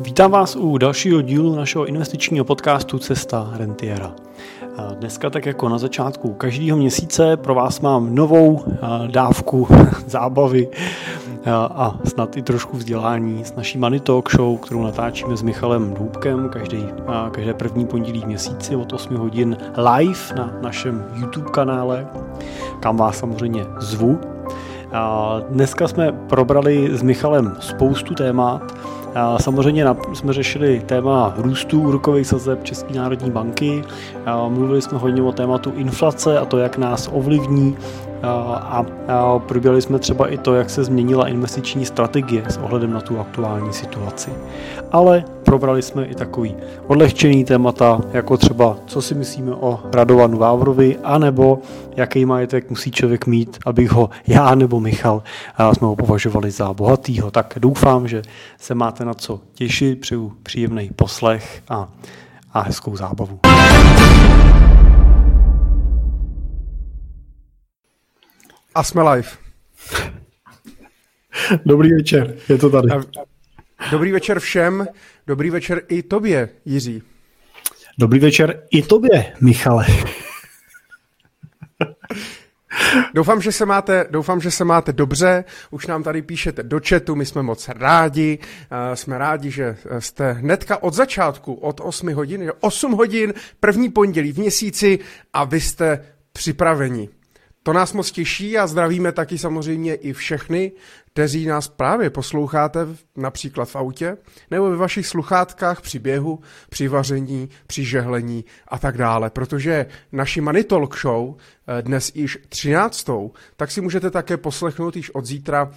[0.00, 4.12] Vítám vás u dalšího dílu našeho investičního podcastu Cesta Rentiera.
[4.94, 8.64] Dneska tak jako na začátku každého měsíce pro vás mám novou
[9.06, 9.68] dávku
[10.06, 10.68] zábavy
[11.50, 16.48] a snad i trošku vzdělání s naší Money Talk Show, kterou natáčíme s Michalem Důbkem
[16.48, 16.86] každý,
[17.30, 22.06] každé první pondělí v měsíci od 8 hodin live na našem YouTube kanále,
[22.80, 24.20] kam vás samozřejmě zvu.
[25.48, 28.74] Dneska jsme probrali s Michalem spoustu témat,
[29.40, 33.84] Samozřejmě jsme řešili téma růstu úrokových sazeb České národní banky,
[34.48, 37.76] mluvili jsme hodně o tématu inflace a to, jak nás ovlivní
[38.22, 38.84] a,
[39.38, 43.72] probírali jsme třeba i to, jak se změnila investiční strategie s ohledem na tu aktuální
[43.72, 44.30] situaci.
[44.92, 46.54] Ale probrali jsme i takový
[46.86, 51.58] odlehčený témata, jako třeba co si myslíme o Radovanu Vávrovi, anebo
[51.96, 55.22] jaký majetek musí člověk mít, abych ho já nebo Michal
[55.72, 57.30] jsme ho považovali za bohatýho.
[57.30, 58.22] Tak doufám, že
[58.58, 61.88] se máte na co těšit, přeju příjemný poslech a,
[62.52, 63.40] a hezkou zábavu.
[68.78, 69.28] A jsme live.
[71.66, 72.88] Dobrý večer, je to tady.
[73.90, 74.86] Dobrý večer všem,
[75.26, 77.02] dobrý večer i tobě, Jiří.
[77.98, 79.86] Dobrý večer i tobě, Michale.
[83.14, 85.44] Doufám, že se máte, doufám, že se máte dobře.
[85.70, 88.38] Už nám tady píšete do chatu, my jsme moc rádi.
[88.38, 88.46] Uh,
[88.94, 94.38] jsme rádi, že jste hnedka od začátku, od 8 hodin, 8 hodin, první pondělí v
[94.38, 94.98] měsíci
[95.32, 97.08] a vy jste připraveni.
[97.68, 100.72] To nás moc těší a zdravíme taky samozřejmě i všechny,
[101.12, 104.16] kteří nás právě posloucháte například v autě
[104.50, 109.30] nebo ve vašich sluchátkách při běhu, při vaření, při žehlení a tak dále.
[109.30, 113.10] Protože naši Money Talk Show eh, dnes již 13.
[113.56, 115.72] tak si můžete také poslechnout již od zítra uh,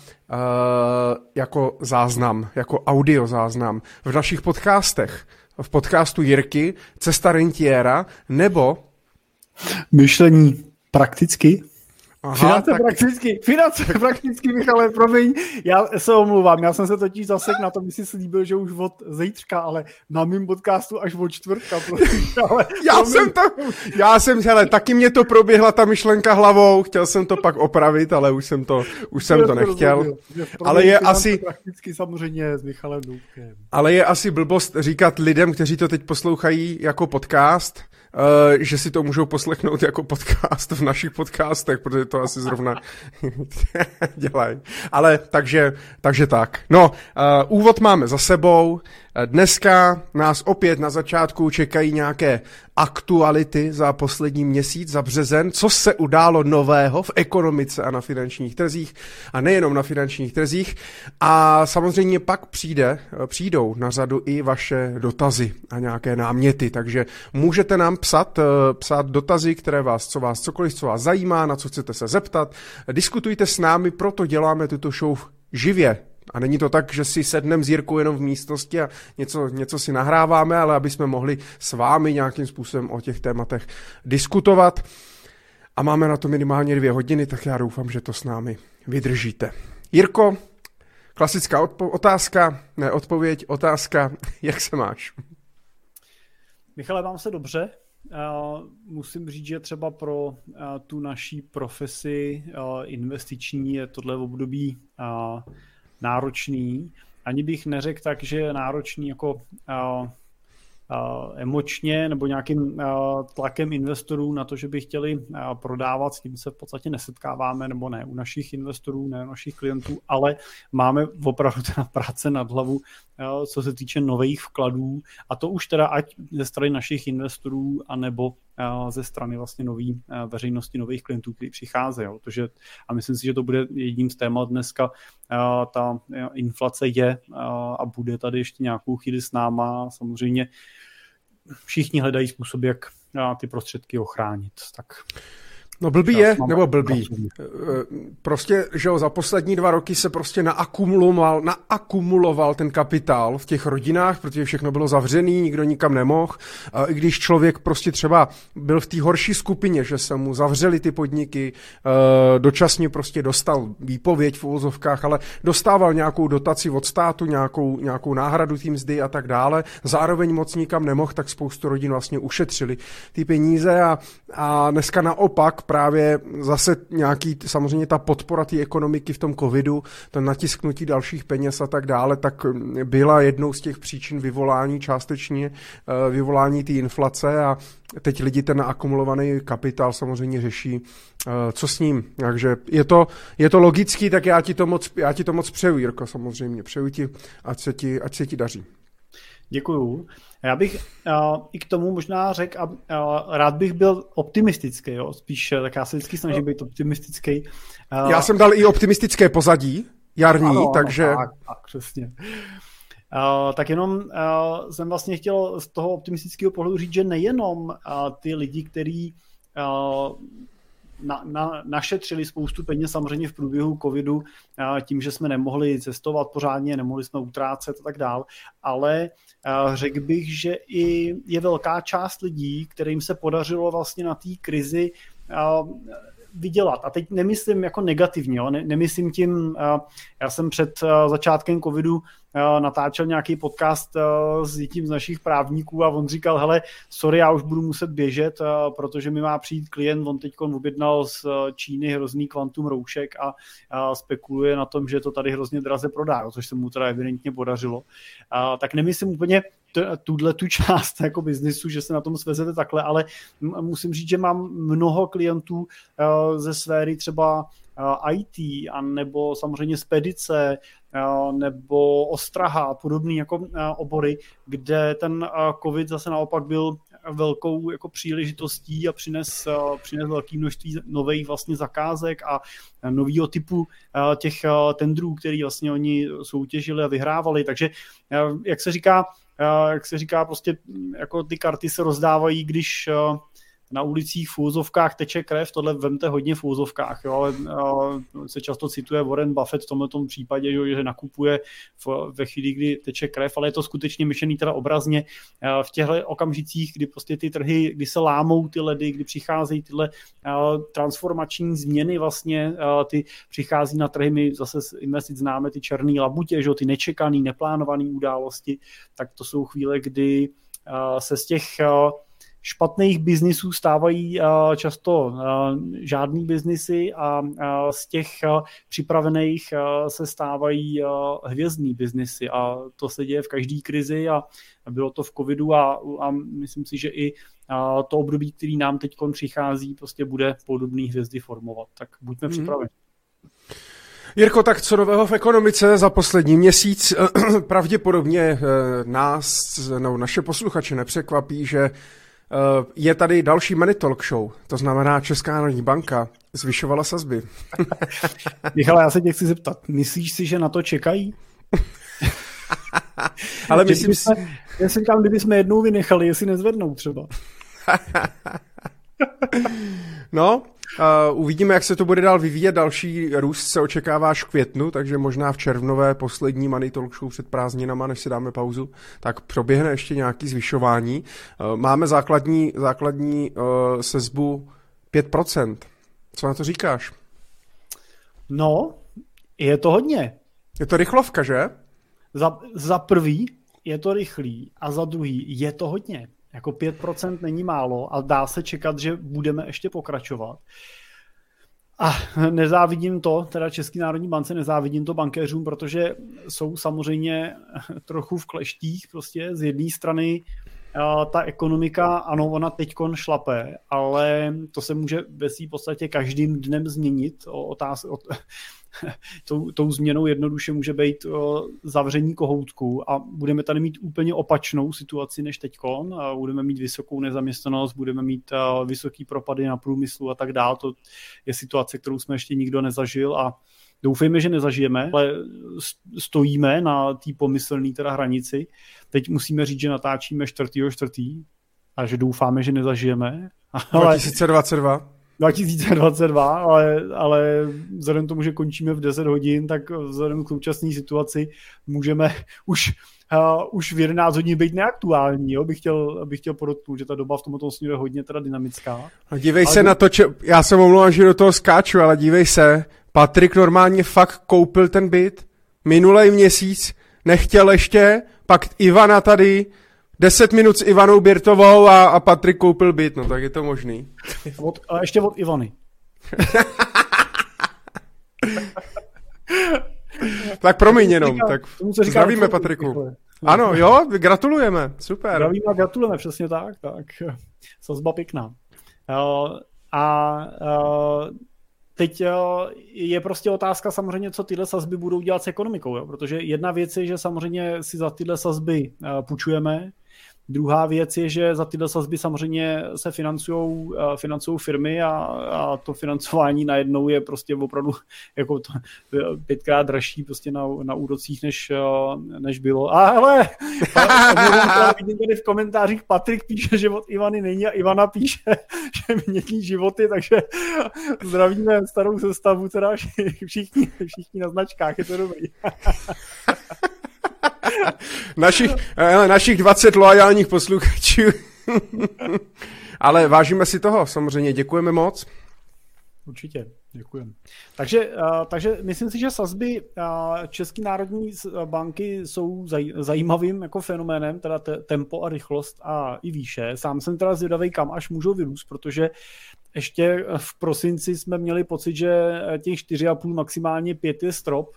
[1.36, 5.28] jako záznam, jako audio záznam v našich podcastech.
[5.62, 8.78] V podcastu Jirky, Cesta rentiera nebo
[9.92, 11.64] Myšlení prakticky
[12.24, 12.82] Aha, finance tak...
[12.82, 15.34] prakticky, finance prakticky, Michale, promiň,
[15.66, 18.94] já se omluvám, já jsem se totiž zasek na to, si slíbil, že už od
[19.10, 23.12] zítřka, ale na mým podcastu až od čtvrtka, prosím, ale já promiň.
[23.12, 23.42] jsem to,
[23.96, 28.14] já jsem, hele, taky mě to proběhla ta myšlenka hlavou, chtěl jsem to pak opravit,
[28.14, 30.18] ale už jsem to, už jsem to nechtěl,
[30.64, 31.38] ale je asi...
[31.38, 33.56] Prakticky samozřejmě s Michalem Důbkem.
[33.72, 37.80] Ale je asi blbost říkat lidem, kteří to teď poslouchají jako podcast,
[38.60, 42.76] že si to můžou poslechnout jako podcast v našich podcastech, protože to asi zrovna
[44.16, 44.60] dělají.
[44.92, 46.60] Ale takže, takže tak.
[46.70, 48.82] No, uh, úvod máme za sebou.
[49.26, 52.42] Dneska nás opět na začátku čekají nějaké
[52.76, 58.56] aktuality za poslední měsíc, za březen, co se událo nového v ekonomice a na finančních
[58.56, 58.94] trzích
[59.34, 60.76] a nejenom na finančních trzích.
[61.20, 67.78] A samozřejmě pak přijde, přijdou na řadu i vaše dotazy a nějaké náměty, takže můžete
[67.78, 68.40] nám psat,
[68.74, 72.54] psát dotazy, které vás, co vás cokoliv, co vás zajímá, na co chcete se zeptat.
[72.92, 75.20] Diskutujte s námi, proto děláme tuto show
[75.54, 75.98] živě,
[76.32, 79.94] a není to tak, že si sedneme s jenom v místnosti a něco, něco si
[79.94, 83.68] nahráváme, ale aby jsme mohli s vámi nějakým způsobem o těch tématech
[84.06, 84.84] diskutovat.
[85.76, 89.52] A máme na to minimálně dvě hodiny, tak já doufám, že to s námi vydržíte.
[89.92, 90.38] Jirko,
[91.14, 95.14] klasická odpo- otázka, ne odpověď, otázka, jak se máš?
[96.76, 97.70] Michale, mám se dobře.
[98.06, 100.36] Uh, musím říct, že třeba pro uh,
[100.88, 104.82] tu naší profesi uh, investiční je tohle období
[106.02, 106.92] náročný.
[107.26, 110.08] Ani bych neřekl tak, že je náročný jako uh,
[111.36, 112.82] emočně nebo nějakým
[113.34, 117.90] tlakem investorů na to, že by chtěli prodávat, s tím se v podstatě nesetkáváme, nebo
[117.90, 120.36] ne u našich investorů, ne u našich klientů, ale
[120.72, 122.80] máme opravdu teda práce nad hlavu,
[123.48, 128.34] co se týče nových vkladů a to už teda ať ze strany našich investorů, anebo
[128.90, 132.10] ze strany vlastně nový veřejnosti, nových klientů, kteří přicházejí.
[132.24, 132.50] Protože,
[132.88, 134.92] a myslím si, že to bude jedním z témat dneska,
[135.74, 136.00] ta
[136.34, 137.18] inflace je
[137.80, 139.90] a bude tady ještě nějakou chvíli s náma.
[139.90, 140.48] Samozřejmě
[141.66, 142.86] všichni hledají způsob, jak
[143.40, 144.54] ty prostředky ochránit.
[144.76, 144.86] Tak
[145.82, 147.08] No blbý je, nebo blbý.
[147.40, 147.46] Eh,
[148.22, 153.66] prostě, že jo, za poslední dva roky se prostě naakumuloval, naakumuloval ten kapitál v těch
[153.66, 156.34] rodinách, protože všechno bylo zavřený, nikdo nikam nemohl.
[156.88, 160.92] I když člověk prostě třeba byl v té horší skupině, že se mu zavřeli ty
[160.92, 167.80] podniky, eh, dočasně prostě dostal výpověď v uvozovkách, ale dostával nějakou dotaci od státu, nějakou,
[167.80, 169.64] nějakou náhradu tým mzdy a tak dále.
[169.84, 172.78] Zároveň moc nikam nemohl, tak spoustu rodin vlastně ušetřili
[173.12, 174.00] ty peníze a,
[174.34, 180.22] a dneska naopak právě zase nějaký, samozřejmě ta podpora té ekonomiky v tom covidu, to
[180.22, 182.46] natisknutí dalších peněz a tak dále, tak
[182.84, 185.52] byla jednou z těch příčin vyvolání částečně,
[186.10, 187.58] vyvolání té inflace a
[188.02, 190.82] teď lidi ten akumulovaný kapitál samozřejmě řeší,
[191.54, 192.04] co s ním.
[192.18, 193.08] Takže je to,
[193.38, 196.64] je to logický, tak já ti to moc, já ti to moc přeju, Jirko, samozřejmě.
[196.64, 197.10] Přeju ti,
[197.44, 198.66] ať se ti, ať se ti daří.
[199.54, 200.08] Děkuju.
[200.44, 205.14] Já bych uh, i k tomu možná řekl, a uh, rád bych byl optimistický, jo?
[205.14, 207.42] spíš, tak já se vždycky snažím být optimistický.
[207.42, 211.08] Uh, já jsem dal i optimistické pozadí, jarní, ano, takže...
[211.08, 212.12] Ano, tak, tak, přesně.
[213.16, 217.76] Uh, tak jenom uh, jsem vlastně chtěl z toho optimistického pohledu říct, že nejenom uh,
[218.20, 219.16] ty lidi, kteří
[219.58, 220.16] uh,
[221.02, 224.24] na, na, našetřili spoustu peněz samozřejmě v průběhu covidu
[224.82, 228.26] tím, že jsme nemohli cestovat pořádně, nemohli jsme utrácet a tak dál,
[228.64, 229.10] ale
[229.74, 234.92] řekl bych, že i je velká část lidí, kterým se podařilo vlastně na té krizi
[236.34, 236.82] vydělat.
[236.84, 238.50] A teď nemyslím jako negativně, jo?
[238.50, 239.56] Ne, nemyslím tím,
[240.22, 242.02] já jsem před začátkem covidu
[242.60, 243.96] natáčel nějaký podcast
[244.44, 248.40] s jedním z našich právníků a on říkal, hele, sorry, já už budu muset běžet,
[248.76, 251.26] protože mi má přijít klient, on teď objednal z
[251.56, 253.16] Číny hrozný kvantum roušek
[253.72, 257.32] a spekuluje na tom, že to tady hrozně draze prodá, což se mu teda evidentně
[257.32, 257.84] podařilo.
[258.60, 259.44] Tak nemyslím úplně
[260.04, 263.06] tuhle tu část jako biznisu, že se na tom svezete takhle, ale
[263.42, 265.68] musím říct, že mám mnoho klientů
[266.38, 267.46] ze sféry třeba
[268.12, 268.38] IT,
[268.72, 270.58] a nebo samozřejmě spedice,
[271.32, 273.48] nebo ostraha a podobné jako
[273.78, 275.28] obory, kde ten
[275.64, 276.78] covid zase naopak byl
[277.12, 279.48] velkou jako příležitostí a přines,
[279.82, 282.40] přines velké množství nových vlastně zakázek a
[282.90, 283.68] nového typu
[284.18, 284.34] těch
[284.76, 287.44] tendrů, který vlastně oni soutěžili a vyhrávali.
[287.44, 287.70] Takže
[288.46, 289.06] jak se říká,
[289.72, 290.58] jak se říká, prostě
[291.00, 292.90] jako ty karty se rozdávají, když
[293.72, 297.34] na ulicích v úzovkách teče krev, tohle vemte hodně v úzovkách, jo, ale
[298.28, 301.40] se často cituje Warren Buffett v tomto případě, jo, že nakupuje
[301.86, 305.06] v, ve chvíli, kdy teče krev, ale je to skutečně myšlený teda obrazně.
[305.64, 309.90] V těchto okamžicích, kdy prostě ty trhy, kdy se lámou ty ledy, kdy přicházejí tyhle
[310.74, 312.54] transformační změny vlastně,
[312.90, 317.18] ty přichází na trhy, my zase z investic známe ty černé labutě, že, ty nečekané,
[317.18, 318.60] neplánované události,
[318.96, 320.30] tak to jsou chvíle, kdy
[321.00, 321.44] se z těch
[322.42, 324.20] špatných biznisů stávají
[324.56, 325.16] často
[325.82, 327.22] žádný biznisy a
[327.72, 328.08] z těch
[328.70, 329.54] připravených
[329.88, 330.82] se stávají
[331.24, 334.24] hvězdní biznisy a to se děje v každé krizi a
[334.70, 337.14] bylo to v covidu a, a myslím si, že i
[337.88, 341.68] to období, který nám teď přichází, prostě bude podobný hvězdy formovat.
[341.78, 342.32] Tak buďme mm-hmm.
[342.32, 342.70] připraveni.
[344.16, 346.94] Jirko, tak co nového v ekonomice za poslední měsíc?
[347.48, 348.40] Pravděpodobně eh,
[348.86, 349.34] nás,
[349.80, 352.01] no, naše posluchače nepřekvapí, že Eh,
[352.76, 357.22] je tady další Money Talk Show, to znamená Česká národní banka zvyšovala sazby.
[358.56, 361.14] Michal, já se tě chci zeptat, myslíš si, že na to čekají?
[363.50, 364.10] Ale myslím si...
[364.60, 367.08] Já si říkám, kdyby jsme jednou vynechali, jestli nezvednou třeba.
[370.12, 370.44] no,
[370.80, 372.52] Uh, uvidíme, jak se to bude dál vyvíjet.
[372.52, 377.10] Další růst se očekává až v květnu, takže možná v červnové poslední Money Talk Show
[377.10, 378.70] před prázdninama, než si dáme pauzu,
[379.00, 381.04] tak proběhne ještě nějaký zvyšování.
[381.04, 384.50] Uh, máme základní, základní uh, sezbu
[384.94, 385.58] 5%.
[386.16, 386.92] Co na to říkáš?
[388.30, 388.74] No,
[389.38, 390.14] je to hodně.
[390.60, 391.50] Je to rychlovka, že?
[392.14, 393.26] Za, za prvý
[393.66, 396.08] je to rychlý a za druhý je to hodně.
[396.34, 400.40] Jako 5% není málo a dá se čekat, že budeme ještě pokračovat.
[401.80, 401.94] A
[402.30, 405.96] nezávidím to, teda Český národní bance, nezávidím to bankéřům, protože
[406.30, 407.36] jsou samozřejmě
[407.86, 408.88] trochu v kleštích.
[408.92, 410.24] Prostě z jedné strany
[411.12, 416.68] ta ekonomika, ano, ona teďkon šlape, ale to se může ve v podstatě každým dnem
[416.68, 417.24] změnit.
[417.28, 417.98] O, otáz, o,
[419.28, 424.74] tou, tou změnou jednoduše může být o, zavření kohoutku a budeme tady mít úplně opačnou
[424.74, 425.96] situaci než teďkon.
[426.16, 430.58] Budeme mít vysokou nezaměstnanost, budeme mít o, vysoký propady na průmyslu a tak dále.
[430.62, 430.74] To
[431.26, 433.40] je situace, kterou jsme ještě nikdo nezažil a
[433.84, 435.14] Doufejme, že nezažijeme, ale
[435.98, 438.48] stojíme na té pomyslné teda hranici.
[438.90, 440.50] Teď musíme říct, že natáčíme 4.
[440.72, 441.24] čtvrtý
[441.78, 443.30] a že doufáme, že nezažijeme.
[443.72, 443.86] Ale...
[443.86, 445.01] 2022.
[445.22, 447.48] 2022, ale, ale
[447.78, 451.30] vzhledem k tomu, že končíme v 10 hodin, tak vzhledem k současné situaci
[451.68, 452.74] můžeme už,
[453.14, 455.34] uh, už v 11 hodin být neaktuální.
[455.34, 455.44] Jo?
[455.44, 458.90] Bych, chtěl, bych chtěl podotknout, že ta doba v tomto směru je hodně teda dynamická.
[459.10, 460.06] A dívej ale se na to, če...
[460.24, 464.90] já se omlouvám, že do toho skáču, ale dívej se, Patrik normálně fakt koupil ten
[464.90, 465.26] byt
[465.66, 466.74] minulý měsíc,
[467.06, 469.46] nechtěl ještě, pak Ivana tady,
[470.02, 473.88] 10 minut s Ivanou Birtovou a, a Patrik koupil byt, no tak je to možný.
[474.38, 475.52] Od, a ještě od Ivany.
[480.40, 481.42] tak promiň jenom, tak
[481.84, 482.96] zdravíme Patriku.
[483.24, 485.16] Ano, jo, gratulujeme, super.
[485.16, 486.86] Zdravíme a gratulujeme, přesně tak, tak.
[487.62, 488.34] Sazba pěkná.
[489.74, 490.28] A
[491.76, 492.04] teď
[492.74, 495.86] je prostě otázka samozřejmě, co tyhle sazby budou dělat s ekonomikou, jo?
[495.86, 498.72] protože jedna věc je, že samozřejmě si za tyhle sazby
[499.08, 499.72] půjčujeme,
[500.32, 504.92] Druhá věc je, že za tyhle sazby samozřejmě se financují financují firmy a,
[505.32, 507.72] a to financování najednou je prostě opravdu
[508.16, 508.54] jako to,
[509.26, 511.52] pětkrát dražší prostě na, na úrocích, než,
[512.20, 512.74] než bylo.
[512.74, 513.30] A hele,
[514.78, 518.20] vidím tady v komentářích, Patrik píše, že od Ivany není a Ivana píše,
[518.88, 520.18] že mění životy, takže
[521.04, 522.72] zdravíme starou sestavu, teda
[523.26, 525.28] všichni, všichni na značkách, je to dobrý.
[528.18, 531.02] našich, eh, našich 20 loajálních posluchačů.
[532.80, 535.06] Ale vážíme si toho, samozřejmě, děkujeme moc.
[536.06, 537.12] Určitě, děkujeme.
[537.56, 541.12] Takže, uh, takže myslím si, že sazby uh, České národní
[541.46, 546.52] banky jsou zaj, zajímavým jako fenoménem, teda te, tempo a rychlost a i výše.
[546.56, 548.90] Sám jsem teda zvědavý, kam až můžou vyrůst, protože
[549.56, 554.56] ještě v prosinci jsme měli pocit, že těch 4,5 maximálně 5 je strop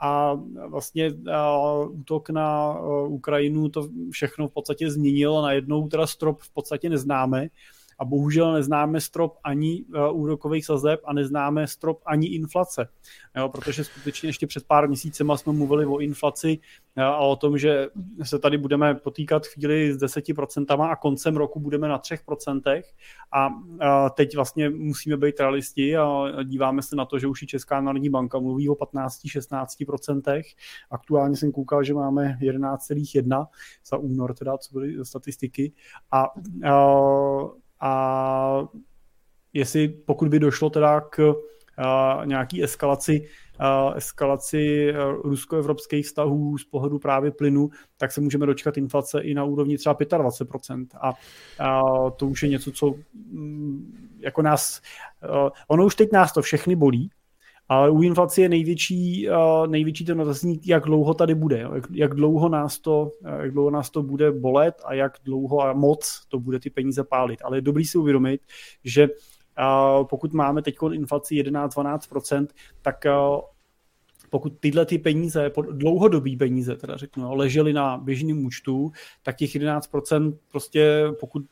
[0.00, 0.34] a
[0.68, 1.10] vlastně
[1.90, 7.48] útok na Ukrajinu to všechno v podstatě změnil a najednou teda strop v podstatě neznáme
[7.98, 12.88] a bohužel neznáme strop ani uh, úrokových sazeb a neznáme strop ani inflace.
[13.36, 16.58] Jo, protože skutečně ještě před pár měsícema jsme mluvili o inflaci
[16.96, 17.86] uh, a o tom, že
[18.22, 22.82] se tady budeme potýkat chvíli s 10% a koncem roku budeme na 3%
[23.32, 23.78] a uh,
[24.16, 28.10] teď vlastně musíme být realisti a díváme se na to, že už i Česká národní
[28.10, 30.42] banka mluví o 15-16%.
[30.90, 33.46] Aktuálně jsem koukal, že máme 11,1
[33.86, 35.72] za únor, teda co byly statistiky
[36.10, 38.64] a uh, a
[39.52, 43.28] jestli pokud by došlo teda k uh, nějaký eskalaci
[43.60, 49.34] uh, eskalaci uh, rusko-evropských vztahů z pohledu právě plynu, tak se můžeme dočkat inflace i
[49.34, 50.86] na úrovni třeba 25%.
[51.00, 51.12] A
[52.16, 52.86] to už je něco, co
[53.32, 54.80] um, jako nás,
[55.68, 57.10] ono už teď nás to všechny bolí,
[57.68, 62.14] ale u inflace je největší, uh, největší ten otazník, jak dlouho tady bude, jak, jak,
[62.14, 66.26] dlouho nás to, uh, jak dlouho nás to bude bolet a jak dlouho a moc
[66.28, 67.42] to bude ty peníze pálit.
[67.42, 68.40] Ale je dobrý si uvědomit,
[68.84, 72.46] že uh, pokud máme teď inflaci 11-12%,
[72.82, 73.04] tak
[74.30, 80.36] pokud tyhle ty peníze, dlouhodobý peníze, teda řeknu, ležely na běžném účtu, tak těch 11%
[80.50, 81.44] prostě, pokud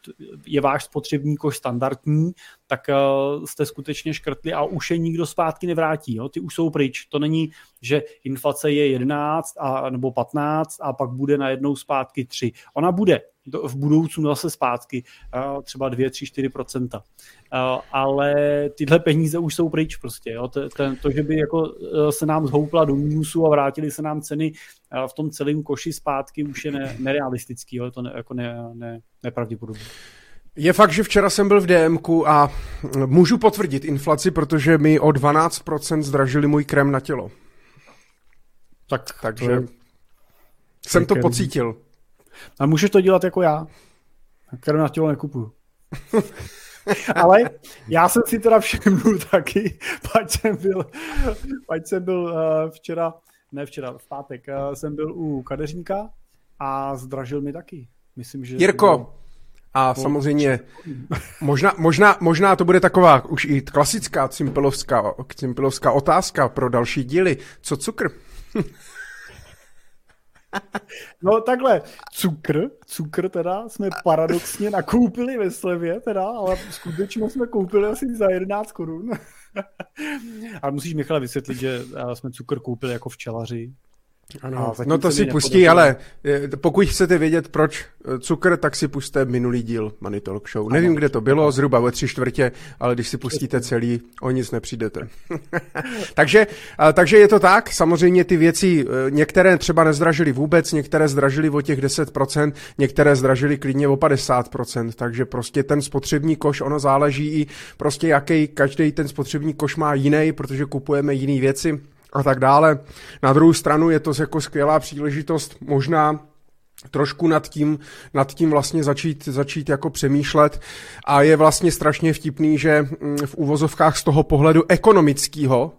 [0.47, 2.33] je váš spotřební koš standardní,
[2.67, 6.15] tak uh, jste skutečně škrtli a už je nikdo zpátky nevrátí.
[6.15, 6.29] Jo?
[6.29, 7.05] Ty už jsou pryč.
[7.05, 7.51] To není,
[7.83, 12.53] že inflace je 11 a, nebo 15 a pak bude najednou zpátky 3.
[12.75, 13.21] Ona bude
[13.65, 15.05] v budoucnu zase zpátky,
[15.35, 17.03] uh, třeba 2, 3, 4%
[17.93, 18.35] ale
[18.75, 20.31] tyhle peníze už jsou pryč prostě.
[20.31, 20.49] Jo?
[20.49, 24.03] To, to, to, že by jako uh, se nám zhoupla do mínusu a vrátili se
[24.03, 24.53] nám ceny
[25.07, 27.77] v tom celém koši zpátky, už je ne, nerealistický.
[27.77, 27.85] Jo?
[27.85, 29.85] Je to ne, jako ne, ne, nepravděpodobné.
[30.57, 32.53] Je fakt, že včera jsem byl v DMku a
[33.07, 37.31] můžu potvrdit inflaci, protože mi o 12% zdražili můj krém na tělo.
[38.89, 39.67] Tak Takže to
[40.87, 41.77] jsem to pocítil.
[42.59, 43.67] A můžeš to dělat jako já.
[44.61, 45.53] Krém na tělo nekupuju.
[47.15, 47.39] Ale
[47.89, 49.79] já jsem si teda všimnul taky,
[50.13, 50.87] pač jsem byl,
[51.67, 53.15] pač jsem byl uh, včera,
[53.53, 56.11] ne včera, v pátek, uh, jsem byl u kadeřníka
[56.59, 57.89] a zdražil mi taky.
[58.17, 58.57] Myslím, že...
[58.57, 59.15] Jirko,
[59.79, 60.61] a samozřejmě,
[61.41, 67.37] možná, možná, možná to bude taková už i klasická cimpelovská, cimpelovská otázka pro další díly.
[67.61, 68.09] Co cukr?
[71.23, 77.89] No takhle, cukr, cukr teda jsme paradoxně nakoupili ve slevě teda, ale skutečně jsme koupili
[77.89, 79.11] asi za 11 korun.
[80.63, 81.81] Ale musíš Michale vysvětlit, že
[82.15, 83.73] jsme cukr koupili jako včelaři,
[84.43, 88.89] ano, no to si pustí, ale eh, pokud chcete vědět, proč eh, cukr, tak si
[88.89, 90.67] puste minulý díl Money Talk Show.
[90.67, 94.31] Ano, Nevím, kde to bylo, zhruba ve tři čtvrtě, ale když si pustíte celý, o
[94.31, 95.09] nic nepřijdete.
[96.15, 96.47] takže,
[96.93, 101.61] takže je to tak, samozřejmě ty věci, eh, některé třeba nezdražily vůbec, některé zdražily o
[101.61, 107.47] těch 10%, některé zdražily klidně o 50%, takže prostě ten spotřební koš, ono záleží i
[107.77, 111.81] prostě jaký, každý ten spotřební koš má jiný, protože kupujeme jiné věci,
[112.13, 112.79] a tak dále.
[113.23, 116.21] Na druhou stranu je to jako skvělá příležitost možná
[116.91, 117.79] trošku nad tím,
[118.15, 120.61] nad tím vlastně začít, začít jako přemýšlet
[121.07, 125.73] a je vlastně strašně vtipný, že mm, v úvozovkách z toho pohledu ekonomického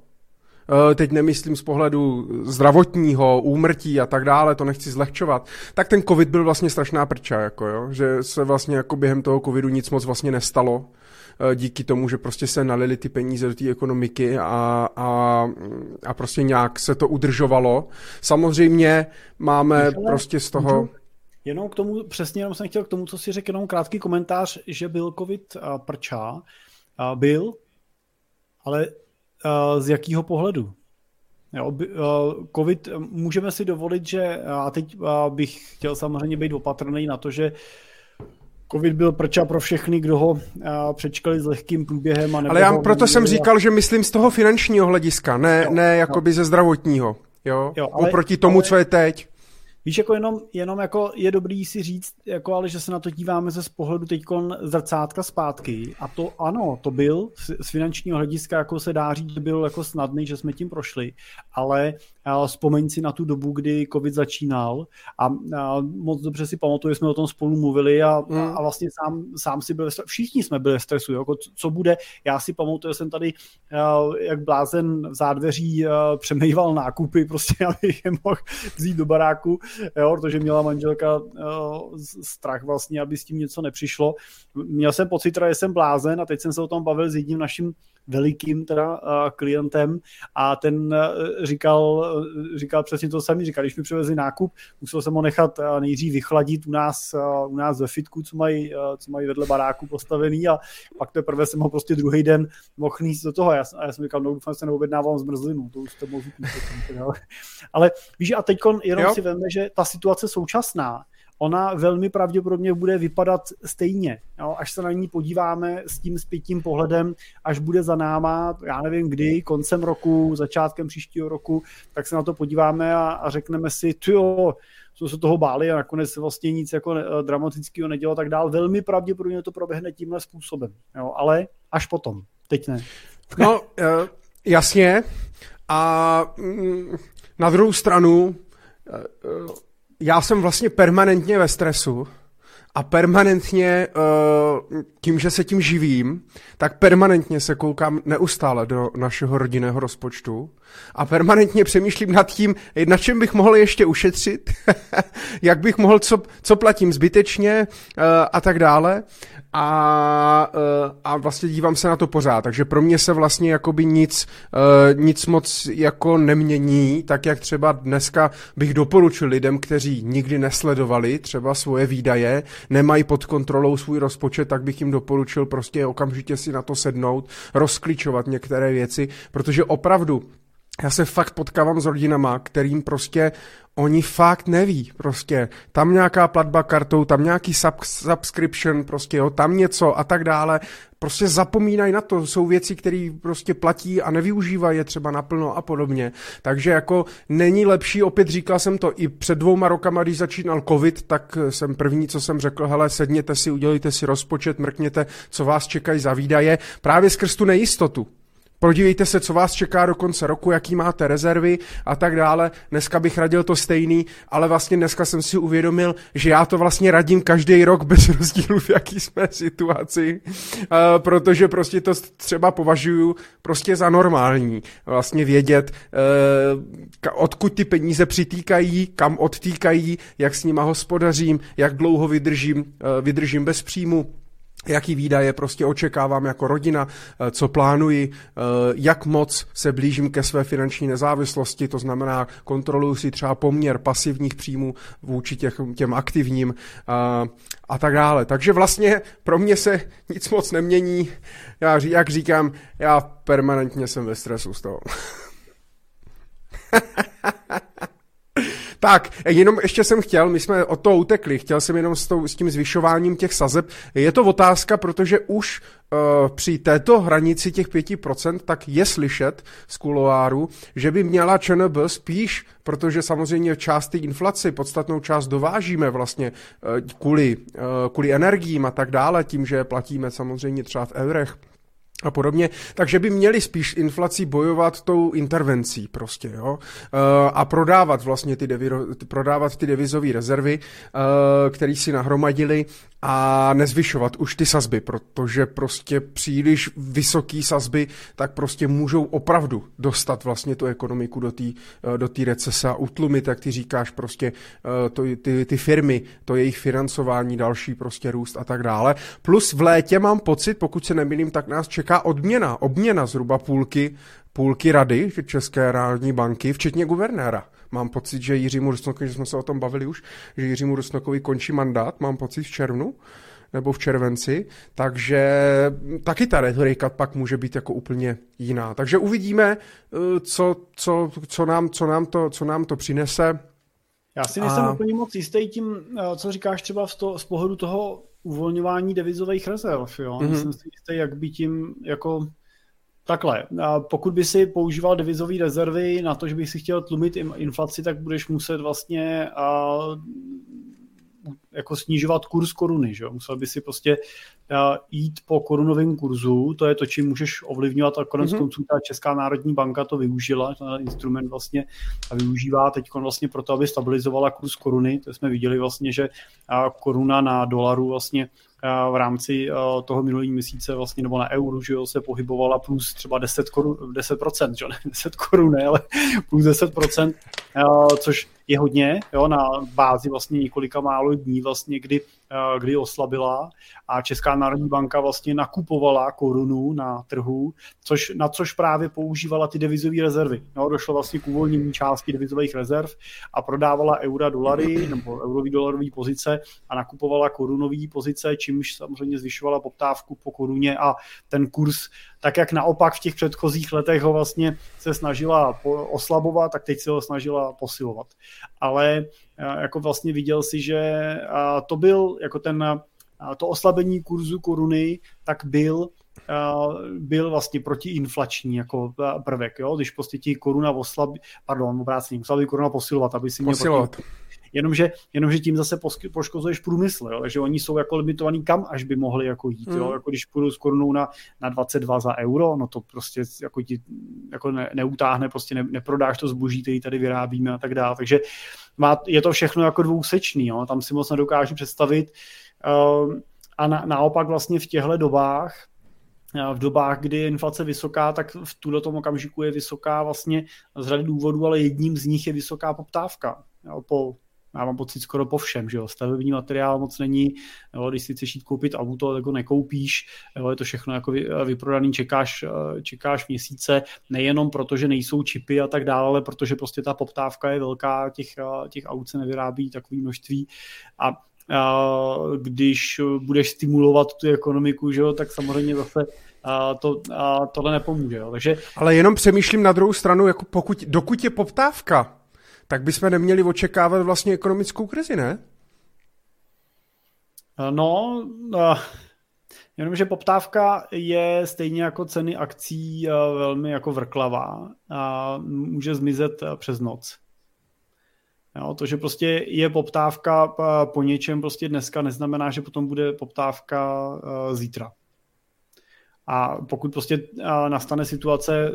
[0.96, 6.30] teď nemyslím z pohledu zdravotního, úmrtí a tak dále, to nechci zlehčovat, tak ten covid
[6.30, 10.06] byl vlastně strašná prča, jako jo, že se vlastně jako během toho covidu nic moc
[10.06, 10.86] vlastně nestalo
[11.56, 15.50] díky tomu, že prostě se nalili ty peníze do té ekonomiky a, a,
[16.06, 17.88] a prostě nějak se to udržovalo.
[18.22, 19.06] Samozřejmě
[19.40, 20.82] máme Michale, prostě z toho...
[20.82, 20.94] Můžu?
[21.46, 24.60] Jenom k tomu, přesně jenom jsem chtěl k tomu, co si řekl, jenom krátký komentář,
[24.68, 26.42] že byl covid prčá.
[27.16, 27.54] Byl,
[28.66, 28.88] ale
[29.80, 30.74] z jakého pohledu?
[31.54, 31.74] Jo,
[32.56, 34.98] COVID můžeme si dovolit, že a teď
[35.30, 37.52] bych chtěl samozřejmě být opatrný na to, že
[38.72, 40.40] Covid byl prča pro všechny, kdo ho
[40.94, 42.36] přečkali s lehkým průběhem.
[42.36, 45.98] A Ale já proto jsem říkal, že myslím z toho finančního hlediska, ne, jo, ne
[45.98, 46.34] jakoby jo.
[46.34, 47.16] ze zdravotního.
[47.46, 47.74] Jo?
[47.78, 49.28] Jo, ale, Oproti tomu, ale, co je teď.
[49.88, 53.10] Víš, jako jenom, jenom jako je dobrý si říct, jako ale že se na to
[53.10, 54.22] díváme ze z pohledu teď
[54.62, 57.30] zrcátka zpátky a to ano, to byl
[57.62, 61.14] z finančního hlediska, jako se dá říct, že byl jako snadný, že jsme tím prošli,
[61.54, 61.94] ale
[62.48, 64.88] vzpomeň si na tu dobu, kdy covid začínal
[65.20, 65.26] a,
[65.58, 68.38] a moc dobře si pamatuju, že jsme o tom spolu mluvili a, mm.
[68.38, 72.40] a vlastně sám, sám si byl, všichni jsme byli v stresu, jako co bude, já
[72.40, 73.34] si pamatuju, jsem tady
[74.20, 75.86] jak blázen v zádveří
[76.18, 78.38] přemýval nákupy, prostě abych je mohl
[78.78, 79.60] vzít do baráku
[79.96, 84.16] jo, protože měla manželka uh, strach vlastně, aby s tím něco nepřišlo.
[84.56, 87.40] Měl jsem pocit, že jsem blázen a teď jsem se o tom bavil s jedním
[87.40, 87.74] naším
[88.08, 89.02] velikým teda
[89.36, 90.00] klientem.
[90.36, 95.02] A ten uh, říkal, uh, říkal přesně to samý, říkal, když mi přivezli nákup, musel
[95.02, 97.16] jsem ho nechat uh, nejdřív vychladit u nás,
[97.48, 100.48] u nás ve fitku, co mají, co mají vedle baráku postavený.
[100.48, 100.58] A
[100.98, 102.48] pak teprve jsem ho prostě druhý den
[102.78, 103.50] mohl níst do toho.
[103.50, 106.08] A já, a já jsem říkal, no doufám, že se neobjednávám zmrzlinu, to už to
[106.08, 106.24] mohu
[107.74, 109.14] Ale víš, a teď jenom jo.
[109.14, 111.04] si veme, že ta situace současná,
[111.38, 114.20] ona velmi pravděpodobně bude vypadat stejně.
[114.40, 114.56] Jo?
[114.58, 119.10] Až se na ní podíváme s tím zpětím pohledem, až bude za náma, já nevím
[119.10, 121.64] kdy, koncem roku, začátkem příštího roku,
[121.94, 124.54] tak se na to podíváme a, a řekneme si, jo,
[124.94, 128.50] co se toho báli a nakonec vlastně nic jako dramatického nedělo tak dál.
[128.50, 130.74] Velmi pravděpodobně to proběhne tímhle způsobem.
[130.98, 131.14] Jo?
[131.16, 132.22] Ale až potom.
[132.48, 132.84] Teď ne.
[133.38, 134.08] No, eh,
[134.46, 135.04] jasně.
[135.68, 136.98] A mm,
[137.40, 138.36] na druhou stranu
[138.90, 139.04] eh,
[140.00, 142.08] já jsem vlastně permanentně ve stresu
[142.76, 143.88] a permanentně
[144.72, 146.24] uh, tím, že se tím živím,
[146.58, 150.50] tak permanentně se koukám neustále do našeho rodinného rozpočtu
[150.96, 152.56] a permanentně přemýšlím nad tím,
[152.88, 154.52] na čem bych mohl ještě ušetřit,
[155.42, 159.04] jak bych mohl, co, co platím zbytečně uh, a tak dále.
[159.54, 163.86] A, eh, a vlastně dívám se na to pořád, takže pro mě se vlastně jakoby
[163.86, 170.40] nic, eh, nic moc jako nemění, tak jak třeba dneska bych doporučil lidem, kteří nikdy
[170.40, 176.38] nesledovali třeba svoje výdaje, nemají pod kontrolou svůj rozpočet, tak bych jim doporučil prostě okamžitě
[176.38, 180.24] si na to sednout, rozklíčovat některé věci, protože opravdu
[180.84, 183.32] já se fakt potkávám s rodinama, kterým prostě
[183.76, 185.50] oni fakt neví, prostě.
[185.72, 190.60] Tam nějaká platba kartou, tam nějaký sub, subscription, prostě jo, tam něco a tak dále,
[191.00, 195.62] prostě zapomínají na to, jsou věci, které prostě platí a nevyužívají je třeba naplno a
[195.62, 196.12] podobně,
[196.42, 201.02] takže jako není lepší, opět říkal jsem to i před dvouma rokama, když začínal covid,
[201.02, 205.68] tak jsem první, co jsem řekl, hele, sedněte si, udělejte si rozpočet, mrkněte, co vás
[205.68, 208.08] čekají za výdaje, právě skrz tu nejistotu,
[208.60, 212.52] Podívejte se, co vás čeká do konce roku, jaký máte rezervy a tak dále.
[212.72, 216.92] Dneska bych radil to stejný, ale vlastně dneska jsem si uvědomil, že já to vlastně
[216.92, 220.68] radím každý rok bez rozdílu, v jaký jsme situaci, uh,
[220.98, 224.64] protože prostě to třeba považuji prostě za normální.
[224.86, 225.72] Vlastně vědět,
[226.54, 226.64] uh,
[227.14, 232.66] odkud ty peníze přitýkají, kam odtýkají, jak s nima hospodařím, jak dlouho vydržím, uh,
[233.02, 234.14] vydržím bez příjmu
[234.68, 236.88] jaký výdaje prostě očekávám jako rodina,
[237.20, 238.42] eh, co plánuji, eh,
[238.76, 244.36] jak moc se blížím ke své finanční nezávislosti, to znamená kontroluji si třeba poměr pasivních
[244.36, 246.56] příjmů vůči těch, těm aktivním
[246.88, 247.30] a, eh,
[247.70, 248.26] a tak dále.
[248.26, 251.10] Takže vlastně pro mě se nic moc nemění.
[251.62, 254.80] Já, jak říkám, já permanentně jsem ve stresu z toho.
[258.80, 262.28] Tak, jenom ještě jsem chtěl, my jsme o to utekli, chtěl jsem jenom s, tou,
[262.28, 263.70] s tím zvyšováním těch sazeb.
[263.96, 269.78] Je to otázka, protože už uh, při této hranici těch 5% tak je slyšet z
[269.78, 276.32] kuloáru, že by měla ČNB spíš, protože samozřejmě část té inflaci, podstatnou část dovážíme vlastně
[276.32, 277.64] uh, kvůli, uh,
[277.94, 281.38] kvůli energiím a tak dále, tím, že platíme samozřejmě třeba v eurech,
[282.04, 288.04] a podobně, takže by měli spíš inflací bojovat tou intervencí prostě, jo, eh, a prodávat
[288.04, 288.70] vlastně ty, devi,
[289.08, 292.66] prodávat ty devizové rezervy, eh, které si nahromadili
[293.02, 300.24] a nezvyšovat už ty sazby, protože prostě příliš vysoký sazby tak prostě můžou opravdu dostat
[300.24, 301.44] vlastně tu ekonomiku do té
[301.98, 306.58] do recese a utlumit, jak ty říkáš, prostě eh, to, ty, ty firmy, to jejich
[306.58, 308.96] financování, další prostě růst a tak dále.
[309.22, 313.96] Plus v létě mám pocit, pokud se nemýlím, tak nás čeká odměna, obměna zhruba půlky,
[314.34, 317.46] půlky rady České národní banky, včetně guvernéra.
[317.72, 320.04] Mám pocit, že Jiřímu Rusnokovi, že jsme se o tom bavili už,
[320.38, 322.96] že Jiřímu Rusnokovi končí mandát, mám pocit v červnu
[323.54, 325.32] nebo v červenci, takže
[326.04, 328.74] taky ta retorika pak může být jako úplně jiná.
[328.74, 333.40] Takže uvidíme, eh, co, co, co, nám, co, nám, to, co nám to přinese.
[334.16, 334.72] Já si nejsem a...
[334.72, 339.48] úplně moc jistý tím, eh, co říkáš třeba z, to, z pohledu toho uvolňování devizových
[339.48, 340.00] rezerv.
[340.00, 340.18] Jo?
[340.18, 340.30] Mm-hmm.
[340.30, 342.28] Nejsem si jistý, jak by tím jako
[343.08, 343.44] Takhle,
[343.90, 348.02] pokud by si používal devizové rezervy na to, že bych si chtěl tlumit inflaci, tak
[348.02, 349.30] budeš muset vlastně
[351.52, 352.96] jako snižovat kurz koruny.
[352.96, 353.10] Že?
[353.10, 353.98] Musel by si prostě
[354.92, 358.38] jít po korunovém kurzu, to je to, čím můžeš ovlivňovat a konec mm-hmm.
[358.38, 361.66] konců ta Česká národní banka to využila, ten instrument vlastně
[362.12, 366.10] a využívá teď vlastně proto, aby stabilizovala kurz koruny, to jsme viděli vlastně, že
[366.82, 368.30] koruna na dolaru vlastně
[368.64, 369.48] v rámci
[369.86, 373.74] toho minulého měsíce vlastně, nebo na euru, že jo, se pohybovala plus třeba 10 korun,
[373.74, 375.82] 10%, že ne 10 korun, ne, ale
[376.30, 377.14] plus 10%,
[378.00, 383.50] což je hodně, jo, na bázi vlastně několika málo dní vlastně, kdy Eh, kdy oslabila
[383.88, 389.60] a Česká národní banka vlastně nakupovala korunu na trhu, což, na což právě používala ty
[389.60, 390.44] devizové rezervy.
[390.56, 392.90] No, došlo vlastně k uvolnění části devizových rezerv
[393.34, 399.60] a prodávala eura dolary nebo eurový dolarový pozice a nakupovala korunové pozice, čímž samozřejmě zvyšovala
[399.60, 400.96] poptávku po koruně a
[401.30, 401.78] ten kurz
[402.20, 406.92] tak jak naopak v těch předchozích letech ho vlastně se snažila oslabovat, tak teď se
[406.92, 408.08] ho snažila posilovat.
[408.62, 409.06] Ale
[409.62, 411.14] jako vlastně viděl si, že
[411.66, 412.82] to byl jako ten,
[413.38, 415.90] to oslabení kurzu koruny, tak byl
[417.00, 418.94] byl vlastně protiinflační jako
[419.26, 419.76] prvek, jo?
[419.76, 423.92] když prostě ti koruna oslabí, pardon, obráceně, musela by koruna posilovat, aby si měl posilovat.
[423.92, 424.10] Proti,
[424.54, 425.80] Jenomže, jenomže tím zase
[426.12, 427.22] poškozuješ průmysl, jo?
[427.22, 429.70] takže oni jsou jako limitovaný, kam až by mohli jako jít.
[429.70, 429.78] Mm.
[429.78, 429.92] Jo?
[429.94, 431.08] Jako když půjdu s korunou na,
[431.42, 433.82] na 22 za euro, no to prostě jako ti
[434.32, 437.96] jako ne, neutáhne, prostě ne, neprodáš to zboží, který tady vyrábíme a tak dále.
[437.96, 438.20] Takže
[438.78, 440.66] má, je to všechno jako dvousečný, jo?
[440.66, 442.12] tam si moc nedokážu představit.
[442.68, 443.14] Uh,
[443.58, 445.68] a na, naopak vlastně v těchto dobách,
[446.36, 450.46] eh, v dobách, kdy je inflace vysoká, tak v tuto tom okamžiku je vysoká vlastně
[450.76, 453.44] z řady důvodů, ale jedním z nich je vysoká poptávka.
[453.66, 454.16] Jo, po
[454.60, 457.34] já mám pocit skoro po všem, že jo, stavební materiál moc není,
[457.76, 461.12] jo, když si chceš jít koupit auto, tak ho nekoupíš, jo, je to všechno jako
[461.46, 462.46] vyprodaný, čekáš,
[462.84, 467.50] čekáš měsíce, nejenom proto, že nejsou čipy a tak dále, ale protože prostě ta poptávka
[467.50, 468.28] je velká, těch,
[468.70, 470.48] těch aut se nevyrábí takové množství
[471.00, 476.06] a a když budeš stimulovat tu ekonomiku, že jo, tak samozřejmě zase
[476.44, 478.18] a to, a tohle nepomůže.
[478.18, 478.32] Jo.
[478.32, 478.58] Takže...
[478.76, 482.17] Ale jenom přemýšlím na druhou stranu, jako pokud, dokud je poptávka,
[482.68, 485.40] tak bychom neměli očekávat vlastně ekonomickou krizi, ne?
[487.70, 488.24] No,
[489.78, 497.18] jenomže poptávka je stejně jako ceny akcí velmi jako vrklavá a může zmizet přes noc.
[498.56, 500.48] Jo, to, že prostě je poptávka
[500.86, 504.12] po něčem prostě dneska, neznamená, že potom bude poptávka
[504.54, 504.92] zítra.
[506.28, 507.28] A pokud prostě
[507.68, 508.72] nastane situace,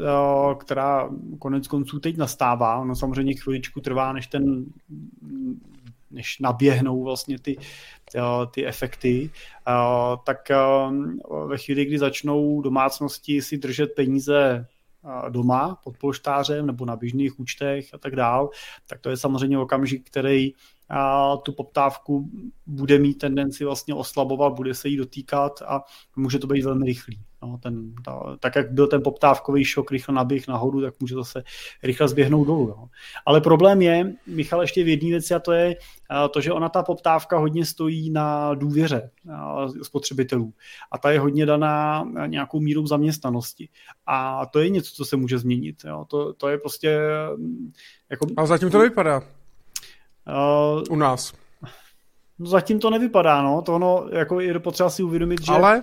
[0.59, 4.65] která konec konců teď nastává, no samozřejmě chviličku trvá, než ten
[6.11, 7.57] než naběhnou vlastně ty,
[8.51, 9.31] ty efekty,
[10.25, 10.39] tak
[11.47, 14.67] ve chvíli, kdy začnou domácnosti si držet peníze
[15.29, 18.51] doma pod polštářem nebo na běžných účtech a tak dál,
[18.87, 20.53] tak to je samozřejmě okamžik, který
[21.43, 22.31] tu poptávku
[22.67, 25.81] bude mít tendenci vlastně oslabovat, bude se jí dotýkat a
[26.17, 27.19] může to být velmi rychlý.
[27.43, 31.43] No, ten, ta, tak jak byl ten poptávkový šok rychle naběh nahoru, tak může zase
[31.83, 32.67] rychle zběhnout dolů.
[32.69, 32.89] No.
[33.27, 35.77] Ale problém je, Michal, ještě v jedné věci a to je
[36.31, 39.11] to, že ona ta poptávka hodně stojí na důvěře
[39.83, 40.53] spotřebitelů
[40.93, 43.69] a ta je hodně daná nějakou mírou zaměstnanosti.
[44.07, 45.77] A to je něco, co se může změnit.
[45.85, 46.05] Jo.
[46.09, 47.01] To, to je prostě...
[48.11, 48.27] Jako...
[48.37, 49.19] A zatím to nevypadá.
[49.19, 51.33] Uh, U nás.
[52.39, 53.63] No zatím to nevypadá, no.
[53.63, 55.53] To ono, jako je potřeba si uvědomit, že...
[55.53, 55.83] Ale?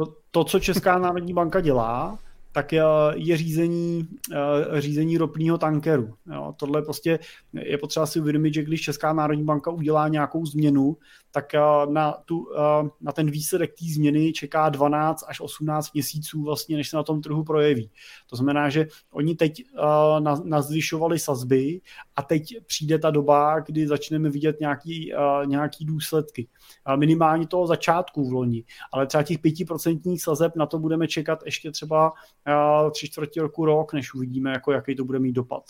[0.00, 2.18] To, to, co Česká národní banka dělá,
[2.52, 2.72] tak
[3.14, 4.08] je řízení,
[4.78, 6.14] řízení ropního tankeru.
[6.32, 7.18] Jo, tohle prostě
[7.52, 10.96] je potřeba si uvědomit, že když Česká národní banka udělá nějakou změnu,
[11.30, 11.52] tak
[11.88, 12.46] na, tu,
[13.00, 17.22] na ten výsledek té změny čeká 12 až 18 měsíců vlastně, než se na tom
[17.22, 17.90] trhu projeví.
[18.30, 19.64] To znamená, že oni teď
[20.44, 21.80] nazvyšovali sazby
[22.16, 25.12] a teď přijde ta doba, kdy začneme vidět nějaký,
[25.44, 26.48] nějaký důsledky.
[26.96, 31.70] Minimálně toho začátku v loni, ale třeba těch 5% sazeb na to budeme čekat ještě
[31.70, 32.12] třeba
[32.90, 35.62] tři čtvrtě roku, rok, než uvidíme, jako jaký to bude mít dopad.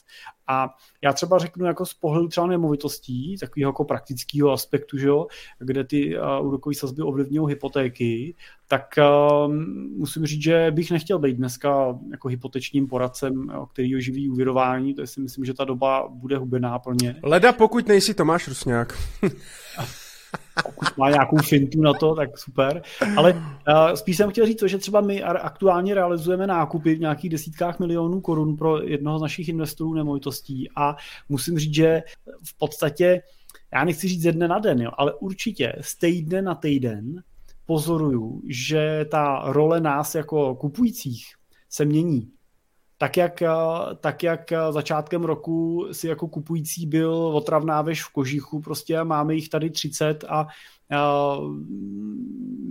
[0.46, 5.27] A já třeba řeknu jako z pohledu třeba nemovitostí, takového jako praktického aspektu, že jo,
[5.58, 8.34] kde ty uh, úrokové sazby ovlivňují hypotéky,
[8.68, 9.54] tak uh,
[9.96, 15.20] musím říct, že bych nechtěl být dneska jako hypotečním poradcem, který živí úvěrování, to si
[15.20, 17.16] myslím, že ta doba bude hubená pro ně.
[17.22, 18.98] Leda, pokud nejsi Tomáš Rusňák.
[20.62, 22.82] pokud má nějakou fintu na to, tak super.
[23.16, 27.30] Ale uh, spíš jsem chtěl říct to, že třeba my aktuálně realizujeme nákupy v nějakých
[27.30, 30.96] desítkách milionů korun pro jednoho z našich investorů nemovitostí a
[31.28, 32.02] musím říct, že
[32.44, 33.22] v podstatě,
[33.74, 37.22] já nechci říct ze dne na den, jo, ale určitě z týdne na týden
[37.66, 41.26] pozoruju, že ta role nás jako kupujících
[41.68, 42.32] se mění.
[42.98, 43.42] Tak jak,
[44.00, 49.48] tak jak začátkem roku si jako kupující byl otravná veš v kožichu, prostě máme jich
[49.48, 50.46] tady 30 a,
[50.96, 51.36] a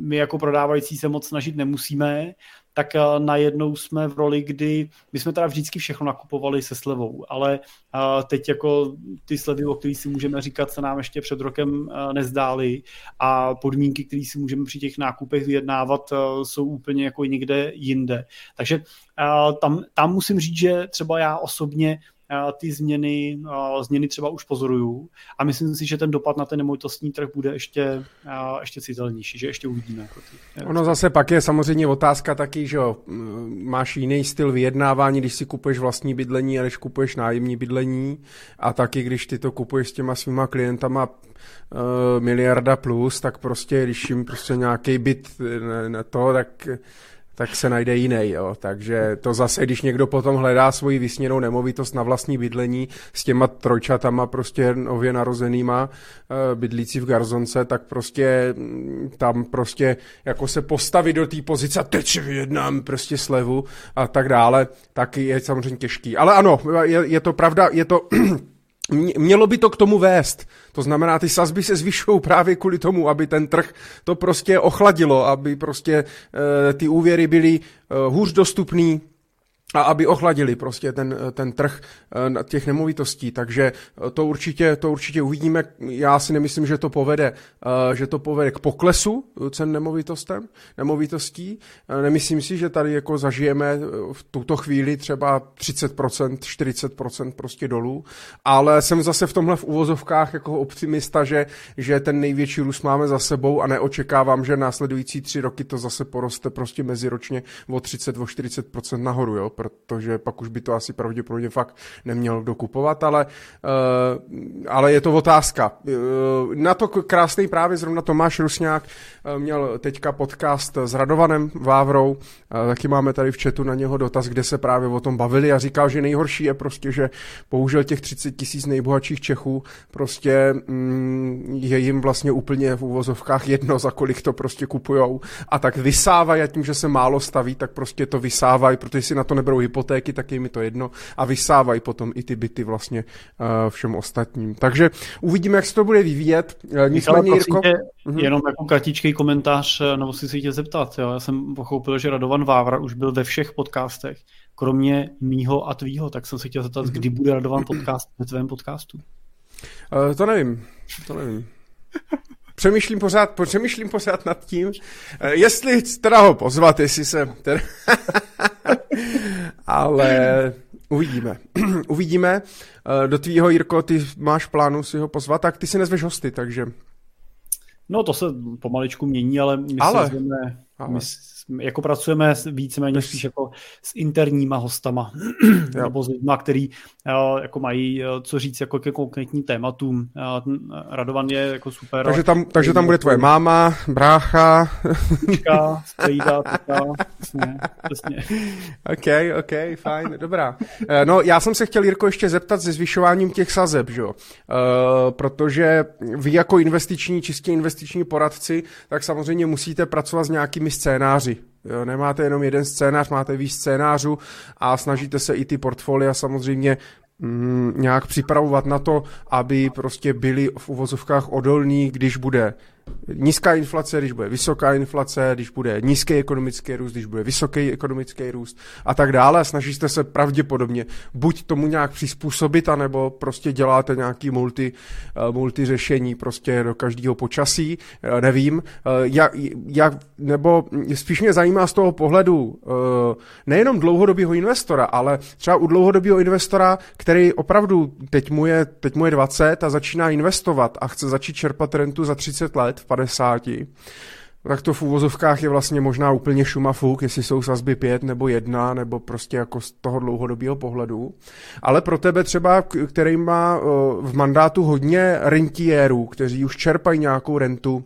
[0.01, 2.33] my jako prodávající se moc snažit nemusíme,
[2.79, 7.25] tak eh, najednou jsme v roli, kdy my jsme teda vždycky všechno nakupovali se slevou,
[7.29, 11.41] ale eh, teď jako ty slevy, o kterých si můžeme říkat, se nám ještě před
[11.41, 12.83] rokem eh, nezdály
[13.19, 16.13] a podmínky, které si můžeme při těch nákupech vyjednávat,
[16.43, 18.25] jsou úplně jako někde jinde.
[18.57, 18.83] Takže
[19.61, 21.99] tam, tam musím říct, že třeba já osobně
[22.59, 23.39] ty změny,
[23.81, 27.53] změny třeba už pozoruju a myslím si, že ten dopad na ten nemovitostní trh bude
[27.53, 28.03] ještě,
[28.59, 30.09] ještě citelnější, že ještě uvidíme.
[30.65, 32.79] Ono zase pak je samozřejmě otázka taky, že
[33.63, 38.19] máš jiný styl vyjednávání, když si kupuješ vlastní bydlení a když kupuješ nájemní bydlení
[38.59, 41.79] a taky když ty to kupuješ s těma svýma klientama uh,
[42.19, 45.29] miliarda plus, tak prostě, když jim prostě nějaký byt
[45.87, 46.67] na to, tak
[47.39, 48.29] tak se najde jiný.
[48.29, 48.55] Jo.
[48.59, 53.47] Takže to zase, když někdo potom hledá svoji vysněnou nemovitost na vlastní bydlení s těma
[53.47, 60.61] trojčatama prostě nově narozenýma eh, bydlící v Garzonce, tak prostě mm, tam prostě jako se
[60.61, 63.63] postavit do té pozice teď si vyjednám prostě slevu
[63.95, 66.17] a tak dále, tak je samozřejmě těžký.
[66.17, 68.01] Ale ano, je, je to pravda, je to
[69.17, 70.47] Mělo by to k tomu vést.
[70.71, 73.73] To znamená, ty sazby se zvyšují právě kvůli tomu, aby ten trh
[74.03, 77.59] to prostě ochladilo, aby prostě e, ty úvěry byly e,
[78.09, 79.01] hůř dostupný
[79.73, 81.81] a aby ochladili prostě ten, ten trh
[82.39, 83.31] eh, těch nemovitostí.
[83.31, 85.63] Takže eh, to určitě, to určitě uvidíme.
[85.79, 91.59] Já si nemyslím, že to povede, eh, že to povede k poklesu cen nemovitostem, nemovitostí.
[92.01, 93.79] Nemyslím si, že tady jako zažijeme
[94.13, 98.03] v tuto chvíli třeba 30%, 40% prostě dolů,
[98.45, 101.45] ale jsem zase v tomhle v uvozovkách jako optimista, že,
[101.77, 106.05] že ten největší růst máme za sebou a neočekávám, že následující tři roky to zase
[106.05, 109.49] poroste prostě meziročně o 30, o 40% nahoru, jo?
[109.59, 115.01] Protože pak už by to asi pravděpodobně fakt neměl kdo kupovat, ale, uh, ale je
[115.01, 115.71] to otázka.
[115.83, 122.17] Uh, na to krásný právě zrovna Tomáš Rusňák uh, měl teďka podcast s Radovanem Vávrou,
[122.67, 125.57] taky máme tady v chatu na něho dotaz, kde se právě o tom bavili a
[125.57, 127.09] říkal, že nejhorší je prostě, že
[127.49, 133.79] použil těch 30 tisíc nejbohatších Čechů, prostě mm, je jim vlastně úplně v úvozovkách jedno,
[133.79, 135.21] za kolik to prostě kupujou.
[135.49, 139.15] A tak vysávají a tím, že se málo staví, tak prostě to vysávají, protože si
[139.15, 142.35] na to nebyl berou hypotéky, tak je mi to jedno a vysávají potom i ty
[142.35, 144.55] byty vlastně uh, všem ostatním.
[144.55, 144.89] Takže
[145.21, 146.57] uvidíme, jak se to bude vyvíjet.
[146.63, 147.59] Uh, nicméně, Jirko...
[147.59, 147.73] Tě,
[148.05, 148.23] uh-huh.
[148.23, 150.99] Jenom jako kratičký komentář, eh, nebo si si tě zeptat.
[150.99, 151.11] Jo?
[151.11, 154.17] Já jsem pochopil, že Radovan Vávra už byl ve všech podcastech,
[154.55, 156.91] kromě mýho a tvýho, tak jsem se chtěl zeptat, uh-huh.
[156.91, 158.97] kdy bude Radovan podcast ve tvém podcastu.
[158.97, 160.63] Uh, to nevím,
[161.07, 161.47] to nevím.
[162.55, 164.71] přemýšlím pořád, přemýšlím pořád nad tím,
[165.31, 167.29] jestli teda ho pozvat, jestli se...
[167.41, 167.61] Teda...
[169.69, 170.53] Ale
[170.89, 171.39] uvidíme.
[171.87, 172.41] uvidíme.
[172.41, 176.31] Eh, do tvýho, Jirko, ty máš plánu si ho pozvat, tak ty si nezveš hosty,
[176.31, 176.65] takže...
[177.89, 178.25] No to se
[178.59, 180.07] pomaličku mění, ale my ale...
[180.07, 180.99] si vezmeme, my
[181.59, 183.51] jako pracujeme víceméně spíš jako
[183.83, 185.11] s interníma hostama,
[185.75, 186.69] nebo s lidma, který
[187.07, 190.09] eh, jako mají eh, co říct jako ke konkrétním tématům.
[190.17, 190.41] Eh,
[190.95, 192.05] Radovan je jako super.
[192.05, 194.69] Takže tam, takže tam bude tvoje máma, brácha.
[195.33, 195.83] Čka,
[197.17, 198.39] přesně, přesně.
[198.91, 200.57] OK, OK, fajn, dobrá.
[201.05, 204.07] No, já jsem se chtěl, Jirko, ještě zeptat se zvyšováním těch sazeb, že jo?
[204.07, 204.15] Uh,
[205.11, 205.85] protože
[206.17, 211.37] vy jako investiční, čistě investiční poradci, tak samozřejmě musíte pracovat s nějakými různými scénáři.
[211.65, 214.17] Jo, nemáte jenom jeden scénář, máte víc scénářů
[214.57, 216.77] a snažíte se i ty portfolia samozřejmě
[217.19, 222.53] mm, nějak připravovat na to, aby prostě byli v uvozovkách odolní, když bude
[223.13, 228.31] nízká inflace, když bude vysoká inflace, když bude nízký ekonomický růst, když bude vysoký ekonomický
[228.31, 229.45] růst a tak dále.
[229.45, 234.71] Snažíte se pravděpodobně buď tomu nějak přizpůsobit, anebo prostě děláte nějaký multi,
[235.15, 238.63] eh, multi řešení prostě do každého počasí, eh, nevím.
[238.65, 239.31] Eh, jak,
[239.67, 242.59] jak, nebo spíš mě zajímá z toho pohledu
[243.47, 249.05] nejenom dlouhodobého investora, ale třeba u dlouhodobého investora, který opravdu teď mu, je, teď mu
[249.05, 253.49] je 20 a začíná investovat a chce začít čerpat rentu za 30 let, v 50,
[254.47, 258.27] tak to v úvozovkách je vlastně možná úplně šuma fuk, jestli jsou sazby 5 nebo
[258.27, 261.13] 1, nebo prostě jako z toho dlouhodobého pohledu.
[261.61, 263.59] Ale pro tebe třeba, který má
[264.01, 267.83] v mandátu hodně rentiérů, kteří už čerpají nějakou rentu,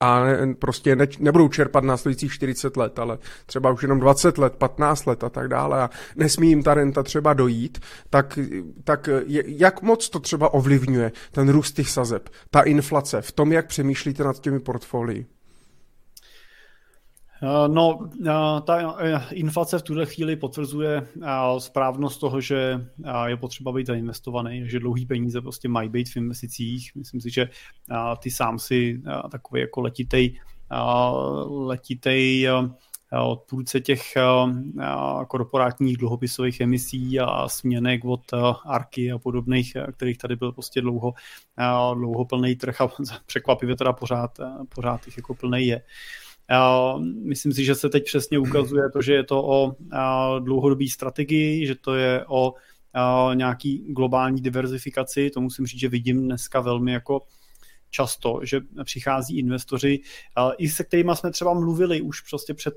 [0.00, 0.24] a
[0.58, 5.24] prostě ne, nebudou čerpat následujících 40 let, ale třeba už jenom 20 let, 15 let
[5.24, 7.78] a tak dále a nesmí jim ta renta třeba dojít,
[8.10, 8.38] tak,
[8.84, 9.08] tak
[9.46, 14.24] jak moc to třeba ovlivňuje ten růst těch sazeb, ta inflace v tom, jak přemýšlíte
[14.24, 15.26] nad těmi portfolii?
[17.42, 21.06] Eh, no, eh, ta eh, inflace v tuhle chvíli potvrzuje
[21.58, 22.86] správnost toho, že
[23.26, 26.92] je potřeba být zainvestovaný, že dlouhý peníze prostě mají být v investicích.
[26.94, 27.48] Myslím si, že
[28.18, 30.40] ty sám si takový jako letitej,
[31.48, 32.48] letitej
[33.26, 34.02] odpůrce těch
[35.28, 38.20] korporátních dluhopisových emisí a směnek od
[38.66, 41.14] Arky a podobných, kterých tady byl prostě dlouho,
[41.94, 42.88] dlouho plný trh a
[43.26, 44.38] překvapivě teda pořád,
[44.74, 45.82] pořád jich jako plný je.
[47.24, 49.76] Myslím si, že se teď přesně ukazuje to, že je to o
[50.38, 52.54] dlouhodobé strategii, že to je o
[53.34, 55.30] nějaký globální diverzifikaci.
[55.30, 57.22] To musím říct, že vidím dneska velmi jako
[57.92, 60.00] často, že přichází investoři,
[60.58, 62.74] i se kterými jsme třeba mluvili už prostě před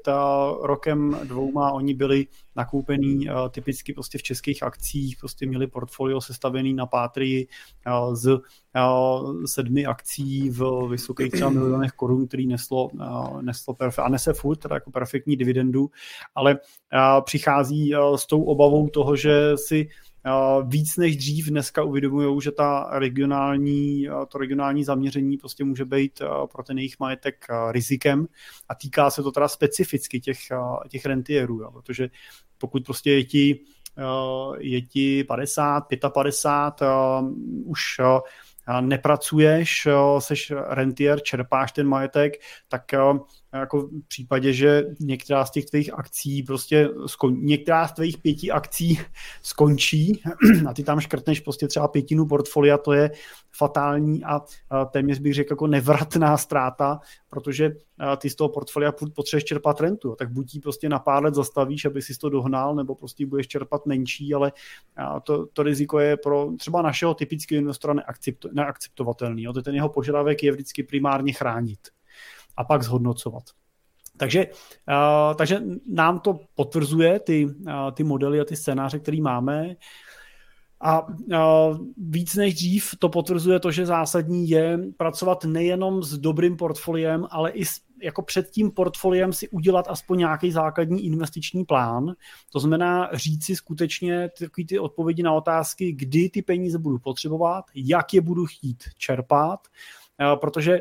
[0.61, 6.85] rokem dvouma, oni byli nakoupení typicky prostě v českých akcích, prostě měli portfolio sestavený na
[6.85, 7.47] pátrii
[8.13, 8.41] z
[9.45, 12.89] sedmi akcí v vysokých třeba milionech korun, který neslo,
[13.41, 15.89] neslo perfe- a nese furt, teda jako perfektní dividendu,
[16.35, 16.59] ale
[17.25, 19.87] přichází s tou obavou toho, že si
[20.67, 26.63] víc než dřív dneska uvědomují, že ta regionální, to regionální zaměření prostě může být pro
[26.63, 28.27] ten jejich majetek rizikem.
[28.69, 30.39] A týká se to teda specificky těch,
[30.89, 32.09] těch rentierů, jo, protože
[32.57, 33.59] pokud prostě je ti,
[34.57, 35.83] je ti 50,
[36.13, 36.87] 55,
[37.65, 37.81] už
[38.81, 39.87] nepracuješ,
[40.19, 42.33] seš rentier, čerpáš ten majetek,
[42.67, 42.91] tak
[43.53, 48.51] jako v případě, že některá z těch tvých akcí prostě skon, některá z tvých pěti
[48.51, 48.99] akcí
[49.41, 50.21] skončí
[50.69, 53.11] a ty tam škrtneš prostě třeba pětinu portfolia, to je
[53.57, 54.41] fatální a,
[54.91, 57.71] téměř bych řekl jako nevratná ztráta, protože
[58.17, 61.85] ty z toho portfolia potřebuješ čerpat rentu, tak buď ji prostě na pár let zastavíš,
[61.85, 64.51] aby si to dohnal, nebo prostě budeš čerpat menší, ale
[65.23, 69.43] to, to riziko je pro třeba našeho typického investora neakcepto, neakceptovatelný.
[69.43, 69.53] Jo.
[69.53, 71.79] Ten jeho požadavek je vždycky primárně chránit
[72.57, 73.43] a pak zhodnocovat.
[74.17, 79.75] Takže, uh, takže nám to potvrzuje ty, uh, ty modely a ty scénáře, které máme.
[80.81, 86.57] A uh, víc než dřív to potvrzuje to, že zásadní je pracovat nejenom s dobrým
[86.57, 92.15] portfoliem, ale i s, jako před tím portfoliem si udělat aspoň nějaký základní investiční plán.
[92.51, 97.65] To znamená říct si skutečně ty, ty odpovědi na otázky, kdy ty peníze budu potřebovat,
[97.75, 99.59] jak je budu chtít čerpat,
[100.35, 100.79] protože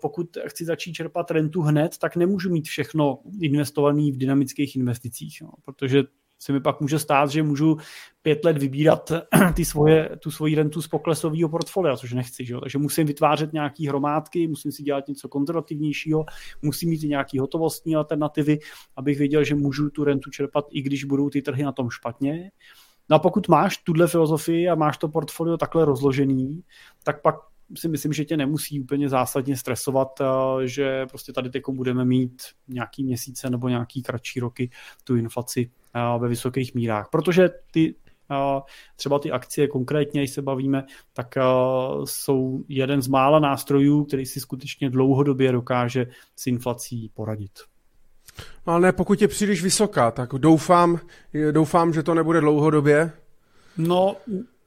[0.00, 5.50] pokud chci začít čerpat rentu hned, tak nemůžu mít všechno investované v dynamických investicích, no,
[5.64, 6.04] protože
[6.38, 7.76] se mi pak může stát, že můžu
[8.22, 9.12] pět let vybírat
[9.54, 12.44] ty svoje, tu svoji rentu z poklesového portfolia, což nechci.
[12.44, 12.54] Že?
[12.60, 16.24] Takže musím vytvářet nějaké hromádky, musím si dělat něco konzervativnějšího,
[16.62, 18.58] musím mít nějaké hotovostní alternativy,
[18.96, 22.50] abych věděl, že můžu tu rentu čerpat, i když budou ty trhy na tom špatně.
[23.10, 26.60] No a pokud máš tuhle filozofii a máš to portfolio takhle rozložený,
[27.04, 27.34] tak pak
[27.76, 30.24] si myslím, že tě nemusí úplně zásadně stresovat, eh,
[30.68, 34.70] že prostě tady teď budeme mít nějaký měsíce nebo nějaký kratší roky
[35.04, 37.08] tu inflaci eh, ve vysokých mírách.
[37.12, 37.94] Protože ty
[38.30, 38.60] eh,
[38.96, 41.34] třeba ty akcie konkrétně, když se bavíme, tak
[42.04, 47.52] jsou jeden z mála nástrojů, který si skutečně dlouhodobě dokáže s inflací poradit.
[48.66, 51.00] No ale ne, pokud je příliš vysoká, tak doufám,
[51.50, 53.12] doufám, že to nebude dlouhodobě.
[53.76, 54.16] No,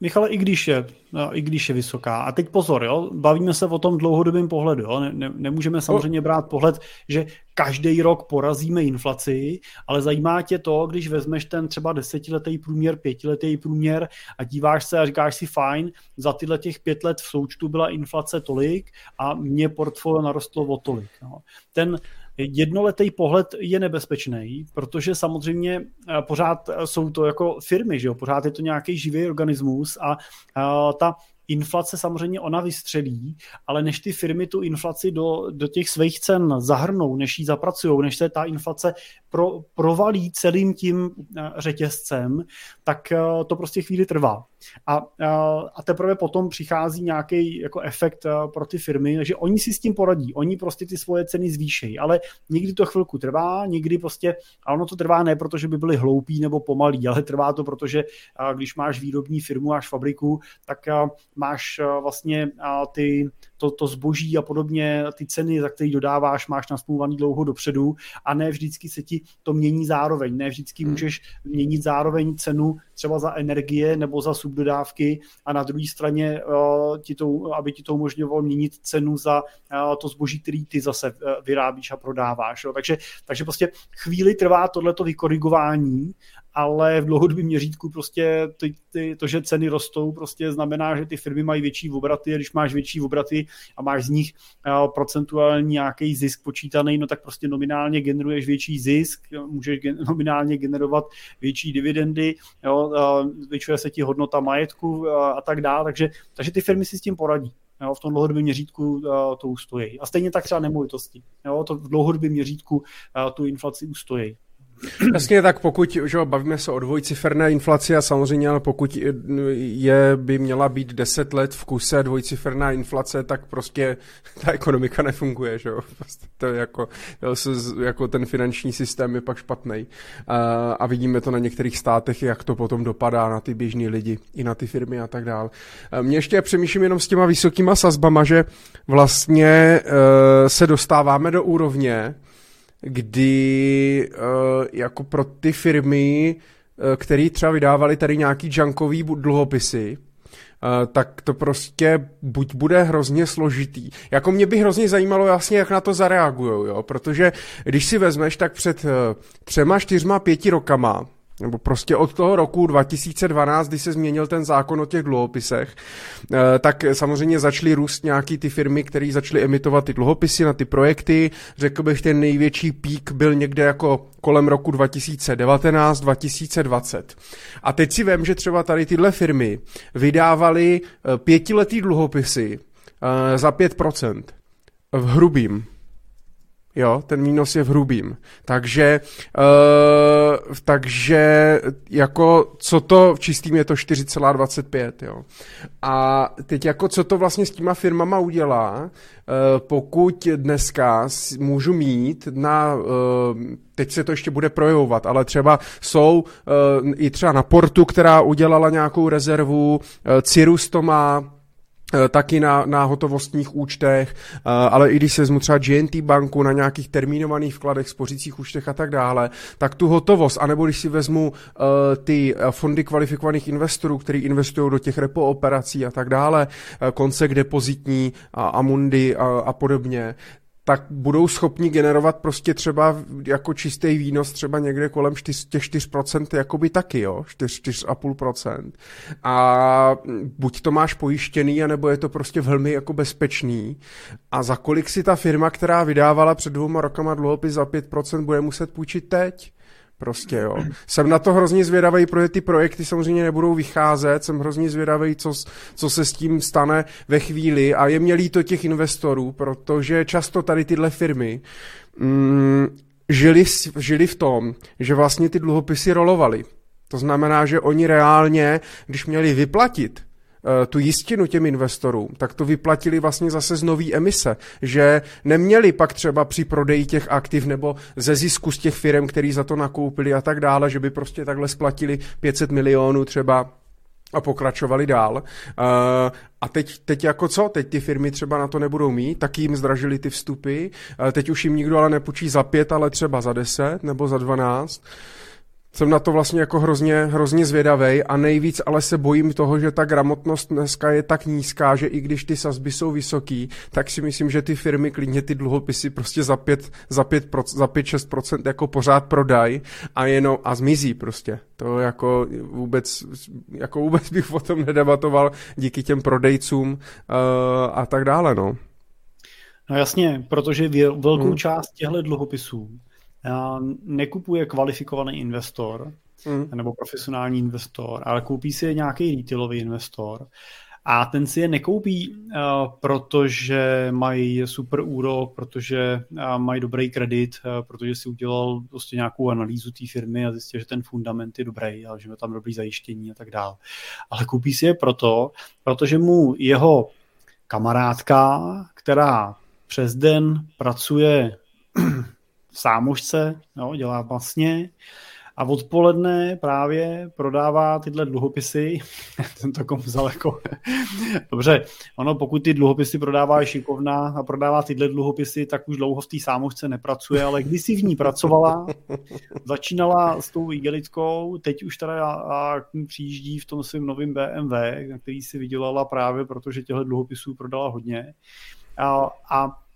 [0.00, 2.22] Michale, i když je, no, i když je vysoká.
[2.22, 4.82] A teď pozor, jo, bavíme se o tom dlouhodobém pohledu.
[4.82, 5.00] Jo.
[5.00, 10.86] Ne, ne, nemůžeme samozřejmě brát pohled, že každý rok porazíme inflaci, ale zajímá tě to,
[10.86, 14.08] když vezmeš ten třeba desetiletý průměr, pětiletý průměr
[14.38, 17.88] a díváš se a říkáš si fajn, za tyhle těch pět let v součtu byla
[17.88, 21.10] inflace tolik a mě portfolio narostlo o tolik.
[21.22, 21.38] Jo.
[21.72, 21.98] Ten
[22.38, 25.80] jednoletý pohled je nebezpečný, protože samozřejmě
[26.20, 28.14] pořád jsou to jako firmy, že jo?
[28.14, 30.16] pořád je to nějaký živý organismus a,
[30.54, 31.14] a ta
[31.48, 33.36] inflace samozřejmě ona vystřelí,
[33.66, 38.02] ale než ty firmy tu inflaci do, do těch svých cen zahrnou, než ji zapracují,
[38.02, 38.94] než se ta inflace
[39.28, 42.44] pro, provalí celým tím eh, řetězcem,
[42.84, 44.44] tak eh, to prostě chvíli trvá.
[44.86, 45.26] A, eh,
[45.74, 49.94] a teprve potom přichází nějaký jako efekt pro ty firmy, že oni si s tím
[49.94, 54.36] poradí, oni prostě ty svoje ceny zvýšejí, ale někdy to chvilku trvá, někdy prostě,
[54.66, 57.64] a ono to trvá ne proto, že by byli hloupí nebo pomalí, ale trvá to,
[57.64, 58.04] protože
[58.54, 60.78] když máš výrobní firmu, máš fabriku, tak
[61.36, 62.50] máš vlastně
[62.92, 67.94] ty, to, to zboží a podobně, ty ceny, za které dodáváš, máš nasmluvaný dlouho dopředu
[68.24, 70.36] a ne vždycky se ti to mění zároveň.
[70.36, 70.92] Ne vždycky hmm.
[70.92, 76.98] můžeš měnit zároveň cenu třeba za energie nebo za subdodávky a na druhé straně, uh,
[76.98, 81.12] ti to, aby ti to umožňovalo měnit cenu za uh, to zboží, který ty zase
[81.12, 82.64] uh, vyrábíš a prodáváš.
[82.64, 82.72] Jo.
[82.72, 86.14] Takže, takže prostě chvíli trvá tohleto vykorigování
[86.54, 91.16] ale v dlouhodobém měřítku prostě ty, ty, to, že ceny rostou, prostě znamená, že ty
[91.16, 93.46] firmy mají větší obraty a když máš větší obraty
[93.76, 94.32] a máš z nich
[94.66, 100.58] uh, procentuální nějaký zisk počítaný, no tak prostě nominálně generuješ větší zisk, můžeš gen, nominálně
[100.58, 101.04] generovat
[101.40, 102.34] větší dividendy,
[102.64, 102.92] jo,
[103.76, 107.16] se ti hodnota majetku uh, a tak dále, takže, takže ty firmy si s tím
[107.16, 107.52] poradí.
[107.80, 109.00] Jo, v tom dlouhodobém měřítku uh,
[109.40, 110.00] to ustojí.
[110.00, 111.22] A stejně tak třeba nemovitosti.
[111.44, 112.82] Jo, to v dlouhodobém měřítku
[113.34, 114.36] tu inflaci ustojí.
[115.14, 120.38] Jasně, tak pokud, že bavíme se o dvojciferné inflaci a samozřejmě, ale pokud je, by
[120.38, 123.96] měla být 10 let v kuse dvojciferná inflace, tak prostě
[124.44, 125.80] ta ekonomika nefunguje, že jo.
[125.98, 126.88] Prostě to je jako,
[127.82, 129.86] jako ten finanční systém je pak špatný.
[130.78, 134.44] A, vidíme to na některých státech, jak to potom dopadá na ty běžní lidi, i
[134.44, 135.50] na ty firmy a tak dál.
[136.02, 138.44] Mě ještě přemýšlím jenom s těma vysokýma sazbama, že
[138.86, 139.90] vlastně uh,
[140.46, 142.14] se dostáváme do úrovně,
[142.80, 146.36] kdy uh, jako pro ty firmy,
[146.76, 149.98] uh, které třeba vydávali tady nějaký junkový dluhopisy,
[150.80, 153.90] Uh, tak to prostě buď bude hrozně složitý.
[154.10, 157.32] Jako mě by hrozně zajímalo jasně, jak na to zareagujou, jo, protože
[157.64, 158.90] když si vezmeš, tak před uh,
[159.44, 161.06] třema, čtyřma, pěti rokama
[161.40, 165.74] nebo prostě od toho roku 2012, kdy se změnil ten zákon o těch dluhopisech,
[166.32, 170.64] eh, tak samozřejmě začaly růst nějaký ty firmy, které začaly emitovat ty dluhopisy na ty
[170.64, 171.30] projekty.
[171.58, 177.02] Řekl bych, ten největší pík byl někde jako kolem roku 2019-2020.
[177.62, 179.58] A teď si vím, že třeba tady tyhle firmy
[179.94, 180.84] vydávaly eh,
[181.18, 182.58] pětiletý dluhopisy
[183.34, 184.22] eh, za 5%
[184.92, 185.64] v hrubým.
[186.78, 188.16] Jo, ten výnos je v hrubým.
[188.44, 189.00] Takže,
[189.38, 191.60] uh, takže
[191.90, 195.22] jako co to v čistým je to 4,25, jo.
[195.82, 198.90] A teď jako co to vlastně s těma firmama udělá, uh,
[199.58, 201.08] pokud dneska
[201.38, 202.84] můžu mít na, uh,
[203.74, 206.24] teď se to ještě bude projevovat, ale třeba jsou
[206.82, 211.37] uh, i třeba na Portu, která udělala nějakou rezervu, uh, Cirrus to má,
[212.08, 216.52] taky na, na hotovostních účtech, eh, ale i když se vezmu třeba GNT banku na
[216.52, 221.30] nějakých termínovaných vkladech, spořících účtech a tak dále, tak tu hotovost, anebo když si vezmu
[221.30, 221.66] uh,
[222.04, 226.46] ty fondy kvalifikovaných investorů, který investují do těch repo operací a tak dále,
[226.94, 230.14] koncek depozitní a Amundi a, a podobně,
[230.68, 232.96] tak budou schopni generovat prostě třeba
[233.26, 238.72] jako čistý výnos třeba někde kolem 4, těch 4% jakoby taky, jo, 4, 4,5%.
[239.22, 239.96] A
[240.38, 243.76] buď to máš pojištěný, anebo je to prostě velmi jako bezpečný.
[244.32, 248.40] A za kolik si ta firma, která vydávala před dvouma rokama dluhopis za 5%, bude
[248.40, 249.52] muset půjčit teď?
[249.98, 250.56] Prostě jo.
[250.86, 255.32] Jsem na to hrozně zvědavý, protože ty projekty samozřejmě nebudou vycházet, jsem hrozně zvědavý, co,
[255.74, 260.42] co se s tím stane ve chvíli a je mě líto těch investorů, protože často
[260.42, 261.40] tady tyhle firmy
[261.98, 262.76] mm,
[263.08, 263.44] žili,
[263.76, 266.44] žili v tom, že vlastně ty dluhopisy rolovaly.
[266.88, 270.07] To znamená, že oni reálně, když měli vyplatit
[270.68, 275.92] tu jistinu těm investorům, tak to vyplatili vlastně zase z nový emise, že neměli pak
[275.92, 280.14] třeba při prodeji těch aktiv nebo ze zisku z těch firm, který za to nakoupili
[280.14, 283.50] a tak dále, že by prostě takhle splatili 500 milionů třeba
[284.12, 285.14] a pokračovali dál.
[285.14, 285.22] Uh,
[286.40, 287.48] a teď, teď jako co?
[287.48, 290.66] Teď ty firmy třeba na to nebudou mít, tak jim zdražili ty vstupy.
[290.66, 294.18] Uh, teď už jim nikdo ale nepůjčí za pět, ale třeba za deset nebo za
[294.18, 294.82] dvanáct
[295.78, 299.70] jsem na to vlastně jako hrozně, hrozně zvědavej a nejvíc ale se bojím toho, že
[299.70, 304.02] ta gramotnost dneska je tak nízká, že i když ty sazby jsou vysoký, tak si
[304.02, 308.42] myslím, že ty firmy klidně ty dluhopisy prostě za 5, za 5, za 5 6%
[308.46, 309.60] jako pořád prodají
[309.94, 311.40] a jenom a zmizí prostě.
[311.56, 313.04] To jako vůbec,
[313.50, 316.78] jako vůbec bych o tom nedebatoval díky těm prodejcům uh,
[317.72, 318.56] a tak dále, no.
[319.70, 321.36] No jasně, protože velkou hmm.
[321.36, 322.68] část těchto dluhopisů
[323.84, 325.92] nekupuje kvalifikovaný investor
[326.26, 326.50] hmm.
[326.54, 330.28] nebo profesionální investor, ale koupí si je nějaký retailový investor
[330.90, 337.30] a ten si je nekoupí, uh, protože mají super úrok, protože uh, mají dobrý kredit,
[337.44, 341.44] uh, protože si udělal prostě nějakou analýzu té firmy a zjistil, že ten fundament je
[341.44, 343.54] dobrý a že má tam dobrý zajištění a tak dále.
[344.10, 345.32] Ale koupí si je proto,
[345.64, 346.88] protože mu jeho
[347.46, 348.40] kamarádka,
[348.74, 351.36] která přes den pracuje
[352.58, 354.70] sámošce, jo, dělá vlastně,
[355.38, 358.78] a odpoledne právě prodává tyhle dluhopisy.
[359.40, 360.40] Tento kom vzal jako...
[361.30, 361.64] Dobře,
[361.96, 366.16] ono pokud ty dluhopisy prodává šikovná a prodává tyhle dluhopisy, tak už dlouho v té
[366.20, 368.66] sámošce nepracuje, ale když si v ní pracovala,
[369.44, 374.14] začínala s tou igelitkou, teď už teda a k ní přijíždí v tom svém novém
[374.14, 374.52] BMW,
[374.90, 378.14] na který si vydělala právě, protože těchto dluhopisů prodala hodně.
[378.78, 379.67] A, a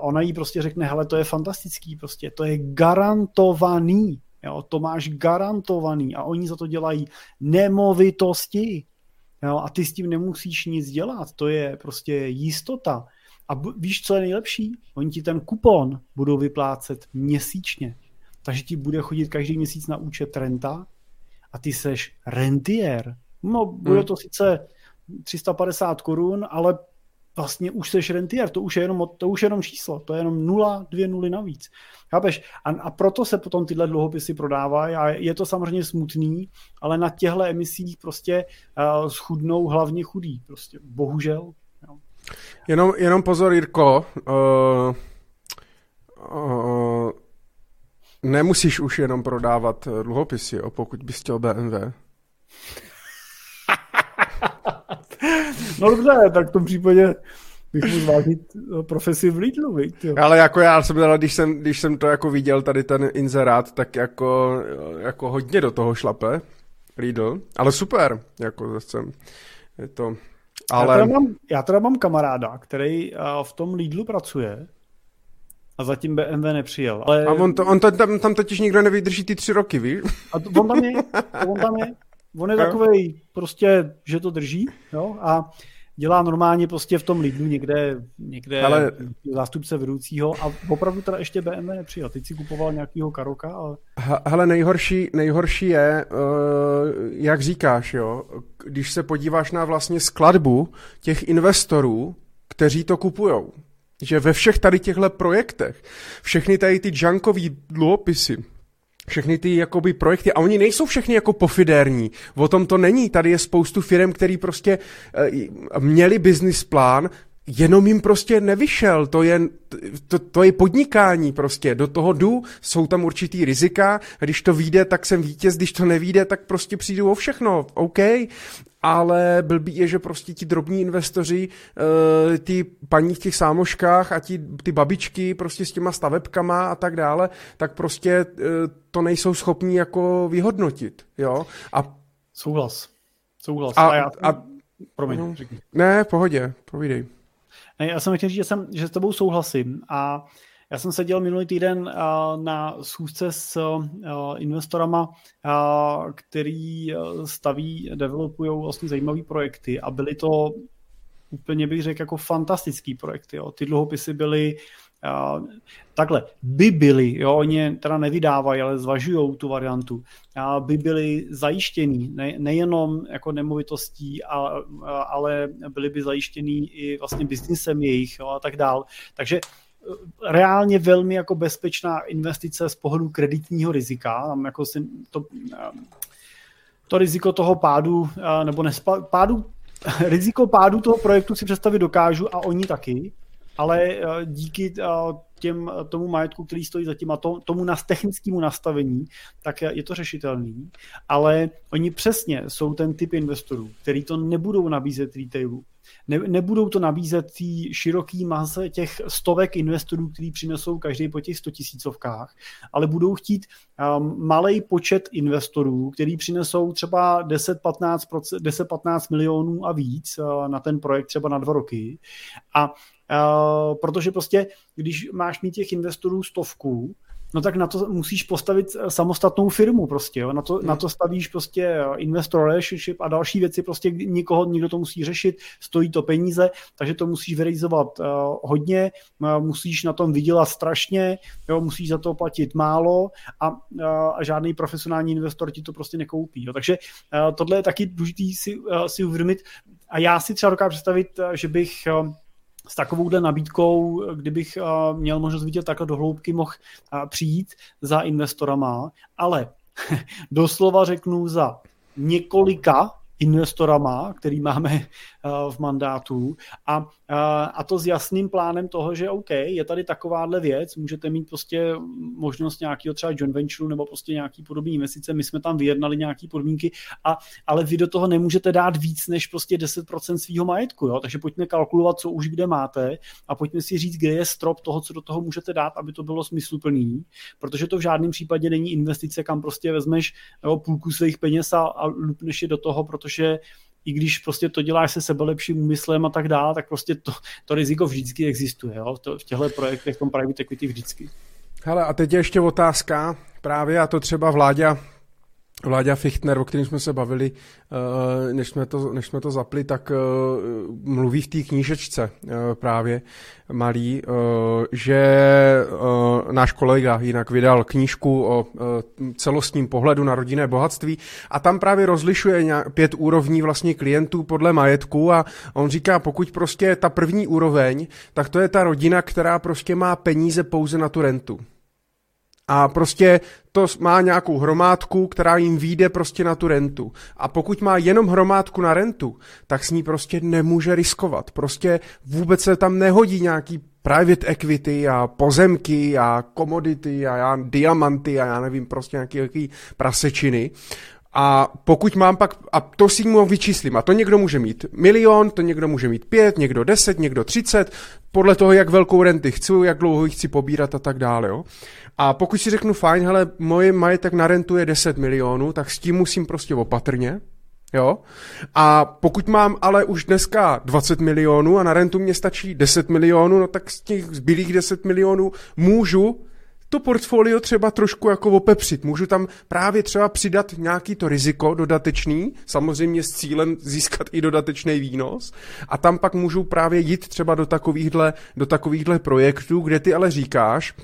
[0.00, 5.08] ona jí prostě řekne, hele, to je fantastický, prostě, to je garantovaný, Jo, to máš
[5.08, 7.04] garantovaný a oni za to dělají
[7.40, 8.86] nemovitosti.
[9.42, 13.06] Jo, a ty s tím nemusíš nic dělat, to je prostě jistota.
[13.48, 14.72] A víš, co je nejlepší?
[14.94, 17.96] Oni ti ten kupon budou vyplácet měsíčně.
[18.42, 20.86] Takže ti bude chodit každý měsíc na účet renta
[21.52, 23.16] a ty seš rentier.
[23.42, 24.06] No, bude hmm.
[24.06, 24.68] to sice
[25.22, 26.78] 350 korun, ale
[27.38, 30.20] vlastně už seš rentier, to už je jenom, to už je jenom číslo, to je
[30.20, 31.70] jenom nula, dvě nuly navíc.
[32.10, 32.42] Chápeš?
[32.64, 36.50] A, a proto se potom tyhle dluhopisy prodávají a je to samozřejmě smutný,
[36.82, 41.52] ale na těchto emisích prostě uh, schudnou hlavně chudí, prostě bohužel.
[41.88, 41.96] Jo.
[42.68, 44.96] Jenom, jenom pozor, Jirko, uh,
[46.34, 47.10] uh,
[48.22, 51.74] nemusíš už jenom prodávat dluhopisy, jo, pokud bys chtěl BMW.
[55.80, 57.14] No dobře, tak v tom případě
[57.72, 60.14] bych mu zvážit eh, profesi v Lidlu, viď, jo.
[60.18, 63.72] Ale jako já jsem teda, když jsem, když jsem to jako viděl, tady ten inzerát,
[63.72, 64.60] tak jako,
[64.98, 66.40] jako hodně do toho šlape
[66.98, 68.98] Lidl, ale super, jako zase
[69.78, 70.16] je to,
[70.70, 70.98] ale...
[70.98, 74.66] Já teda mám, já teda mám kamaráda, který eh, v tom Lidlu pracuje
[75.78, 77.04] a zatím BMW nepřijel.
[77.06, 77.24] Ale...
[77.26, 80.00] A on, to, on to, tam, tam totiž nikdo nevydrží ty tři roky, víš?
[80.32, 80.92] A to, on tam je,
[81.46, 81.86] on tam je,
[82.36, 85.50] On je takový prostě, že to drží jo, a
[85.98, 88.92] dělá normálně prostě v tom Lidlu někde, někde Ale...
[89.34, 92.08] zástupce vedoucího a opravdu teda ještě BMW nepřijel.
[92.08, 93.52] Teď si kupoval nějakýho karoka.
[93.52, 93.76] Ale...
[94.26, 96.18] Hele, nejhorší, nejhorší je, uh,
[97.10, 98.24] jak říkáš, jo,
[98.64, 100.68] když se podíváš na vlastně skladbu
[101.00, 102.14] těch investorů,
[102.48, 103.52] kteří to kupujou.
[104.02, 105.82] Že ve všech tady těchto projektech,
[106.22, 108.44] všechny tady ty junkový dluhopisy,
[109.08, 113.30] všechny ty jakoby projekty, a oni nejsou všechny jako pofidérní, o tom to není, tady
[113.30, 114.78] je spoustu firm, který prostě
[115.76, 117.10] uh, měli business plán,
[117.56, 119.40] jenom jim prostě nevyšel, to je,
[120.08, 124.84] to, to je podnikání prostě, do toho jdu, jsou tam určitý rizika, když to vyjde,
[124.84, 127.98] tak jsem vítěz, když to nevíde, tak prostě přijdu o všechno, OK,
[128.82, 131.48] ale blbý je, že prostě ti drobní investoři,
[132.34, 136.74] eh, ty paní v těch sámoškách a ti, ty babičky prostě s těma stavebkama a
[136.74, 138.44] tak dále, tak prostě eh,
[138.90, 141.46] to nejsou schopní jako vyhodnotit, jo.
[141.72, 141.94] A
[142.32, 142.88] Souhlas.
[143.42, 143.76] Souhlas.
[143.76, 144.10] A, a, já...
[144.22, 144.42] a
[144.96, 145.34] Promiň, no,
[145.72, 147.06] Ne, v pohodě, povídej.
[147.78, 150.24] Ne, já jsem chtěl říct, že, jsem, že s tebou souhlasím a
[150.70, 151.92] já jsem seděl minulý týden
[152.42, 153.78] na schůzce s
[154.38, 155.08] investorama,
[156.14, 156.86] který
[157.24, 160.50] staví, developují vlastně zajímavé projekty a byly to
[161.30, 163.36] úplně bych řekl jako fantastický projekty.
[163.36, 163.52] Jo.
[163.52, 164.56] Ty dluhopisy byly
[165.94, 170.02] Takhle, by byly, jo, oni teda nevydávají, ale zvažují tu variantu,
[170.60, 174.36] by byly zajištěný ne, nejenom jako nemovitostí, a,
[174.84, 178.84] a, ale byly by zajištěný i vlastně biznisem jejich jo, a tak dál.
[179.14, 179.40] Takže
[180.28, 184.26] reálně velmi jako bezpečná investice z pohledu kreditního rizika.
[184.26, 185.24] Tam jako si to,
[186.88, 188.08] to riziko toho pádu,
[188.44, 189.44] nebo nespa, pádu,
[190.00, 193.12] riziko pádu toho projektu si představit dokážu a oni taky,
[193.58, 194.74] ale díky
[195.38, 199.04] těm, tomu majetku, který stojí za tím a to, tomu nas, technickému nastavení,
[199.42, 200.70] tak je to řešitelný,
[201.08, 205.64] ale oni přesně jsou ten typ investorů, který to nebudou nabízet retailu,
[206.08, 211.38] ne, nebudou to nabízet tý široký mase těch stovek investorů, který přinesou každý po těch
[211.38, 212.34] 100 tisícovkách,
[212.72, 213.46] ale budou chtít
[213.98, 217.98] um, malý počet investorů, který přinesou třeba 10-15,
[218.42, 221.98] 10-15 milionů a víc uh, na ten projekt třeba na dva roky.
[222.54, 222.74] A
[223.10, 226.94] Uh, protože prostě, když máš mít těch investorů stovku,
[227.34, 230.32] no tak na to musíš postavit eh, samostatnou firmu prostě, jo?
[230.32, 230.66] Na, to, hmm.
[230.66, 235.04] na to stavíš prostě eh, investor relationship a další věci, prostě nikoho, někdo to musí
[235.04, 238.06] řešit, stojí to peníze, takže to musíš vyrealizovat uh,
[238.42, 241.60] hodně, uh, musíš na tom vydělat strašně, jo?
[241.60, 243.58] musíš za to platit málo a, uh,
[244.16, 246.44] a žádný profesionální investor ti to prostě nekoupí.
[246.44, 246.52] Jo?
[246.52, 249.38] Takže uh, tohle je taky důležité si, uh, si uvědomit
[249.88, 252.12] a já si třeba dokážu představit, že bych uh,
[252.68, 254.58] s takovouhle nabídkou, kdybych
[254.92, 256.52] měl možnost vidět takhle do hloubky, mohl
[257.08, 259.48] přijít za investorama, ale
[260.30, 261.60] doslova řeknu za
[261.96, 264.86] několika investorama, který máme eh,
[265.50, 266.36] v mandátu.
[266.66, 267.14] A, eh,
[267.54, 271.74] a to s jasným plánem toho, že OK, je tady takováhle věc, můžete mít prostě
[272.16, 276.28] možnost nějakého třeba joint venture nebo prostě nějaký podobný investice, my jsme tam vyjednali nějaký
[276.28, 276.70] podmínky,
[277.04, 281.00] a, ale vy do toho nemůžete dát víc než prostě 10% svého majetku, jo?
[281.00, 282.98] takže pojďme kalkulovat, co už kde máte
[283.28, 286.02] a pojďme si říct, kde je strop toho, co do toho můžete dát, aby to
[286.02, 287.04] bylo smysluplný,
[287.38, 290.14] protože to v žádném případě není investice, kam prostě vezmeš
[290.44, 293.38] jo, půlku svých peněz a, a lupneš je do toho, protože
[293.88, 297.12] i když prostě to děláš se sebelepším úmyslem a tak dále, tak prostě to,
[297.44, 298.76] to riziko vždycky existuje.
[298.76, 298.96] Jo?
[299.00, 301.10] To, v těchto projektech, v tom private equity vždycky.
[301.64, 304.78] Hele, a teď je ještě otázka, právě a to třeba vláďa
[305.64, 309.64] Vláďa Fichtner, o kterém jsme se bavili, eh, než jsme to, než jsme to zapli,
[309.64, 309.94] tak eh,
[310.82, 313.02] mluví v té knížečce eh, právě
[313.52, 314.02] malý,
[314.72, 315.00] že
[316.30, 318.46] náš kolega jinak vydal knížku o
[319.16, 320.98] celostním pohledu na rodinné bohatství
[321.30, 326.76] a tam právě rozlišuje pět úrovní vlastně klientů podle majetku a on říká, pokud prostě
[326.76, 331.02] ta první úroveň, tak to je ta rodina, která prostě má peníze pouze na tu
[331.02, 331.40] rentu
[332.48, 333.20] a prostě
[333.52, 336.92] to má nějakou hromádku, která jim vyjde prostě na tu rentu.
[337.16, 341.30] A pokud má jenom hromádku na rentu, tak s ní prostě nemůže riskovat.
[341.30, 348.20] Prostě vůbec se tam nehodí nějaký private equity a pozemky a komodity a já, diamanty
[348.20, 350.50] a já nevím, prostě nějaký prasečiny.
[351.12, 355.30] A pokud mám pak, a to si mu vyčíslím, a to někdo může mít milion,
[355.30, 357.72] to někdo může mít pět, někdo deset, někdo třicet,
[358.12, 361.28] podle toho, jak velkou renty chci, jak dlouho ji chci pobírat a tak dále.
[361.28, 361.44] Jo.
[361.98, 365.78] A pokud si řeknu, fajn, hele, moje majetek na rentu je 10 milionů, tak s
[365.78, 367.20] tím musím prostě opatrně,
[367.74, 367.98] Jo?
[368.54, 373.38] A pokud mám ale už dneska 20 milionů a na rentu mě stačí 10 milionů,
[373.38, 376.24] no tak z těch zbylých 10 milionů můžu
[376.68, 378.84] to portfolio třeba trošku jako opepřit.
[378.84, 384.80] Můžu tam právě třeba přidat nějaký to riziko dodatečný, samozřejmě s cílem získat i dodatečný
[384.80, 385.32] výnos
[385.68, 390.10] a tam pak můžu právě jít třeba do takovýchhle, do takovýchhle projektů, kde ty ale
[390.10, 390.74] říkáš,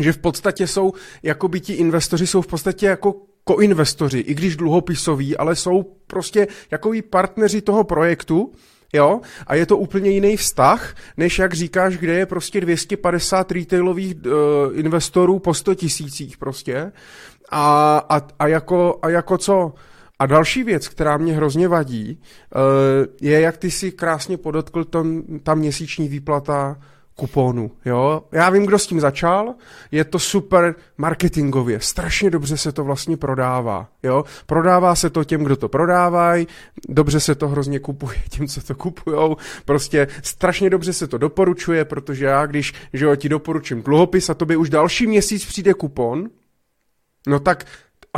[0.00, 3.14] že v podstatě jsou, jako by ti investoři jsou v podstatě jako
[3.44, 8.52] koinvestoři, i když dluhopisoví, ale jsou prostě jako partneři toho projektu,
[8.92, 9.20] Jo?
[9.46, 14.32] A je to úplně jiný vztah, než jak říkáš, kde je prostě 250 retailových uh,
[14.72, 16.92] investorů po 100 tisících prostě.
[17.50, 19.74] A, a, a, jako, a jako co?
[20.18, 22.20] A další věc, která mě hrozně vadí,
[22.54, 22.60] uh,
[23.20, 26.76] je, jak ty si krásně podotkl tom, ta měsíční výplata
[27.18, 28.22] kuponu, jo.
[28.32, 29.54] Já vím, kdo s tím začal,
[29.90, 34.24] je to super marketingově, strašně dobře se to vlastně prodává, jo.
[34.46, 36.46] Prodává se to těm, kdo to prodávají,
[36.88, 41.84] dobře se to hrozně kupuje těm, co to kupujou, prostě strašně dobře se to doporučuje,
[41.84, 46.28] protože já, když, že jo, ti doporučím dluhopis a tobě už další měsíc přijde kupon,
[47.26, 47.66] no tak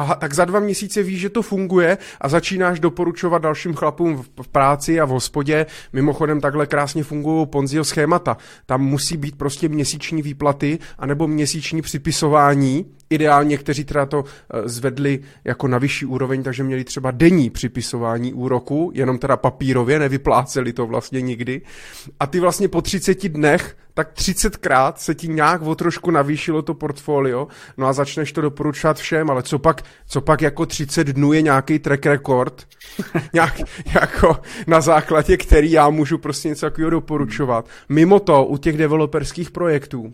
[0.01, 4.49] Aha, tak za dva měsíce víš, že to funguje a začínáš doporučovat dalším chlapům v,
[4.49, 5.67] práci a v hospodě.
[5.93, 8.37] Mimochodem takhle krásně fungují Ponziho schémata.
[8.67, 12.87] Tam musí být prostě měsíční výplaty anebo měsíční připisování.
[13.11, 18.33] Ideálně, kteří teda to eh, zvedli jako na vyšší úroveň, takže měli třeba denní připisování
[18.33, 21.63] úroku, jenom teda papírově, nevypláceli to vlastně nikdy.
[22.21, 26.75] A ty vlastně po 30 dnech tak 30krát se ti nějak o trošku navýšilo to
[26.75, 31.33] portfolio, no a začneš to doporučovat všem, ale co pak, co pak jako 30 dnů
[31.33, 32.67] je nějaký track record,
[33.33, 33.61] nějak,
[33.95, 34.37] jako
[34.67, 37.69] na základě který já můžu prostě něco takového doporučovat.
[37.89, 40.13] Mimo to, u těch developerských projektů,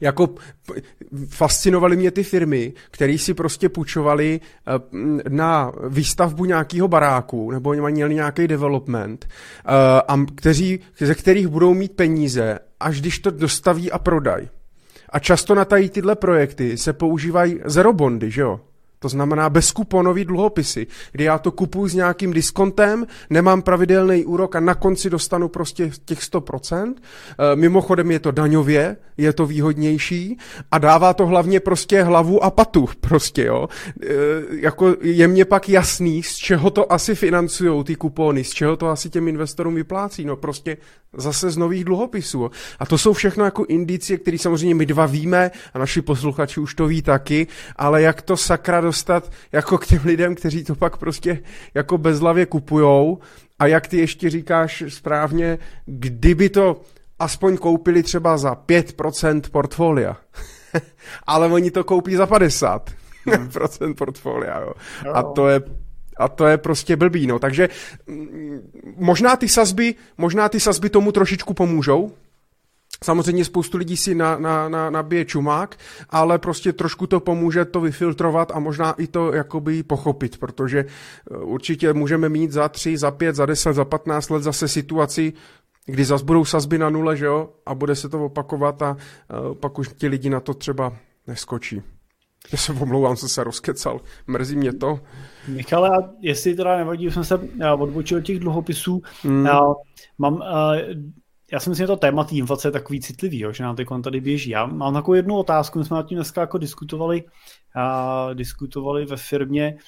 [0.00, 0.34] jako
[1.28, 4.72] fascinovaly mě ty firmy, které si prostě půjčovali eh,
[5.28, 11.74] na výstavbu nějakého baráku, nebo oni měli nějaký development, eh, a kteří, ze kterých budou
[11.74, 14.48] mít peníze, až když to dostaví a prodají.
[15.08, 18.60] A často na tady tyhle projekty se používají zero bondy, že jo?
[19.02, 24.60] To znamená bezkuponový dluhopisy, kdy já to kupuju s nějakým diskontem, nemám pravidelný úrok a
[24.60, 26.94] na konci dostanu prostě těch 100%.
[26.94, 30.38] E, mimochodem je to daňově, je to výhodnější
[30.70, 33.68] a dává to hlavně prostě hlavu a patu prostě, jo.
[34.02, 34.06] E,
[34.50, 38.88] jako je mně pak jasný, z čeho to asi financují ty kupony, z čeho to
[38.88, 40.76] asi těm investorům vyplácí, no prostě
[41.16, 42.50] zase z nových dluhopisů.
[42.78, 46.74] A to jsou všechno jako indicie, které samozřejmě my dva víme a naši posluchači už
[46.74, 47.46] to ví taky,
[47.76, 51.42] ale jak to sakra dostat jako k těm lidem, kteří to pak prostě
[51.74, 53.18] jako bezlavě kupujou
[53.58, 56.80] a jak ty ještě říkáš správně, kdyby to
[57.18, 60.16] aspoň koupili třeba za 5% portfolia,
[61.26, 62.80] ale oni to koupí za 50%
[63.26, 63.48] hmm.
[63.52, 64.72] procent portfolia, jo.
[65.12, 65.60] A to je
[66.16, 67.38] a to je prostě blbý, no.
[67.38, 67.68] Takže
[68.06, 68.60] mm,
[68.96, 72.12] možná ty sazby, možná ty sazby tomu trošičku pomůžou,
[73.02, 75.76] Samozřejmě spoustu lidí si na, na, na, nabije čumák,
[76.10, 81.36] ale prostě trošku to pomůže to vyfiltrovat a možná i to jakoby pochopit, protože eh,
[81.36, 85.32] určitě můžeme mít za tři, za pět, za deset, za patnáct let zase situaci,
[85.86, 89.54] kdy zase budou sazby na nule, že jo, a bude se to opakovat a uh,
[89.54, 90.92] pak už ti lidi na to třeba
[91.26, 91.82] neskočí.
[92.52, 95.00] Já se omlouvám, jsem se rozkecal, mrzí mě to.
[95.48, 95.90] Michale,
[96.20, 99.46] jestli teda nevadí, jsem se eh, odbočil od těch dluhopisů, hmm.
[99.46, 99.60] já
[100.18, 100.42] mám
[101.52, 103.88] já si myslím, že to téma té inflace je takový citlivý, jo, že nám teď
[104.04, 104.50] tady běží.
[104.50, 107.24] Já mám takovou jednu otázku, my jsme nad tím dneska jako diskutovali,
[107.74, 109.78] a, diskutovali ve firmě,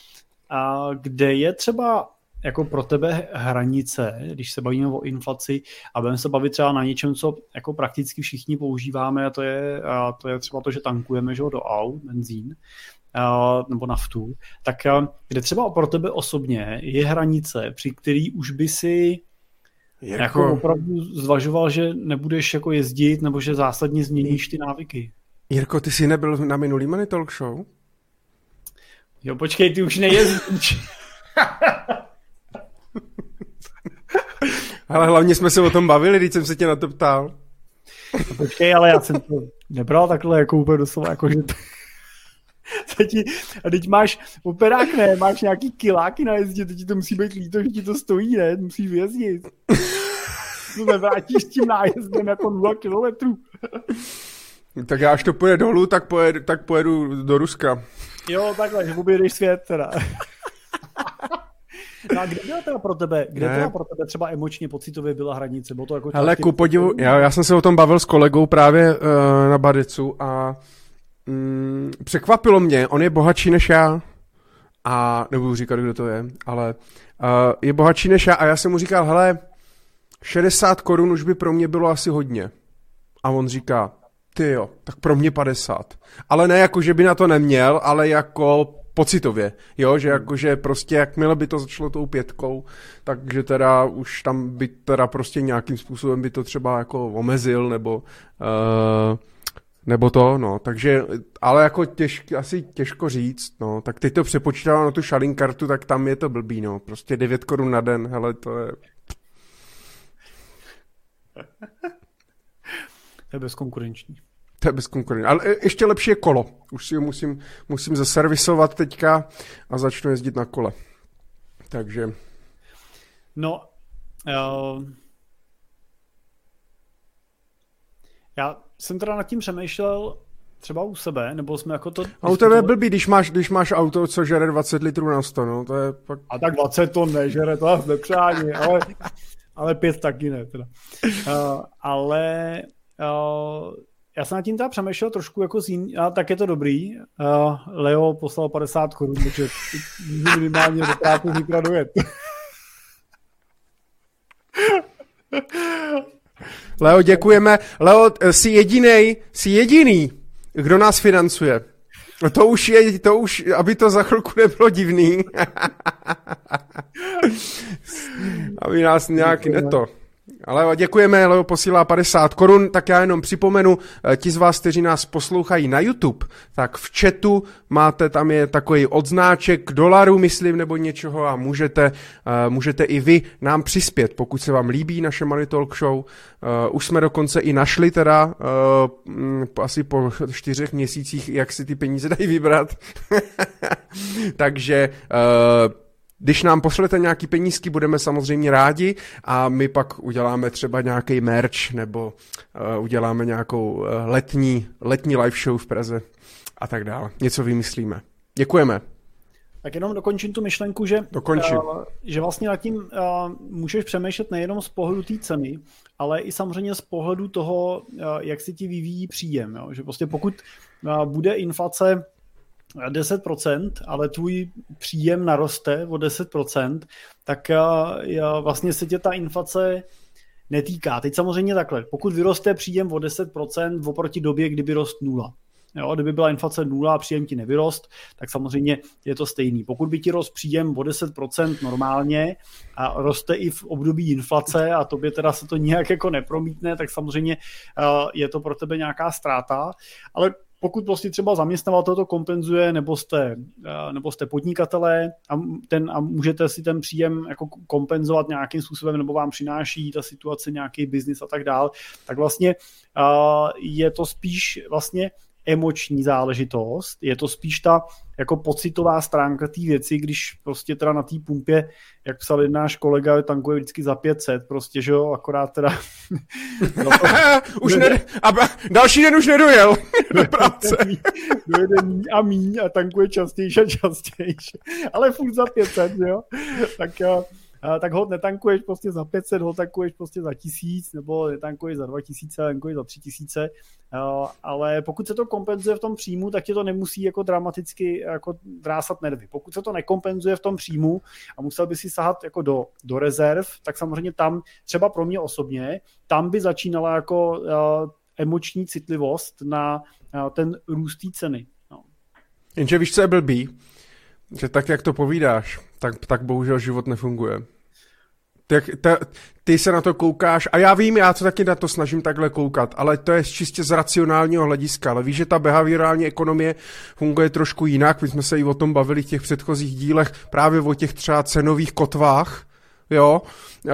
[0.51, 2.11] a, kde je třeba
[2.45, 5.63] jako pro tebe hranice, když se bavíme o inflaci
[5.95, 9.83] a budeme se bavit třeba na něčem, co jako prakticky všichni používáme a to je,
[9.83, 12.57] a to je třeba to, že tankujeme že, do aut, benzín,
[13.15, 14.77] a, nebo naftu, tak
[15.29, 19.21] kde třeba pro tebe osobně je hranice, při který už by si
[20.05, 20.23] Jirko...
[20.23, 25.13] Jako opravdu zvažoval, že nebudeš jako jezdit, nebo že zásadně změníš ty návyky.
[25.51, 27.65] Jirko, ty jsi nebyl na minulý Money Talk Show?
[29.25, 30.79] Jo, počkej, ty už nejezdíš.
[34.89, 37.35] ale hlavně jsme se o tom bavili, když jsem se tě na to ptal.
[38.37, 39.35] Počkej, ale já jsem to
[39.71, 41.37] nebral takhle jako úplně doslova, jako že
[42.97, 43.25] to ti,
[43.65, 47.33] a teď máš operák, ne, máš nějaký kiláky na jezdě, teď ti to musí být
[47.33, 49.49] líto, že ti to stojí, ne, musíš vyjezdit.
[50.79, 53.37] To nevrátíš s tím nájezdem jako 0 kilometrů.
[54.87, 57.83] tak já až to pojede dolů, tak pojedu, tak pojedu do Ruska.
[58.29, 59.91] Jo, takhle, že objedeš svět teda.
[62.15, 65.35] No a kde byla teda pro tebe, kde byla pro tebe třeba emočně, pocitově byla
[65.35, 65.75] hranice?
[65.75, 68.47] Bylo to jako Hele, ku podivu, já, já jsem se o tom bavil s kolegou
[68.47, 69.01] právě uh,
[69.51, 70.57] na Badicu a
[71.27, 74.01] mm, překvapilo mě, on je bohatší než já
[74.85, 76.75] a nebudu říkat, kdo to je, ale
[77.23, 77.29] uh,
[77.63, 79.39] je bohatší než já a já jsem mu říkal, hele,
[80.23, 82.51] 60 korun už by pro mě bylo asi hodně.
[83.23, 83.93] A on říká,
[84.35, 85.95] ty jo, tak pro mě 50.
[86.29, 90.57] Ale ne jako, že by na to neměl, ale jako pocitově, jo, že jako, že
[90.57, 92.65] prostě jakmile by to začalo tou pětkou,
[93.05, 97.97] takže teda už tam by teda prostě nějakým způsobem by to třeba jako omezil, nebo
[97.97, 99.19] uh,
[99.87, 101.03] nebo to, no, takže,
[101.41, 105.67] ale jako těžk, asi těžko říct, no, tak teď to přepočítám na tu šalin kartu,
[105.67, 108.73] tak tam je to blbý, no, prostě 9 korun na den, hele, to je...
[113.31, 114.17] To je bezkonkurenční.
[114.59, 119.29] To je bezkonkurenční, ale ještě lepší je kolo, už si ho musím, musím zaservisovat teďka
[119.71, 120.73] a začnu jezdit na kole,
[121.69, 122.13] takže...
[123.37, 123.61] No,
[124.27, 125.04] uh...
[128.37, 130.19] Já jsem teda nad tím přemýšlel
[130.61, 132.03] třeba u sebe, nebo jsme jako to...
[132.23, 135.23] A u tebe je blbý, když máš, když máš auto, co žere 20 litrů na
[135.23, 136.19] 100, no, to je pak...
[136.31, 138.81] A tak 20 to nežere, to je nepřání, ale,
[139.57, 140.65] ale pět taky ne, teda.
[141.05, 142.63] Uh, ale
[143.01, 143.75] uh,
[144.17, 146.99] já jsem nad tím teda přemýšlel trošku jako z jiný, a tak je to dobrý.
[146.99, 149.49] Uh, Leo poslal 50 korun, protože
[150.35, 151.89] minimálně do práce zítra dojet.
[156.81, 157.59] Leo, děkujeme.
[157.81, 160.13] Leo, jsi jediný, jsi jediný,
[160.53, 161.61] kdo nás financuje.
[162.33, 165.25] To už je, to už, aby to za chvilku nebylo divný.
[168.59, 169.87] aby nás nějak neto.
[170.47, 173.79] Ale děkujeme, Leo posílá 50 korun, tak já jenom připomenu,
[174.13, 178.47] eh, ti z vás, kteří nás poslouchají na YouTube, tak v chatu máte, tam je
[178.47, 184.39] takový odznáček dolaru, myslím, nebo něčeho a můžete, uh, můžete i vy nám přispět, pokud
[184.39, 185.97] se vám líbí naše Money Talk Show.
[185.99, 186.05] Uh,
[186.73, 192.09] už jsme dokonce i našli teda uh, asi po čtyřech měsících, jak si ty peníze
[192.09, 192.75] dají vybrat.
[194.37, 194.89] Takže
[196.25, 198.95] když nám pošlete nějaký penízky, budeme samozřejmě rádi
[199.25, 202.13] a my pak uděláme třeba nějaký merch nebo
[202.77, 206.03] uh, uděláme nějakou uh, letní, letní live show v Praze
[206.59, 207.11] a tak dále.
[207.21, 208.01] Něco vymyslíme.
[208.39, 208.81] Děkujeme.
[209.63, 211.57] Tak jenom dokončím tu myšlenku, že, Dokončím.
[211.57, 212.83] Uh, že vlastně nad tím uh,
[213.41, 215.59] můžeš přemýšlet nejenom z pohledu té ceny,
[215.99, 219.57] ale i samozřejmě z pohledu toho, uh, jak se ti vyvíjí příjem.
[219.57, 219.69] Jo?
[219.73, 220.35] Že prostě pokud
[220.85, 222.05] uh, bude inflace
[222.75, 226.81] 10%, ale tvůj příjem naroste o 10%,
[227.25, 229.83] tak uh, vlastně se tě ta inflace
[230.51, 231.01] netýká.
[231.01, 235.35] Teď samozřejmě takhle, pokud vyroste příjem o 10% oproti době, kdyby rost nula,
[235.77, 239.65] Jo, kdyby byla inflace nula a příjem ti nevyrost, tak samozřejmě je to stejný.
[239.65, 242.37] Pokud by ti rost příjem o 10% normálně
[242.77, 246.91] a roste i v období inflace a tobě teda se to nějak jako nepromítne, tak
[246.91, 249.71] samozřejmě uh, je to pro tebe nějaká ztráta.
[250.15, 250.35] Ale
[250.65, 255.37] pokud prostě třeba zaměstnavatel to kompenzuje, nebo jste, uh, nebo jste podnikatelé a,
[255.69, 260.51] ten, a můžete si ten příjem jako kompenzovat nějakým způsobem, nebo vám přináší ta situace
[260.51, 261.71] nějaký biznis a tak dál,
[262.07, 262.55] tak vlastně
[262.99, 265.11] uh, je to spíš vlastně
[265.47, 267.83] emoční záležitost, je to spíš ta
[268.19, 271.69] jako pocitová stránka té věci, když prostě teda na té pumpě,
[272.07, 275.69] jak psal jeden náš kolega, tankuje vždycky za 500, prostě, že jo, akorát teda...
[277.61, 278.31] už ne, a
[278.71, 279.77] další den už nedojel
[280.15, 280.77] do práce.
[281.47, 284.37] Dojede míň a míň a tankuje častěji a častěji,
[284.93, 286.23] ale furt za 500, jo.
[286.79, 287.01] Tak
[287.81, 292.43] tak ho netankuješ prostě za 500, ho tankuješ prostě za 1000, nebo netankuješ za 2000,
[292.43, 293.49] tankuješ za 3000,
[294.43, 298.39] ale pokud se to kompenzuje v tom příjmu, tak tě to nemusí jako dramaticky jako
[298.45, 299.29] drásat nervy.
[299.31, 301.03] Pokud se to nekompenzuje v tom příjmu
[301.39, 305.21] a musel by si sahat jako do, do rezerv, tak samozřejmě tam, třeba pro mě
[305.21, 307.43] osobně, tam by začínala jako
[308.17, 309.83] emoční citlivost na
[310.33, 311.47] ten růst ceny.
[311.71, 311.85] No.
[312.57, 313.59] Jenže víš, co je blbý?
[314.41, 317.43] Že tak, jak to povídáš, tak, tak bohužel život nefunguje.
[318.47, 318.99] Tak ta,
[319.45, 322.31] ty se na to koukáš, a já vím, já to taky na to snažím takhle
[322.31, 326.55] koukat, ale to je čistě z racionálního hlediska, ale víš, že ta behaviorální ekonomie
[326.97, 330.61] funguje trošku jinak, my jsme se i o tom bavili v těch předchozích dílech, právě
[330.61, 332.47] o těch třeba cenových kotvách,
[332.91, 333.23] jo,
[333.69, 333.73] eh,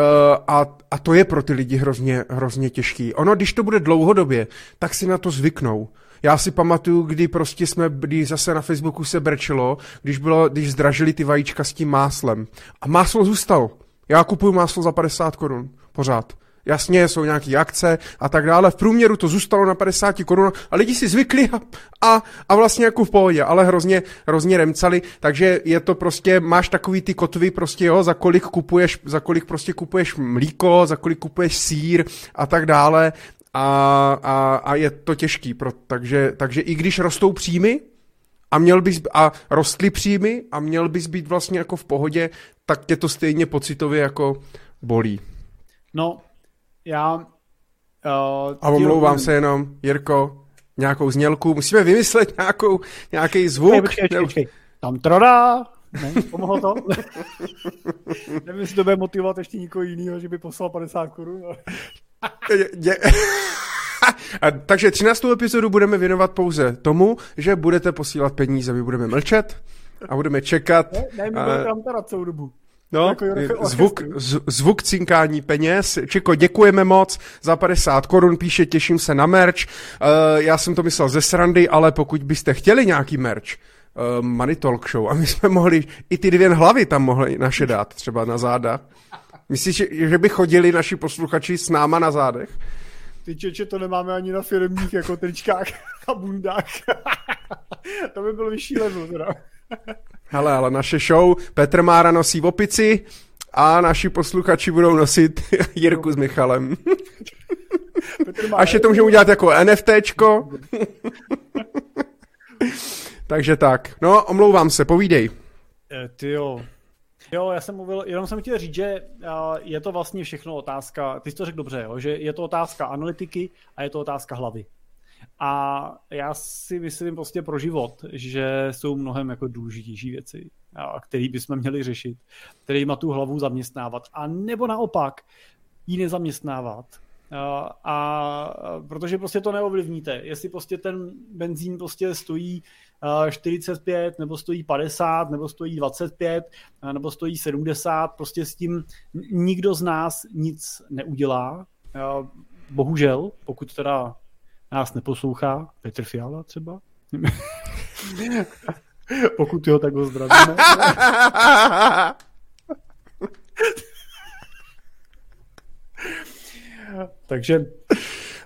[0.48, 3.14] a, a to je pro ty lidi hrozně, hrozně těžký.
[3.14, 4.46] Ono, když to bude dlouhodobě,
[4.78, 5.88] tak si na to zvyknou.
[6.22, 10.72] Já si pamatuju, kdy prostě jsme, kdy zase na Facebooku se brečelo, když bylo, když
[10.72, 12.46] zdražili ty vajíčka s tím máslem.
[12.80, 13.70] A máslo zůstalo.
[14.10, 15.70] Já kupuju máslo za 50 korun.
[15.92, 16.32] Pořád.
[16.66, 18.70] Jasně, jsou nějaké akce a tak dále.
[18.70, 21.60] V průměru to zůstalo na 50 korun a lidi si zvykli a,
[22.00, 26.68] a, a vlastně jako v pohodě, ale hrozně, hrozně remcali, takže je to prostě, máš
[26.68, 31.18] takový ty kotvy prostě, jo, za kolik kupuješ, za kolik prostě kupuješ mlíko, za kolik
[31.18, 32.04] kupuješ sír
[32.34, 33.12] a tak dále
[33.54, 37.80] a, a, a je to těžký, pro, takže, takže i když rostou příjmy
[38.50, 42.30] a měl bys, a rostly příjmy a měl bys být vlastně jako v pohodě,
[42.66, 44.42] tak tě to stejně pocitově jako
[44.82, 45.20] bolí.
[45.94, 46.18] No,
[46.84, 47.14] já...
[47.14, 47.22] Uh,
[48.60, 50.46] a omlouvám se jenom, Jirko,
[50.76, 52.80] nějakou znělku, musíme vymyslet nějakou,
[53.12, 53.80] nějaký zvuk.
[53.80, 54.48] Počkej, počkej, počkej.
[54.80, 56.74] Tam tradá, ne, pomohlo to?
[58.44, 61.42] Nevím, jestli to bude motivovat ještě někoho jiného, že by poslal 50 korun.
[64.40, 65.24] A, takže 13.
[65.24, 69.56] epizodu budeme věnovat pouze tomu, že budete posílat peníze, my budeme mlčet
[70.08, 70.92] a budeme čekat.
[70.92, 72.52] Ne, ne my budeme tam teda celou dobu.
[72.92, 74.02] No, jako zvuk,
[74.46, 75.98] zvuk cinkání peněz.
[76.06, 79.56] Čiko, děkujeme moc za 50 korun, píše, těším se na merch.
[79.56, 84.56] Uh, já jsem to myslel ze srandy, ale pokud byste chtěli nějaký merch, uh, Money
[84.56, 88.24] Talk Show, a my jsme mohli, i ty dvě hlavy tam mohli naše dát, třeba
[88.24, 88.80] na záda.
[89.48, 92.50] Myslíš, že, že by chodili naši posluchači s náma na zádech?
[93.24, 95.66] Ty čeče, to nemáme ani na firmních jako tričkách
[96.08, 96.64] a bundách.
[98.14, 99.28] to by byl vyšší level teda.
[100.24, 103.04] Hele, ale naše show Petr Mára nosí opici
[103.52, 105.40] a naši posluchači budou nosit
[105.74, 106.76] Jirku s Michalem.
[108.56, 110.48] Až je to můžeme udělat jako NFTčko.
[113.26, 113.96] Takže tak.
[114.02, 115.30] No, omlouvám se, povídej.
[115.92, 116.60] E, ty jo,
[117.32, 119.08] Jo, já jsem mluvil, jenom jsem chtěl říct, že
[119.62, 122.86] je to vlastně všechno otázka, ty jsi to řekl dobře, jo, že je to otázka
[122.86, 124.66] analytiky a je to otázka hlavy.
[125.38, 130.50] A já si myslím prostě pro život, že jsou mnohem jako důležitější věci,
[131.02, 132.18] které bychom měli řešit,
[132.86, 134.02] má tu hlavu zaměstnávat.
[134.12, 135.20] A nebo naopak
[135.86, 136.86] ji nezaměstnávat.
[137.32, 140.20] A, a protože prostě to neovlivníte.
[140.24, 142.62] Jestli prostě ten benzín prostě stojí
[143.30, 146.44] 45, nebo stojí 50, nebo stojí 25,
[146.92, 148.84] nebo stojí 70, prostě s tím
[149.30, 151.66] nikdo z nás nic neudělá.
[152.70, 154.16] Bohužel, pokud teda
[154.72, 156.80] nás neposlouchá, Petr Fiala třeba.
[159.36, 160.56] pokud jo, tak ho zdravíme.
[167.26, 167.64] Takže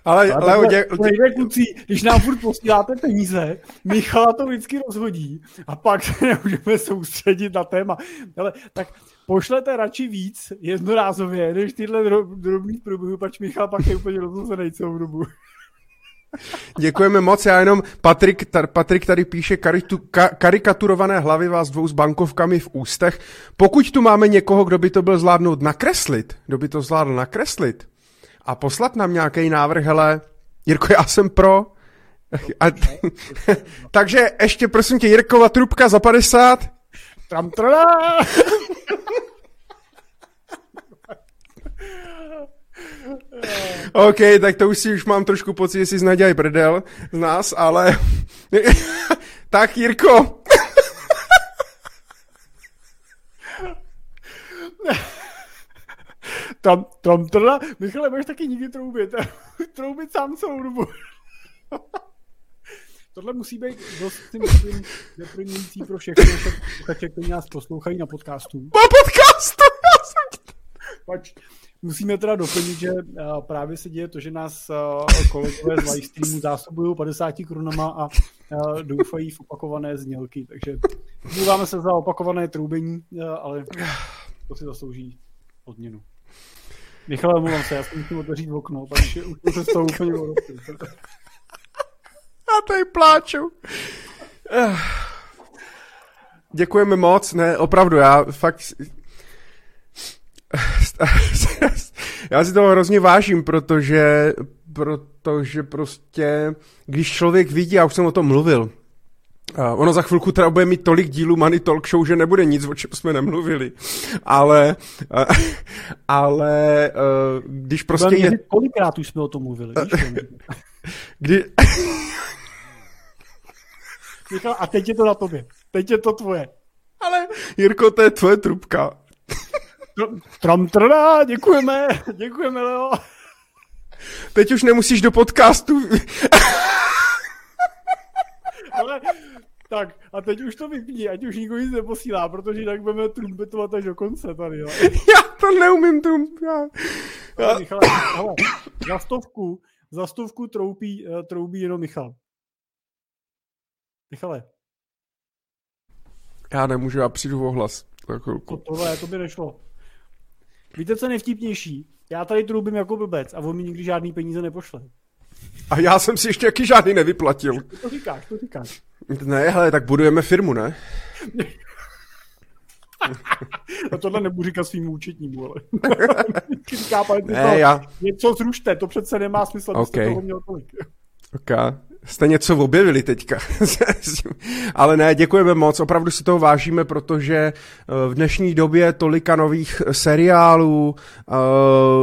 [0.04, 0.86] Ale, ale Leo, dě...
[1.02, 6.78] Nejde kluci, když nám furt posíláte peníze, Michala to vždycky rozhodí a pak se nemůžeme
[6.78, 7.96] soustředit na téma.
[8.36, 8.88] Ale tak
[9.26, 14.98] pošlete radši víc jednorázově, než tyhle drobný průběhu, pač Michal pak je úplně rozhozený celou
[14.98, 15.22] dobu.
[16.78, 21.88] Děkujeme moc, já jenom Patrik, tar, Patrik tady píše karitu, ka, karikaturované hlavy vás dvou
[21.88, 23.20] s bankovkami v ústech.
[23.56, 27.93] Pokud tu máme někoho, kdo by to byl zvládnout nakreslit, kdo by to zvládl nakreslit
[28.46, 30.20] a poslat nám nějaký návrh, hele,
[30.66, 31.66] Jirko, já jsem pro.
[32.60, 32.66] A,
[33.90, 36.70] takže ještě prosím tě, Jirkova trubka za 50.
[37.28, 37.50] Tam
[43.92, 46.82] OK, tak to už si už mám trošku pocit, že si znaděj prdel
[47.12, 47.98] z nás, ale...
[49.50, 50.42] tak, Jirko.
[56.64, 59.10] tam, tam, teda, Michale, máš taky nikdy troubit.
[59.74, 60.84] troubit sám celou dobu.
[63.14, 64.82] Tohle musí být dost, si myslím,
[65.18, 68.58] deprimující pro všechny posluchače, kteří nás poslouchají na podcastu.
[68.60, 69.62] Na podcastu!
[71.06, 71.34] Pač,
[71.82, 72.90] musíme teda doplnit, že
[73.40, 74.70] právě se děje to, že nás
[75.32, 78.08] kolegové z livestreamu zásobují 50 korunama a
[78.82, 80.78] doufají v opakované znělky, takže
[81.36, 83.04] mluváme se za opakované troubení,
[83.40, 83.64] ale
[84.48, 85.18] to si zaslouží
[85.64, 86.02] odměnu.
[87.08, 90.12] Michale, mluvám se, já si musím otevřít okno, takže už se z toho úplně
[92.48, 93.50] Já tady pláču.
[96.52, 98.60] Děkujeme moc, ne, opravdu, já fakt
[102.30, 104.32] já si toho hrozně vážím, protože,
[104.72, 106.54] protože prostě,
[106.86, 108.70] když člověk vidí, já už jsem o tom mluvil,
[109.58, 112.66] Uh, ono za chvilku teda bude mít tolik dílů Money Talk Show, že nebude nic,
[112.66, 113.72] o čem jsme nemluvili.
[114.24, 114.76] Ale,
[115.14, 115.24] uh,
[116.08, 118.38] ale uh, když prostě je...
[118.38, 119.92] Kolikrát už jsme o tom mluvili, víš?
[121.18, 121.44] kdy...
[124.58, 125.44] a teď je to na tobě.
[125.70, 126.48] Teď je to tvoje.
[127.00, 127.26] Ale
[127.56, 128.98] Jirko, to je tvoje trubka.
[130.40, 132.90] Tramtrda, děkujeme, děkujeme, Leo.
[134.32, 135.88] Teď už nemusíš do podcastu.
[138.72, 139.00] Ale,
[139.74, 143.74] tak, a teď už to vypni, ať už nikdo nic neposílá, protože jinak budeme trumpetovat
[143.74, 144.68] až do konce tady, jo.
[144.82, 146.42] Já to neumím trumpet.
[147.38, 147.58] Já...
[147.58, 147.80] Michale,
[148.16, 148.34] hele,
[148.88, 152.14] za stovku, za stovku troubí, uh, troubí jenom Michal.
[154.10, 154.44] Michale.
[156.52, 157.86] Já nemůžu, já přijdu o hlas.
[158.46, 159.60] To, tohle, to by nešlo.
[160.76, 161.90] Víte, co je nejvtipnější?
[162.10, 164.80] Já tady trubím jako blbec a on mi nikdy žádný peníze nepošle.
[165.70, 167.60] A já jsem si ještě jaký žádný nevyplatil.
[167.82, 168.82] To říkáš, to říkáš.
[169.24, 170.76] Ne, hele, tak budujeme firmu, ne?
[173.92, 175.54] a tohle nebudu říkat svým účetním, ale.
[176.76, 177.80] Říká, ne, já...
[178.00, 180.08] něco zrušte, to přece nemá smysl, okay.
[180.08, 180.72] toho měl tolik.
[181.34, 183.38] Okay jste něco objevili teďka.
[184.74, 187.52] Ale ne, děkujeme moc, opravdu si toho vážíme, protože eh,
[188.08, 191.34] v dnešní době tolika nových seriálů, eh,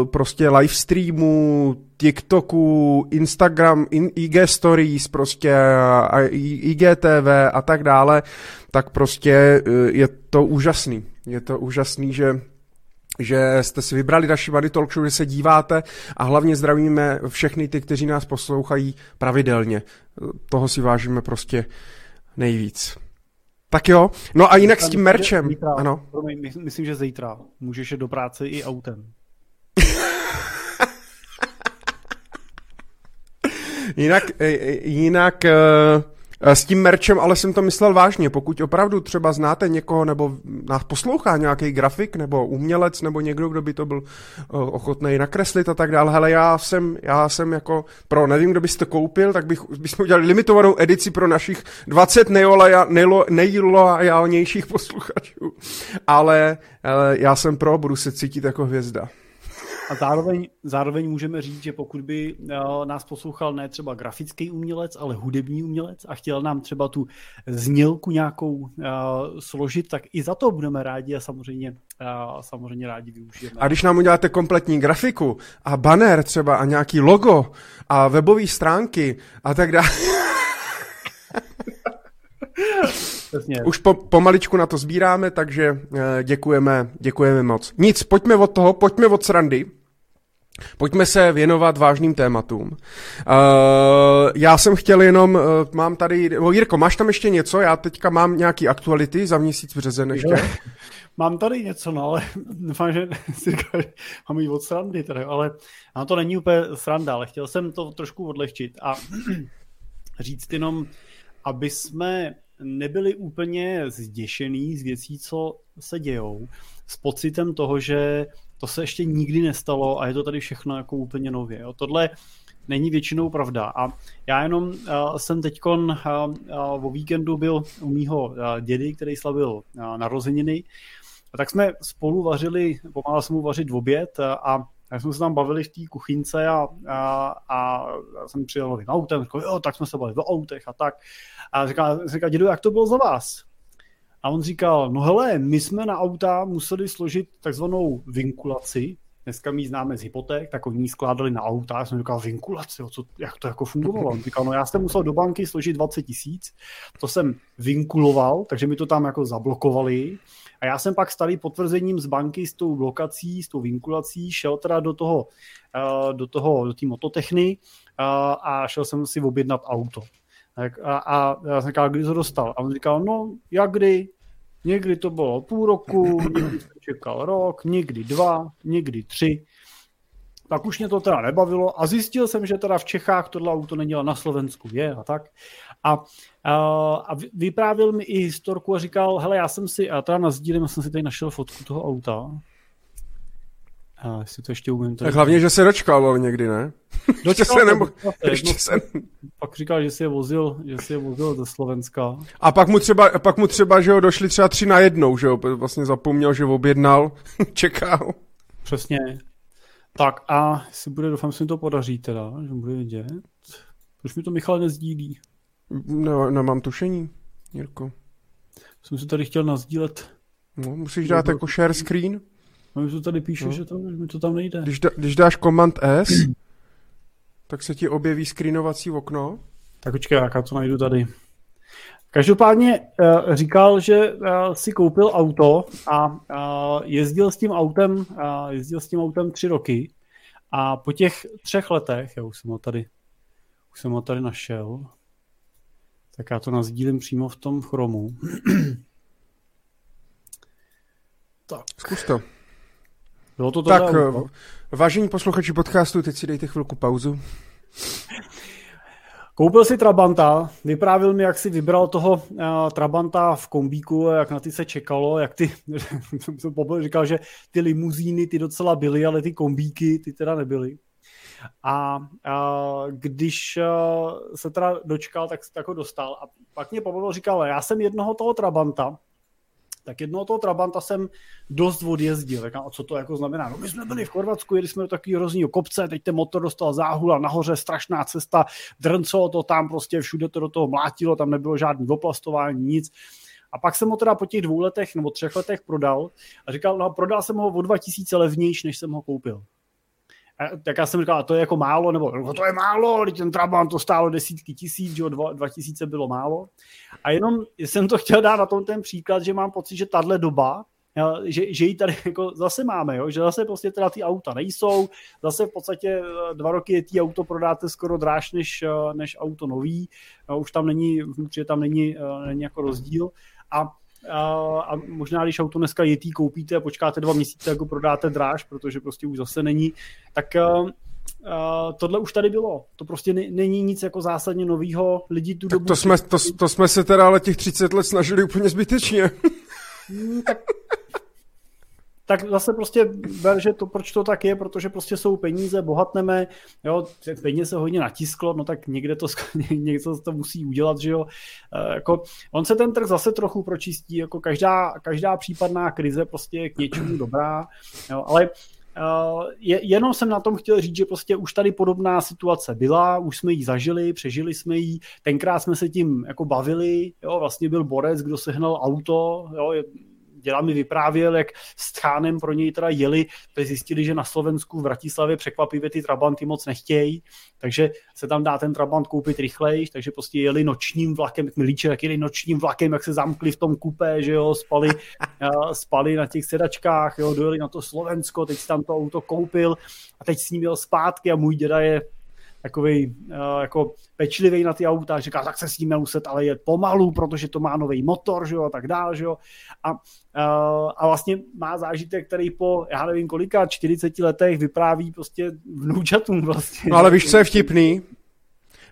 [0.05, 3.85] prostě live streamů, TikToku, Instagram,
[4.15, 5.55] IG Stories, prostě
[6.31, 8.23] IGTV a tak dále,
[8.71, 11.03] tak prostě eh, je to úžasný.
[11.25, 12.41] Je to úžasný, že
[13.19, 15.83] že jste si vybrali naši Money Talk Show, že se díváte
[16.17, 19.81] a hlavně zdravíme všechny ty, kteří nás poslouchají pravidelně.
[20.49, 21.65] Toho si vážíme prostě
[22.37, 22.97] nejvíc.
[23.69, 25.47] Tak jo, no a jinak s tím merčem.
[25.47, 26.07] Zítra, ano.
[26.11, 29.05] Promiň, myslím, že zítra můžeš jít do práce i autem.
[33.97, 36.03] jinak, e, e, jinak Eh,
[36.41, 38.29] s tím merčem ale jsem to myslel vážně.
[38.29, 40.37] Pokud opravdu třeba znáte někoho nebo
[40.69, 45.69] nás poslouchá nějaký grafik nebo umělec nebo někdo, kdo by to byl eh, ochotný nakreslit
[45.69, 46.11] a tak dále.
[46.11, 50.25] Hele, já jsem, já jsem jako pro, nevím, kdo byste koupil, tak bych, bychom udělali
[50.25, 52.27] limitovanou edici pro našich 20
[53.29, 55.53] nejlojalnějších posluchačů.
[56.07, 59.09] Ale, ale já jsem pro, budu se cítit jako hvězda.
[59.89, 64.97] A zároveň, zároveň můžeme říct, že pokud by uh, nás poslouchal ne třeba grafický umělec,
[64.99, 67.07] ale hudební umělec a chtěl nám třeba tu
[67.47, 68.69] znělku nějakou uh,
[69.39, 73.59] složit, tak i za to budeme rádi a samozřejmě, uh, samozřejmě rádi využijeme.
[73.59, 77.51] A když nám uděláte kompletní grafiku a banner třeba a nějaký logo
[77.89, 79.89] a webové stránky a tak dále.
[83.27, 83.63] Přesně.
[83.65, 87.73] Už po, pomaličku na to sbíráme, takže uh, děkujeme, děkujeme moc.
[87.77, 89.65] Nic, pojďme od toho, pojďme od srandy.
[90.77, 92.63] Pojďme se věnovat vážným tématům.
[92.63, 92.77] Uh,
[94.35, 95.41] já jsem chtěl jenom, uh,
[95.73, 97.61] mám tady, oh, Jirko, máš tam ještě něco?
[97.61, 100.35] Já teďka mám nějaký aktuality za měsíc březen ještě.
[101.17, 103.81] mám tady něco, no, ale doufám, že si říkal,
[104.29, 105.51] mám jít od srandy, tady, ale
[105.95, 108.95] no, to není úplně sranda, ale chtěl jsem to trošku odlehčit a
[110.19, 110.85] říct jenom,
[111.43, 116.47] aby jsme nebyli úplně zděšený z věcí, co se dějou,
[116.87, 118.27] s pocitem toho, že
[118.57, 121.59] to se ještě nikdy nestalo a je to tady všechno jako úplně nově.
[121.59, 121.73] Jo.
[121.73, 122.09] Tohle
[122.67, 123.73] není většinou pravda.
[123.75, 123.87] A
[124.27, 124.75] já jenom uh,
[125.17, 130.63] jsem teď uh, uh, o víkendu byl u mýho uh, dědy, který slavil uh, narozeniny.
[131.33, 135.19] A tak jsme spolu vařili, pomáhal jsem mu vařit v oběd a tak jsme se
[135.19, 137.85] tam bavili v té kuchynce a, a, a
[138.27, 140.93] jsem přijel novým autem, říkal, jo, tak jsme se bavili o autech a tak.
[141.51, 143.43] A říká, říká, dědu, jak to bylo za vás?
[144.23, 149.67] A on říkal, no hele, my jsme na auta museli složit takzvanou vinkulaci, dneska mi
[149.67, 153.47] známe z hypoték, tak oni skládali na auta, já jsem říkal, vinkulaci, co, jak to
[153.47, 154.09] jako fungovalo?
[154.09, 156.53] On říkal, no já jsem musel do banky složit 20 tisíc,
[156.99, 160.17] to jsem vinkuloval, takže mi to tam jako zablokovali
[160.61, 164.57] a já jsem pak starý potvrzením z banky s tou blokací, s tou vinkulací, šel
[164.57, 165.27] teda do toho,
[165.75, 167.57] uh, do toho, do té mototechny
[167.99, 168.05] uh,
[168.41, 170.01] a šel jsem si objednat auto.
[170.83, 172.53] A, a já jsem říkal, kdy to dostal?
[172.57, 174.09] A on říkal, no, jak kdy?
[174.65, 179.45] Někdy to bylo půl roku, někdy jsem čekal rok, někdy dva, někdy tři.
[180.49, 183.75] Tak už mě to teda nebavilo a zjistil jsem, že teda v Čechách tohle auto
[183.75, 185.29] není, na Slovensku je a tak.
[185.83, 186.03] A,
[186.43, 186.55] a,
[186.95, 190.67] a vyprávěl mi i historku a říkal, hele, já jsem si, a teda na sdílem
[190.67, 192.31] jsem si tady našel fotku toho auta,
[194.01, 194.95] a jestli to ještě umím.
[194.95, 196.71] Tak hlavně, že se dočkal ale někdy, ne?
[197.25, 197.89] Dočkal se nebo...
[198.23, 198.71] ještě se...
[199.39, 202.17] Pak říkal, že si je vozil, že si je vozil ze Slovenska.
[202.39, 205.27] A pak mu třeba, pak mu třeba, že ho došli třeba tři na jednou, že
[205.27, 205.37] jo?
[205.37, 207.11] Vlastně zapomněl, že objednal,
[207.53, 208.13] čekal.
[208.63, 208.97] Přesně.
[209.97, 213.07] Tak a jestli bude, doufám, že mi to podaří teda, že bude vidět.
[214.01, 215.19] Proč mi to Michal nezdílí?
[215.85, 217.09] Ne, nemám tušení,
[217.53, 217.91] Jirko.
[218.83, 220.11] Jsem si tady chtěl nazdílet.
[220.57, 222.21] No, musíš dát jako share screen.
[222.75, 223.51] No, to tady píše, no.
[223.51, 224.61] že to, mi to tam nejde.
[224.63, 226.09] Když, da, když dáš Command S,
[227.47, 229.39] tak se ti objeví screenovací okno.
[229.79, 231.07] Tak počkej, já to najdu tady.
[232.09, 236.17] Každopádně uh, říkal, že uh, si koupil auto a uh,
[236.83, 238.05] jezdil s tím autem, uh,
[238.49, 239.91] jezdil s tím autem tři roky
[240.51, 242.85] a po těch třech letech, já už jsem ho tady,
[243.73, 244.85] už jsem ho tady našel,
[246.15, 248.09] tak já to nazdílím přímo v tom chromu.
[251.45, 251.63] tak.
[251.77, 252.21] Zkus to.
[253.37, 254.25] Bylo to tak, auto?
[254.71, 257.19] vážení posluchači podcastu, teď si dejte chvilku pauzu.
[259.35, 264.39] Koupil si Trabanta, vyprávil mi, jak si vybral toho uh, Trabanta v kombíku, jak na
[264.39, 265.51] ty se čekalo, jak ty,
[266.19, 267.19] jsem říkal, že
[267.51, 270.77] ty limuzíny ty docela byly, ale ty kombíky ty teda nebyly.
[271.63, 276.17] A, a když uh, se teda dočkal, tak, tak ho dostal.
[276.21, 278.99] A pak mě pobavil, říkal, já jsem jednoho toho Trabanta,
[279.83, 281.09] tak jednoho toho Trabanta jsem
[281.49, 282.41] dost odjezdil.
[282.41, 283.49] Tak a co to jako znamená?
[283.49, 286.41] No my jsme byli v Chorvatsku, jeli jsme do takového hrozného kopce, teď ten motor
[286.41, 288.45] dostal záhul a nahoře strašná cesta,
[288.79, 292.91] drncelo to tam prostě, všude to do toho mlátilo, tam nebylo žádný oplastování, nic.
[293.51, 296.11] A pak jsem ho teda po těch dvou letech nebo třech letech prodal
[296.45, 299.43] a říkal, no prodal jsem ho o 2000 levnější, než jsem ho koupil.
[300.41, 303.05] A, tak já jsem říkal, a to je jako málo, nebo no to je málo,
[303.17, 306.47] ten Trabant to stálo desítky tisíc, že dva, dva tisíce bylo málo.
[307.03, 310.17] A jenom jsem to chtěl dát na tom ten příklad, že mám pocit, že tahle
[310.17, 310.65] doba,
[311.25, 313.09] že, že ji tady jako zase máme, jo?
[313.09, 314.89] že zase prostě teda ty auta nejsou,
[315.23, 319.17] zase v podstatě eh, dva roky je ty auto prodáte skoro dráž než, eh, než
[319.19, 319.89] auto nový,
[320.39, 323.11] už tam není, že tam není, eh, není jako rozdíl
[323.51, 323.71] a
[324.09, 328.79] a možná, když auto dneska jetý koupíte a počkáte dva měsíce, jako prodáte dráž, protože
[328.79, 329.73] prostě už zase není,
[330.13, 330.69] tak uh,
[331.79, 332.65] tohle už tady bylo.
[332.75, 335.05] To prostě není nic jako zásadně novýho.
[335.09, 335.65] Lidi tu tak dobu...
[335.65, 339.11] To jsme, to, to jsme se teda ale těch 30 let snažili úplně zbytečně.
[339.87, 340.37] Hmm, tak
[342.11, 342.89] tak zase prostě
[343.21, 346.27] ber, že to, proč to tak je, protože prostě jsou peníze, bohatneme,
[346.63, 346.87] jo,
[347.21, 349.07] peníze se hodně natisklo, no tak někde to,
[349.49, 351.05] někde to musí udělat, že jo.
[351.53, 356.37] E, jako, on se ten trh zase trochu pročistí, jako každá, každá případná krize prostě
[356.37, 357.47] je k něčemu dobrá,
[357.89, 358.29] jo, ale
[358.77, 362.97] Uh, je, jenom jsem na tom chtěl říct, že prostě už tady podobná situace byla,
[362.97, 367.49] už jsme ji zažili, přežili jsme ji, tenkrát jsme se tím jako bavili, jo, vlastně
[367.49, 369.53] byl borec, kdo sehnal auto, jo,
[370.21, 374.59] děla mi vyprávěl, jak s Tchánem pro něj teda jeli, protože zjistili, že na Slovensku
[374.59, 377.03] v Bratislavě překvapivě ty Trabanty moc nechtějí,
[377.37, 381.43] takže se tam dá ten Trabant koupit rychleji, takže prostě jeli nočním vlakem, jak mi
[381.43, 384.69] líče, jak jeli nočním vlakem, jak se zamkli v tom kupé, že jo, spali,
[385.53, 389.55] spali na těch sedačkách, jo, dojeli na to Slovensko, teď si tam to auto koupil
[389.99, 391.81] a teď s ním jel zpátky a můj děda je
[392.41, 392.95] takový
[393.41, 397.27] jako pečlivý na ty auta, říká, tak se s tím muset ale jet pomalu, protože
[397.27, 399.17] to má nový motor, že jo, a tak dále, že jo.
[399.63, 399.77] A,
[400.77, 406.69] a vlastně má zážitek, který po, já nevím kolika, 40 letech vypráví prostě vnoučatům vlastně.
[406.71, 407.81] No ale víš, co je vtipný?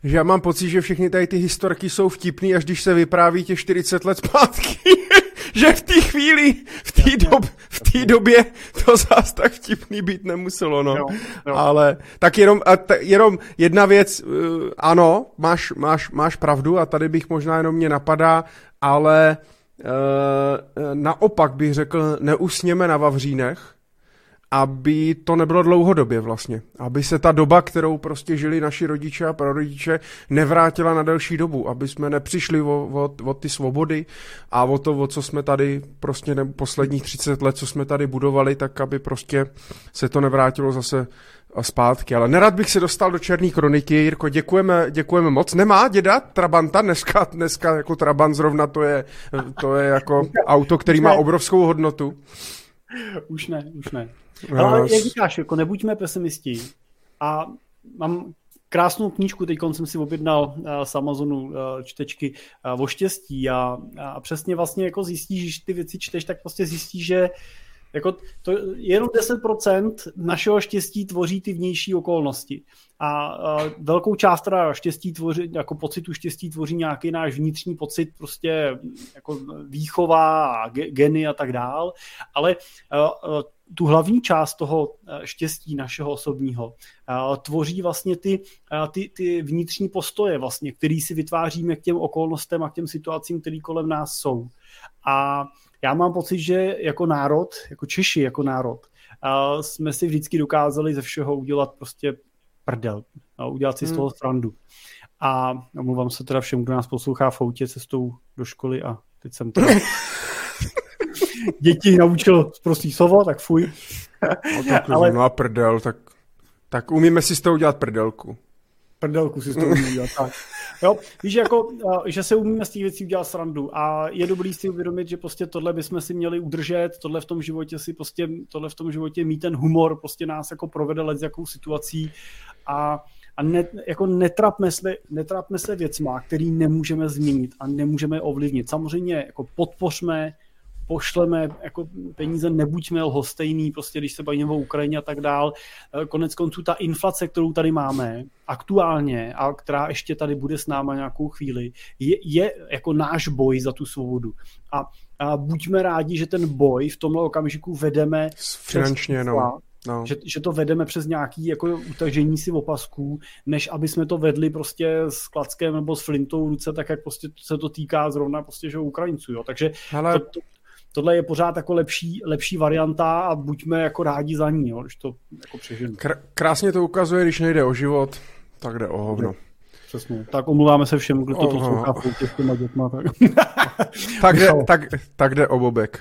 [0.03, 3.43] Že já mám pocit, že všechny tady ty historky jsou vtipný, až když se vypráví
[3.43, 4.77] těch 40 let zpátky.
[5.53, 8.45] Že v té chvíli, v té dob, v době
[8.85, 10.95] to zás tak vtipný být nemuselo, no.
[10.95, 11.05] Jo,
[11.47, 11.55] jo.
[11.55, 16.85] Ale tak jenom, a t- jenom jedna věc, uh, ano, máš, máš, máš pravdu a
[16.85, 18.43] tady bych možná jenom mě napadá,
[18.81, 19.37] ale
[19.79, 19.85] uh,
[20.93, 23.75] naopak bych řekl, neusněme na Vavřínech,
[24.51, 26.61] aby to nebylo dlouhodobě vlastně.
[26.79, 29.99] Aby se ta doba, kterou prostě žili naši rodiče a prarodiče,
[30.29, 31.69] nevrátila na delší dobu.
[31.69, 34.05] Aby jsme nepřišli o, o, o ty svobody
[34.51, 38.07] a o to, o co jsme tady prostě ne, posledních 30 let, co jsme tady
[38.07, 39.45] budovali, tak aby prostě
[39.93, 41.07] se to nevrátilo zase
[41.61, 42.15] zpátky.
[42.15, 43.95] Ale nerad bych se dostal do Černé kroniky.
[43.95, 45.53] Jirko, děkujeme, děkujeme moc.
[45.53, 46.81] Nemá děda Trabanta?
[46.81, 49.05] Dneska, dneska jako Trabant zrovna to je,
[49.61, 52.17] to je jako auto, který má obrovskou hodnotu.
[53.27, 54.09] Už ne, už ne.
[54.57, 56.59] Ale jak říkáš, jako nebuďme pesimisti.
[57.19, 57.51] A
[57.97, 58.33] mám
[58.69, 61.53] krásnou knížku, teď jsem si objednal uh, z Amazonu uh,
[61.83, 62.33] čtečky
[62.75, 66.65] uh, o štěstí a, a přesně vlastně jako zjistíš, že ty věci čteš, tak prostě
[66.65, 67.29] zjistíš, že
[67.93, 72.63] jako to jenom 10% našeho štěstí tvoří ty vnější okolnosti.
[72.99, 78.09] A, a velkou část teda štěstí tvoří, jako pocitu štěstí tvoří nějaký náš vnitřní pocit,
[78.17, 78.79] prostě
[79.15, 81.93] jako výchova a geny a tak dál.
[82.33, 82.55] Ale
[82.91, 83.43] a, a,
[83.75, 86.73] tu hlavní část toho štěstí našeho osobního
[87.41, 88.41] tvoří vlastně ty,
[88.91, 93.41] ty, ty vnitřní postoje, vlastně, který si vytváříme k těm okolnostem a k těm situacím,
[93.41, 94.47] které kolem nás jsou.
[95.07, 95.45] A
[95.81, 98.87] já mám pocit, že jako národ, jako Češi jako národ,
[99.61, 102.17] jsme si vždycky dokázali ze všeho udělat prostě
[102.65, 103.03] prdel,
[103.51, 103.93] udělat si hmm.
[103.93, 104.53] z toho srandu.
[105.19, 109.33] A omluvám se teda všem, kdo nás poslouchá v autě cestou do školy a teď
[109.33, 109.61] jsem to
[111.59, 113.71] děti naučil prostý slovo, tak fuj.
[114.55, 115.11] No, tak, Ale...
[115.11, 115.95] no a prdel, tak,
[116.69, 118.37] tak umíme si z toho udělat prdelku.
[118.99, 120.31] Prdelku si z toho umíme udělat, tak.
[120.83, 121.67] Jo, víš, jako,
[122.05, 125.45] že se umíme z těch věcí udělat srandu a je dobrý si uvědomit, že prostě
[125.47, 129.25] tohle bychom si měli udržet, tohle v tom životě si prostě, tohle v tom životě
[129.25, 132.11] mít ten humor, prostě nás jako provede let s jakou situací
[132.67, 133.03] a
[133.39, 138.69] a ne, jako netrapme se, netrapme se věcma, který nemůžeme změnit a nemůžeme ovlivnit.
[138.69, 140.33] Samozřejmě jako podpořme
[140.89, 145.53] pošleme jako peníze, nebuďme lhostejný, prostě když se bavíme o Ukrajině a tak dál.
[145.93, 150.67] Eh, konec konců ta inflace, kterou tady máme aktuálně a která ještě tady bude s
[150.67, 154.33] náma nějakou chvíli, je, je jako náš boj za tu svobodu.
[154.73, 154.85] A,
[155.19, 158.29] a buďme rádi, že ten boj v tomhle okamžiku vedeme
[158.65, 159.59] finančně, no.
[159.87, 160.05] No.
[160.05, 164.49] Že, že to vedeme přes nějaký jako utažení si opasků, než aby jsme to vedli
[164.49, 168.41] prostě s klackem nebo s flintou v ruce, tak jak prostě se to týká zrovna
[168.41, 169.43] prostě, že Ukrajinců, jo.
[169.43, 170.39] Takže Hele, to, to,
[170.99, 174.95] tohle je pořád jako lepší, lepší varianta a buďme jako rádi za ní, jo, když
[174.95, 175.13] to
[175.45, 175.93] jako přeženu.
[175.93, 178.19] Kr- krásně to ukazuje, když nejde o život,
[178.59, 179.33] tak jde o hovno.
[179.87, 180.25] Přesně.
[180.31, 181.93] Tak omluváme se všem, kdo to oh, poslouchá
[182.25, 182.89] s těma dětma.
[182.89, 183.05] Tak.
[184.21, 184.81] tak, jde, tak,
[185.15, 185.99] tak jde o bobek.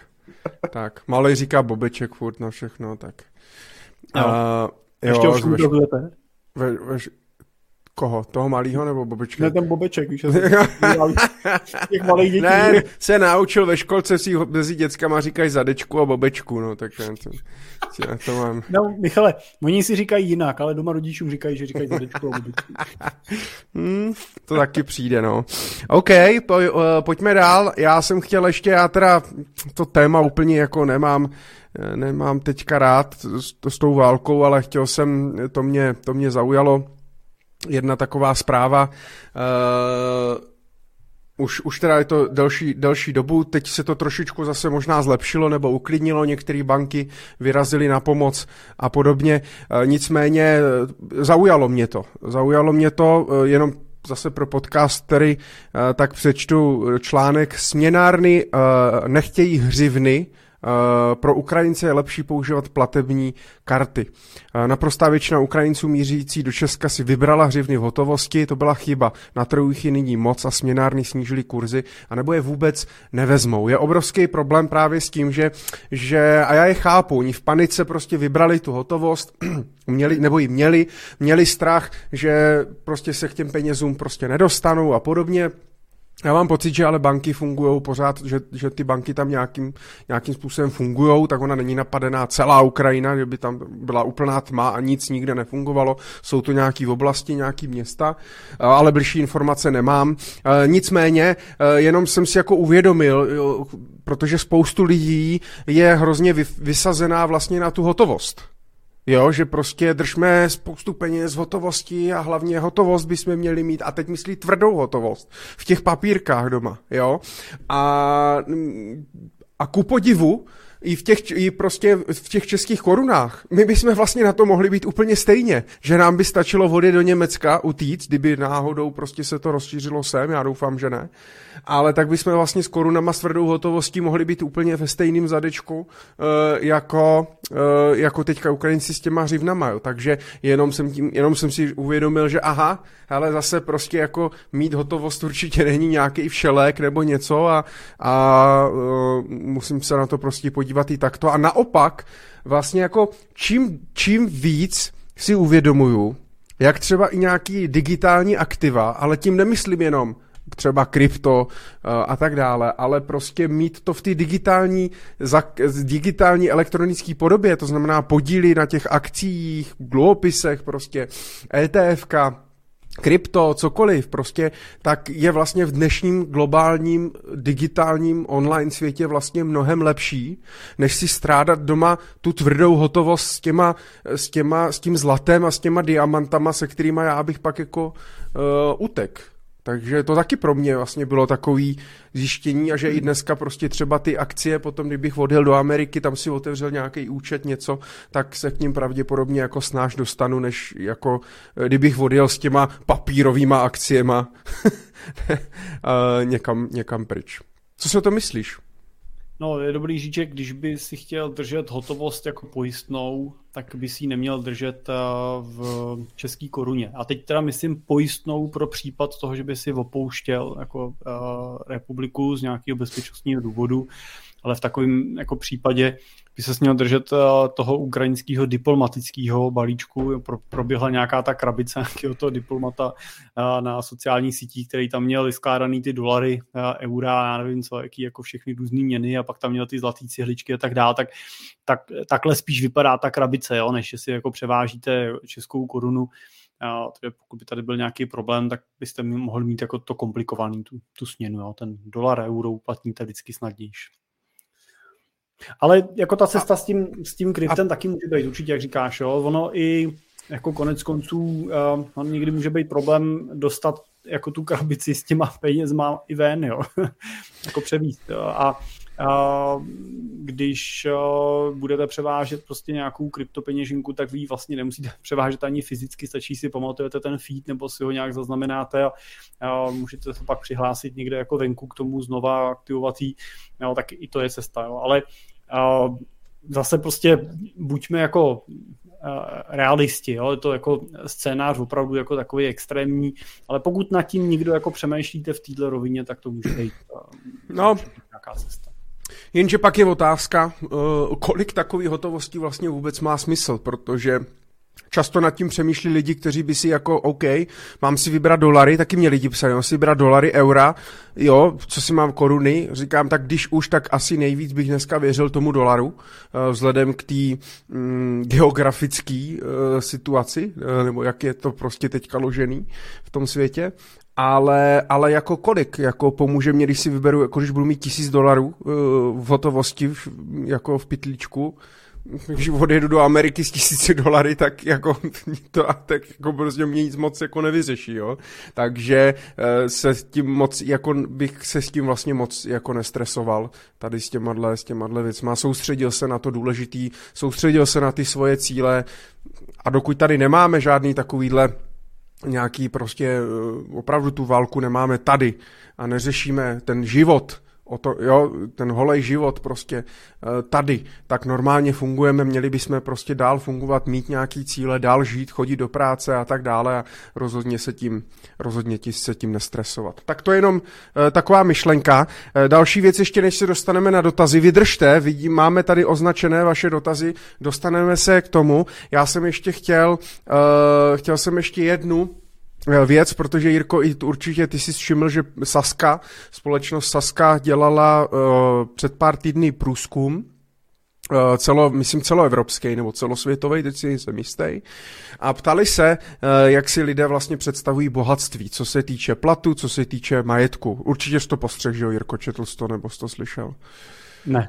[0.70, 3.14] tak, malej říká bobeček furt na všechno, tak.
[4.16, 4.24] Jo.
[4.24, 6.98] Uh, Ještě jo, už ve, ve,
[7.98, 8.24] Koho?
[8.24, 9.44] Toho malého nebo Bobečka?
[9.44, 10.20] Ne, ten Bobeček, víš,
[11.90, 12.42] těch malých dětí.
[12.42, 17.06] Ne, se naučil ve školce si mezi dětskama říkají zadečku a Bobečku, no, tak já
[17.06, 17.30] to,
[18.08, 18.62] já to mám.
[18.70, 22.72] No, Michale, oni si říkají jinak, ale doma rodičům říkají, že říkají zadečku a Bobečku.
[23.74, 24.12] hmm,
[24.44, 25.44] to taky přijde, no.
[25.88, 26.10] OK,
[26.46, 27.72] po, uh, pojďme dál.
[27.76, 29.22] Já jsem chtěl ještě, já teda
[29.74, 31.30] to téma úplně jako nemám,
[31.78, 36.30] eh, nemám teďka rád s, s tou válkou, ale chtěl jsem, to mě, to mě
[36.30, 36.97] zaujalo
[37.68, 38.90] jedna taková zpráva.
[38.90, 40.44] Uh,
[41.36, 45.48] už, už teda je to delší, delší dobu, teď se to trošičku zase možná zlepšilo
[45.48, 47.08] nebo uklidnilo, některé banky
[47.40, 48.46] vyrazily na pomoc
[48.78, 49.42] a podobně.
[49.70, 52.04] Uh, nicméně eh, zaujalo mě to.
[52.22, 53.72] Zaujalo mě to uh, jenom
[54.08, 55.36] zase pro podcast, který
[55.94, 58.46] tak přečtu článek Směnárny
[59.06, 60.26] nechtějí hřivny,
[61.14, 64.06] pro Ukrajince je lepší používat platební karty.
[64.54, 69.12] Eh, naprostá většina Ukrajinců mířící do Česka si vybrala hřivny v hotovosti, to byla chyba.
[69.36, 73.68] Na trhu jich je nyní moc a směnárny snížili kurzy, anebo je vůbec nevezmou.
[73.68, 75.50] Je obrovský problém právě s tím, že,
[75.90, 79.32] že a já je chápu, oni v panice prostě vybrali tu hotovost,
[79.86, 80.86] měli, nebo ji měli,
[81.20, 85.50] měli strach, že prostě se k těm penězům prostě nedostanou a podobně
[86.24, 89.72] Já mám pocit, že ale banky fungují pořád, že, že ty banky tam nějakým,
[90.08, 94.68] nějakým způsobem fungují, tak ona není napadená celá Ukrajina, že by tam byla úplná tma
[94.68, 95.96] a nic nikde nefungovalo.
[96.22, 98.16] Jsou to nějaký oblasti, nějaký města,
[98.58, 100.16] ale blížší informace nemám.
[100.66, 101.36] Nicméně,
[101.76, 103.28] jenom jsem si jako uvědomil,
[104.04, 108.42] protože spoustu lidí je hrozně vysazená vlastně na tu hotovost.
[109.08, 114.08] Jo, že prostě držme spoustu peněz hotovosti a hlavně hotovost bychom měli mít a teď
[114.08, 117.20] myslí tvrdou hotovost v těch papírkách doma, jo.
[117.68, 118.38] A,
[119.58, 120.46] a ku podivu,
[120.82, 123.44] i v těch, i prostě v těch českých korunách.
[123.50, 127.00] My bychom vlastně na to mohli být úplně stejně, že nám by stačilo vody do
[127.00, 131.08] Německa utíct, kdyby náhodou prostě se to rozšířilo sem, já doufám, že ne
[131.66, 135.80] ale tak bychom vlastně s korunama s tvrdou hotovostí mohli být úplně ve stejném zadečku
[135.80, 135.86] uh,
[136.60, 137.58] jako, uh,
[137.92, 139.80] jako teďka Ukrajinci s těma hřivnama, jo.
[139.80, 144.74] takže jenom jsem, tím, jenom jsem si uvědomil, že aha, ale zase prostě jako mít
[144.74, 147.64] hotovost určitě není nějaký všelek nebo něco a,
[148.00, 151.32] a uh, musím se na to prostě podívat i takto.
[151.32, 152.04] A naopak
[152.44, 156.16] vlastně jako čím, čím víc si uvědomuju,
[156.58, 160.16] jak třeba i nějaký digitální aktiva, ale tím nemyslím jenom
[160.56, 161.46] třeba krypto
[161.84, 164.90] eh, a tak dále, ale prostě mít to v té digitální,
[165.82, 171.08] digitální elektronické podobě, to znamená podíly na těch akcích, dluhopisech, prostě
[171.54, 172.47] ETFka,
[173.00, 174.50] krypto, cokoliv, prostě,
[174.82, 180.42] tak je vlastně v dnešním globálním digitálním online světě vlastně mnohem lepší,
[180.78, 185.50] než si strádat doma tu tvrdou hotovost s těma, s těma, s tím zlatem a
[185.50, 187.92] s těma diamantama, se kterými já bych pak jako uh,
[188.78, 189.37] utek.
[189.68, 191.78] Takže to taky pro mě vlastně bylo takový
[192.14, 196.16] zjištění a že i dneska prostě třeba ty akcie, potom kdybych odjel do Ameriky, tam
[196.16, 197.78] si otevřel nějaký účet, něco,
[198.10, 201.20] tak se k ním pravděpodobně jako snáš dostanu, než jako
[201.66, 204.32] kdybych odjel s těma papírovýma akciema
[206.24, 207.40] někam, někam pryč.
[207.76, 208.58] Co si o to myslíš?
[209.40, 213.88] No, je dobrý říct, že když by si chtěl držet hotovost jako pojistnou, tak by
[213.88, 214.92] si ji neměl držet eh,
[215.42, 216.92] v české koruně.
[216.94, 220.94] A teď teda myslím pojistnou pro případ toho, že by si opouštěl jako uh,
[221.66, 223.88] republiku z nějakého bezpečnostního důvodu,
[224.42, 225.98] ale v takovém jako případě
[226.38, 230.20] by se měl držet eh, toho ukrajinského diplomatického balíčku.
[230.20, 232.92] Pro, proběhla nějaká ta krabice nějakého toho diplomata
[233.38, 237.80] eh, na sociálních sítích, který tam měl vyskládaný ty dolary, eh, eura, já nevím co,
[237.80, 240.94] jaký jako všechny různé měny a pak tam měl ty zlatý cihličky a tak dále,
[240.94, 241.08] tak,
[241.64, 246.08] tak takhle spíš vypadá ta krabice, jo, než si jako převážíte českou korunu.
[246.60, 250.64] A tedy pokud by tady byl nějaký problém, tak byste mohli mít jako to komplikovaný,
[250.64, 251.40] tu, tu směnu.
[251.40, 251.54] Jo.
[251.58, 253.98] Ten dolar, euro uplatníte vždycky snadnější.
[255.60, 258.52] Ale jako ta cesta a, s tím, s tím kryptem a, taky může být určitě,
[258.52, 259.12] jak říkáš, jo.
[259.12, 259.96] Ono i
[260.28, 261.50] jako konec konců uh,
[261.94, 266.60] on někdy může být problém dostat jako tu krabici s těma penězma i ven, jo.
[267.46, 268.02] jako převíst.
[268.08, 268.20] Jo.
[268.20, 268.60] A a
[270.24, 276.36] když uh, budete převážet prostě nějakou kryptopeněžinku, tak vy vlastně nemusíte převážet ani fyzicky, stačí
[276.36, 278.92] si pamatujete ten feed nebo si ho nějak zaznamenáte a,
[279.40, 282.94] a můžete se pak přihlásit někde jako venku k tomu znova aktivovat
[283.60, 284.76] jo, tak i to je cesta, jo.
[284.76, 285.02] ale
[285.82, 285.98] uh,
[286.48, 288.44] zase prostě buďme jako
[289.48, 290.30] realisti, jo?
[290.30, 293.14] je to jako scénář opravdu jako takový extrémní,
[293.48, 296.72] ale pokud nad tím nikdo jako přemýšlíte v této rovině, tak to může být
[297.48, 297.76] no.
[298.12, 298.67] nějaká cesta.
[299.32, 300.66] Jenže pak je otázka, eh,
[301.18, 304.20] kolik takové hotovosti vlastně vůbec má smysl, protože
[304.90, 307.24] Často nad tím přemýšlí lidi, kteří by si jako, OK,
[307.82, 310.74] mám si vybrat dolary, taky mě lidi psali, mám si vybrat dolary, eura,
[311.16, 315.30] jo, co si mám koruny, říkám, tak když už, tak asi nejvíc bych dneska věřil
[315.30, 320.52] tomu dolaru, eh, vzhledem k té mm, geografické uh, situaci,
[320.84, 322.66] nebo jak je to prostě teďka ložený
[323.04, 323.72] v tom světě
[324.18, 328.10] ale, ale jako kolik, jako pomůže mě, když si vyberu, jako když budu mít tisíc
[328.10, 328.72] dolarů uh,
[329.24, 330.08] v hotovosti, v,
[330.44, 331.58] jako v pitlíčku,
[332.26, 334.96] když odjedu do Ameriky s tisíci dolary, tak jako
[335.50, 338.18] to tak jako prostě mě nic moc jako nevyřeší, jo.
[338.54, 343.50] Takže uh, se s tím moc, jako bych se s tím vlastně moc jako nestresoval
[343.78, 345.36] tady s těma, s těma věcma.
[345.36, 348.84] Soustředil se na to důležitý, soustředil se na ty svoje cíle
[349.64, 351.48] a dokud tady nemáme žádný takovýhle
[352.26, 355.34] nějaký prostě eh, opravdu tu válku nemáme tady
[355.78, 361.72] a neřešíme ten život, o to, jo, ten holej život prostě eh, tady, tak normálně
[361.72, 366.24] fungujeme, měli bychom prostě dál fungovat, mít nějaký cíle, dál žít, chodit do práce a
[366.24, 366.84] tak dále a
[367.14, 368.04] rozhodně se tím,
[368.38, 370.00] rozhodně ti se tím nestresovat.
[370.04, 370.60] Tak to je jenom uh,
[371.10, 372.06] taková myšlenka.
[372.36, 376.70] Uh, další věc ještě, než se dostaneme na dotazy, vydržte, vidím, máme tady označené vaše
[376.70, 378.66] dotazy, dostaneme se k tomu.
[378.90, 379.98] Já jsem ještě chtěl,
[380.96, 382.10] chtěl jsem ještě jednu
[382.86, 386.00] věc, protože Jirko, i určitě ty si všiml, že Saska,
[386.30, 388.18] společnost Saska dělala uh,
[388.74, 390.24] před pár týdny průzkum,
[391.12, 394.60] Eh, celo, myslím celoevropský nebo celosvětový, teď si jsem jistý.
[395.20, 399.68] A ptali se, eh, jak si lidé vlastně představují bohatství, co se týče platu, co
[399.68, 400.72] se týče majetku.
[400.72, 403.54] Určitě jsi to postřeh, že Jirko, četl jsi to nebo jsi to slyšel?
[404.26, 404.48] Ne.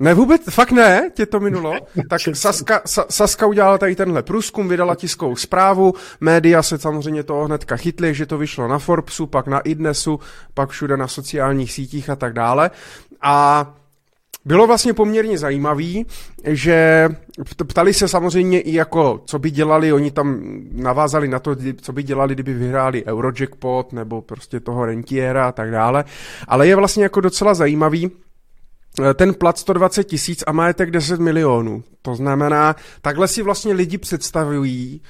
[0.00, 1.74] Ne, vůbec, fakt ne, tě to minulo.
[2.10, 7.44] Tak Saska, Sa, Saska udělala tady tenhle průzkum, vydala tiskovou zprávu, média se samozřejmě toho
[7.44, 10.20] hnedka chytly, že to vyšlo na Forbesu, pak na Idnesu,
[10.54, 12.70] pak všude na sociálních sítích a tak dále.
[13.22, 13.66] A
[14.44, 16.06] bylo vlastně poměrně zajímavý,
[16.44, 17.08] že
[17.66, 20.40] ptali se samozřejmě i jako, co by dělali, oni tam
[20.72, 25.70] navázali na to, co by dělali, kdyby vyhráli Eurojackpot nebo prostě toho rentiera a tak
[25.70, 26.04] dále,
[26.48, 28.10] ale je vlastně jako docela zajímavý,
[29.14, 31.82] ten plat 120 tisíc a majetek 10 milionů.
[32.02, 35.02] To znamená, takhle si vlastně lidi představují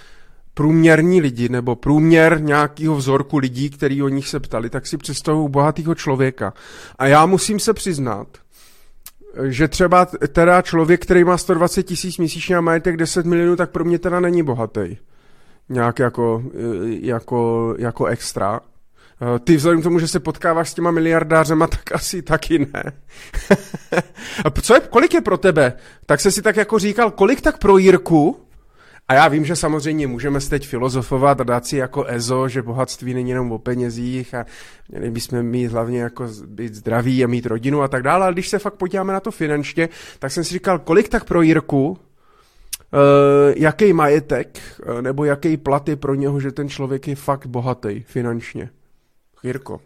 [0.54, 5.50] průměrní lidi nebo průměr nějakého vzorku lidí, který o nich se ptali, tak si představují
[5.50, 6.52] bohatého člověka.
[6.98, 8.28] A já musím se přiznat,
[9.44, 13.84] že třeba teda člověk, který má 120 tisíc měsíčně a majetek 10 milionů, tak pro
[13.84, 14.96] mě teda není bohatý.
[15.68, 16.42] Nějak jako,
[16.84, 18.60] jako, jako extra.
[19.22, 22.82] Eh, ty vzhledem k tomu, že se potkáváš s těma miliardářema, tak asi taky ne.
[24.44, 25.72] a co je, kolik je pro tebe?
[26.06, 28.40] Tak se si tak jako říkal, kolik tak pro Jirku?
[29.08, 33.14] A já vím, že samozřejmě můžeme teď filozofovat a dát si jako EZO, že bohatství
[33.14, 34.46] není jenom o penězích a
[34.88, 38.48] měli bychom mít hlavně jako být zdraví a mít rodinu a tak dále, ale když
[38.48, 39.88] se fakt podíváme na to finančně,
[40.18, 41.96] tak jsem si říkal, kolik tak pro Jirku, uh,
[43.56, 48.00] jaký majetek, uh, nebo jaký plat je pro něho, že ten člověk je fakt bohatý
[48.06, 48.70] finančně.
[49.42, 49.80] Jirko.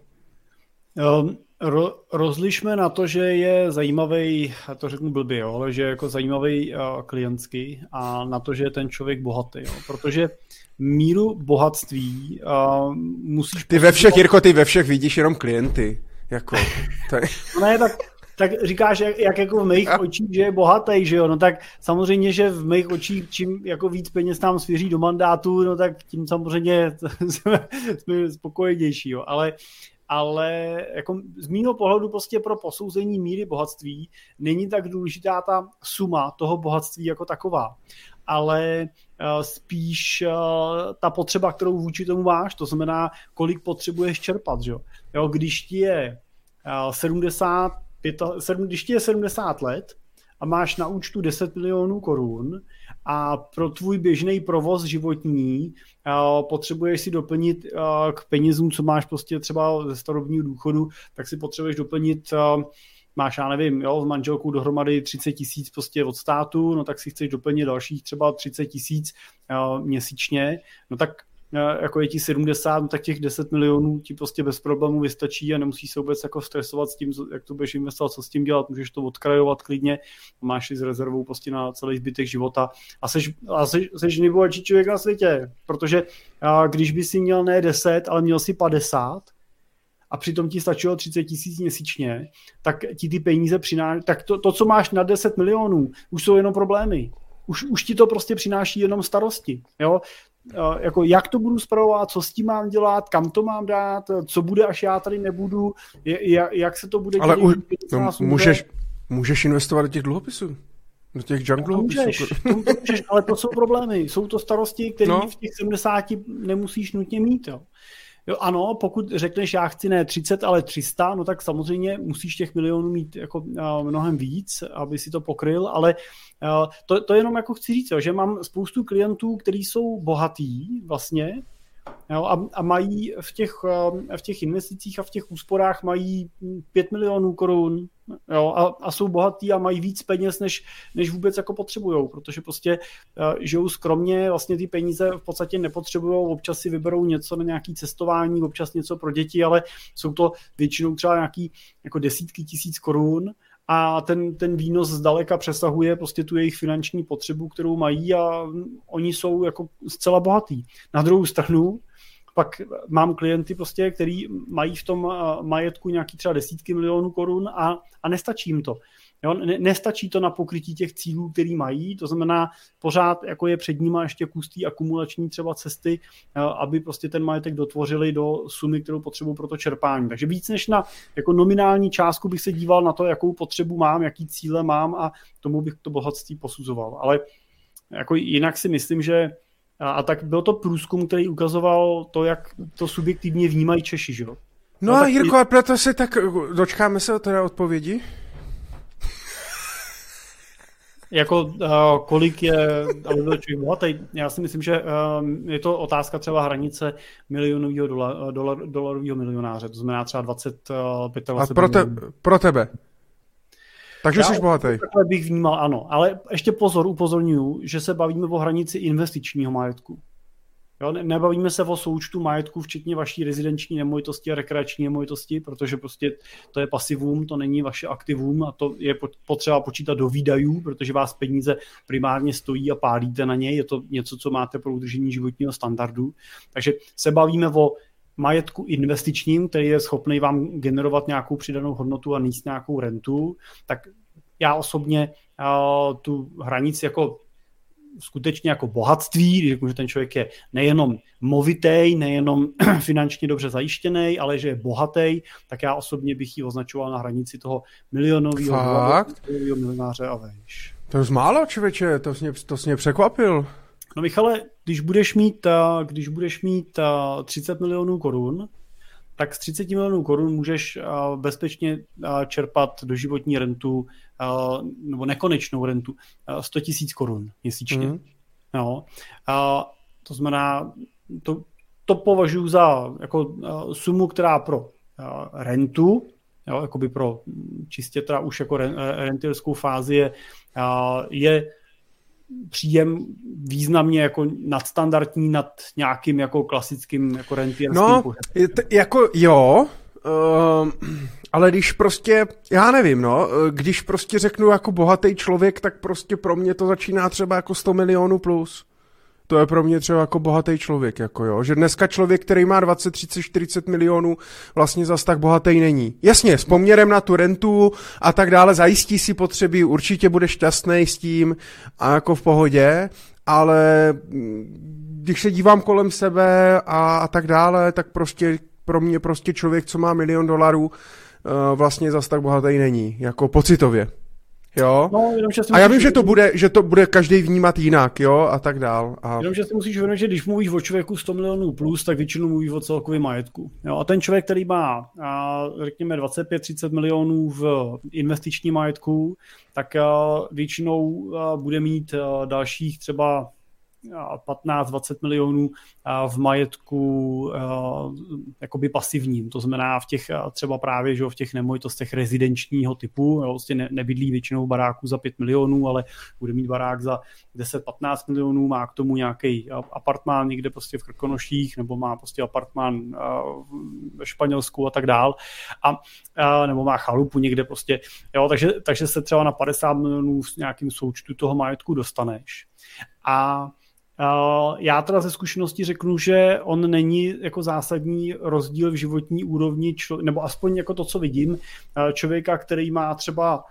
[0.95, 5.83] Um, Ro, rozlišme na to, že je zajímavý, a to řeknu blbě, jo, ale že
[5.83, 10.31] je jako zajímavý uh, klientský a na to, že je ten člověk bohatý, jo, protože
[10.79, 13.65] míru bohatství uh, musíš...
[13.65, 16.57] Ty ve všech, Jirko, ty ve všech vidíš jenom klienty, jako...
[17.11, 17.23] To je...
[17.55, 17.93] No ne, tak,
[18.39, 21.61] tak říkáš, jak, jak jako v mých očích, že je bohatý, že jo, no tak
[21.81, 26.03] samozřejmě, že v mých očích, čím jako víc peněz tam svěří do mandátu, no tak
[26.03, 26.97] tím samozřejmě
[27.29, 29.53] jsme, jsme spokojenější, jo, ale
[30.09, 36.31] ale jako z mýho pohledu prostě pro posouzení míry bohatství není tak důležitá ta suma
[36.31, 37.77] toho bohatství jako taková,
[38.27, 38.89] ale
[39.21, 40.33] uh, spíš uh,
[41.01, 44.73] ta potřeba, kterou vůči tomu máš, to znamená, kolik potřebuješ čerpat, že?
[45.15, 45.29] jo?
[45.29, 46.21] Když ti je
[46.87, 47.73] uh, 70,
[48.39, 49.95] 7, když ti je 70 let
[50.41, 52.61] a máš na účtu 10 milionů korun
[53.05, 55.75] a pro tvůj běžný provoz životní
[56.49, 57.67] potřebuješ si doplnit
[58.15, 62.31] k penězům, co máš prostě třeba ze starobního důchodu, tak si potřebuješ doplnit
[63.17, 67.11] máš, já nevím, jo, s manželkou dohromady 30 tisíc prostě od státu, no tak si
[67.11, 69.13] chceš doplnit dalších třeba 30 tisíc
[69.83, 70.61] měsíčně,
[70.91, 71.23] no tak
[71.59, 75.59] jako je ti 70, no tak těch 10 milionů ti prostě bez problémů vystačí a
[75.59, 78.71] nemusíš se vůbec jako stresovat s tím, jak to budeš investovat, co s tím dělat,
[78.71, 79.99] můžeš to odkrajovat klidně,
[80.41, 82.69] máš si s rezervou prostě na celý zbytek života
[83.03, 86.03] a seš, a seš, seš nejbohatší člověk na světě, protože
[86.41, 89.23] a když by si měl ne 10, ale měl si 50,
[90.11, 92.29] a přitom ti stačilo 30 tisíc měsíčně,
[92.63, 96.37] tak ti ty peníze přináší, tak to, to, co máš na 10 milionů, už jsou
[96.37, 97.13] jenom problémy.
[97.47, 99.63] Už, už ti to prostě přináší jenom starosti.
[99.81, 100.01] Jo?
[100.81, 104.43] Jako jak to budu zpravovat, co s tím mám dělat, kam to mám dát, co
[104.43, 107.53] bude, až já tady nebudu, jak, jak se to bude Ale u,
[107.93, 108.65] no, můžeš,
[109.09, 110.57] můžeš investovat do těch dluhopisů.
[111.15, 112.03] Do těch dluhopisů.
[112.07, 113.97] Můžeš, to můžeš, ale to jsou problémy.
[113.97, 115.29] Jsou to starosti, které no.
[115.29, 117.49] v těch 70 nemusíš nutně mít.
[117.49, 117.63] Jo.
[118.27, 122.55] Jo, ano, pokud řekneš, já chci ne 30, ale 300, no tak samozřejmě musíš těch
[122.55, 125.95] milionů mít jako uh, mnohem víc, aby si to pokryl, ale
[126.43, 130.81] uh, to, to jenom jako chci říct, jo, že mám spoustu klientů, kteří jsou bohatý
[130.87, 131.43] vlastně,
[132.11, 133.55] Jo, a, a mají v těch,
[134.17, 136.31] v těch investicích a v těch úsporách mají
[136.73, 137.89] 5 milionů korun
[138.33, 142.41] jo, a, a jsou bohatí a mají víc peněz, než, než vůbec jako potřebují, protože
[142.41, 147.45] prostě uh, žijou skromně, vlastně ty peníze v podstatě nepotřebují, občas si vyberou něco na
[147.45, 149.63] nějaký cestování, občas něco pro děti, ale
[149.95, 151.53] jsou to většinou třeba nějaký
[151.85, 153.35] jako desítky tisíc korun
[153.69, 158.47] a ten, ten výnos zdaleka přesahuje prostě tu jejich finanční potřebu, kterou mají a
[158.87, 160.67] oni jsou jako zcela bohatí.
[160.95, 161.81] Na druhou stranu
[162.35, 167.49] pak mám klienty prostě, který mají v tom eh, majetku nějaký třeba desítky milionů korun
[167.49, 168.75] a, a nestačí jim to.
[169.25, 173.81] Jo, nestačí to na pokrytí těch cílů, který mají, to znamená pořád jako je před
[173.81, 176.01] nimi ještě kus akumulační třeba cesty,
[176.35, 180.09] eh, aby prostě ten majetek dotvořili do sumy, kterou potřebují pro to čerpání.
[180.09, 180.85] Takže víc než na
[181.17, 185.13] jako nominální částku bych se díval na to, jakou potřebu mám, jaký cíle mám a
[185.41, 186.99] tomu bych to bohatství posuzoval.
[187.01, 187.21] Ale
[187.91, 189.31] jako jinak si myslím, že
[189.79, 194.25] A, a tak byl to průzkum, který ukazoval to, jak to subjektivně vnímají Češi, že
[194.25, 194.37] jo?
[194.81, 196.19] No, no a Jirko, a proto se tak,
[196.55, 198.01] dočkáme se teda odpovědi?
[201.15, 205.79] Jako uh, kolik je, aby byl člověk bohatý, já si myslím, že uh, je to
[205.79, 206.95] otázka třeba hranice
[207.29, 211.87] milionového dolar, dolar, dolarového milionáře, to znamená třeba 25 uh, A pro, te,
[212.23, 212.69] pro tebe?
[214.03, 214.69] Takže já, jsi bohatý.
[214.81, 215.87] Takhle bych vnímal, ano.
[215.93, 219.99] Ale ještě pozor, upozorňuju, že se bavíme o hranici investičního majetku.
[220.81, 226.17] Jo, nebavíme se o součtu majetku, včetně vaší rezidenční nemovitosti a rekreační nemovitosti, protože prostě
[226.51, 228.95] to je pasivum, to není vaše aktivum a to je
[229.27, 231.57] potřeba počítat do výdajů, protože vás peníze
[231.87, 236.15] primárně stojí a pálíte na ně, je to něco, co máte pro udržení životního standardu.
[236.53, 237.73] Takže se bavíme o
[238.17, 243.37] majetku investičním, který je schopný vám generovat nějakou přidanou hodnotu a níst nějakou rentu,
[243.67, 243.79] tak
[244.39, 245.13] já osobně
[246.03, 247.21] tu hranici jako
[247.99, 252.47] skutečně jako bohatství, když řeknu, že ten člověk je nejenom movitý, nejenom
[252.81, 257.39] finančně dobře zajištěný, ale že je bohatý, tak já osobně bych ji označoval na hranici
[257.39, 257.63] toho
[257.93, 260.75] milionového milionáře a vejš.
[260.89, 263.47] To je málo, člověče, to jsi mě, to jsi mě překvapil.
[263.97, 266.79] No Michale, když budeš mít, eh, když budeš mít
[267.25, 268.49] 30 eh, milionů korun,
[269.17, 270.83] tak z 30 milionů korun můžeš eh,
[271.17, 271.79] bezpečně
[272.27, 273.87] čerpat doživotní rentu
[274.83, 275.95] nebo nekonečnou rentu
[276.41, 277.87] 100 tisíc korun měsíčně.
[277.87, 278.01] Mm.
[278.55, 278.85] No.
[280.03, 280.73] To znamená,
[281.23, 281.45] to,
[281.85, 283.37] to považuji za jako
[283.73, 284.71] sumu, která pro
[285.33, 286.07] rentu,
[286.47, 287.23] jo, jakoby pro
[287.69, 288.57] čistě teda už jako
[288.97, 290.13] rentierskou fázi je,
[291.11, 291.51] je
[292.51, 293.07] příjem
[293.45, 295.47] významně jako nadstandardní nad
[295.77, 298.03] nějakým jako klasickým jako rentierským No,
[298.55, 299.67] t- jako jo,
[300.05, 300.71] uh,
[301.33, 306.37] ale když prostě, já nevím, no, když prostě řeknu jako bohatý člověk, tak prostě pro
[306.37, 308.65] mě to začíná třeba jako 100 milionů plus
[309.35, 311.43] to je pro mě třeba jako bohatý člověk, jako jo.
[311.43, 314.17] Že dneska člověk, který má 20, 30, 40 milionů,
[314.55, 315.95] vlastně zas tak bohatý není.
[316.03, 320.87] Jasně, s poměrem na tu rentu a tak dále, zajistí si potřeby, určitě bude šťastný
[320.87, 321.37] s tím
[321.79, 322.91] a jako v pohodě,
[323.27, 324.45] ale mm,
[325.03, 329.65] když se dívám kolem sebe a, a tak dále, tak prostě pro mě prostě člověk,
[329.65, 330.73] co má milion dolarů, uh,
[331.55, 333.89] vlastně zas tak bohatý není, jako pocitově.
[334.57, 334.91] Jo?
[334.93, 338.01] No, jenom, že a já vím, že to, bude, že to bude každý vnímat jinak,
[338.01, 338.97] jo, a tak dál.
[339.03, 339.19] A...
[339.19, 342.29] Jenom, že si musíš uvědomit, že když mluvíš o člověku 100 milionů plus, tak většinou
[342.29, 343.51] mluvíš o celkovém majetku.
[343.65, 343.77] Jo?
[343.77, 349.17] A ten člověk, který má, a, řekněme, 25-30 milionů v investičním majetku,
[349.53, 353.31] tak a, většinou a, bude mít a, dalších třeba
[354.27, 355.51] 15-20 milionů
[356.09, 357.33] v majetku
[358.41, 363.39] jakoby pasivním, to znamená v těch třeba právě že v těch nemovitostech rezidenčního typu, jo,
[363.55, 365.85] ne, nebydlí většinou baráku za 5 milionů, ale
[366.21, 367.01] bude mít barák za
[367.37, 372.97] 10-15 milionů, má k tomu nějaký apartmán někde prostě v Krkonoších, nebo má prostě apartmán
[373.95, 375.15] ve Španělsku a tak dál,
[375.63, 375.77] a,
[376.17, 377.81] a nebo má chalupu někde prostě,
[378.15, 382.47] jo, takže, takže se třeba na 50 milionů s nějakým součtu toho majetku dostaneš.
[383.07, 383.49] A
[384.59, 390.25] já teda ze zkušenosti řeknu, že on není jako zásadní rozdíl v životní úrovni, nebo
[390.25, 391.39] aspoň jako to, co vidím,
[391.93, 393.45] člověka, který má třeba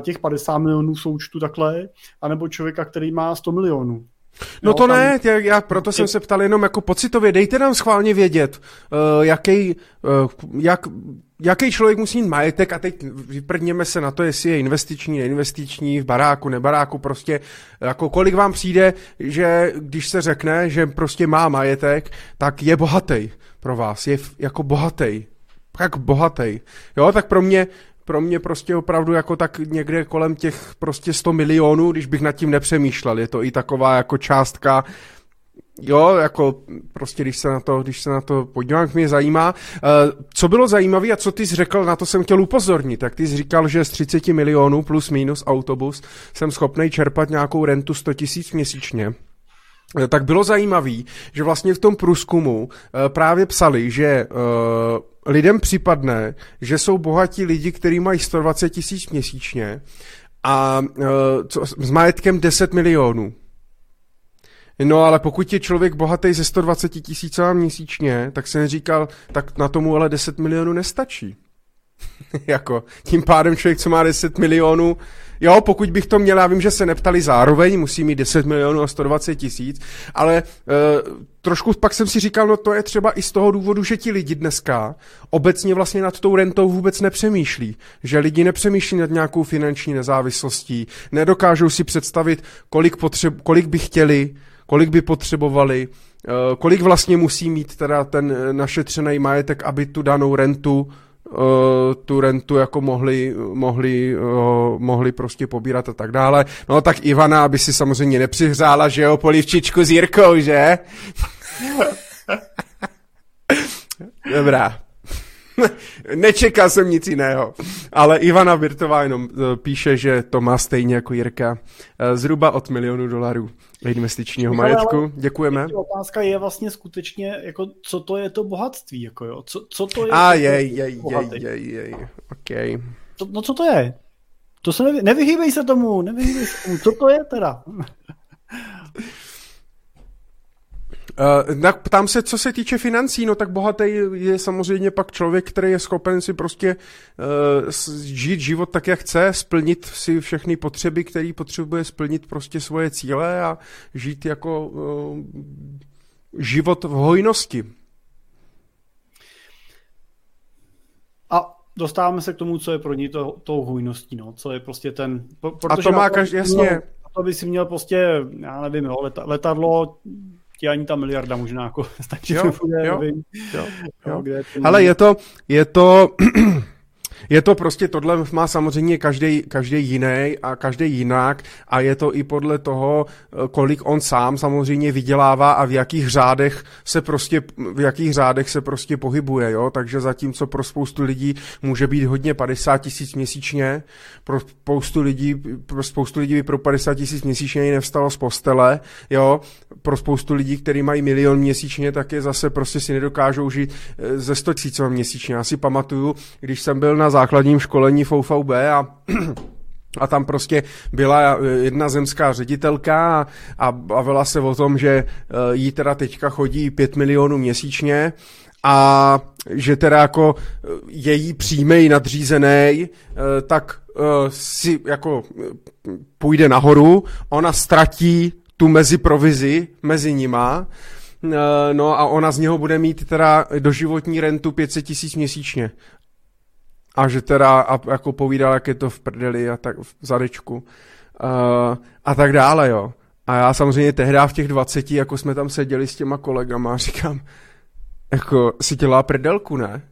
[0.00, 1.88] těch 50 milionů součtu takhle,
[2.20, 4.04] anebo člověka, který má 100 milionů.
[4.62, 4.96] No jo, to tam...
[4.96, 8.60] ne, já, já proto jsem se ptal jenom jako pocitově, dejte nám schválně vědět,
[8.92, 10.30] uh, jaký, uh,
[10.62, 10.86] jak,
[11.40, 16.00] jaký člověk musí mít majetek a teď vyprdněme se na to, jestli je investiční, neinvestiční,
[16.00, 17.40] v baráku, nebaráku, prostě
[17.80, 23.30] jako kolik vám přijde, že když se řekne, že prostě má majetek, tak je bohatý
[23.60, 25.26] pro vás, je jako bohatý,
[25.80, 26.60] jak bohatý.
[26.96, 27.66] Jo, tak pro mě
[28.04, 32.32] pro mě prostě opravdu jako tak někde kolem těch prostě 100 milionů, když bych nad
[32.32, 33.18] tím nepřemýšlel.
[33.18, 34.84] Je to i taková jako částka,
[35.82, 39.54] Jo, jako prostě když se na to, když se na to podívám, mě zajímá.
[39.54, 42.96] Uh, co bylo zajímavé a co ty jsi řekl, na to jsem chtěl upozornit.
[42.96, 46.02] Tak ty jsi říkal, že z 30 milionů plus minus autobus
[46.34, 49.14] jsem schopný čerpat nějakou rentu 100 tisíc měsíčně.
[50.00, 50.94] Eh, tak bylo zajímavé,
[51.32, 52.68] že vlastně v tom průzkumu uh,
[53.08, 54.26] právě psali, že
[55.26, 59.82] lidem připadne, že jsou bohatí lidi, kteří mají 120 tisíc měsíčně
[60.42, 60.82] a
[61.78, 63.32] s majetkem 10 milionů.
[64.82, 69.68] No ale pokud je člověk bohatý ze 120 tisíc měsíčně, tak jsem říkal, tak na
[69.68, 71.36] tomu ale 10 milionů nestačí.
[72.46, 74.96] jako, tím pádem člověk, co má 10 milionů,
[75.40, 78.82] jo, pokud bych to měl, já vím, že se neptali zároveň, musí mít 10 milionů
[78.82, 79.80] a 120 tisíc,
[80.14, 80.42] ale e,
[81.40, 84.10] trošku pak jsem si říkal, no to je třeba i z toho důvodu, že ti
[84.10, 84.94] lidi dneska
[85.30, 87.76] obecně vlastně nad tou rentou vůbec nepřemýšlí.
[88.02, 94.34] Že lidi nepřemýšlí nad nějakou finanční nezávislostí, nedokážou si představit, kolik, potřeb, kolik by chtěli,
[94.66, 100.36] kolik by potřebovali, uh, kolik vlastně musí mít teda ten našetřený majetek, aby tu danou
[100.36, 100.90] rentu uh,
[102.04, 104.16] tu rentu jako mohli, mohli,
[104.78, 106.44] mohli prostě pobírat a tak dále.
[106.68, 110.78] No tak Ivana, aby si samozřejmě nepřihřála, že jo, polivčičku s Jirkou, že?
[114.34, 114.83] Dobrá.
[116.14, 117.54] Nečekal jsem nic jiného.
[117.92, 121.58] Ale Ivana Virtová jenom eh, píše, že to má stejně jako Jirka.
[121.98, 123.50] Eh, zhruba od milionu dolarů
[123.84, 125.12] investičního majetku.
[125.14, 125.66] Děkujeme.
[125.66, 129.42] Otázka je vlastně skutečně, jako, co to je to bohatství, jako jo?
[129.46, 130.12] Co, co to je?
[130.12, 131.94] A jej, jej, jej, jej, jej,
[132.32, 132.80] ok.
[133.18, 133.94] To, no co to je?
[134.62, 136.78] To se nevy, nevyhýbej se tomu, nevyhýbej se tomu.
[136.78, 137.62] Co to je teda?
[141.20, 145.48] Uh, tak ptám se, co se týče financí, no tak bohatý je samozřejmě pak člověk,
[145.48, 146.76] který je schopen si prostě
[147.64, 147.70] uh,
[148.02, 153.42] žít život tak, jak chce, splnit si všechny potřeby, který potřebuje splnit prostě svoje cíle
[153.42, 153.58] a
[153.94, 155.18] žít jako uh,
[156.38, 157.64] život v hojnosti.
[161.30, 164.60] A dostáváme se k tomu, co je pro ní to, tou hojností, no, co je
[164.60, 165.28] prostě ten...
[165.68, 166.82] a to má každý, jasně.
[167.16, 169.98] To by si měl prostě, já nevím, jo, letadlo,
[170.58, 172.32] ti ani ta miliarda možná jako stačí.
[172.32, 172.52] Jo,
[172.84, 173.22] jo, nevím,
[173.54, 173.66] jo,
[174.06, 174.22] jo.
[174.64, 175.16] Ale je to,
[175.48, 176.08] je to
[177.28, 182.14] Je to prostě, tohle má samozřejmě každý, každý jiný a každý jinak a je to
[182.14, 183.06] i podle toho,
[183.50, 187.42] kolik on sám samozřejmě vydělává a v jakých řádech se prostě,
[187.74, 192.34] v jakých řádech se prostě pohybuje, jo, takže zatímco pro spoustu lidí může být hodně
[192.34, 193.82] 50 tisíc měsíčně,
[194.24, 195.34] pro spoustu lidí,
[195.66, 198.80] pro spoustu lidí by pro 50 tisíc měsíčně nevstalo z postele,
[199.10, 199.40] jo,
[199.82, 204.18] pro spoustu lidí, kteří mají milion měsíčně, tak je zase prostě si nedokážou žít eh,
[204.18, 205.34] ze 100 tisíc měsíčně.
[205.34, 208.86] Já si pamatuju, když jsem byl na základním školení v OVB a
[209.98, 210.62] a tam prostě
[210.92, 213.26] byla jedna zemská ředitelka a,
[213.58, 215.04] a bavila se o tom, že e,
[215.52, 218.12] jí teda teďka chodí 5 milionů měsíčně
[218.62, 219.20] a
[219.50, 222.88] že teda jako e, její přímej nadřízený
[223.46, 223.78] tak
[224.28, 225.22] si jako
[226.18, 230.66] půjde nahoru, ona ztratí tu mezi provizi mezi nima,
[231.72, 235.70] no a ona z něho bude mít teda doživotní rentu 500 tisíc měsíčně
[236.94, 240.54] a že teda a jako povídal, jak je to v prdeli a tak v zadečku
[240.54, 242.92] uh, a tak dále, jo.
[243.26, 246.76] A já samozřejmě tehdy v těch 20, jako jsme tam seděli s těma kolegama a
[246.76, 247.20] říkám,
[248.12, 249.82] jako si dělá prdelku, ne?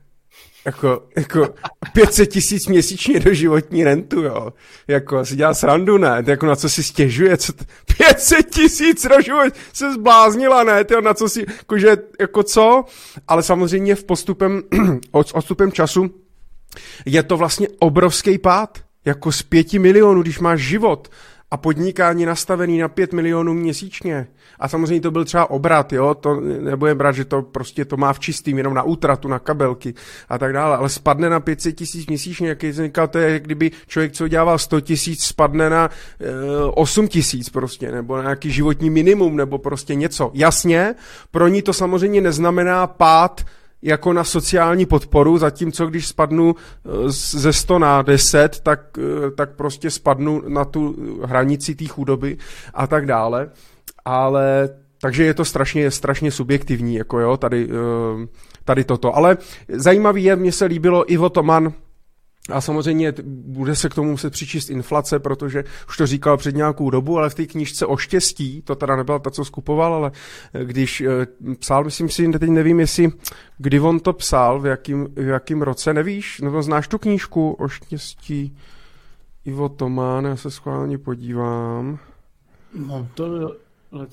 [0.64, 1.54] Jako, jako
[1.92, 4.52] 500 tisíc měsíčně do životní rentu, jo.
[4.88, 6.24] Jako si dělá srandu, ne?
[6.26, 7.64] Jako na co si stěžuje, co t...
[7.98, 10.84] 500 tisíc do život, se zbláznila, ne?
[10.84, 12.84] Tyjo, na co si, jakože, jako co?
[13.28, 14.62] Ale samozřejmě v postupem,
[15.10, 16.21] odstupem času
[17.06, 21.08] je to vlastně obrovský pád, jako z pěti milionů, když máš život
[21.52, 24.26] a podnikání nastavený na pět milionů měsíčně.
[24.58, 28.12] A samozřejmě to byl třeba obrat, jo, to nebudeme brát, že to prostě to má
[28.12, 29.94] v čistým, jenom na útratu, na kabelky
[30.28, 34.12] a tak dále, ale spadne na 500 tisíc měsíčně, jak říkal, to je, kdyby člověk,
[34.12, 35.88] co dělával 100 tisíc, spadne na e,
[36.26, 40.30] eh, 8 tisíc prostě, nebo na nějaký životní minimum, nebo prostě něco.
[40.34, 40.94] Jasně,
[41.30, 43.44] pro ní to samozřejmě neznamená pád
[43.82, 49.56] jako na sociální podporu, zatímco když spadnu eh, ze 100 na 10, tak, eh, tak
[49.56, 52.36] prostě spadnu na tu hranici té chudoby
[52.74, 53.50] a tak dále.
[54.04, 54.68] Ale
[55.02, 58.26] takže je to strašně, strašně subjektivní, jako jo, tady, eh,
[58.64, 59.16] tady toto.
[59.16, 59.36] Ale
[59.68, 61.72] zajímavý je, mně se líbilo Ivo Toman,
[62.50, 66.90] a samozřejmě bude se k tomu muset přičíst inflace, protože už to říkal před nějakou
[66.90, 70.12] dobu, ale v té knížce o štěstí, to teda nebyla ta, co skupoval, ale
[70.64, 71.26] když eh,
[71.58, 73.10] psal, myslím si, teď nevím, jestli
[73.58, 76.40] kdy on to psal, v jakým, v jakým roce, nevíš?
[76.40, 78.56] Nebo znáš tu knížku o štěstí?
[79.44, 81.98] Ivo Tomán, já se schválně podívám.
[82.74, 83.56] No, to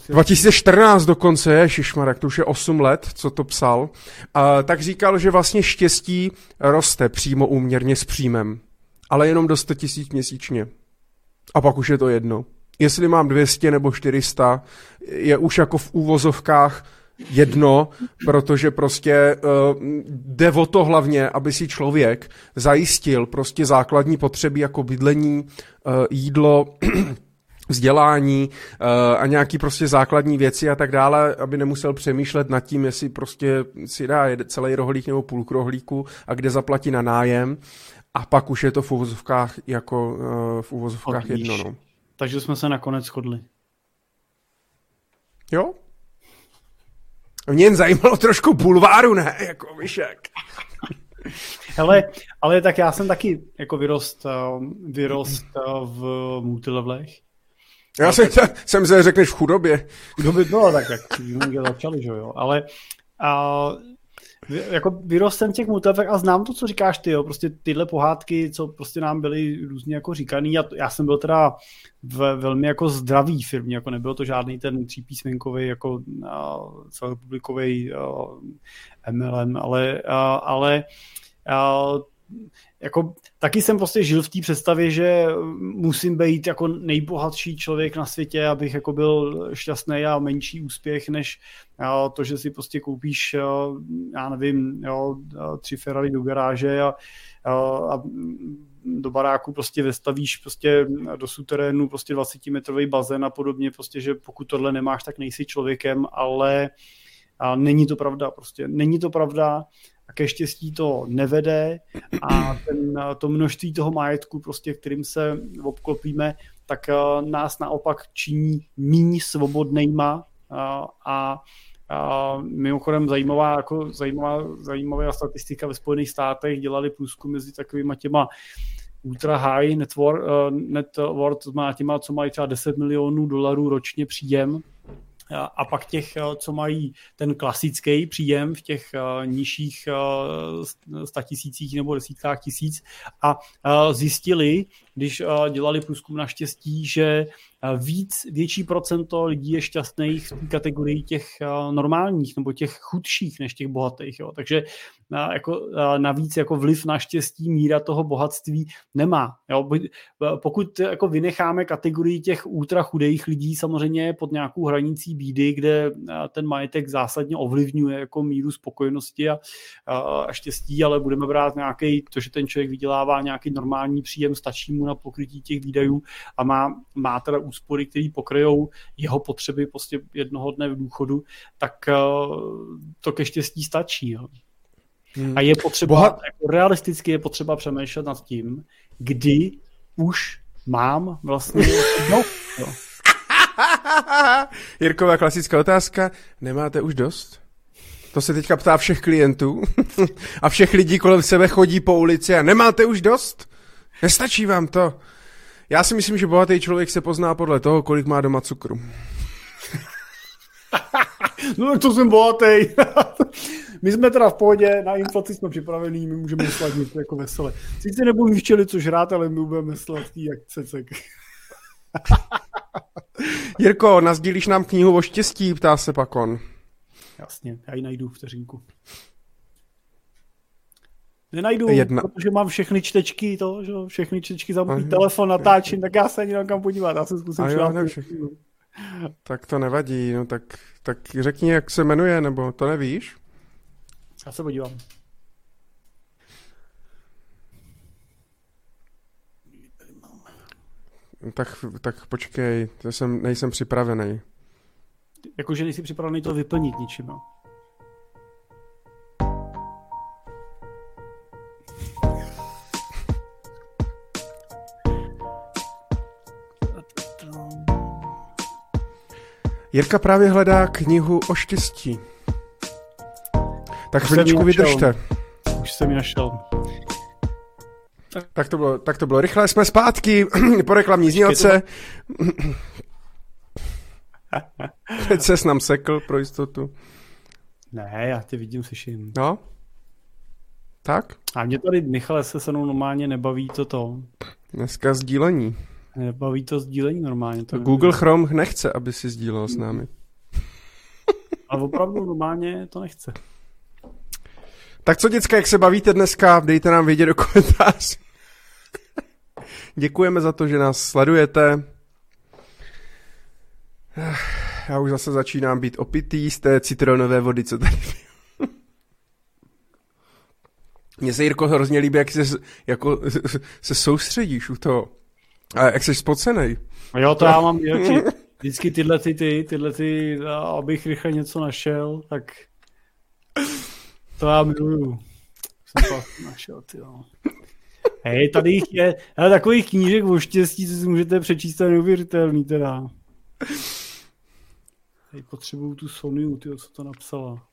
[0.10, 3.90] 2014 dokonce, je, Šišmarek, to už je 8 let, co to psal,
[4.34, 8.60] a, tak říkal, že vlastně štěstí roste přímo úměrně s příjmem,
[9.10, 10.68] ale jenom do 100 tisíc měsíčně.
[11.54, 12.46] A pak už je to jedno.
[12.80, 14.64] Jestli mám 200 nebo 400,
[15.08, 16.86] je už jako v úvozovkách
[17.30, 17.90] jedno,
[18.26, 24.84] protože prostě uh, jde o to hlavně, aby si člověk zajistil prostě základní potřeby jako
[24.84, 26.66] bydlení, uh, jídlo,
[27.70, 32.86] vzdělání uh, a nějaký prostě základní věci a tak dále, aby nemusel přemýšlet nad tím,
[32.86, 37.58] jestli prostě si dá celý rohlík nebo půl rohlíku a kde zaplatí na nájem
[38.14, 41.40] a pak už je to v uvozovkách jako uh, v uvozovkách Odvíš.
[41.40, 41.64] jedno.
[41.64, 41.76] No.
[42.16, 43.40] Takže jsme se nakonec shodli.
[45.52, 45.74] Jo?
[47.52, 49.38] Mě jen zajímalo trošku bulváru, ne?
[49.48, 50.28] Jako myšek.
[51.76, 52.04] Hele,
[52.42, 54.26] ale tak já jsem taky jako vyrost,
[54.86, 55.46] vyrost
[55.84, 56.02] v
[56.42, 57.29] multilevelech
[58.00, 58.58] Já jsem, tak...
[58.66, 59.88] jsem se řekneš v chudobě.
[60.16, 61.02] Chudobě bylo tak, jak
[61.52, 62.34] že začali, že jo.
[62.36, 62.64] Ale
[63.20, 63.72] a,
[64.50, 68.68] jako vyrostem těch mutavek a znám to, co říkáš ty, jo, prostě tyhle pohádky, co
[68.68, 71.56] prostě nám byly různě jako říkaný a já jsem byl teda
[72.04, 76.02] v velmi jako zdravý firmě, jako nebyl to žádný ten třípísmenkový jako
[76.90, 77.92] celorepublikový
[79.12, 80.84] MLM, ale, a, ale
[81.50, 81.94] a,
[82.82, 85.26] jako taky jsem prostě žil v té představě, že
[85.60, 91.40] musím být jako nejbohatší člověk na světě, abych jako byl šťastný a menší úspěch, než
[92.14, 93.36] to, že si prostě koupíš,
[94.14, 95.16] já nevím, jo,
[95.62, 96.94] tři Ferrari do garáže a,
[97.92, 98.04] a
[98.86, 104.16] do baráku prostě vestavíš prostě do suterénu prostě 20 metrový bazén a podobně, prostě, že
[104.16, 106.70] pokud tohle nemáš, tak nejsi člověkem, ale
[107.40, 109.66] a není to pravda, prostě není to pravda
[110.10, 111.80] a ke štěstí to nevede
[112.22, 116.90] a ten, to množství toho majetku, prostě, kterým se obklopíme, tak
[117.26, 121.38] nás naopak činí méně svobodnejma a, a
[121.92, 128.28] a mimochodem zajímavá, jako zajímavá, zajímavá statistika ve Spojených státech dělali průzkum mezi takovými těma
[129.04, 133.70] ultra high net worth, uh, net worth má těma, co mají třeba 10 milionů dolarů
[133.70, 134.62] ročně příjem
[135.36, 141.74] a pak těch, eh, co mají ten klasický příjem v těch eh, nižších eh, statisících
[141.74, 142.84] nebo desítkách tisíc.
[143.22, 143.40] A
[143.92, 144.66] zjistili,
[144.96, 147.26] když dělali průzkum naštěstí, že
[147.78, 151.26] víc, větší procento lidí je šťastných v kategorii těch
[151.72, 154.20] normálních nebo těch chudších než těch bohatých.
[154.20, 154.32] Jo.
[154.36, 154.64] Takže
[155.34, 159.36] jako, navíc jako vliv na štěstí míra toho bohatství nemá.
[159.50, 159.70] Jo.
[160.42, 165.92] Pokud jako vynecháme kategorii těch ultra chudých lidí samozřejmě pod nějakou hranicí bídy, kde
[166.32, 169.40] ten majetek zásadně ovlivňuje jako míru spokojenosti a,
[169.88, 174.74] a štěstí, ale budeme brát nějaký, to, že ten člověk vydělává nějaký normální příjem, stačí
[174.74, 176.02] mu na pokrytí těch výdajů
[176.38, 181.24] a má, má teda úspory, které pokryjou jeho potřeby prostě jednoho dne v důchodu,
[181.58, 181.74] tak
[183.02, 184.10] to ke štěstí stačí.
[184.10, 184.28] Jo.
[185.16, 185.38] Hmm.
[185.38, 186.06] A je potřeba, Boha...
[186.06, 188.64] jako realisticky je potřeba přemýšlet nad tím,
[188.98, 189.52] kdy
[189.96, 191.66] už mám vlastně
[192.12, 192.24] no,
[192.60, 192.68] jo.
[194.80, 196.12] Jirková klasická otázka,
[196.42, 197.40] nemáte už dost?
[198.14, 199.62] To se teďka ptá všech klientů
[200.42, 203.50] a všech lidí kolem sebe chodí po ulici a nemáte už dost?
[204.04, 205.00] Nestačí vám to?
[205.70, 208.76] Já si myslím, že bohatý člověk se pozná podle toho, kolik má doma cukru.
[211.58, 212.46] no tak to jsem bohatý.
[213.82, 217.54] my jsme teda v pohodě, na inflaci jsme připravení, my můžeme sladit jako vesele.
[217.80, 220.88] Sice nebudu včeli co žrát, ale my budeme sladký jak cecek.
[223.60, 226.40] Jirko, nazdílíš nám knihu o štěstí, ptá se Pakon.
[227.20, 228.62] Jasně, já ji najdu vteřinku.
[231.32, 232.02] Nenajdu, Jedna.
[232.02, 236.22] protože mám všechny čtečky, to, že všechny čtečky za můj telefon natáčím, tak já se
[236.22, 237.86] ani kam podívat, já se zkusím jo, ne,
[239.24, 240.44] Tak to nevadí, no tak,
[240.84, 243.18] tak řekni, jak se jmenuje, nebo to nevíš?
[244.26, 244.72] Já se podívám.
[251.34, 254.22] Tak, tak počkej, to jsem, nejsem připravený.
[255.38, 257.20] Jakože nejsi připravený to vyplnit ničím, jo?
[269.74, 272.00] Jirka právě hledá knihu o štěstí.
[273.92, 274.96] Tak chviličku vydržte.
[275.62, 276.40] Už jsem ji našel.
[278.34, 280.26] Tak to, bylo, tak to bylo rychle, jsme zpátky
[280.68, 281.62] po reklamní znělce.
[285.08, 286.74] Teď ses nám sekl pro jistotu.
[287.72, 289.14] Ne, já tě vidím, slyším.
[289.18, 289.38] No?
[290.84, 291.14] Tak?
[291.36, 293.96] A mě tady Michale se se mnou normálně nebaví toto.
[294.54, 295.56] Dneska sdílení.
[295.96, 297.46] Nebaví to sdílení normálně.
[297.46, 299.88] To Google Chrome nechce, aby si sdílel s námi.
[301.50, 303.14] Ale opravdu normálně to nechce.
[304.84, 306.40] Tak co, děcka, jak se bavíte dneska?
[306.40, 307.96] Dejte nám vědět do komentářů.
[309.76, 311.64] Děkujeme za to, že nás sledujete.
[314.70, 317.80] Já už zase začínám být opitý z té citronové vody, co tady
[321.02, 322.24] Mně se, Jirko, hrozně líbí, jak se,
[322.68, 323.02] jako,
[323.62, 324.99] se soustředíš u toho.
[325.56, 326.58] A jak jsi spocenej.
[326.98, 327.60] Jo, to já mám
[328.40, 330.20] vždycky tyhle ty, ty, tyhle ty,
[330.58, 332.32] abych rychle něco našel, tak
[334.20, 335.00] to já miluju.
[335.66, 337.02] Jsem to našel, ty jo.
[338.04, 341.70] Hej, tady jich je, ale takových knížek o štěstí, co si můžete přečíst, to je
[341.70, 342.88] neuvěřitelný teda.
[345.12, 347.48] Hej, potřebuju tu Sonyu, ty, co to napsala.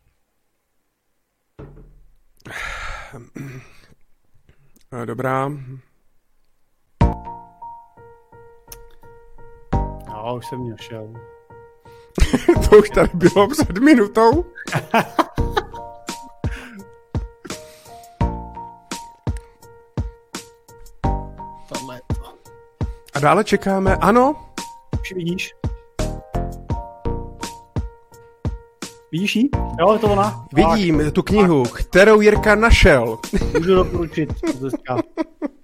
[5.04, 5.50] Dobrá.
[10.26, 11.12] Jo, už jsem našel.
[12.70, 14.44] to už tady bylo před minutou.
[21.68, 22.00] Tohle.
[23.14, 24.36] A dále čekáme, ano,
[25.00, 25.54] Už vidíš?
[29.12, 29.48] Vidíš ji?
[29.80, 30.46] Jo, je to ona.
[30.52, 33.18] vidím tu knihu, kterou Jirka našel.
[33.32, 34.32] Tak, můžu doporučit.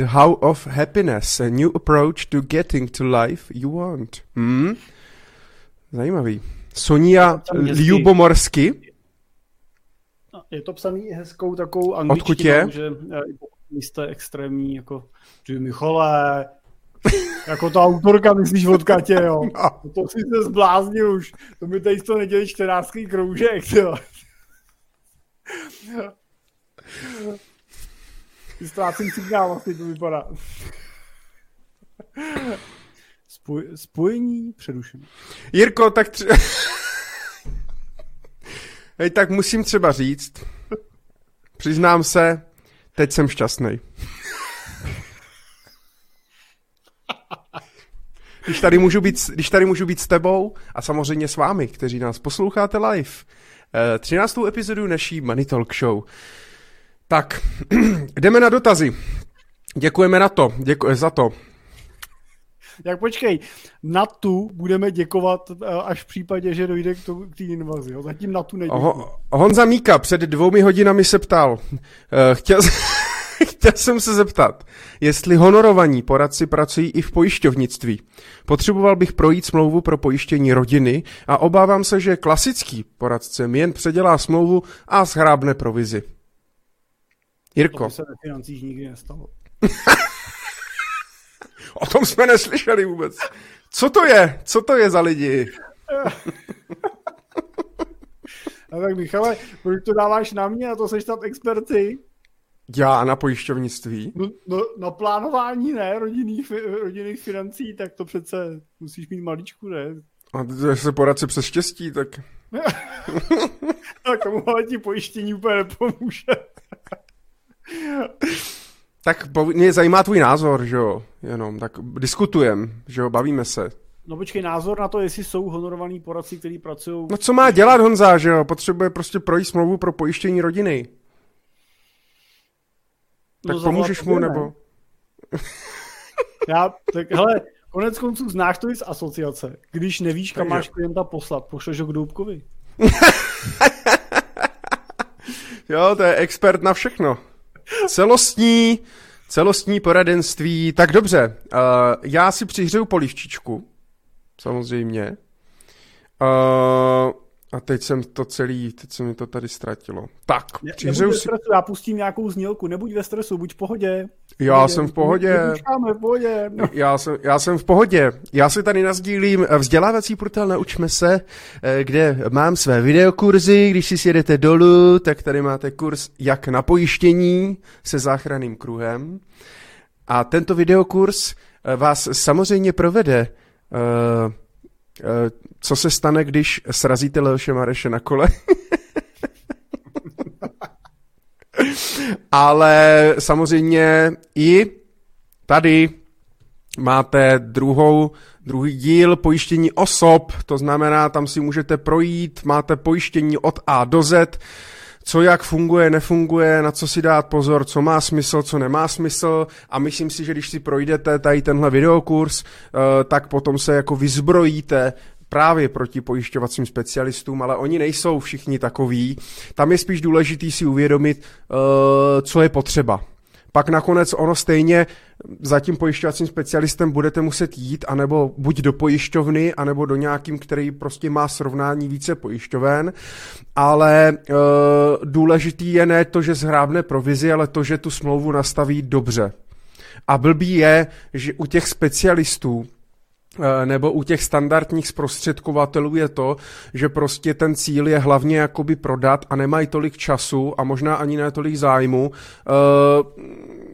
[0.00, 4.22] The How of Happiness, a new approach to getting to life you want.
[4.34, 4.74] Hmm?
[5.92, 6.40] Zajímavý.
[6.74, 7.42] Sonia.
[7.54, 8.92] Ljubomorsky.
[10.34, 12.60] No, Je to psaný hezkou takovou Odkud je?
[12.62, 13.20] angličtinou, že eh,
[13.80, 15.08] jste extrémní, jako
[15.46, 16.48] ty Michale,
[17.46, 19.40] jako ta autorka, myslíš od Katě, jo?
[19.54, 19.90] No.
[19.94, 21.32] To si se zbláznil už.
[21.58, 23.94] To mi tady z toho nedělí čtenářský kroužek, jo.
[28.66, 30.28] Ztrácím signál, vlastně to vypadá.
[33.28, 35.06] Spoj, spojení přerušené.
[35.52, 36.26] Jirko, tak tři...
[38.98, 40.32] Hej, tak musím třeba říct,
[41.56, 42.42] přiznám se,
[42.94, 43.80] teď jsem šťastný.
[48.44, 51.98] Když tady, můžu být, když tady můžu být s tebou a samozřejmě s vámi, kteří
[51.98, 53.10] nás posloucháte live.
[53.94, 54.38] Eh, 13.
[54.48, 56.02] epizodu naší Money Talk Show.
[57.10, 57.40] Tak,
[58.20, 58.92] jdeme na dotazy.
[59.76, 61.30] Děkujeme na to, děkuji za to.
[62.84, 63.38] Jak počkej,
[63.82, 67.92] na tu budeme děkovat eh, až v případě, že dojde k tomu- k té invazi.
[67.92, 68.02] Jo?
[68.02, 68.82] Zatím na tu neděkuji.
[68.82, 72.60] Ho, Honza Míka před dvoumi hodinami se ptal, eh, chtěl,
[73.50, 74.64] chtěl jsem se zeptat,
[75.00, 78.00] jestli honorovaní poradci pracují i v pojišťovnictví.
[78.46, 83.72] Potřeboval bych projít smlouvu pro pojištění rodiny a obávám se, že klasický poradce mi jen
[83.72, 86.02] předělá smlouvu a schrábne provizi.
[87.54, 89.26] To Jirko, by se ve financích nikdy nestalo.
[91.74, 93.16] o tom jsme neslyšeli vůbec.
[93.70, 94.40] Co to je?
[94.44, 95.46] Co to je za lidi?
[98.72, 101.98] A tak Michale, proč to dáváš na mě a to seš tam experty?
[102.76, 104.12] Já na pojišťovnictví?
[104.14, 106.52] No, no, na plánování ne, rodinných,
[106.82, 109.86] rodinných financí, tak to přece musíš mít maličku, ne?
[110.34, 112.08] A to se poradce přes štěstí, tak
[114.04, 116.26] Tak tomu ale ti pojištění úplně nepomůže.
[119.04, 123.70] Tak mě zajímá tvůj názor, že jo, jenom, tak diskutujem, že jo, bavíme se.
[124.06, 127.06] No počkej, názor na to, jestli jsou honorovaní poradci, kteří pracují...
[127.10, 130.88] No co má dělat Honza, že jo, potřebuje prostě projít smlouvu pro pojištění rodiny.
[133.46, 134.52] Tak no, pomůžeš mu, nebo?
[135.32, 135.38] ne?
[136.48, 137.40] Já, tak hele,
[137.70, 139.56] konec konců znáš to i z asociace.
[139.72, 142.42] Když nevíš, kam máš klienta poslat, pošleš ho k Doubkovi.
[145.70, 147.18] Jo, to je expert na všechno.
[147.88, 148.78] Celostní,
[149.28, 150.72] celostní poradenství.
[150.72, 151.58] Tak dobře, uh,
[152.02, 153.68] já si přihřeju polivčičku,
[154.40, 155.16] samozřejmě.
[156.20, 157.12] Uh,
[157.52, 160.06] a teď jsem to celý, teď se mi to tady ztratilo.
[160.26, 160.44] Tak,
[160.76, 161.18] přihřeju si...
[161.18, 164.08] stresu, já pustím nějakou znělku, nebuď ve stresu, buď v pohodě.
[164.40, 165.38] Já jsem v pohodě.
[165.50, 166.50] Počkáme, v pohodě.
[166.54, 166.64] No.
[166.72, 168.12] Já jsem, já jsem v pohodě.
[168.32, 171.20] Já si tady nazdílím vzdělávací portál Naučme se,
[171.62, 173.70] eh, kde mám své videokurzy.
[173.70, 179.20] Když si sjedete dolů, tak tady máte kurz jak na pojištění se záchranným kruhem.
[180.10, 181.34] A tento videokurs
[181.64, 183.28] eh, vás samozřejmě provede, eh,
[185.00, 185.30] eh,
[185.60, 188.28] co se stane, když srazíte Leoše Mareše na kole.
[192.32, 194.66] Ale samozřejmě i
[195.46, 195.90] tady
[196.78, 198.10] máte druhou,
[198.46, 204.02] druhý díl pojištění osob, to znamená, tam si můžete projít, máte pojištění od A do
[204.02, 204.38] Z,
[205.04, 209.46] co jak funguje, nefunguje, na co si dát pozor, co má smysl, co nemá smysl.
[209.70, 213.96] A myslím si, že když si projdete tady tenhle videokurs, eh, tak potom se jako
[213.96, 214.92] vyzbrojíte
[215.30, 219.16] právě proti pojišťovacím specialistům, ale oni nejsou všichni takoví.
[219.54, 223.00] Tam je spíš důležitý si uvědomit, eh, co je potřeba.
[223.52, 224.86] Pak nakonec ono stejně
[225.40, 230.70] za tím pojišťovacím specialistem budete muset jít, anebo buď do pojišťovny, anebo do nějakým, který
[230.70, 232.92] prostě má srovnání více pojišťoven,
[233.56, 234.14] ale e,
[235.04, 239.32] důležitý je ne to, že zhrábne provizi, ale to, že tu smlouvu nastaví dobře.
[240.08, 242.66] A blbý je, že u těch specialistů
[243.64, 246.36] nebo u těch standardních zprostředkovatelů je to,
[246.74, 251.16] že prostě ten cíl je hlavně jakoby prodat a nemají tolik času a možná ani
[251.16, 252.10] ne tolik zájmu.
[252.46, 253.69] Eh,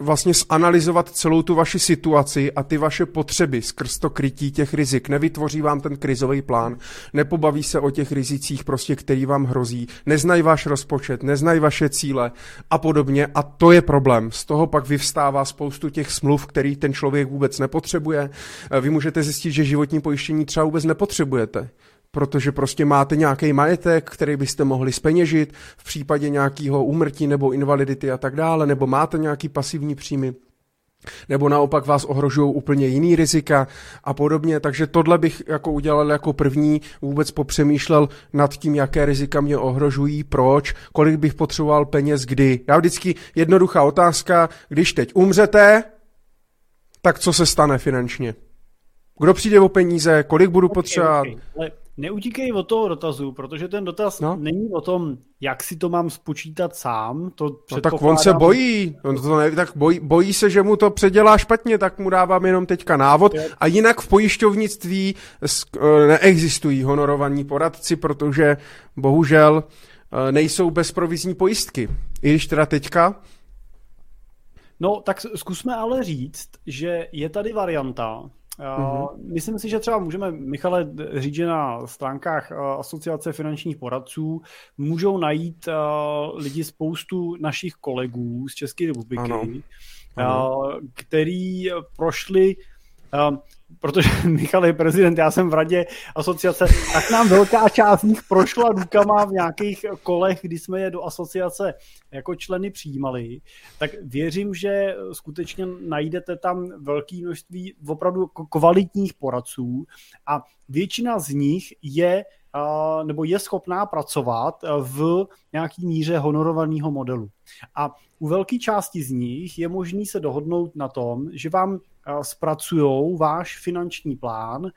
[0.00, 5.08] vlastně zanalizovat celou tu vaši situaci a ty vaše potřeby skrz to krytí těch rizik.
[5.08, 6.76] Nevytvoří vám ten krizový plán,
[7.12, 12.32] nepobaví se o těch rizicích, prostě, který vám hrozí, neznají váš rozpočet, neznají vaše cíle
[12.70, 13.26] a podobně.
[13.34, 14.30] A to je problém.
[14.32, 18.30] Z toho pak vyvstává spoustu těch smluv, který ten člověk vůbec nepotřebuje.
[18.80, 21.70] Vy můžete zjistit, že životní pojištění třeba vůbec nepotřebujete
[22.10, 28.10] protože prostě máte nějaký majetek, který byste mohli speněžit v případě nějakého úmrtí nebo invalidity
[28.10, 30.34] a tak dále, nebo máte nějaký pasivní příjmy,
[31.28, 33.68] nebo naopak vás ohrožují úplně jiný rizika
[34.04, 34.60] a podobně.
[34.60, 40.24] Takže tohle bych jako udělal jako první, vůbec popřemýšlel nad tím, jaké rizika mě ohrožují,
[40.24, 42.60] proč, kolik bych potřeboval peněz, kdy.
[42.68, 45.84] Já vždycky jednoduchá otázka, když teď umřete,
[47.02, 48.34] tak co se stane finančně?
[49.20, 51.26] Kdo přijde o peníze, kolik budu okay, potřebovat?
[51.56, 54.36] Okay neutíkej od toho dotazu, protože ten dotaz no.
[54.36, 57.30] není o tom, jak si to mám spočítat sám.
[57.34, 60.76] To no tak on se bojí, on to ne, tak bojí, bojí se, že mu
[60.76, 63.32] to předělá špatně, tak mu dávám jenom teďka návod.
[63.58, 65.14] A jinak v pojišťovnictví
[65.44, 68.56] eh, neexistují honorovaní poradci, protože
[68.96, 71.88] bohužel eh, nejsou bezprovizní pojistky.
[72.22, 73.14] I když teda teďka
[74.80, 79.08] No, tak zkusme ale říct, že je tady varianta, Mm-hmm.
[79.32, 84.42] Myslím si, že třeba můžeme, Michale, říct, že na stránkách Asociace finančních poradců
[84.78, 85.68] můžou najít
[86.34, 89.42] lidi spoustu našich kolegů z České republiky, ano.
[90.16, 90.78] Ano.
[90.94, 91.64] který
[91.96, 92.56] prošli
[93.80, 98.22] protože Michal je prezident, já jsem v radě asociace, tak nám velká část z nich
[98.28, 101.74] prošla rukama v nějakých kolech, kdy jsme je do asociace
[102.10, 103.40] jako členy přijímali,
[103.78, 109.84] tak věřím, že skutečně najdete tam velké množství opravdu kvalitních poradců
[110.26, 112.24] a většina z nich je
[113.04, 117.28] nebo je schopná pracovat v nějaký míře honorovaného modelu.
[117.74, 121.80] A u velké části z nich je možný se dohodnout na tom, že vám
[122.22, 124.70] zpracují váš finanční plán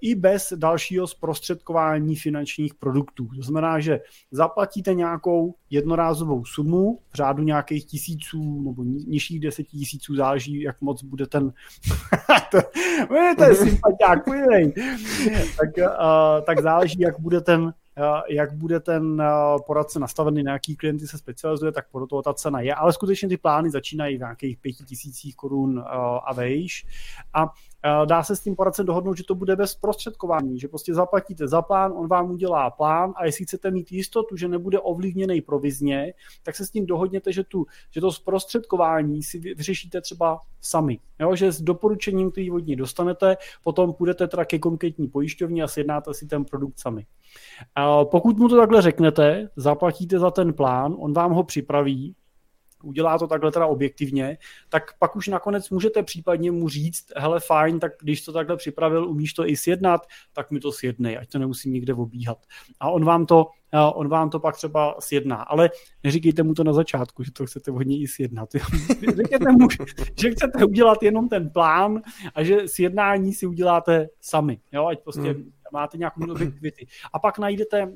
[0.00, 3.28] i bez dalšího zprostředkování finančních produktů.
[3.36, 10.14] To znamená, že zaplatíte nějakou jednorázovou sumu v řádu nějakých tisíců nebo nižších deseti tisíců,
[10.14, 11.52] záleží, jak moc bude ten
[12.50, 12.58] to,
[13.36, 14.24] to je sympatiák,
[15.56, 17.72] tak, uh, tak záleží, jak bude ten
[18.28, 19.22] jak bude ten
[19.66, 22.74] poradce nastavený, na jaký klienty se specializuje, tak podle toho ta cena je.
[22.74, 25.84] Ale skutečně ty plány začínají v nějakých pěti tisících korun
[26.24, 26.86] a vejš.
[27.34, 27.52] A
[28.04, 31.62] dá se s tím poradcem dohodnout, že to bude bez prostředkování, že prostě zaplatíte za
[31.62, 36.56] plán, on vám udělá plán a jestli chcete mít jistotu, že nebude ovlivněný provizně, tak
[36.56, 40.98] se s tím dohodněte, že, tu, že to zprostředkování si vyřešíte třeba sami.
[41.20, 45.68] Jo, že s doporučením, který od ní dostanete, potom půjdete teda ke konkrétní pojišťovně a
[45.68, 47.06] sjednáte si ten produkt sami.
[48.04, 52.14] Pokud mu to takhle řeknete, zaplatíte za ten plán, on vám ho připraví,
[52.84, 54.38] udělá to takhle teda objektivně,
[54.68, 59.08] tak pak už nakonec můžete případně mu říct, hele fajn, tak když to takhle připravil,
[59.08, 62.38] umíš to i sjednat, tak mi to sjednej, ať to nemusím nikde obíhat.
[62.80, 63.46] A on vám to,
[63.94, 65.70] on vám to pak třeba sjedná, ale
[66.02, 68.48] neříkejte mu to na začátku, že to chcete hodně i sjednat.
[69.16, 69.68] Řekněte mu,
[70.20, 72.02] že chcete udělat jenom ten plán
[72.34, 76.86] a že sjednání si uděláte sami, jo, ať prostě hmm máte nějakou objektivity.
[77.12, 77.90] A pak najdete, uh,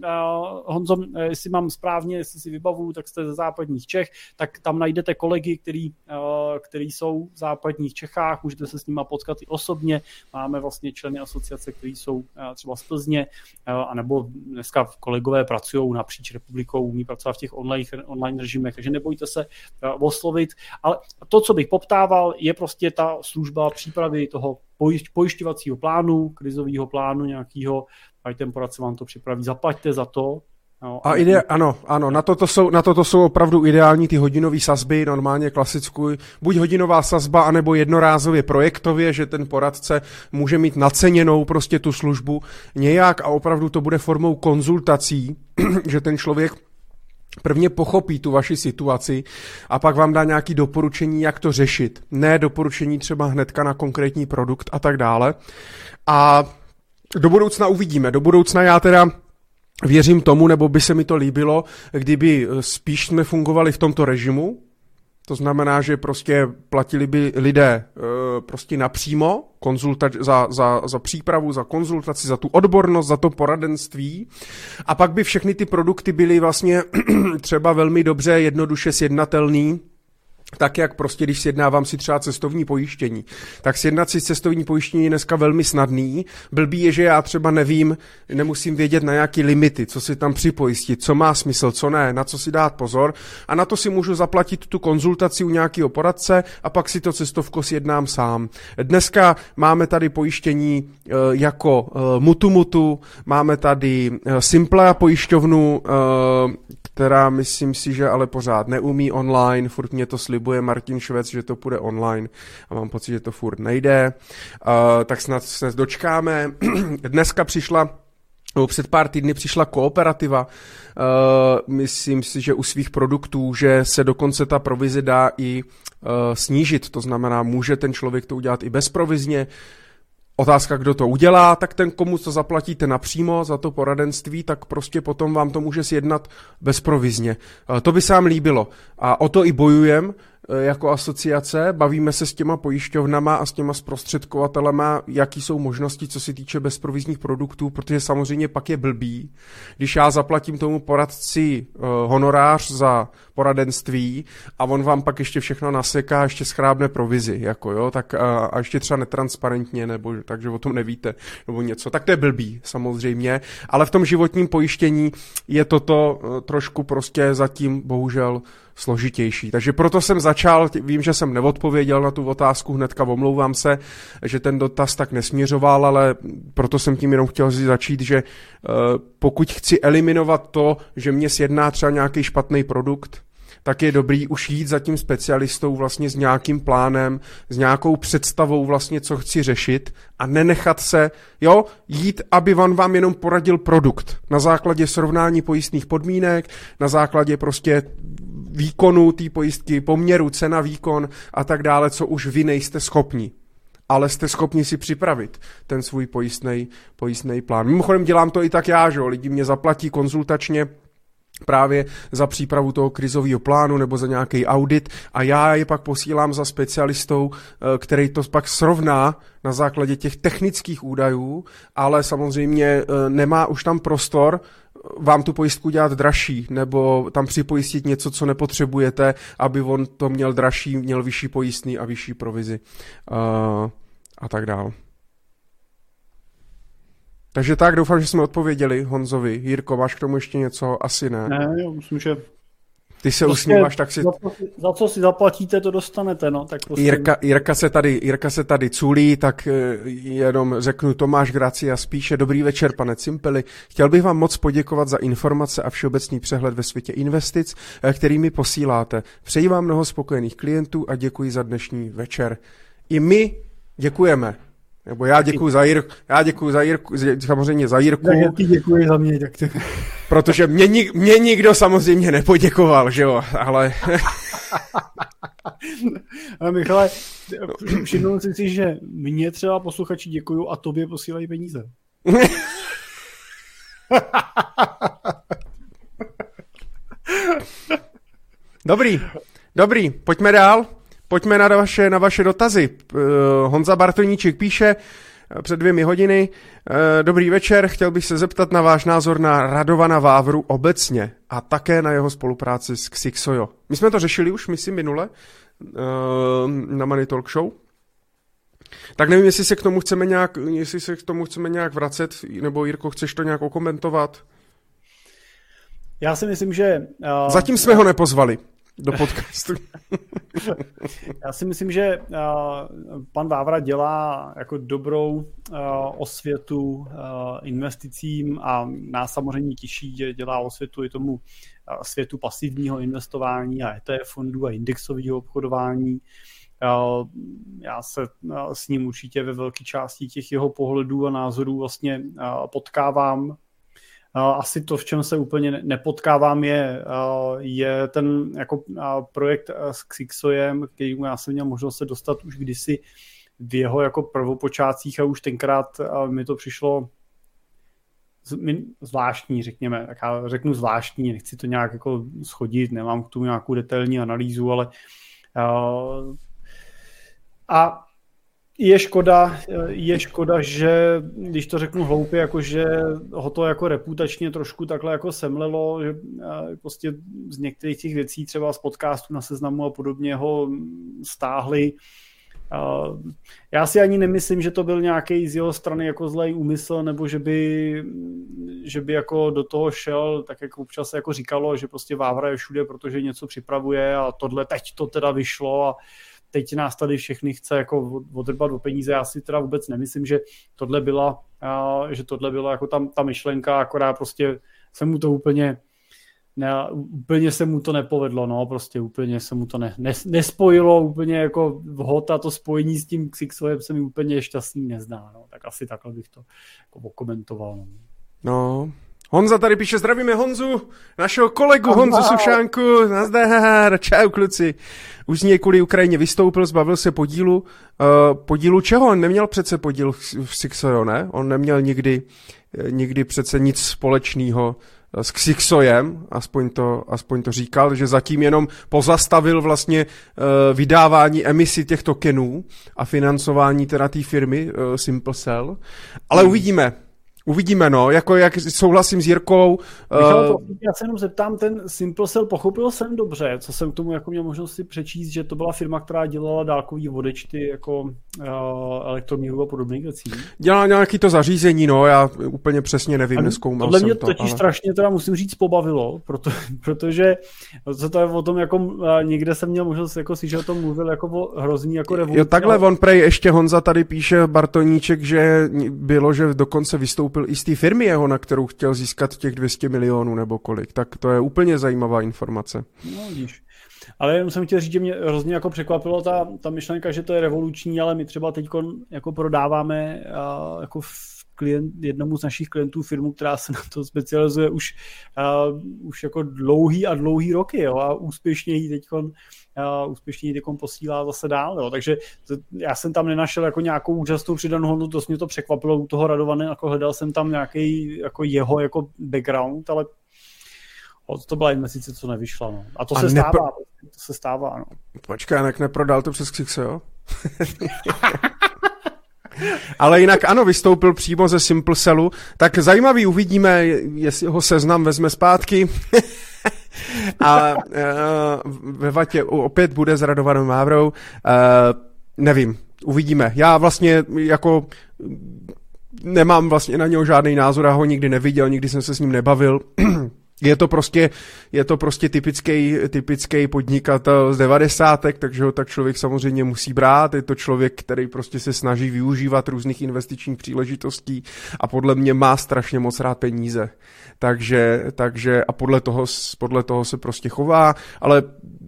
[0.65, 4.79] Honzo, eh, jestli mám správně, jestli si vybavuju, tak jste ze západních Čech, tak tam
[4.79, 9.47] najdete kolegy, který, uh, který jsou v západních Čechách, můžete se s nimi potkat i
[9.47, 10.03] osobně.
[10.33, 12.25] Máme vlastně členy asociace, kteří jsou uh,
[12.55, 17.85] třeba z Plzně, uh, anebo dneska kolegové pracují napříč republikou, umí pracovat v těch online,
[18.07, 20.51] online režimech, takže nebojte se uh, oslovit.
[20.83, 20.99] Ale
[21.29, 24.59] to, co bych poptával, je prostě ta služba přípravy toho
[25.13, 27.87] pojišťovacího plánu, krizového plánu nějakého,
[28.25, 30.43] ať ten poradce vám to připraví, zaplaťte za to,
[30.83, 34.61] No, a ide, ano, ano, na toto, jsou, na toto jsou opravdu ideální ty hodinové
[34.61, 36.09] sazby, normálně klasickou,
[36.43, 40.01] buď hodinová sazba, anebo jednorázově projektově, že ten poradce
[40.33, 42.41] může mít naceněnou prostě tu službu
[42.75, 45.37] nějak a opravdu to bude formou konzultací,
[45.89, 46.53] že ten člověk
[47.43, 49.25] prvně pochopí tu vaši situaci
[49.69, 52.03] a pak vám dá nějaký doporučení, jak to řešit.
[52.11, 55.35] Ne doporučení třeba hnedka na konkrétní produkt a tak dále.
[56.07, 56.45] A
[57.17, 58.11] do budoucna uvidíme.
[58.11, 59.11] Do budoucna já teda
[59.85, 64.63] věřím tomu, nebo by se mi to líbilo, kdyby spíš jsme fungovali v tomto režimu,
[65.29, 68.03] to znamená, že prostě platili by lidé uh,
[68.47, 74.29] prostě napřímo konzulta- za, za, za přípravu, za konzultaci, za tu odbornost, za to poradenství.
[74.87, 76.83] A pak by všechny ty produkty byly vlastně
[77.41, 79.81] třeba velmi dobře jednoduše sjednatelný
[80.57, 83.25] tak jak prostě, když sjednávám si třeba cestovní pojištění,
[83.62, 86.27] tak sjednat si cestovní pojištění je dneska velmi snadný.
[86.53, 87.99] Blbý je, že já třeba nevím,
[88.35, 92.25] nemusím vědět na nějaký limity, co si tam připojistit, co má smysl, co ne, na
[92.25, 93.15] co si dát pozor.
[93.49, 97.12] A na to si můžu zaplatit tu konzultaci u nějakého poradce a pak si to
[97.12, 98.49] cestovko sjednám sám.
[98.83, 105.83] Dneska máme tady pojištění e, jako e, Mutu Mutu, máme tady e, Simple pojišťovnu,
[106.83, 111.43] která myslím si, že ale pořád neumí online, furt mě to slibuje Martin Švec, že
[111.43, 112.28] to půjde online
[112.70, 114.12] a mám pocit, že to furt nejde,
[114.66, 116.52] uh, tak snad se dočkáme.
[117.09, 117.98] Dneska přišla
[118.66, 124.47] před pár týdny přišla kooperativa, uh, myslím si, že u svých produktů, že se dokonce
[124.47, 129.47] ta provize dá i uh, snížit, to znamená, může ten člověk to udělat i bezprovizně,
[130.40, 135.01] Otázka, kdo to udělá, tak ten, komu to zaplatíte napřímo za to poradenství, tak prostě
[135.01, 136.28] potom vám to může sjednat
[136.60, 137.36] bezprovizně.
[137.82, 138.69] To by se vám líbilo.
[138.98, 140.15] A o to i bojujem,
[140.49, 146.20] jako asociace, bavíme se s těma pojišťovnama a s těma zprostředkovatelema, jaký jsou možnosti, co
[146.20, 149.31] se týče bezprovizních produktů, protože samozřejmě pak je blbý,
[149.77, 154.25] když já zaplatím tomu poradci uh, honorář za poradenství
[154.59, 158.20] a on vám pak ještě všechno naseká, ještě schrábne provizi, jako jo, tak uh,
[158.53, 161.15] a ještě třeba netransparentně, nebo takže o tom nevíte,
[161.47, 165.12] nebo něco, tak to je blbý, samozřejmě, ale v tom životním pojištění
[165.49, 168.43] je toto trošku prostě zatím bohužel
[168.79, 169.51] složitější.
[169.51, 173.79] Takže proto jsem začal, vím, že jsem neodpověděl na tu otázku hnedka, omlouvám se,
[174.23, 176.15] že ten dotaz tak nesměřoval, ale
[176.55, 178.75] proto jsem tím jenom chtěl začít, že uh,
[179.19, 183.23] pokud chci eliminovat to, že mě sjedná třeba nějaký špatný produkt,
[183.63, 188.67] tak je dobrý už jít za tím specialistou vlastně s nějakým plánem, s nějakou představou
[188.67, 191.11] vlastně, co chci řešit a nenechat se,
[191.41, 196.49] jo, jít, aby on vám jenom poradil produkt na základě srovnání pojistných podmínek,
[196.81, 197.83] na základě prostě
[198.59, 203.30] výkonu té pojistky, poměru cena, výkon a tak dále, co už vy nejste schopni
[203.90, 206.06] ale jste schopni si připravit ten svůj
[206.97, 207.66] pojistný plán.
[207.66, 210.68] Mimochodem dělám to i tak já, že lidi mě zaplatí konzultačně
[211.44, 216.35] právě za přípravu toho krizového plánu nebo za nějaký audit a já je pak posílám
[216.35, 221.44] za specialistou, eh, který to pak srovná na základě těch technických údajů,
[221.76, 224.40] ale samozřejmě eh, nemá už tam prostor
[224.97, 230.32] vám tu pojistku dělat dražší, nebo tam připojistit něco, co nepotřebujete, aby on to měl
[230.32, 232.60] dražší, měl vyšší pojistný a vyšší provizi
[233.10, 233.70] uh,
[234.19, 234.70] a tak dále.
[237.32, 239.40] Takže tak, doufám, že jsme odpověděli Honzovi.
[239.44, 240.85] Jirko, máš k tomu ještě něco?
[240.85, 241.28] Asi ne.
[241.28, 242.16] Ne, jo, myslím, že
[243.03, 244.03] ty se prostě usmíváš, tak si...
[244.03, 244.11] Za,
[244.59, 246.45] za co si zaplatíte, to dostanete, no.
[246.45, 246.83] Tak prostě...
[246.83, 252.16] Jirka, Jirka, se tady, Jirka se tady culí, tak eh, jenom řeknu Tomáš Gracia spíše.
[252.16, 253.45] Dobrý večer, pane Cimpeli.
[253.70, 258.31] Chtěl bych vám moc poděkovat za informace a všeobecný přehled ve světě investic, eh, kterými
[258.31, 259.03] posíláte.
[259.23, 262.37] Přeji vám mnoho spokojených klientů a děkuji za dnešní večer.
[262.91, 263.35] I my
[263.77, 264.35] děkujeme.
[264.87, 266.95] Nebo já děkuji za Jirku, já děkuji za Jirku,
[267.27, 268.11] samozřejmě za Jirku.
[268.11, 269.51] Já děkuji za mě, tak ty...
[270.09, 273.74] Protože mě, mě nikdo samozřejmě nepoděkoval, že jo, ale...
[276.40, 276.90] ale Michale,
[277.85, 281.64] všimnul jsi si, že mě třeba posluchači děkují a tobě posílají peníze.
[288.66, 289.01] Dobrý,
[289.56, 290.66] dobrý, pojďme dál.
[291.09, 292.70] Pojďme na vaše, na vaše dotazy.
[292.70, 292.97] Eh,
[293.47, 294.76] Honza Bartoníček píše
[295.43, 296.29] před dvěmi hodiny.
[296.71, 301.41] Eh, dobrý večer, chtěl bych se zeptat na váš názor na Radovana Vávru obecně a
[301.41, 303.49] také na jeho spolupráci s Xixojo.
[303.69, 305.09] My jsme to řešili už, myslím, minule
[306.67, 307.51] na Money Talk Show.
[308.97, 312.15] Tak nevím, jestli se k tomu chceme nějak, jestli se k tomu chceme nějak vracet,
[312.41, 314.23] nebo Jirko, chceš to nějak okomentovat?
[316.01, 316.87] Já si myslím, že...
[316.99, 318.39] Uh, Zatím jsme ho nepozvali
[318.79, 319.55] do podcastu.
[321.25, 322.07] Já si myslím, že uh,
[323.13, 325.57] pan Vávra dělá jako dobrou uh,
[325.97, 326.87] osvětu uh,
[327.43, 331.21] investicím a nás samozřejmě těší, že dělá osvětu i tomu
[331.83, 335.99] světu pasivního investování a ETF fondů a indexového obchodování.
[337.61, 338.03] Já se
[338.53, 342.03] s ním určitě ve velké části těch jeho pohledů a názorů vlastně
[342.53, 343.37] potkávám
[344.20, 346.85] asi to, v čem se úplně nepotkávám, je,
[347.39, 348.65] je ten jako
[349.12, 352.78] projekt s Xixojem, který já jsem měl možnost se dostat už kdysi
[353.40, 356.89] v jeho jako prvopočátcích a už tenkrát mi to přišlo
[358.81, 363.55] zvláštní, řekněme, tak já řeknu zvláštní, nechci to nějak jako schodit, nemám k tomu nějakou
[363.55, 364.69] detailní analýzu, ale
[367.49, 367.88] a
[368.59, 372.64] je škoda, je škoda, že když to řeknu hloupě, jako že
[373.12, 375.94] ho to jako reputačně trošku takhle jako semlelo, že
[376.62, 376.94] prostě
[377.28, 380.51] z některých těch věcí třeba z podcastu na seznamu a podobně ho
[381.02, 381.72] stáhli.
[383.52, 387.09] Já si ani nemyslím, že to byl nějaký z jeho strany jako zlej úmysl, nebo
[387.09, 387.82] že by,
[388.64, 392.36] že by jako do toho šel, tak jak občas jako říkalo, že prostě Vávra je
[392.36, 395.76] všude, protože něco připravuje a tohle teď to teda vyšlo a
[396.31, 398.93] teď nás tady všechny chce jako odrbat o peníze.
[398.93, 400.21] Já si teda vůbec nemyslím, že
[400.57, 401.25] tohle byla,
[401.91, 404.41] že tohle byla jako tam ta myšlenka, akorát prostě
[404.73, 405.61] se mu to úplně
[406.39, 410.81] ne, úplně se mu to nepovedlo, no, prostě úplně se mu to ne, ne, nespojilo,
[410.81, 415.27] úplně jako vhod a to spojení s tím Xixojem se mi úplně šťastný nezdá, no,
[415.31, 416.25] tak asi takhle bych to
[416.61, 417.67] jako okomentoval, no.
[418.25, 418.73] No,
[419.10, 420.62] Honza tady píše, zdravíme Honzu,
[420.98, 424.55] našeho kolegu Honzu Sušánku, nazdar, čau kluci.
[425.06, 427.39] Už z něj kvůli Ukrajině vystoupil, zbavil se podílu.
[427.40, 428.86] Uh, podílu čeho?
[428.86, 431.09] On neměl přece podíl v Sixojo, ne?
[431.10, 432.02] On neměl nikdy,
[432.59, 434.56] eh, nikdy přece nic společného
[434.98, 441.26] eh, s Xixojem, aspoň to, aspoň to říkal, že zatím jenom pozastavil vlastně uh, vydávání
[441.26, 442.44] emisí těch tokenů
[442.76, 445.56] a financování teda té firmy uh, Simple Cell.
[446.10, 446.30] Ale hmm.
[446.30, 446.72] uvidíme,
[447.29, 449.59] Uvidíme, no, jako jak souhlasím s Jirkou.
[449.97, 450.49] Michal, uh...
[450.51, 454.11] já se jenom zeptám, ten Simple Cell pochopil jsem dobře, co jsem k tomu jako
[454.11, 457.93] měl možnost si přečíst, že to byla firma, která dělala dálkový vodečty jako uh,
[458.85, 460.11] elektromíru a podobných věcí.
[460.39, 464.07] Dělala nějaký to zařízení, no, já úplně přesně nevím, neskoumal Tohle jsem mě to.
[464.07, 464.31] totiž ale...
[464.31, 466.31] strašně teda musím říct pobavilo, proto,
[466.65, 467.17] protože
[467.79, 470.43] co to je o tom, jako uh, někde jsem měl možnost jako si, že o
[470.43, 472.19] tom mluvil jako o hrozný jako revoluci.
[472.19, 472.67] Jo, takhle ale...
[472.67, 477.45] on prej ještě Honza tady píše Bartoníček, že bylo, že dokonce vystoupil koupil i z
[477.45, 480.73] té firmy jeho, na kterou chtěl získat těch 200 milionů nebo kolik.
[480.73, 482.65] Tak to je úplně zajímavá informace.
[482.97, 483.43] No, vidíš.
[483.99, 487.12] Ale jenom jsem chtěl říct, že mě hrozně jako překvapilo ta, ta myšlenka, že to
[487.12, 488.49] je revoluční, ale my třeba teď
[488.90, 490.81] jako prodáváme a, jako
[491.35, 494.74] klient, jednomu z našich klientů firmu, která se na to specializuje už,
[495.51, 498.85] uh, už jako dlouhý a dlouhý roky jo, a úspěšně ji teď
[499.59, 501.60] uh, úspěšně ji posílá zase dál.
[501.60, 501.70] Jo.
[501.70, 505.78] Takže to, já jsem tam nenašel jako nějakou úžasnou přidanou hodnotu, to mě to překvapilo
[505.78, 509.86] u toho Radované, jako hledal jsem tam nějaký jako jeho jako background, ale
[511.26, 512.51] to byla investice, co nevyšla.
[512.51, 512.64] No.
[512.76, 513.30] A to a se nepro...
[513.30, 513.51] stává.
[513.80, 514.64] To se stává, no.
[515.06, 516.82] Počkej, jak neprodal to přes Xixo, jo?
[519.78, 522.10] Ale jinak ano, vystoupil přímo ze Simple Cellu.
[522.36, 525.68] Tak zajímavý, uvidíme, jestli ho seznam vezme zpátky.
[527.20, 527.62] a uh,
[528.62, 530.86] ve Vatě opět bude s Radovanou Mávrou.
[530.86, 530.93] Uh,
[532.16, 533.32] nevím, uvidíme.
[533.35, 534.66] Já vlastně jako
[536.03, 539.12] nemám vlastně na něho žádný názor, já ho nikdy neviděl, nikdy jsem se s ním
[539.12, 539.61] nebavil.
[540.43, 541.11] je to prostě,
[541.53, 547.15] je to prostě typický, typický podnikatel z devadesátek, takže ho tak člověk samozřejmě musí brát.
[547.15, 551.23] Je to člověk, který prostě se snaží využívat různých investičních příležitostí
[551.61, 553.70] a podle mě má strašně moc rád peníze.
[554.19, 556.05] Takže, takže a podle toho,
[556.39, 558.23] podle toho se prostě chová, ale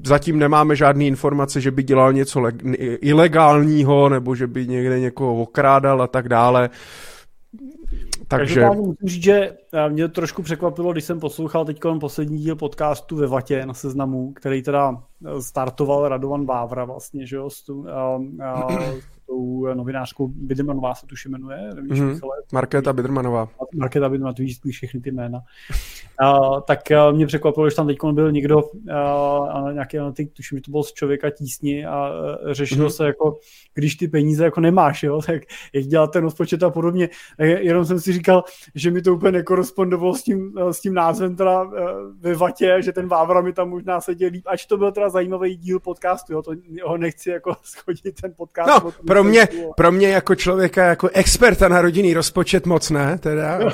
[0.07, 2.43] zatím nemáme žádné informace, že by dělal něco
[3.01, 6.71] ilegálního nebo že by někde někoho okrádal a tak dále.
[8.29, 8.67] Takže...
[8.67, 13.27] musím říct, že eh, mě trošku překvapilo, když jsem poslouchal teď poslední díl podcastu ve
[13.27, 14.95] Vatě na seznamu, který teda
[15.27, 18.69] eh, startoval Radovan Vávra vlastně, že jo, s tu, a, a,
[19.31, 21.71] tou novinářkou Bidermanová se tuši jmenuje.
[21.75, 22.21] Nevíš, mm-hmm.
[22.53, 23.49] Markéta Bidermanová.
[23.75, 25.41] Markéta Bidermanová, tu víš všechny ty jména.
[26.21, 28.63] A, tak a, mě překvapilo, že tam teď byl někdo,
[28.93, 32.13] a, nějaký analytik, tuším, že to byl z člověka tísni a, a
[32.51, 32.93] řešilo mm-hmm.
[32.93, 33.39] se jako,
[33.75, 35.43] když ty peníze jako nemáš, jo, tak
[35.75, 37.09] jak dělat ten rozpočet a podobně.
[37.39, 38.45] Jenom jsem si říkal,
[38.75, 41.71] že mi to úplně nekorespondovalo s tím, s tím názvem teda
[42.21, 45.57] ve Vatě, že ten Vávra mi tam možná seděl líp, ač to byl teda zajímavý
[45.57, 46.53] díl podcastu, jo, to
[46.85, 48.85] ho nechci jako schodit ten podcast.
[48.85, 53.59] No, pro mě, pro mě jako člověka, jako experta na rodinný rozpočet moc ne, teda.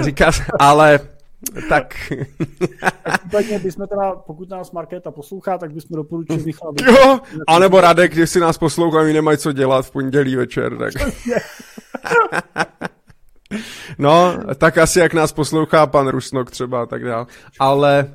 [0.00, 1.00] Říká, ale
[1.68, 1.94] tak.
[3.20, 6.72] Případně bychom teda, pokud nás Markéta poslouchá, tak bychom doporučili Michala.
[6.86, 10.92] Jo, anebo Radek, když si nás poslouchá, mi nemají co dělat v pondělí večer, tak.
[13.98, 17.26] No, tak asi jak nás poslouchá pan Rusnok třeba a tak dále.
[17.58, 18.10] Ale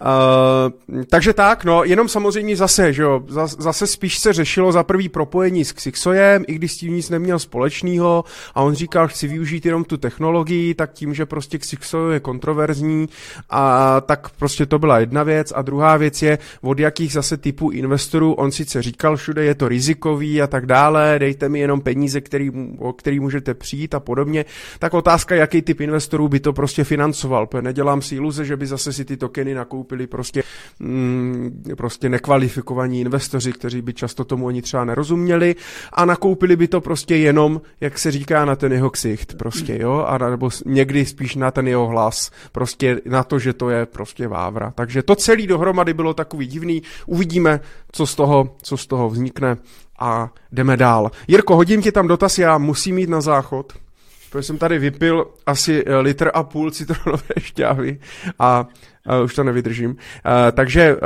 [0.00, 3.22] Uh, takže tak, no, jenom samozřejmě zase, že jo,
[3.58, 7.38] zase spíš se řešilo za prvý propojení s Xixojem, i když s tím nic neměl
[7.38, 12.20] společného a on říkal, chci využít jenom tu technologii, tak tím, že prostě Xixo je
[12.20, 13.08] kontroverzní
[13.50, 15.52] a tak prostě to byla jedna věc.
[15.56, 19.68] A druhá věc je, od jakých zase typů investorů, on sice říkal všude, je to
[19.68, 24.44] rizikový a tak dále, dejte mi jenom peníze, který, o který můžete přijít a podobně,
[24.78, 28.66] tak otázka, jaký typ investorů by to prostě financoval, protože nedělám si iluze, že by
[28.66, 30.42] zase si ty tokeny nakoupil nakoupili prostě,
[30.80, 35.56] mm, prostě nekvalifikovaní investoři, kteří by často tomu oni třeba nerozuměli
[35.92, 40.04] a nakoupili by to prostě jenom, jak se říká, na ten jeho ksicht prostě, jo,
[40.08, 44.28] a nebo někdy spíš na ten jeho hlas, prostě na to, že to je prostě
[44.28, 44.72] vávra.
[44.74, 47.60] Takže to celé dohromady bylo takový divný, uvidíme,
[47.92, 49.56] co z toho, co z toho vznikne
[49.98, 51.10] a jdeme dál.
[51.28, 53.72] Jirko, hodím ti tam dotaz, já musím jít na záchod,
[54.34, 57.98] protože jsem tady vypil asi eh, litr a půl citronové šťávy
[58.38, 58.66] a
[59.18, 59.90] Uh, už to nevydržím.
[59.90, 59.96] Uh,
[60.52, 61.00] takže uh,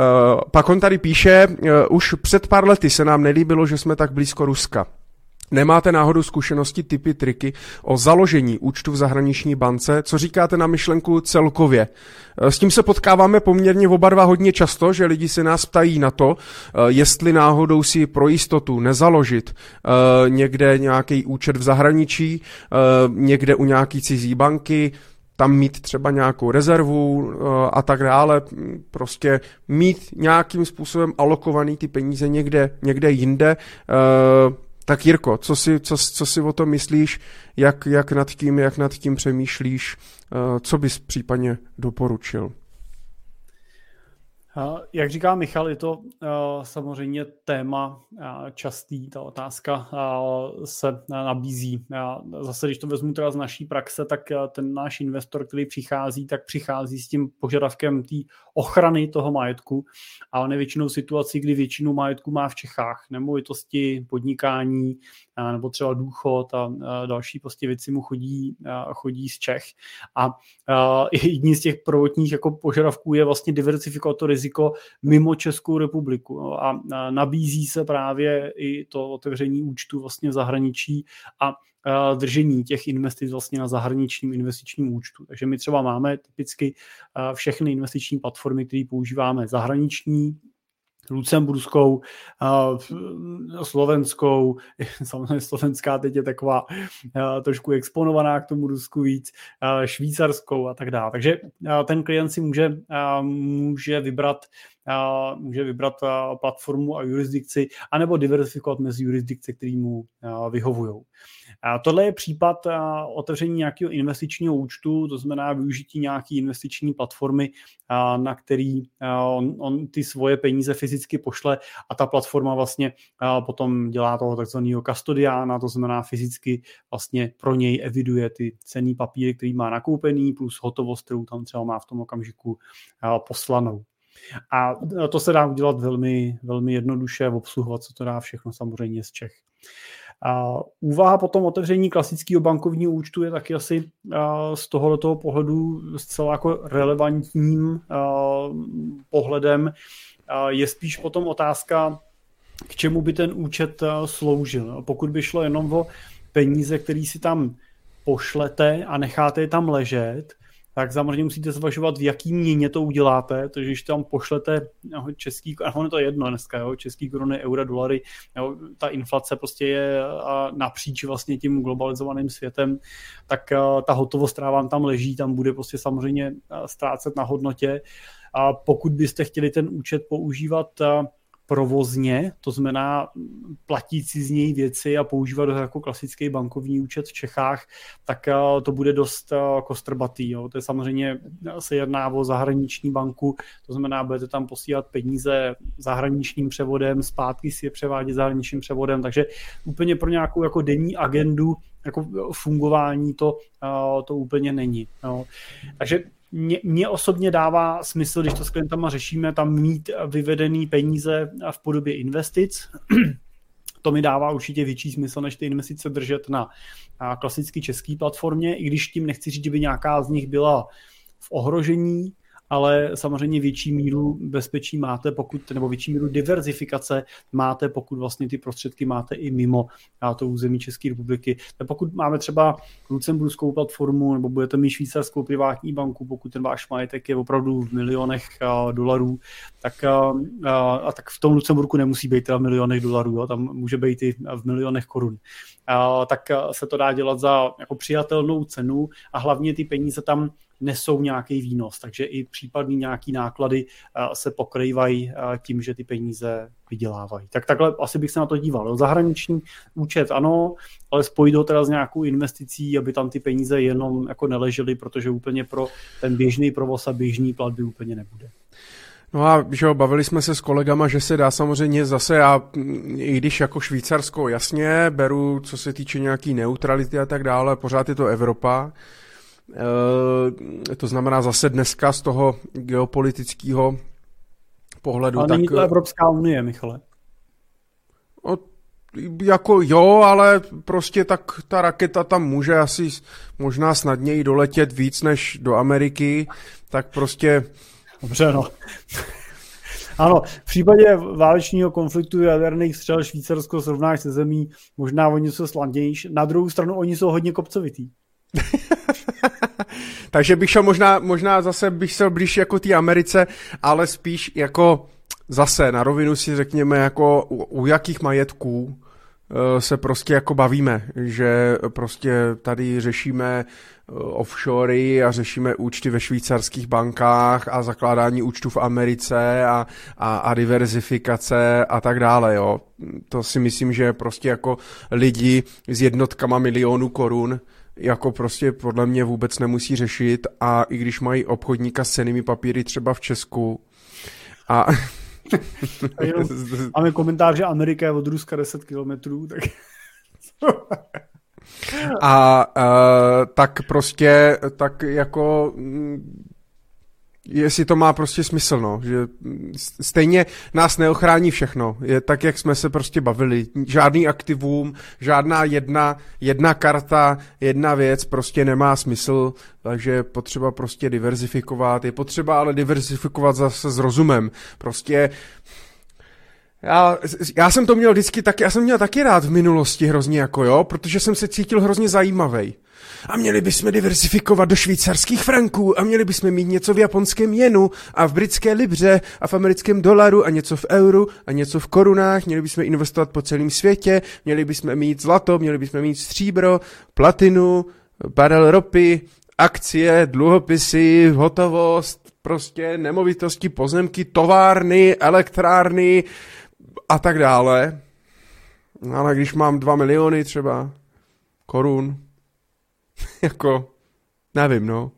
[0.50, 4.12] pak on tady píše, uh, už před pár lety se nám nelíbilo, že jsme tak
[4.12, 4.86] blízko Ruska.
[5.50, 7.52] Nemáte náhodou zkušenosti, typy, triky
[7.82, 10.02] o založení účtu v zahraniční bance?
[10.02, 11.88] Co říkáte na myšlenku celkově?
[12.40, 15.98] Eh, s tím se potkáváme poměrně oba dva hodně často, že lidi se nás ptají
[15.98, 22.42] na to, eh, jestli náhodou si pro jistotu nezaložit eh, někde nějaký účet v zahraničí,
[23.08, 24.92] někde u nějaký cizí banky,
[25.36, 27.32] tam mít třeba nějakou rezervu
[27.72, 28.42] a tak dále,
[28.90, 33.56] prostě mít nějakým způsobem alokovaný ty peníze někde, někde jinde,
[34.88, 37.20] tak Jirko, co si, co, co si o tom myslíš,
[37.56, 42.52] jak, jak, nad tím, jak nad tím přemýšlíš, eh, co bys případně doporučil?
[44.92, 46.02] Jak říká Michal, je to
[46.62, 48.02] samozřejmě téma
[48.54, 49.88] častý, ta otázka
[50.64, 51.86] se nabízí.
[52.40, 54.20] Zase, když to vezmu teda z naší praxe, tak
[54.50, 58.16] ten náš investor, který přichází, tak přichází s tím požadavkem té
[58.58, 59.84] ochrany toho majetku,
[60.32, 64.98] ale většinou situací, kdy většinu majetku má v Čechách, nemovitosti, podnikání,
[65.52, 66.72] nebo třeba důchod a
[67.06, 68.56] další prostě věci mu chodí,
[68.92, 69.64] chodí z Čech.
[70.16, 70.34] A
[71.22, 74.72] jedním z těch prvotních jako požadavků je vlastně diversifikovat to riziko
[75.02, 76.62] mimo Českou republiku.
[76.62, 81.04] A nabízí se právě i to otevření účtu vlastně v zahraničí
[81.40, 81.54] a
[82.14, 85.26] držení těch investic vlastně na zahraničním investičním účtu.
[85.26, 86.74] Takže my třeba máme typicky
[87.34, 90.38] všechny investiční platformy, které používáme zahraniční,
[91.10, 92.00] lucemburskou,
[93.62, 94.56] slovenskou,
[95.04, 96.66] samozřejmě slovenská teď je taková
[97.44, 99.32] trošku exponovaná k tomu Rusku víc,
[99.84, 101.10] švýcarskou a tak dále.
[101.10, 101.40] Takže
[101.84, 102.78] ten klient si může,
[103.20, 104.46] může vybrat
[105.36, 105.94] může vybrat
[106.40, 110.04] platformu a jurisdikci, anebo diversifikovat mezi jurisdikce, které mu
[110.50, 111.02] vyhovují.
[111.84, 112.66] Tohle je případ
[113.14, 117.50] otevření nějakého investičního účtu, to znamená využití nějaké investiční platformy,
[118.16, 118.82] na který
[119.36, 121.58] on, on ty svoje peníze fyzicky pošle
[121.90, 122.92] a ta platforma vlastně
[123.46, 129.34] potom dělá toho takzvaného kastodiána, to znamená fyzicky vlastně pro něj eviduje ty cený papíry,
[129.34, 132.58] který má nakoupený, plus hotovost, kterou tam třeba má v tom okamžiku
[133.28, 133.84] poslanou.
[134.52, 134.74] A
[135.08, 139.32] to se dá udělat velmi, velmi jednoduše, obsluhovat co to dá všechno samozřejmě z Čech.
[140.24, 143.90] A úvaha potom otevření klasického bankovního účtu je taky asi
[144.54, 147.80] z tohoto pohledu zcela jako relevantním
[149.10, 149.72] pohledem.
[150.48, 152.00] Je spíš potom otázka,
[152.68, 154.82] k čemu by ten účet sloužil.
[154.82, 155.86] Pokud by šlo jenom o
[156.32, 157.54] peníze, které si tam
[158.04, 160.34] pošlete a necháte je tam ležet,
[160.78, 165.56] tak samozřejmě musíte zvažovat, v jaký měně to uděláte, takže když tam pošlete no, český,
[165.64, 168.02] a ono to je jedno dneska, jo, český koruny, eura, dolary,
[168.36, 170.00] jo, ta inflace prostě je
[170.56, 172.78] napříč vlastně tím globalizovaným světem,
[173.26, 173.52] tak
[173.86, 176.32] ta hotovost, která vám tam leží, tam bude prostě samozřejmě
[176.66, 177.80] ztrácet na hodnotě.
[178.34, 180.70] A pokud byste chtěli ten účet používat
[181.48, 183.08] provozně, to znamená
[183.66, 187.66] platící z něj věci a používat ho jako klasický bankovní účet v Čechách,
[188.04, 190.30] tak eh, to bude dost eh, kostrbatý.
[190.30, 190.48] Jo.
[190.48, 191.20] To je samozřejmě,
[191.58, 197.66] se jedná o zahraniční banku, to znamená, budete tam posílat peníze zahraničním převodem, zpátky si
[197.66, 199.26] je převádět zahraničním převodem, takže
[199.64, 201.54] úplně pro nějakou jako denní agendu
[201.84, 204.88] jako fungování to, eh, to úplně není.
[205.04, 205.24] Jo.
[205.78, 211.30] Takže mě, mě osobně dává smysl, když to s klientama řešíme, tam mít vyvedený peníze
[211.50, 212.68] v podobě investic.
[213.82, 216.48] to mi dává určitě větší smysl, než ty investice držet na,
[217.20, 220.66] klasické české platformě, i když tím nechci říct, že by nějaká z nich byla
[221.18, 222.12] v ohrožení,
[222.50, 228.38] ale samozřejmě větší míru bezpečí máte, pokud, nebo větší míru diverzifikace máte, pokud vlastně ty
[228.38, 229.66] prostředky máte i mimo
[230.16, 231.36] to území České republiky.
[231.56, 232.56] Tak pokud máme třeba
[232.90, 237.72] lucemburskou platformu nebo budete mít švýcarskou privátní banku, pokud ten váš majetek je opravdu v
[237.72, 238.24] milionech
[238.72, 239.18] dolarů,
[239.62, 243.40] tak, a, a tak v tom Lucemburku nemusí být teda v milionech dolarů, jo, tam
[243.40, 245.16] může být i v milionech korun.
[245.66, 246.20] A, tak
[246.52, 251.40] se to dá dělat za jako přijatelnou cenu a hlavně ty peníze tam nesou nějaký
[251.40, 257.28] výnos, takže i případný nějaký náklady eh, se pokrývají eh, tím, že ty peníze vydělávají.
[257.28, 258.76] Tak takhle asi bych se na to díval.
[258.76, 259.42] Zahraniční
[259.74, 260.54] účet ano,
[260.90, 265.10] ale spojit ho teda s nějakou investicí, aby tam ty peníze jenom jako neležely, protože
[265.10, 265.66] úplně pro
[266.00, 268.30] ten běžný provoz a běžný platby úplně nebude.
[269.12, 272.42] No a že jo, bavili jsme se s kolegama, že se dá samozřejmě zase, já
[272.96, 277.88] i když jako Švýcarsko, jasně, beru, co se týče nějaký neutrality a tak dále, pořád
[277.88, 278.72] je to Evropa.
[280.72, 283.76] E, to znamená zase dneska z toho geopolitického
[284.82, 285.18] pohledu.
[285.18, 286.80] Ale tak, není to Evropská unie, Michale.
[288.22, 288.38] O,
[289.22, 292.88] jako jo, ale prostě tak ta raketa tam může asi
[293.38, 296.28] možná snadněji doletět víc než do Ameriky,
[296.70, 297.44] tak prostě
[298.02, 298.44] Dobře, no.
[299.98, 306.08] Ano, v případě válečního konfliktu jaderných střel Švýcarsko srovnáš se zemí možná o něco slandější.
[306.12, 307.90] Na druhou stranu oni jsou hodně kopcovitý.
[310.10, 313.26] Takže bych šel možná, možná zase bych šel blíž jako té Americe,
[313.62, 314.86] ale spíš jako
[315.28, 318.78] zase na rovinu si řekněme jako u, u jakých majetků
[319.30, 326.00] Eh, se prostě jako bavíme, že prostě tady řešíme eh, offshory a řešíme účty ve
[326.00, 329.66] švýcarských bankách a zakládání účtů v Americe a,
[329.98, 332.60] a, a diverzifikace a tak dále, jo.
[333.08, 334.58] To si myslím, že prostě jako
[334.90, 337.40] lidi s jednotkama milionů korun
[337.78, 342.64] jako prostě podle mě vůbec nemusí řešit a i když mají obchodníka s cenými papíry
[342.64, 343.60] třeba v Česku
[344.48, 344.66] a
[346.76, 349.38] máme komentář, že Amerika je od Ruska 10 kilometrů, tak...
[352.02, 355.54] a uh, tak prostě, tak jako
[357.28, 359.06] jestli to má prostě smysl, no, že
[359.80, 365.96] stejně nás neochrání všechno, je tak, jak jsme se prostě bavili, žádný aktivum, žádná jedna,
[366.20, 369.32] jedna karta, jedna věc prostě nemá smysl,
[369.62, 375.10] takže je potřeba prostě diverzifikovat, je potřeba ale diverzifikovat zase s rozumem, prostě
[376.62, 376.98] já,
[377.36, 380.44] já jsem to měl vždycky taky, já jsem měl taky rád v minulosti hrozně jako
[380.44, 382.54] jo, protože jsem se cítil hrozně zajímavý.
[383.06, 387.70] A měli bychom diversifikovat do švýcarských franků a měli bychom mít něco v japonském jenu
[387.94, 391.66] a v britské libře a v americkém dolaru a něco v euru a něco v
[391.66, 396.60] korunách, měli bychom investovat po celém světě, měli bychom mít zlato, měli bychom mít stříbro,
[396.94, 397.66] platinu,
[398.14, 399.00] barel ropy,
[399.38, 406.04] akcie, dluhopisy, hotovost, prostě nemovitosti, pozemky, továrny, elektrárny
[406.88, 407.80] a tak dále.
[408.92, 410.70] Ale když mám dva miliony třeba
[411.46, 411.96] korun,
[413.22, 413.70] jako,
[414.34, 414.92] nevím, no.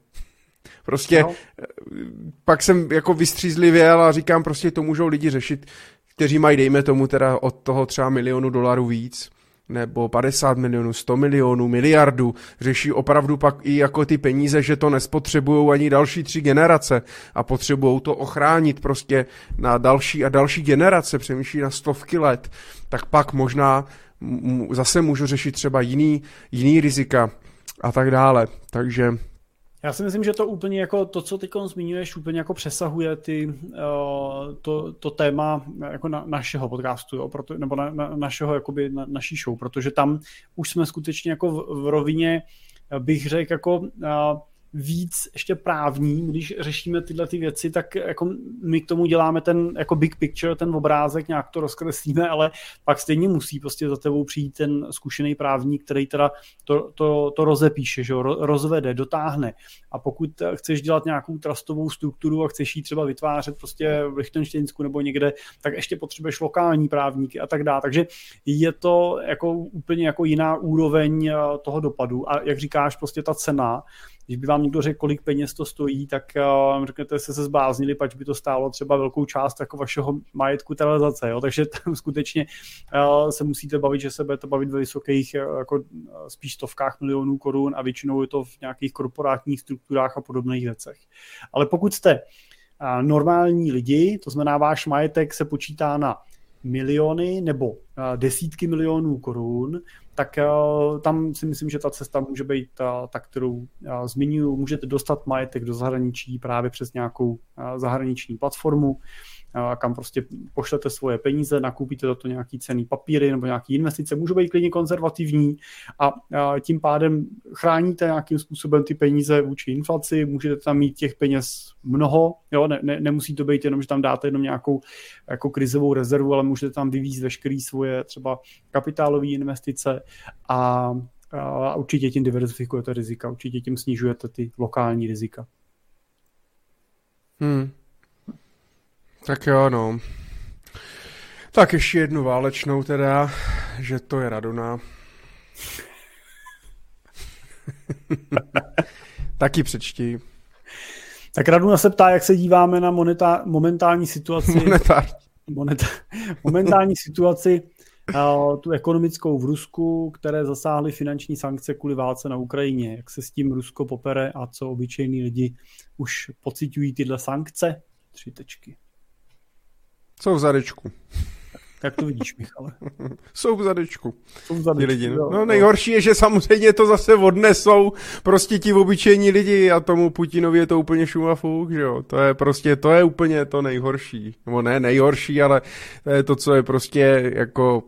[0.84, 1.34] Prostě no.
[2.44, 5.66] pak jsem jako vystřízlivěl a říkám, prostě to můžou lidi řešit,
[6.14, 9.30] kteří mají, dejme tomu teda od toho třeba milionu dolarů víc,
[9.70, 14.90] nebo 50 milionů, 100 milionů, miliardu, řeší opravdu pak i jako ty peníze, že to
[14.90, 17.02] nespotřebují ani další tři generace
[17.34, 19.26] a potřebují to ochránit prostě
[19.58, 22.50] na další a další generace, přemýšlí na stovky let,
[22.88, 23.84] tak pak možná
[24.70, 26.22] zase můžu řešit třeba jiný,
[26.52, 27.30] jiný rizika,
[27.80, 28.46] a tak dále.
[28.70, 29.12] Takže
[29.82, 33.54] já si myslím, že to úplně jako to, co teď zmiňuješ, úplně jako přesahuje ty,
[34.62, 39.06] to, to téma jako na, našeho podcastu, jo, proto, nebo na, na, našeho, jakoby na,
[39.08, 40.20] naší show, protože tam
[40.56, 42.42] už jsme skutečně jako v, v rovině,
[42.98, 43.88] bych řekl, jako
[44.72, 48.30] víc ještě právní, když řešíme tyhle ty věci, tak jako
[48.62, 52.50] my k tomu děláme ten jako big picture, ten obrázek, nějak to rozkreslíme, ale
[52.84, 56.30] pak stejně musí prostě za tebou přijít ten zkušený právník, který teda
[56.64, 59.54] to, to, to rozepíše, že rozvede, dotáhne.
[59.92, 64.82] A pokud chceš dělat nějakou trustovou strukturu a chceš ji třeba vytvářet prostě v Lichtensteinsku
[64.82, 67.80] nebo někde, tak ještě potřebuješ lokální právníky a tak dále.
[67.82, 68.06] Takže
[68.46, 72.30] je to jako úplně jako jiná úroveň eh, toho dopadu.
[72.30, 73.82] A jak říkáš, prostě ta cena,
[74.26, 76.32] když by vám někdo řekl, kolik peněz to stojí, tak
[76.78, 80.18] uh, řeknete, že se se zbláznili, pač by to stálo třeba velkou část jako vašeho
[80.32, 81.30] majetku televizace.
[81.30, 81.40] Jo?
[81.40, 82.46] Takže tam skutečně
[82.94, 85.84] uh, se musíte bavit, že se budete bavit ve vysokých, uh, jako
[86.28, 90.98] spíš stovkách milionů korun a většinou je to v nějakých korporátních strukturách a podobných věcech.
[91.52, 92.20] Ale pokud jste
[93.00, 96.16] normální lidi, to znamená váš majetek se počítá na
[96.64, 97.76] miliony nebo
[98.16, 99.80] desítky milionů korun,
[100.20, 103.66] tak uh, tam si myslím, že ta cesta může být ta, ta kterou uh,
[104.06, 104.56] zmiňuji.
[104.56, 107.38] Můžete dostat majetek do zahraničí právě přes nějakou
[107.76, 108.98] zahraniční platformu,
[109.78, 110.24] kam prostě
[110.54, 114.70] pošlete svoje peníze, nakoupíte za to nějaký cený papíry nebo nějaký investice, můžou být klidně
[114.70, 115.56] konzervativní
[115.98, 116.12] a
[116.60, 122.34] tím pádem chráníte nějakým způsobem ty peníze vůči inflaci, můžete tam mít těch peněz mnoho,
[122.52, 124.80] jo, ne, ne, nemusí to být jenom, že tam dáte jenom nějakou
[125.30, 128.38] jako krizovou rezervu, ale můžete tam vyvízt veškeré svoje třeba
[128.70, 130.02] kapitálové investice
[130.48, 130.92] a,
[131.32, 135.46] a určitě tím diverzifikujete rizika, určitě tím snižujete ty lokální rizika.
[137.40, 137.70] Hmm.
[139.26, 139.98] Tak jo, no.
[141.52, 143.30] Tak ještě jednu válečnou teda,
[143.78, 144.78] že to je Radona.
[149.38, 150.20] Taky přečti.
[151.34, 154.52] Tak Raduna se ptá, jak se díváme na moneta, momentální situaci.
[154.52, 155.06] Monetár.
[155.50, 155.86] Moneta,
[156.44, 157.62] momentální situaci
[158.14, 162.96] uh, tu ekonomickou v Rusku, které zasáhly finanční sankce kvůli válce na Ukrajině.
[162.96, 165.54] Jak se s tím Rusko popere a co obyčejní lidi
[165.96, 167.82] už pocitují tyhle sankce?
[168.12, 168.76] Tři tečky.
[170.20, 170.92] Co v zadečku?
[171.84, 172.72] Jak to vidíš, Michale?
[173.34, 174.14] Jsou v zadečku.
[174.44, 174.88] Jsou v zadečku.
[174.88, 175.10] lidi.
[175.10, 177.92] No, no nejhorší je, že samozřejmě to zase odnesou
[178.22, 182.02] prostě ti obyčejní lidi a tomu Putinovi je to úplně šumafuk, že jo.
[182.06, 184.36] To je prostě, to je úplně to nejhorší.
[184.46, 185.62] Nebo ne nejhorší, ale
[186.04, 187.82] to je to, co je prostě jako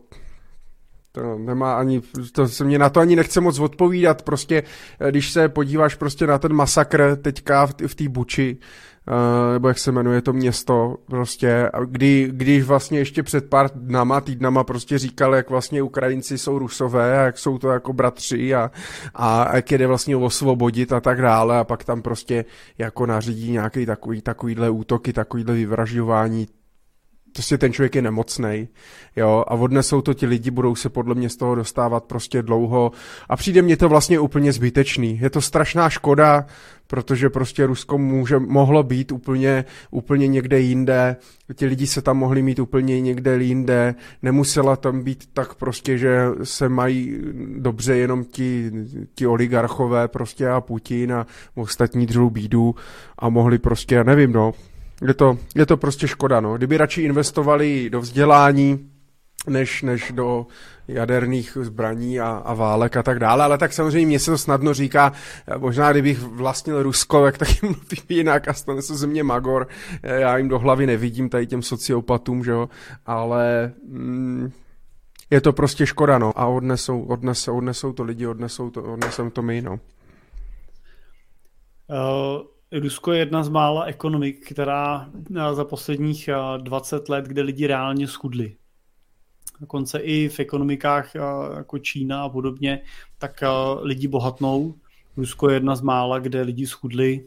[1.15, 4.63] to nemá ani, to se mě na to ani nechce moc odpovídat, prostě
[5.09, 8.57] když se podíváš prostě na ten masakr teďka v, v té Buči,
[9.07, 14.21] Uh, nebo jak se jmenuje to město, prostě, kdy, když vlastně ještě před pár dnama,
[14.21, 18.71] týdnama prostě říkal, jak vlastně Ukrajinci jsou rusové a jak jsou to jako bratři a,
[19.15, 22.45] a jak jde vlastně osvobodit a tak dále a pak tam prostě
[22.77, 26.47] jako nařídí nějaký takový, takovýhle útoky, takovýhle vyvražďování,
[27.33, 28.67] prostě ten člověk je nemocný,
[29.15, 32.91] jo, a odnesou to ti lidi, budou se podle mě z toho dostávat prostě dlouho.
[33.29, 35.19] A přijde mně to vlastně úplně zbytečný.
[35.21, 36.45] Je to strašná škoda,
[36.87, 41.15] protože prostě Rusko může, mohlo být úplně, úplně někde jinde,
[41.53, 46.25] ti lidi se tam mohli mít úplně někde jinde, nemusela tam být tak prostě, že
[46.43, 47.17] se mají
[47.57, 48.71] dobře jenom ti,
[49.15, 52.75] ti oligarchové prostě a Putin a ostatní dřou bídu
[53.19, 54.53] a mohli prostě, nevím no,
[55.07, 56.57] je to, je to prostě škoda, no.
[56.57, 58.89] Kdyby radši investovali do vzdělání,
[59.47, 60.47] než, než do
[60.87, 64.73] jaderných zbraní a, a válek a tak dále, ale tak samozřejmě mě se to snadno
[64.73, 65.13] říká,
[65.57, 69.67] možná kdybych vlastnil Rusko, tak taky mluvím jinak a stane se ze mě magor,
[70.03, 72.69] já jim do hlavy nevidím tady těm sociopatům, že jo,
[73.05, 74.51] ale mm,
[75.29, 79.41] je to prostě škoda, no, a odnesou, odnesou, odnesou to lidi, odnesou to, odnesou to
[79.41, 79.79] my, no.
[81.89, 82.52] Uh...
[82.79, 87.67] Rusko je jedna z mála ekonomik, která eh, za posledních 20 eh, let, kde lidi
[87.67, 88.55] reálně schudli.
[89.59, 91.19] Dokonce i v ekonomikách eh,
[91.57, 92.81] jako Čína a podobně,
[93.17, 93.43] tak
[93.81, 94.75] lidi bohatnou.
[95.17, 97.25] Rusko je jedna z mála, kde lidi schudli,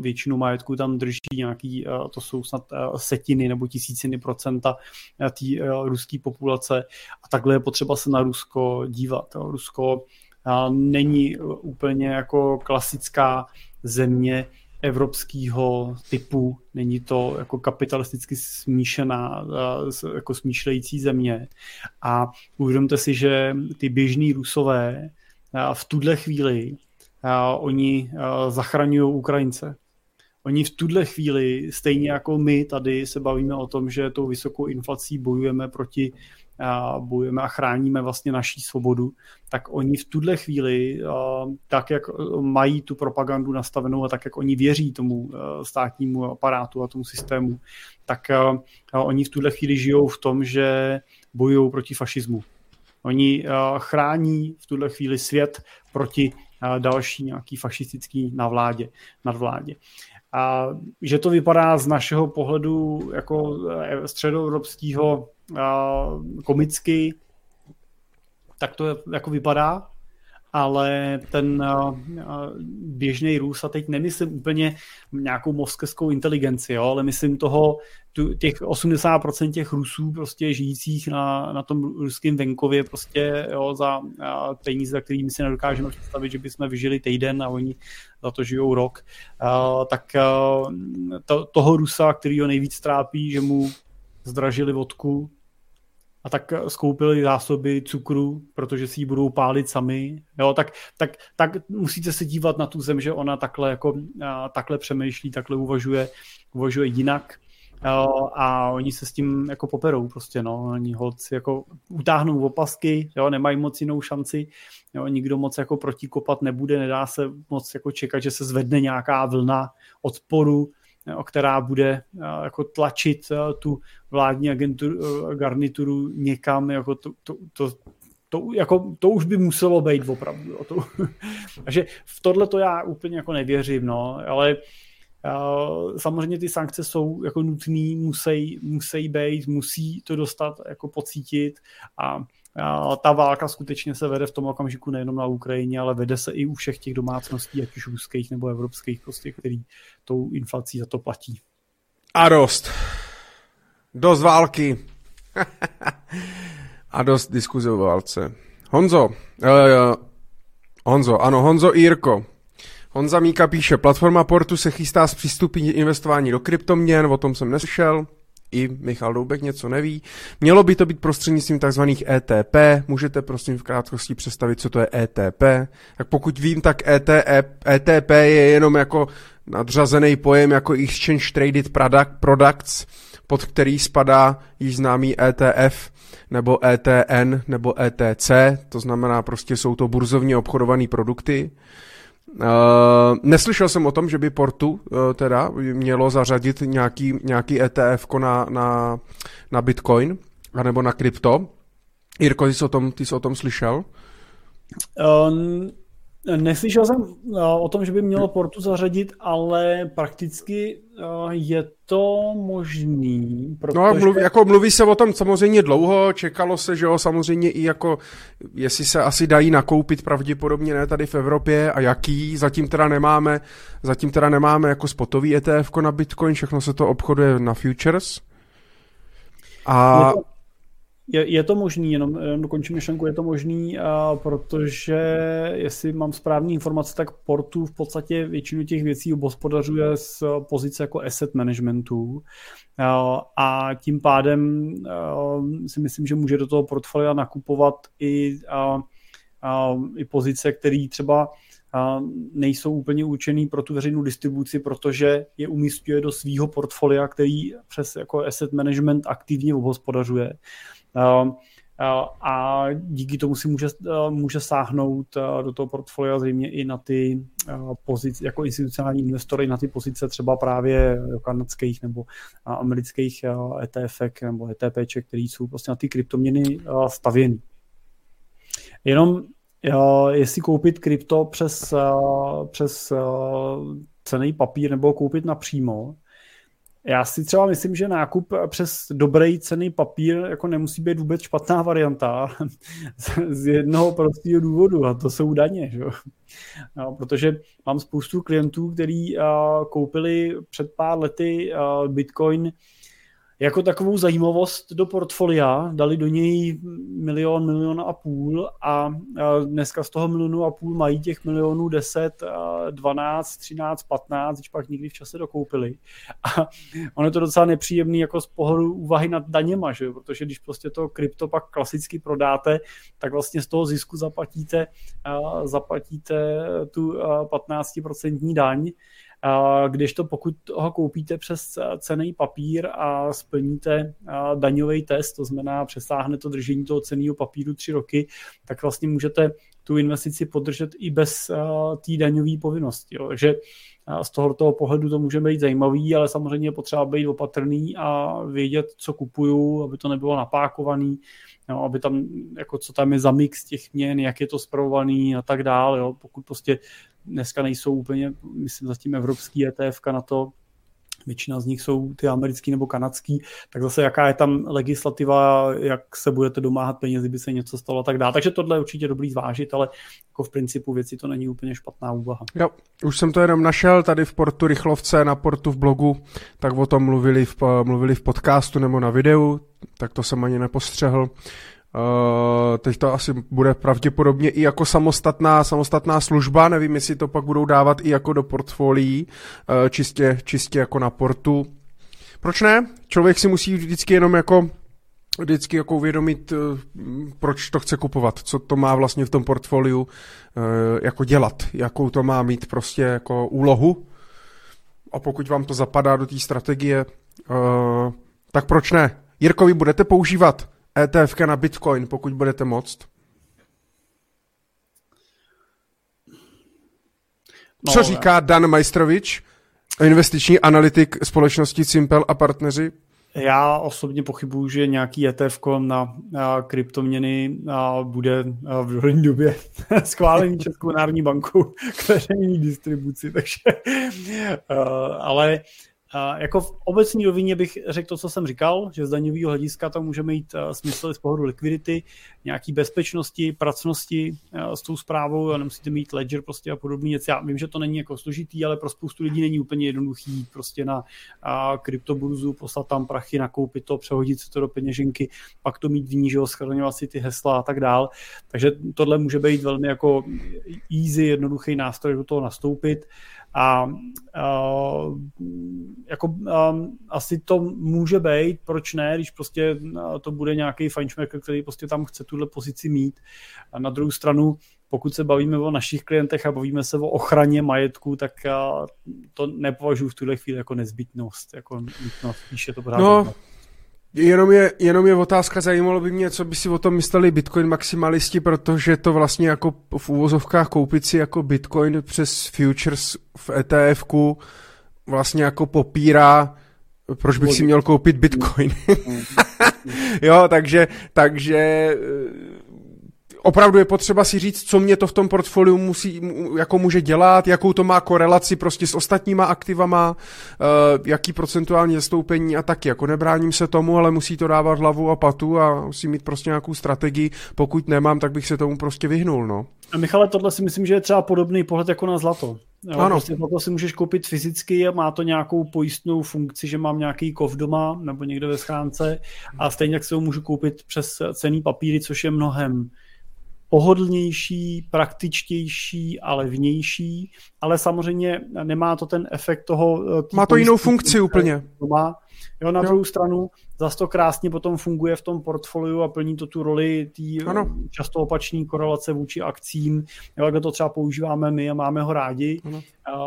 [0.00, 1.84] většinu majetku tam drží nějaký,
[2.14, 2.64] to jsou snad
[2.96, 4.76] setiny nebo tisíciny procenta
[5.18, 5.46] té
[5.84, 6.84] ruské populace
[7.24, 9.34] a takhle je potřeba se na Rusko dívat.
[9.34, 10.04] Rusko
[10.70, 13.46] není úplně jako klasická
[13.82, 14.46] země,
[14.84, 19.46] evropského typu, není to jako kapitalisticky smíšená,
[20.14, 21.48] jako smýšlející země.
[22.02, 25.10] A uvědomte si, že ty běžní rusové
[25.72, 26.76] v tuhle chvíli
[27.58, 28.10] oni
[28.48, 29.76] zachraňují Ukrajince.
[30.42, 34.66] Oni v tuhle chvíli, stejně jako my tady, se bavíme o tom, že tou vysokou
[34.66, 36.12] inflací bojujeme proti
[36.98, 39.12] bojujeme a chráníme vlastně naší svobodu,
[39.48, 41.00] tak oni v tuhle chvíli,
[41.68, 42.02] tak jak
[42.40, 45.30] mají tu propagandu nastavenou a tak jak oni věří tomu
[45.62, 47.60] státnímu aparátu a tomu systému,
[48.04, 48.20] tak
[48.92, 51.00] oni v tuhle chvíli žijou v tom, že
[51.34, 52.42] bojují proti fašismu.
[53.02, 53.44] Oni
[53.78, 55.62] chrání v tuhle chvíli svět
[55.92, 56.32] proti
[56.78, 58.88] další nějaký fašistický navládě,
[59.24, 59.76] nadvládě.
[60.32, 60.68] A
[61.02, 65.28] že to vypadá z našeho pohledu jako e, středoevropského
[66.44, 67.14] komicky,
[68.58, 69.86] tak to jako vypadá,
[70.52, 71.64] ale ten
[72.80, 74.76] běžný Rus, a teď nemyslím úplně
[75.12, 77.78] nějakou moskevskou inteligenci, jo, ale myslím toho,
[78.38, 84.00] těch 80% těch Rusů prostě žijících na, na tom ruském venkově prostě jo, za
[84.64, 87.76] peníze, za kterými si nedokážeme představit, že bychom vyžili týden a oni
[88.22, 89.04] za to žijou rok,
[89.90, 90.12] tak
[91.24, 93.70] to, toho Rusa, který ho nejvíc trápí, že mu
[94.24, 95.30] zdražili vodku,
[96.24, 101.68] a tak skoupili zásoby cukru, protože si ji budou pálit sami, jo, tak, tak, tak
[101.68, 103.94] musíte se dívat na tu zem, že ona takhle, jako,
[104.26, 106.08] a, takhle přemýšlí, takhle uvažuje,
[106.54, 107.34] uvažuje jinak.
[107.84, 113.10] Jo, a oni se s tím jako poperou prostě, no, oni holci jako utáhnou opasky,
[113.16, 114.46] jo, nemají moc jinou šanci,
[114.94, 119.26] jo, nikdo moc jako protikopat nebude, nedá se moc jako čekat, že se zvedne nějaká
[119.26, 119.68] vlna
[120.02, 120.70] odporu,
[121.24, 122.02] která bude
[122.44, 123.20] jako tlačit
[123.58, 124.98] tu vládní agenturu,
[125.34, 127.72] garnituru někam, jako to, to, to,
[128.28, 130.58] to, jako, to už by muselo být opravdu.
[131.64, 134.56] Takže v tohle to já úplně jako nevěřím, no, ale
[135.96, 141.60] samozřejmě ty sankce jsou jako nutný, musí, musí být, musí to dostat jako pocítit
[141.98, 142.24] a
[143.02, 146.46] ta válka skutečně se vede v tom okamžiku nejenom na Ukrajině, ale vede se i
[146.46, 149.62] u všech těch domácností, ať už ruských nebo evropských, prostě, který
[150.04, 151.40] tou inflací za to platí.
[152.14, 152.70] A dost.
[153.94, 154.78] Dost války.
[156.90, 158.32] a dost diskuze o válce.
[158.70, 159.94] Honzo, uh,
[160.86, 162.26] Honzo, ano, Honzo Írko.
[162.90, 168.06] Honza Míka píše, platforma Portu se chystá zpřístupnit investování do kryptoměn, o tom jsem neslyšel
[168.52, 170.02] i Michal Doubek něco neví.
[170.40, 171.82] Mělo by to být prostřednictvím tzv.
[172.08, 172.56] ETP.
[172.88, 175.42] Můžete prosím v krátkosti představit, co to je ETP.
[175.96, 179.08] Tak pokud vím, tak ETF, ETP je jenom jako
[179.46, 182.86] nadřazený pojem jako Exchange Traded product, Products,
[183.26, 185.90] pod který spadá již známý ETF
[186.30, 188.30] nebo ETN nebo ETC,
[188.68, 191.50] to znamená prostě jsou to burzovně obchodované produkty.
[192.40, 194.78] Uh, neslyšel jsem o tom, že by Portu uh,
[195.14, 198.98] teda mělo zařadit nějaký, nějaký ETF na, na,
[199.50, 200.18] na Bitcoin
[200.54, 201.48] anebo na krypto.
[202.20, 203.84] Jirko, ty jsi o tom, ty jsi o tom slyšel?
[205.28, 205.70] Um,
[206.36, 212.34] Neslyšel jsem uh, o tom, že by mělo Portu zařadit, ale prakticky uh, je to
[212.36, 213.46] možný.
[213.50, 213.78] No protože...
[213.78, 217.62] No mluví, jako mluví se o tom samozřejmě dlouho, čekalo se, že jo, samozřejmě i
[217.62, 217.98] jako,
[218.54, 223.40] jestli se asi dají nakoupit pravděpodobně ne tady v Evropě a jaký, zatím teda nemáme,
[223.82, 228.20] zatím teda nemáme jako spotový ETF na Bitcoin, všechno se to obchoduje na futures.
[229.66, 230.06] A...
[230.08, 230.33] Je to
[231.08, 234.98] je, je to možný, jenom, jenom dokončím myšlenku, je to možný, a protože
[235.54, 241.00] jestli mám správný informace, tak Portu v podstatě většinu těch věcí obospodařuje z pozice jako
[241.00, 242.22] asset managementu
[243.38, 244.74] a, tím pádem
[245.66, 248.82] si myslím, že může do toho portfolia nakupovat i, a,
[249.42, 251.28] a, i pozice, které třeba
[252.32, 257.96] nejsou úplně určený pro tu veřejnou distribuci, protože je umístuje do svého portfolia, který přes
[257.96, 260.32] jako asset management aktivně obhospodařuje.
[260.96, 261.34] Ehm,
[261.80, 261.84] eh,
[262.20, 266.78] a díky tomu si může, eh, může sáhnout eh, do toho portfolia zřejmě i na
[266.78, 267.26] ty
[267.84, 272.04] pozice, jako institucionální investory, na ty pozice třeba právě kanadských nebo
[272.44, 273.24] amerických
[273.62, 277.38] ETF nebo ETP, který jsou prostě na ty kryptoměny stavěny.
[278.84, 279.22] Jenom
[280.10, 281.74] jestli koupit krypto přes,
[282.50, 282.92] přes
[284.04, 285.96] cený papír nebo koupit napřímo,
[286.86, 291.62] já si třeba myslím, že nákup přes dobrý cený papír jako nemusí být vůbec špatná
[291.62, 292.28] varianta
[293.28, 295.70] z jednoho prostého důvodu a to jsou daně.
[295.70, 295.80] Že?
[296.76, 299.16] No, protože mám spoustu klientů, kteří
[299.70, 301.52] koupili před pár lety
[301.86, 302.52] Bitcoin
[303.40, 308.94] jako takovou zajímavost do portfolia, dali do něj milion, milion a půl a
[309.44, 312.22] dneska z toho milionu a půl mají těch milionů 10,
[312.70, 315.74] 12, 13, 15, když pak nikdy v čase dokoupili.
[316.36, 316.48] A
[316.94, 319.90] ono je to docela nepříjemný jako z pohledu úvahy nad daněma, že?
[319.90, 322.60] protože když prostě to krypto pak klasicky prodáte,
[322.98, 324.66] tak vlastně z toho zisku zaplatíte,
[325.44, 328.70] zaplatíte tu 15% daň,
[329.68, 333.94] když to pokud ho koupíte přes cený papír a splníte
[334.34, 338.08] daňový test, to znamená přesáhne to držení toho ceného papíru tři roky,
[338.44, 339.30] tak vlastně můžete
[339.64, 341.30] tu investici podržet i bez
[341.86, 342.96] té daňové povinnosti.
[342.96, 343.08] Jo.
[343.08, 343.34] Takže
[344.02, 348.66] z tohoto pohledu to může být zajímavý, ale samozřejmě je potřeba být opatrný a vědět,
[348.76, 350.98] co kupuju, aby to nebylo napákovaný,
[351.48, 352.04] jo, aby tam,
[352.38, 355.78] jako co tam je za mix těch měn, jak je to zpravovaný a tak dále.
[355.78, 355.94] Jo.
[355.98, 356.58] Pokud prostě
[357.04, 360.32] dneska nejsou úplně, myslím, zatím evropský ETF na to,
[361.06, 363.22] většina z nich jsou ty americký nebo kanadský,
[363.52, 367.80] tak zase jaká je tam legislativa, jak se budete domáhat peněz, kdyby se něco stalo
[367.80, 368.12] a tak dále.
[368.12, 369.68] Takže tohle je určitě dobrý zvážit, ale
[370.10, 372.24] jako v principu věci to není úplně špatná úvaha.
[372.34, 372.48] Jo,
[372.84, 375.96] už jsem to jenom našel tady v portu Rychlovce, na portu v blogu,
[376.38, 379.40] tak o tom mluvili v, mluvili v podcastu nebo na videu,
[379.78, 381.10] tak to jsem ani nepostřehl.
[381.74, 387.24] Uh, teď to asi bude pravděpodobně i jako samostatná, samostatná služba, nevím, jestli to pak
[387.24, 391.46] budou dávat i jako do portfolií, uh, čistě, čistě jako na portu.
[392.20, 392.66] Proč ne?
[392.88, 394.48] Člověk si musí vždycky jenom jako
[395.18, 396.58] vždycky jako uvědomit, uh,
[397.18, 399.88] proč to chce kupovat, co to má vlastně v tom portfoliu
[400.82, 403.86] jako dělat, jakou to má mít prostě jako úlohu.
[404.92, 406.86] A pokud vám to zapadá do té strategie,
[408.32, 408.96] tak proč ne?
[409.20, 410.48] Jirkovi budete používat
[410.78, 412.78] ETF na Bitcoin, pokud budete moct?
[417.66, 419.22] No, Co říká Dan Majstrovič,
[419.84, 422.72] investiční analytik společnosti Simpel a partneři?
[423.14, 428.22] Já osobně pochybuju, že nějaký ETF na, na kryptoměny a bude
[428.62, 429.34] v dohlední době
[429.84, 431.44] schválený Českou národní bankou
[431.76, 433.40] k veřejné distribuci, takže
[434.98, 435.40] ale
[436.16, 439.82] jako v obecní rovině bych řekl to, co jsem říkal, že z daňového hlediska to
[439.82, 441.82] může mít smysl z pohledu likvidity,
[442.24, 444.16] nějaký bezpečnosti, pracnosti
[444.54, 447.10] s tou zprávou a nemusíte mít ledger prostě a podobný věci.
[447.10, 450.64] Já vím, že to není jako složitý, ale pro spoustu lidí není úplně jednoduchý prostě
[450.64, 450.84] na
[451.62, 455.10] kryptoburzu poslat tam prachy, nakoupit to, přehodit si to do peněženky,
[455.42, 456.18] pak to mít v ní, že
[456.70, 457.88] si ty hesla a tak dál.
[458.28, 460.04] Takže tohle může být velmi jako
[460.72, 462.86] easy, jednoduchý nástroj do toho nastoupit.
[463.34, 463.70] A,
[464.14, 464.32] a
[465.90, 466.56] jako a,
[466.88, 469.56] asi to může být, proč ne, když prostě
[470.00, 473.00] to bude nějaký fajnšmerker, který prostě tam chce tuhle pozici mít.
[473.52, 474.36] A na druhou stranu,
[474.68, 478.12] pokud se bavíme o našich klientech a bavíme se o ochraně majetku, tak
[479.14, 483.14] to nepovažuji v tuhle chvíli jako nezbytnost, jako nutnost, spíše to pořád no,
[483.94, 487.46] Jenom je, jenom je otázka, zajímalo by mě, co by si o tom mysleli Bitcoin
[487.46, 493.84] maximalisti, protože to vlastně jako v úvozovkách koupit si jako Bitcoin přes futures v etf
[494.86, 496.34] vlastně jako popírá,
[496.94, 498.50] proč bych si měl koupit Bitcoin.
[500.02, 501.68] jo, takže, takže
[503.24, 506.00] opravdu je potřeba si říct, co mě to v tom portfoliu musí,
[506.38, 512.36] jako může dělat, jakou to má korelaci prostě s ostatníma aktivama, uh, jaký procentuální zastoupení
[512.36, 512.68] a taky.
[512.68, 516.30] Jako nebráním se tomu, ale musí to dávat hlavu a patu a musí mít prostě
[516.30, 517.10] nějakou strategii.
[517.34, 519.46] Pokud nemám, tak bych se tomu prostě vyhnul, no.
[519.72, 522.36] A Michale, tohle si myslím, že je třeba podobný pohled jako na zlato.
[522.64, 522.90] Jo, ano.
[522.90, 527.12] Prostě zlato si můžeš koupit fyzicky a má to nějakou pojistnou funkci, že mám nějaký
[527.12, 528.98] kov doma nebo někde ve schránce
[529.38, 532.70] a stejně tak si ho můžu koupit přes cený papíry, což je mnohem
[533.54, 539.98] pohodlnější, praktičtější a levnější, ale samozřejmě nemá to ten efekt toho...
[539.98, 541.42] Eh, má to jinou funkci úplně.
[541.68, 541.94] Má.
[542.42, 542.66] Jo, na jo.
[542.66, 546.90] druhou stranu zase to krásně potom funguje v tom portfoliu a plní to tu roli
[546.96, 549.84] té eh, často opační korelace vůči akcím,
[550.16, 552.40] jo, kde to třeba používáme my a máme ho rádi.
[552.44, 552.62] Ano.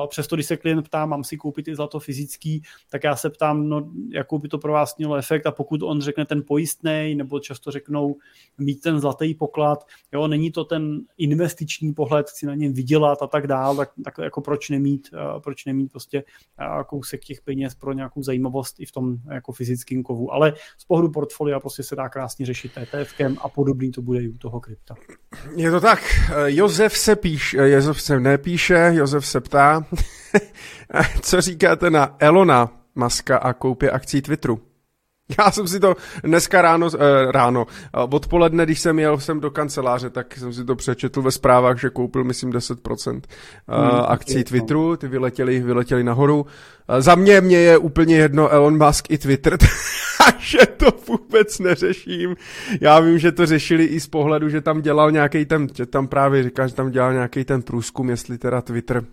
[0.07, 3.69] Přesto, když se klient ptá, mám si koupit i zlato fyzický, tak já se ptám,
[3.69, 7.39] no, jakou by to pro vás mělo efekt a pokud on řekne ten pojistný, nebo
[7.39, 8.15] často řeknou
[8.57, 13.27] mít ten zlatý poklad, jo, není to ten investiční pohled, chci na něm vydělat a
[13.27, 15.09] tak dál, tak, tak jako proč nemít,
[15.43, 16.23] proč nemít prostě
[16.87, 20.33] kousek těch peněz pro nějakou zajímavost i v tom jako fyzickém kovu.
[20.33, 24.29] Ale z pohledu portfolia prostě se dá krásně řešit ETFkem a podobný to bude i
[24.29, 24.95] u toho krypta.
[25.55, 25.99] Je to tak.
[26.45, 29.85] Josef se píše, Josef se nepíše, Josef se ptá,
[31.21, 34.66] co říkáte na Elona Maska a koupě akcí Twitteru?
[35.39, 40.09] Já jsem si to dneska ráno, eh, ráno, odpoledne, když jsem jel jsem do kanceláře,
[40.09, 43.21] tak jsem si to přečetl ve zprávách, že koupil, myslím, 10%
[43.67, 46.45] eh, hmm, akcí Twitteru, ty vyletěli, vyletěli nahoru.
[46.89, 49.57] Eh, za mě, mě je úplně jedno Elon Musk i Twitter,
[50.39, 52.35] že to vůbec neřeším.
[52.81, 56.07] Já vím, že to řešili i z pohledu, že tam dělal nějaký ten, že tam
[56.07, 59.03] právě říká, že tam dělal nějaký ten průzkum, jestli teda Twitter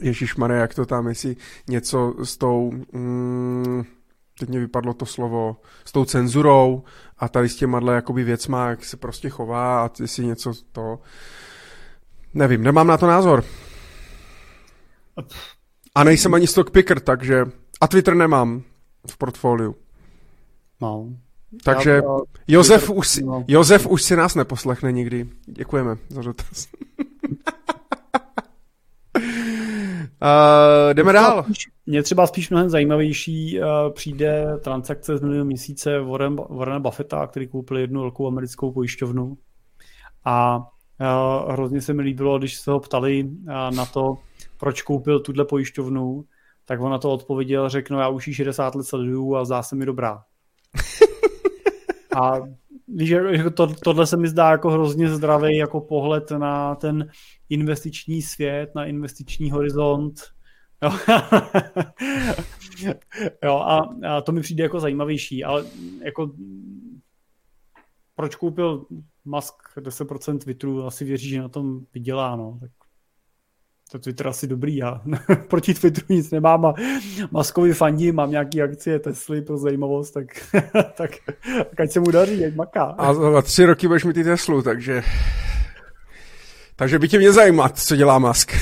[0.00, 1.36] Ježíš Mare, jak to tam, jestli
[1.68, 3.84] něco s tou, mm,
[4.38, 6.82] teď mě vypadlo to slovo, s tou cenzurou
[7.18, 10.98] a tady s těma jakoby věcma, jak se prostě chová a jestli něco to,
[12.34, 13.44] nevím, nemám na to názor.
[15.94, 17.44] A nejsem ani stock picker, takže,
[17.80, 18.62] a Twitter nemám
[19.10, 19.76] v portfoliu.
[20.80, 21.08] No.
[21.64, 22.02] Takže
[22.48, 23.44] Josef už, no.
[23.48, 25.28] Josef už si nás neposlechne nikdy.
[25.46, 26.68] Děkujeme za dotaz.
[29.16, 29.22] Uh,
[30.92, 31.42] jdeme mě dál.
[31.42, 37.26] Spíš, mě třeba spíš mnohem zajímavější uh, přijde transakce z minulého měsíce Warren, Warrena Buffetta,
[37.26, 39.36] který koupil jednu velkou americkou pojišťovnu.
[40.24, 44.14] A uh, hrozně se mi líbilo, když se ho ptali uh, na to,
[44.58, 46.24] proč koupil tuhle pojišťovnu,
[46.64, 49.62] tak on na to odpověděl, řekl, no já už ji 60 let sleduju a zdá
[49.62, 50.22] se mi dobrá.
[52.16, 52.32] a
[52.88, 57.08] víš, jako to, tohle se mi zdá jako hrozně zdravý jako pohled na ten
[57.48, 60.20] investiční svět, na investiční horizont.
[60.82, 60.92] Jo,
[63.44, 65.64] jo a, a to mi přijde jako zajímavější, ale
[66.04, 66.30] jako
[68.14, 68.86] proč koupil
[69.24, 72.58] Musk 10% Twitteru, asi věří, že na tom vydělá, no.
[72.60, 72.70] Tak
[73.92, 75.02] to Twitter asi dobrý, já
[75.48, 76.74] proti Twitteru nic nemám a
[77.30, 80.26] Maskovi fandím, mám nějaký akcie Tesly pro zajímavost, tak,
[80.72, 81.10] tak,
[81.70, 82.84] tak ať se mu daří, ať maká.
[82.84, 85.02] A za tři roky budeš mít i Teslu, takže
[86.76, 88.52] takže by tě mě zajímat, co dělá Musk.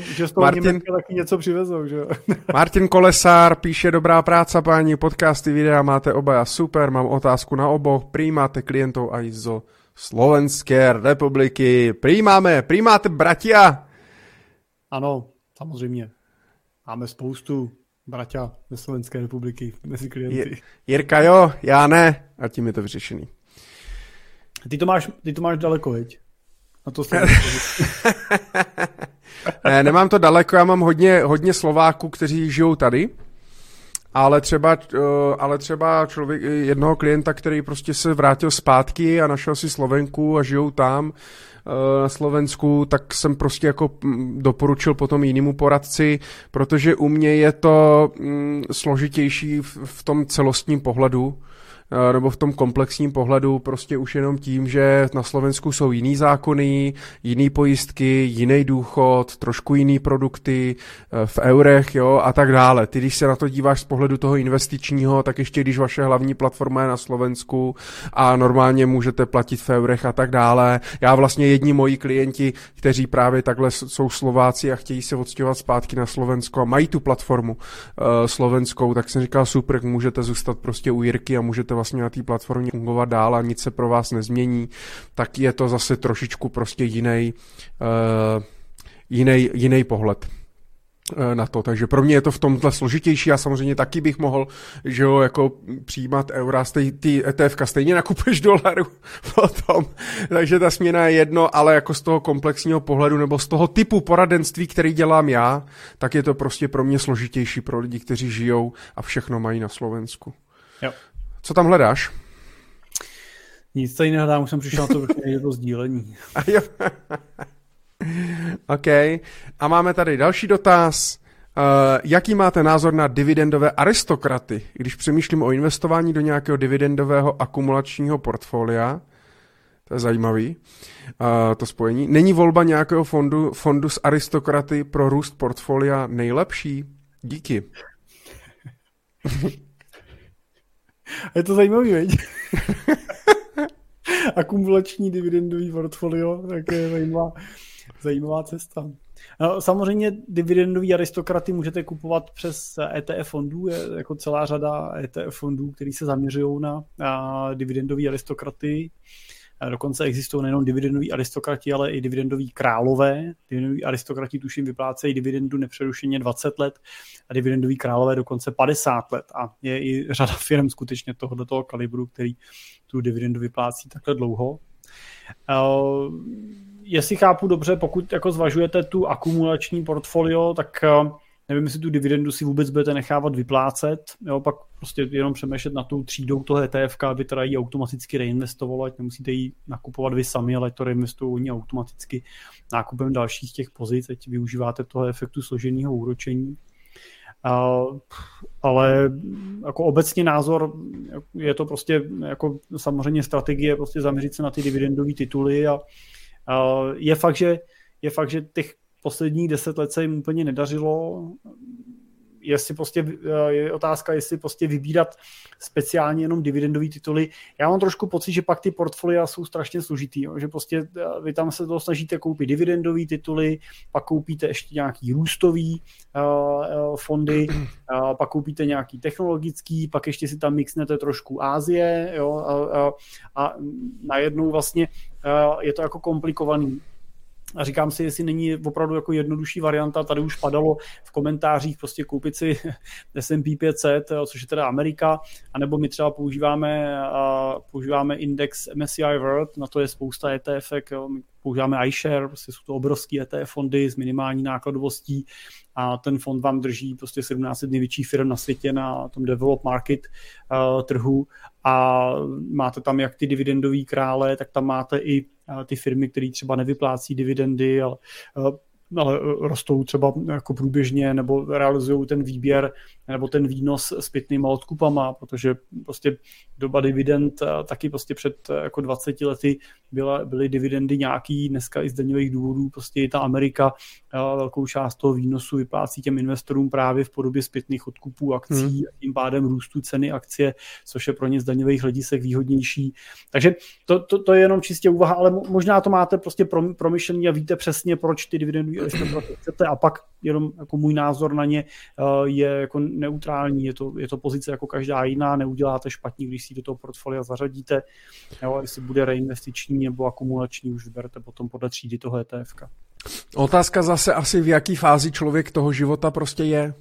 [0.00, 1.96] že z toho Martin, taky něco přivezou, že
[2.52, 8.04] Martin Kolesár píše, dobrá práce, páni, podcasty, videa máte oba super, mám otázku na oboch,
[8.04, 9.62] přijímáte klientů aj zo
[9.96, 13.88] Slovenské republiky, přijímáme, přijímáte bratia?
[14.90, 16.10] Ano, samozřejmě.
[16.86, 17.70] Máme spoustu
[18.06, 20.62] bratia ze Slovenské republiky mezi klienty.
[20.86, 23.28] Jirka jo, já ne, a tím je to vyřešený.
[24.68, 26.23] Ty to máš, ty to máš daleko, veď?
[26.86, 27.20] A to se
[29.64, 33.08] ne, nemám to daleko, já mám hodně, hodně Slováků, kteří žijou tady,
[34.14, 35.00] ale třeba, uh,
[35.38, 40.42] ale třeba člověk, jednoho klienta, který prostě se vrátil zpátky a našel si Slovenku a
[40.42, 41.12] žijou tam,
[41.66, 47.34] Eh, na Slovensku, tak jsem prostě jako mm, doporučil potom jinému poradci, protože u mě
[47.34, 51.53] je to mm, složitější v tom celostním pohledu, Eh,
[52.12, 56.94] nebo v tom komplexním pohledu prostě už jenom tím, že na Slovensku jsou jiný zákony,
[57.22, 62.86] jiný pojistky, jiný důchod, trošku jiný produkty eh, v eurech jo, a tak dále.
[62.86, 66.34] Ty, když se na to díváš z pohledu toho investičního, tak ještě když vaše hlavní
[66.34, 67.76] platforma je na Slovensku
[68.12, 70.80] a normálně můžete platit v eurech a tak dále.
[71.00, 75.96] Já vlastně jedni moji klienti, kteří právě takhle jsou Slováci a chtějí se odstěhovat zpátky
[75.96, 80.90] na Slovensko a mají tu platformu uh, slovenskou, tak jsem říkal super, můžete zůstat prostě
[80.92, 84.10] u Jirky a můžete vlastně na té platformě fungovat dál a nic se pro vás
[84.10, 84.68] nezmění,
[85.14, 87.34] tak je to zase trošičku prostě jiný,
[88.36, 88.42] uh,
[89.10, 90.26] jiný, jiný pohled
[91.16, 91.62] eh, na to.
[91.62, 93.30] Takže pro mě je to v tomhle složitější.
[93.30, 94.46] Já samozřejmě taky bych mohl,
[94.84, 95.52] že jo, jako
[95.84, 98.86] přijímat eura, stej, ty ETF stejně nakupuješ dolaru
[99.34, 99.86] potom.
[100.28, 104.00] Takže ta směna je jedno, ale jako z toho komplexního pohledu nebo z toho typu
[104.00, 105.66] poradenství, který dělám já,
[105.98, 109.68] tak je to prostě pro mě složitější pro lidi, kteří žijou a všechno mají na
[109.68, 110.34] Slovensku.
[110.82, 110.92] Jo.
[111.44, 112.10] Co tam hledáš?
[113.74, 116.16] Nic tady nehledám, už jsem přišel na to vrchně to sdílení.
[118.66, 118.86] OK.
[119.58, 121.18] A máme tady další dotaz.
[121.56, 121.62] Uh,
[122.04, 129.00] jaký máte názor na dividendové aristokraty, když přemýšlím o investování do nějakého dividendového akumulačního portfolia?
[129.84, 132.08] To je zajímavý, uh, to spojení.
[132.08, 136.84] Není volba nějakého fondu, fondu s aristokraty pro růst portfolia nejlepší?
[137.22, 137.62] Díky.
[141.34, 142.10] Je to zajímavý, veď?
[144.36, 147.32] Akumulační dividendový portfolio, tak je zajímavá,
[148.02, 148.90] zajímavá cesta.
[149.40, 155.70] No, samozřejmě dividendový aristokraty můžete kupovat přes ETF fondů, je jako celá řada ETF fondů,
[155.70, 158.90] které se zaměřují na, na dividendový aristokraty.
[159.70, 163.32] Dokonce existují nejenom dividendoví aristokrati, ale i dividendoví králové.
[163.50, 166.78] Dividendoví aristokrati tuším vyplácejí dividendu nepřerušeně 20 let
[167.28, 169.24] a dividendoví králové dokonce 50 let.
[169.34, 172.36] A je i řada firm skutečně tohoto kalibru, který
[172.86, 174.50] tu dividendu vyplácí takhle dlouho.
[174.50, 176.14] Uh,
[176.82, 181.16] jestli chápu dobře, pokud jako zvažujete tu akumulační portfolio, tak uh,
[181.48, 185.84] nevím, jestli tu dividendu si vůbec budete nechávat vyplácet, jo, pak prostě jenom přemýšlet na
[185.84, 190.56] tou třídou toho ETF, aby teda ji automaticky reinvestovalo, ať nemusíte ji nakupovat vy sami,
[190.56, 192.24] ale to reinvestují oni automaticky
[192.72, 196.56] nákupem dalších těch pozic, ať využíváte toho efektu složeného úročení.
[197.46, 197.98] Uh,
[198.62, 199.10] ale
[199.66, 200.72] jako obecně názor
[201.34, 205.80] je to prostě jako samozřejmě strategie prostě zaměřit se na ty dividendové tituly a uh,
[206.96, 207.58] je fakt, že
[208.02, 208.74] je fakt, že těch
[209.04, 211.22] posledních deset let se jim úplně nedařilo.
[212.40, 213.06] Jestli prostě,
[213.48, 215.16] je otázka, jestli prostě vybírat
[215.58, 217.28] speciálně jenom dividendové tituly.
[217.60, 220.38] Já mám trošku pocit, že pak ty portfolia jsou strašně složitý, jo?
[220.38, 223.58] že prostě eh, vy tam se to snažíte koupit dividendové tituly,
[223.92, 225.82] pak koupíte ještě nějaký růstový
[226.16, 227.46] uh, fondy,
[227.92, 232.32] uh, pak koupíte nějaký technologický, pak ještě si tam mixnete trošku Ázie jo?
[232.32, 232.92] A, a,
[233.36, 233.54] a
[234.02, 236.80] najednou vlastně uh, je to jako komplikovaný
[237.56, 242.04] a říkám si, jestli není opravdu jako jednodušší varianta, tady už padalo v komentářích prostě
[242.04, 242.56] koupit si
[243.14, 245.20] S&P 500, což je teda Amerika,
[245.54, 247.00] anebo my třeba používáme,
[247.70, 250.72] používáme index MSCI World, na to je spousta ETF,
[251.08, 255.26] my používáme iShare, prostě jsou to obrovské ETF fondy s minimální nákladovostí
[255.74, 260.00] a ten fond vám drží prostě 17 největších firm na světě na tom develop market
[260.84, 261.26] trhu.
[261.64, 262.10] A
[262.52, 265.26] máte tam jak ty dividendové krále, tak tam máte i
[265.66, 267.96] ty firmy, které třeba nevyplácí dividendy, ale
[268.96, 272.72] ale eh, rostou třeba jako průběžně nebo realizují ten výběr
[273.08, 276.16] nebo ten výnos s pitnýma odkupama, protože prostě
[276.58, 279.58] doba dividend eh, taky prostě před eh, jako 20 lety
[279.92, 283.72] byla, byly dividendy nějaký, dneska i z daňových důvodů prostě i ta Amerika
[284.12, 288.82] velkou část toho výnosu vyplácí těm investorům právě v podobě zpětných odkupů akcí hmm.
[288.88, 290.54] a tím pádem růstu ceny akcie,
[290.86, 292.94] což je pro ně z daňových hledisek výhodnější.
[293.30, 297.32] Takže to, to, to je jenom čistě úvaha, ale možná to máte prostě promyšlený a
[297.32, 298.78] víte přesně, proč ty dividendy
[299.40, 303.92] chcete a pak jenom jako můj názor na ně eh, je jako neutrální, je to,
[303.98, 307.82] je to pozice jako každá jiná, neuděláte špatně, když si do toho portfolia zařadíte,
[308.42, 312.54] jo, jestli bude reinvestiční nebo akumulační, už vyberete potom podle třídy toho ETF.
[313.36, 316.74] Otázka zase asi, v jaký fázi člověk toho života prostě je.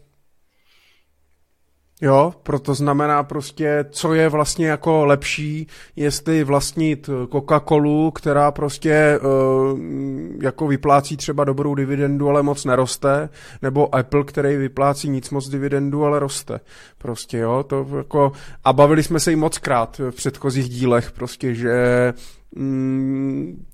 [2.04, 9.80] Jo, proto znamená prostě, co je vlastně jako lepší, jestli vlastnit Coca-Colu, která prostě uh,
[10.42, 13.30] jako vyplácí třeba dobrou dividendu, ale moc neroste,
[13.62, 16.60] nebo Apple, který vyplácí nic moc dividendu, ale roste.
[16.98, 18.32] Prostě jo, to jako,
[18.64, 21.74] a bavili jsme se i moc krát v předchozích dílech, prostě, že
[22.56, 23.66] mm,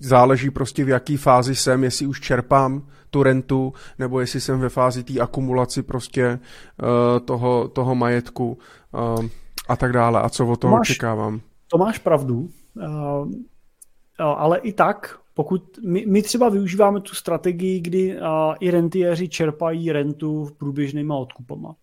[0.00, 4.68] záleží prostě v jaký fázi jsem, jestli už čerpám tu rentu, nebo jestli jsem ve
[4.68, 6.38] fázi té akumulaci prostě
[6.82, 8.58] uh, toho, toho majetku
[8.92, 9.26] uh,
[9.68, 10.22] a tak dále.
[10.22, 11.40] A co o toho máš, očekávám.
[11.70, 13.32] To máš pravdu, uh,
[14.18, 18.22] ale i tak, pokud my, my třeba využíváme tu strategii, kdy uh,
[18.60, 21.74] i rentiéři čerpají rentu v průběžnýma odkupama.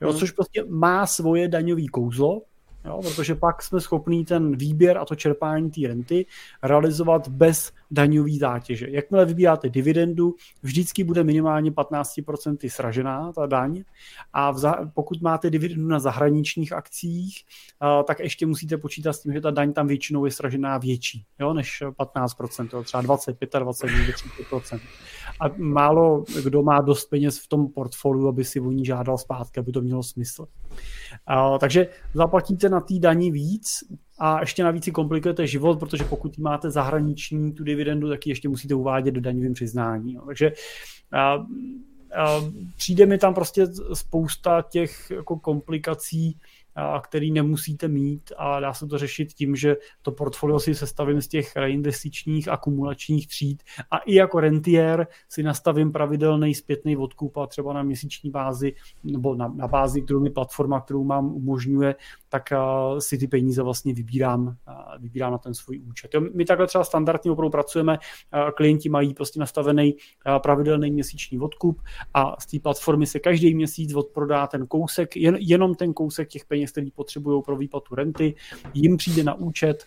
[0.00, 0.18] Jo, hmm.
[0.18, 2.42] Což prostě má svoje daňové kouzlo,
[2.84, 6.26] Jo, protože pak jsme schopní ten výběr a to čerpání té renty
[6.62, 8.86] realizovat bez daňové zátěže.
[8.90, 13.84] Jakmile vybíráte dividendu, vždycky bude minimálně 15% sražená ta daň
[14.32, 17.44] a v za, pokud máte dividendu na zahraničních akcích,
[17.82, 21.24] uh, tak ještě musíte počítat s tím, že ta daň tam většinou je sražená větší
[21.40, 24.14] jo, než 15%, jo, třeba 20, 25,
[24.50, 24.80] 30%.
[25.40, 29.60] A málo kdo má dost peněz v tom portfoliu, aby si o ní žádal zpátky,
[29.60, 30.42] aby to mělo smysl.
[30.42, 33.84] Uh, takže zaplatíte na té daní víc
[34.24, 38.48] a ještě navíc si komplikujete život, protože pokud máte zahraniční tu dividendu, tak ji ještě
[38.48, 40.14] musíte uvádět do daňovým přiznání.
[40.14, 40.22] No.
[40.26, 40.52] Takže
[41.36, 46.38] uh, uh, přijde mi tam prostě spousta těch jako komplikací,
[47.02, 51.28] který nemusíte mít a dá se to řešit tím, že to portfolio si sestavím z
[51.28, 57.72] těch reinvestičních akumulačních tříd a i jako rentier si nastavím pravidelný zpětný odkup a třeba
[57.72, 58.72] na měsíční bázi
[59.04, 61.94] nebo na, na bázi, kterou mi platforma, kterou mám, umožňuje,
[62.32, 64.54] tak uh, si ty peníze vlastně vybírám, uh,
[64.98, 66.14] vybírám na ten svůj účet.
[66.14, 69.94] Jo, my takhle třeba standardně opravdu pracujeme, uh, klienti mají prostě nastavený
[70.42, 71.80] pravidelný měsíční odkup
[72.14, 76.44] a z té platformy se každý měsíc odprodá ten kousek, jen, jenom ten kousek těch
[76.44, 78.34] peněz, který potřebují pro výplatu renty,
[78.74, 79.84] jim přijde na účet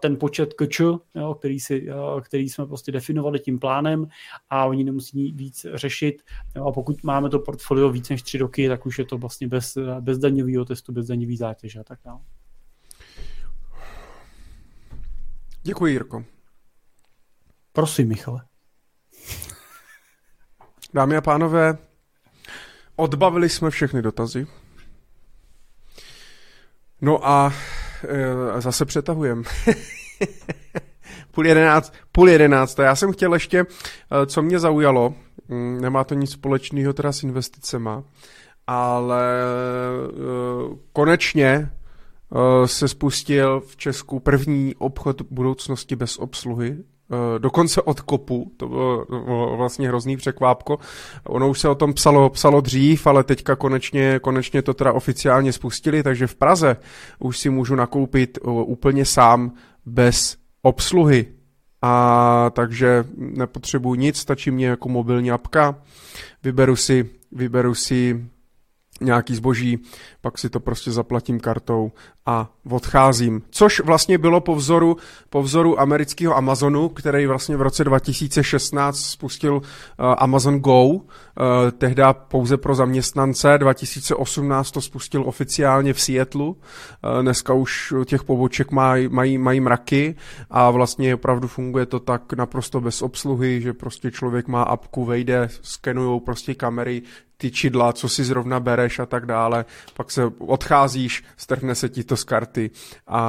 [0.00, 0.80] ten počet kč,
[1.14, 1.88] jo, který, si,
[2.22, 4.08] který jsme prostě definovali tím plánem
[4.50, 6.22] a oni nemusí víc řešit.
[6.56, 9.48] Jo, a pokud máme to portfolio víc než tři roky, tak už je to vlastně
[9.48, 12.20] bez, bez daňového testu, bez daňový zátěže a tak dále.
[15.62, 16.24] Děkuji, Jirko.
[17.72, 18.44] Prosím, Michale.
[20.94, 21.78] Dámy a pánové,
[22.96, 24.46] odbavili jsme všechny dotazy.
[27.00, 27.52] No a
[28.04, 29.42] e, zase přetahujem.
[31.30, 32.78] půl jedenáct, půl jedenáct.
[32.78, 35.14] Já jsem chtěl ještě, e, co mě zaujalo,
[35.48, 38.04] mm, nemá to nic společného teda s investicema,
[38.66, 41.70] ale e, konečně
[42.64, 46.97] se spustil v Česku první obchod budoucnosti bez obsluhy Eh,
[47.38, 50.78] dokonce od kopu, to bylo, to bylo vlastně hrozný překvápko.
[51.24, 55.52] Ono už se o tom psalo, psalo dřív, ale teďka konečně, konečně to teda oficiálně
[55.52, 56.76] spustili, takže v Praze
[57.18, 59.52] už si můžu nakoupit eh, úplně sám
[59.86, 61.26] bez obsluhy.
[61.82, 65.82] A takže nepotřebuji nic, stačí mě jako mobilní apka,
[66.42, 68.24] vyberu si, vyberu si
[69.00, 69.78] nějaký zboží,
[70.20, 71.92] pak si to prostě zaplatím kartou
[72.26, 73.42] a odcházím.
[73.50, 74.96] Což vlastně bylo po vzoru,
[75.30, 79.60] po vzoru amerického Amazonu, který vlastně v roce 2016 spustil uh,
[80.18, 81.02] Amazon Go, uh,
[81.78, 86.56] tehdy pouze pro zaměstnance, 2018 to spustil oficiálně v Seattleu, uh,
[87.22, 90.14] dneska už těch poboček mají, mají, mají mraky
[90.50, 95.48] a vlastně opravdu funguje to tak naprosto bez obsluhy, že prostě člověk má apku, vejde,
[95.62, 97.02] skenujou prostě kamery,
[97.40, 99.64] ty čidla, co si zrovna bereš a tak dále,
[99.96, 102.70] pak se odcházíš, strhne se ti to z karty
[103.06, 103.20] a,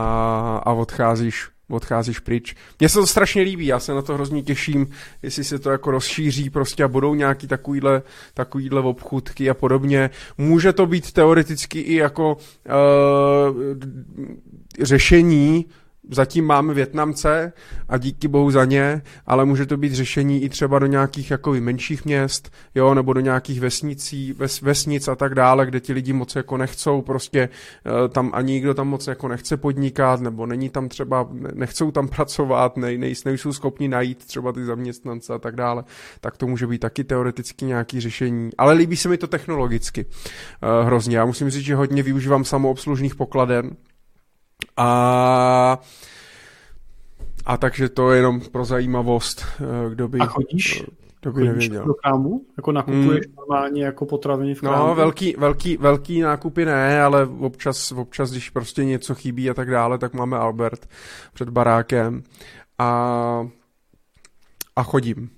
[0.65, 2.55] a odcházíš odcházíš pryč.
[2.79, 4.87] Mně se to strašně líbí, já se na to hrozně těším,
[5.23, 8.01] jestli se to jako rozšíří prostě a budou nějaký takovýhle,
[8.33, 10.09] takovýhle obchůdky a podobně.
[10.37, 12.39] Může to být teoreticky i jako uh,
[14.81, 15.65] řešení
[16.09, 17.53] zatím máme Větnamce
[17.89, 21.53] a díky bohu za ně, ale může to být řešení i třeba do nějakých jako
[21.59, 26.13] menších měst, jo, nebo do nějakých vesnicí, ves, vesnic a tak dále, kde ti lidi
[26.13, 27.49] moc jako nechcou, prostě
[27.85, 32.07] uh, tam ani nikdo tam moc jako nechce podnikat, nebo není tam třeba, nechcou tam
[32.15, 35.83] pracovat, ne, ne, nejsou schopni najít třeba ty zaměstnance a tak dále,
[36.21, 40.85] tak to může být taky teoreticky nějaký řešení, ale líbí se mi to technologicky uh,
[40.85, 41.17] hrozně.
[41.17, 43.75] Já musím říct, že hodně využívám samoobslužných pokladen,
[44.77, 45.79] a
[47.45, 50.19] a takže to je jenom pro zajímavost, eh, kdo by...
[50.19, 50.83] A chodíš?
[51.21, 51.85] Kdo by chodíš nevěděl.
[51.85, 52.41] do krámu?
[52.57, 53.35] Jako nakupuješ hmm.
[53.37, 54.87] normálně jako potraviny v krámu?
[54.87, 59.71] No, velký, velký, velký nákupy ne, ale občas, občas, když prostě něco chybí a tak
[59.71, 60.89] dále, tak máme Albert
[61.33, 62.23] před barákem
[62.77, 63.47] a,
[64.75, 65.29] a chodím.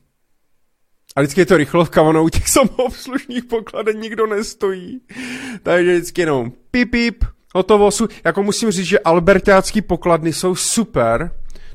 [1.15, 5.01] A vždycky je to rychlovka, ono u těch samoobslužných pokladen nikdo nestojí.
[5.63, 7.23] Takže vždycky jenom pip, pip,
[7.55, 7.89] hotovo.
[8.23, 11.31] Jako musím říct, že albertácký pokladny jsou super,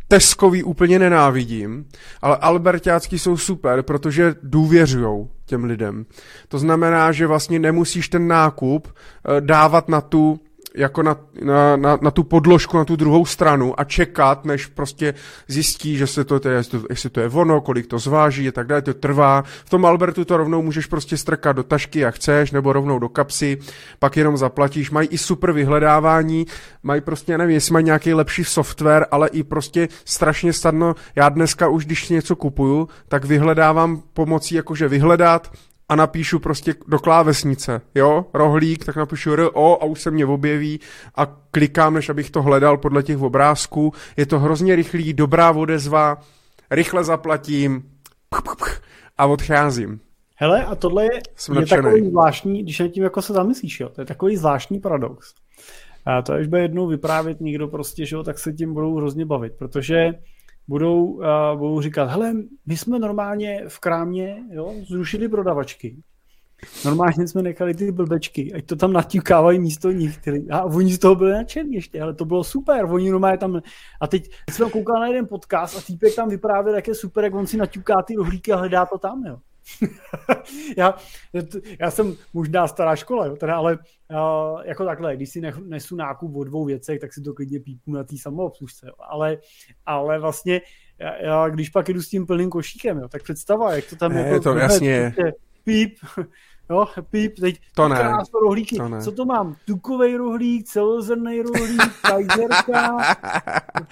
[0.08, 1.86] Teskový úplně nenávidím,
[2.22, 6.06] ale albertácký jsou super, protože důvěřujou těm lidem.
[6.48, 10.40] To znamená, že vlastně nemusíš ten nákup eh, dávat na tu
[10.76, 15.14] jako na, na, na, na tu podložku, na tu druhou stranu a čekat, než prostě
[15.48, 16.48] zjistí, že se to, to,
[16.90, 19.42] jestli to je ono, kolik to zváží a tak dále, to trvá.
[19.64, 23.08] V tom Albertu to rovnou můžeš prostě strkat do tašky, jak chceš, nebo rovnou do
[23.08, 23.58] kapsy,
[23.98, 24.90] pak jenom zaplatíš.
[24.90, 26.46] Mají i super vyhledávání,
[26.82, 30.94] mají prostě, nevím, jestli mají nějaký lepší software, ale i prostě strašně snadno.
[31.16, 35.50] Já dneska už, když něco kupuju, tak vyhledávám pomocí jakože vyhledat,
[35.88, 40.80] a napíšu prostě do klávesnice, jo, rohlík, tak napíšu RO a už se mě objeví
[41.14, 43.92] a klikám, než abych to hledal podle těch obrázků.
[44.16, 46.18] Je to hrozně rychlý, dobrá odezva,
[46.70, 47.82] rychle zaplatím
[49.18, 50.00] a odcházím.
[50.36, 51.20] Hele, a tohle je,
[51.60, 55.34] je takový zvláštní, když nad tím jako se zamyslíš, jo, to je takový zvláštní paradox.
[56.06, 59.26] A to až bude jednou vyprávět někdo prostě, že jo, tak se tím budou hrozně
[59.26, 60.10] bavit, protože
[60.68, 61.24] budou, uh,
[61.56, 62.32] budou říkat, hele,
[62.66, 65.96] my jsme normálně v krámě jo, zrušili prodavačky.
[66.84, 70.18] Normálně jsme nechali ty blbečky, ať to tam natíkávají místo nich.
[70.18, 72.84] Ty, a oni z toho byli nadšení ještě, ale to bylo super.
[72.84, 73.60] Oni normálně tam...
[74.00, 77.34] A teď jsem koukal na jeden podcast a týpek tam vyprávěl, jak je super, jak
[77.34, 79.38] on si naťuká ty rohlíky a hledá to tam, jo.
[80.76, 80.94] já,
[81.80, 83.78] já jsem možná stará škola, jo, teda, ale
[84.10, 87.94] uh, jako takhle, když si nesu nákup o dvou věcech, tak si to klidně pípnu
[87.94, 88.92] na té samoobslužce, jo.
[89.08, 89.38] Ale,
[89.86, 90.60] ale vlastně
[90.98, 94.12] já, já, když pak jdu s tím plným košíkem, jo, tak představa, jak to tam
[94.12, 94.26] je.
[94.26, 94.40] jako...
[94.40, 95.14] to jasně.
[95.64, 95.98] Píp,
[96.70, 97.96] Jo, píp, teď to ne.
[97.96, 98.76] krásno rohlíky.
[98.76, 99.02] To ne.
[99.02, 99.56] Co to mám?
[99.64, 103.16] Tukovej rohlík, celozrný rohlík, kajzerka.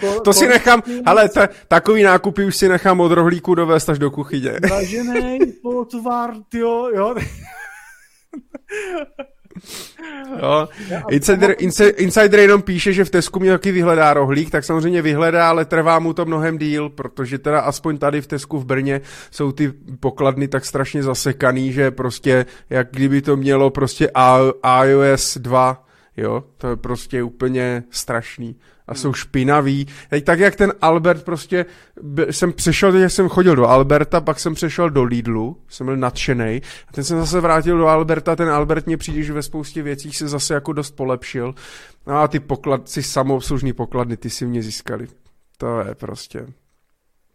[0.01, 3.99] to, to si nechám, ale ta, takový nákupy už si nechám od rohlíku dovést až
[3.99, 4.53] do kuchyně.
[4.61, 7.15] Dražený polotvar, jo, jo.
[10.43, 10.69] Jo.
[11.11, 11.55] Insider,
[11.97, 15.99] insider jenom píše, že v Tesku mě taky vyhledá rohlík, tak samozřejmě vyhledá, ale trvá
[15.99, 19.01] mu to mnohem díl, protože teda aspoň tady v Tesku v Brně
[19.31, 24.11] jsou ty pokladny tak strašně zasekaný, že prostě jak kdyby to mělo prostě
[24.85, 25.85] iOS 2,
[26.17, 28.57] jo, to je prostě úplně strašný
[28.87, 29.87] a jsou špinaví.
[30.11, 31.67] Teď tak, jak ten Albert prostě,
[32.31, 36.63] jsem přešel, teď jsem chodil do Alberta, pak jsem přešel do Lidlu, jsem byl nadšený.
[36.89, 40.13] A ten jsem zase vrátil do Alberta, ten Albert mě přijde, že ve spoustě věcí
[40.13, 41.55] se zase jako dost polepšil.
[42.07, 45.07] No a ty pokladci, samoobslužný pokladny, ty si mě získali.
[45.59, 46.47] To je prostě...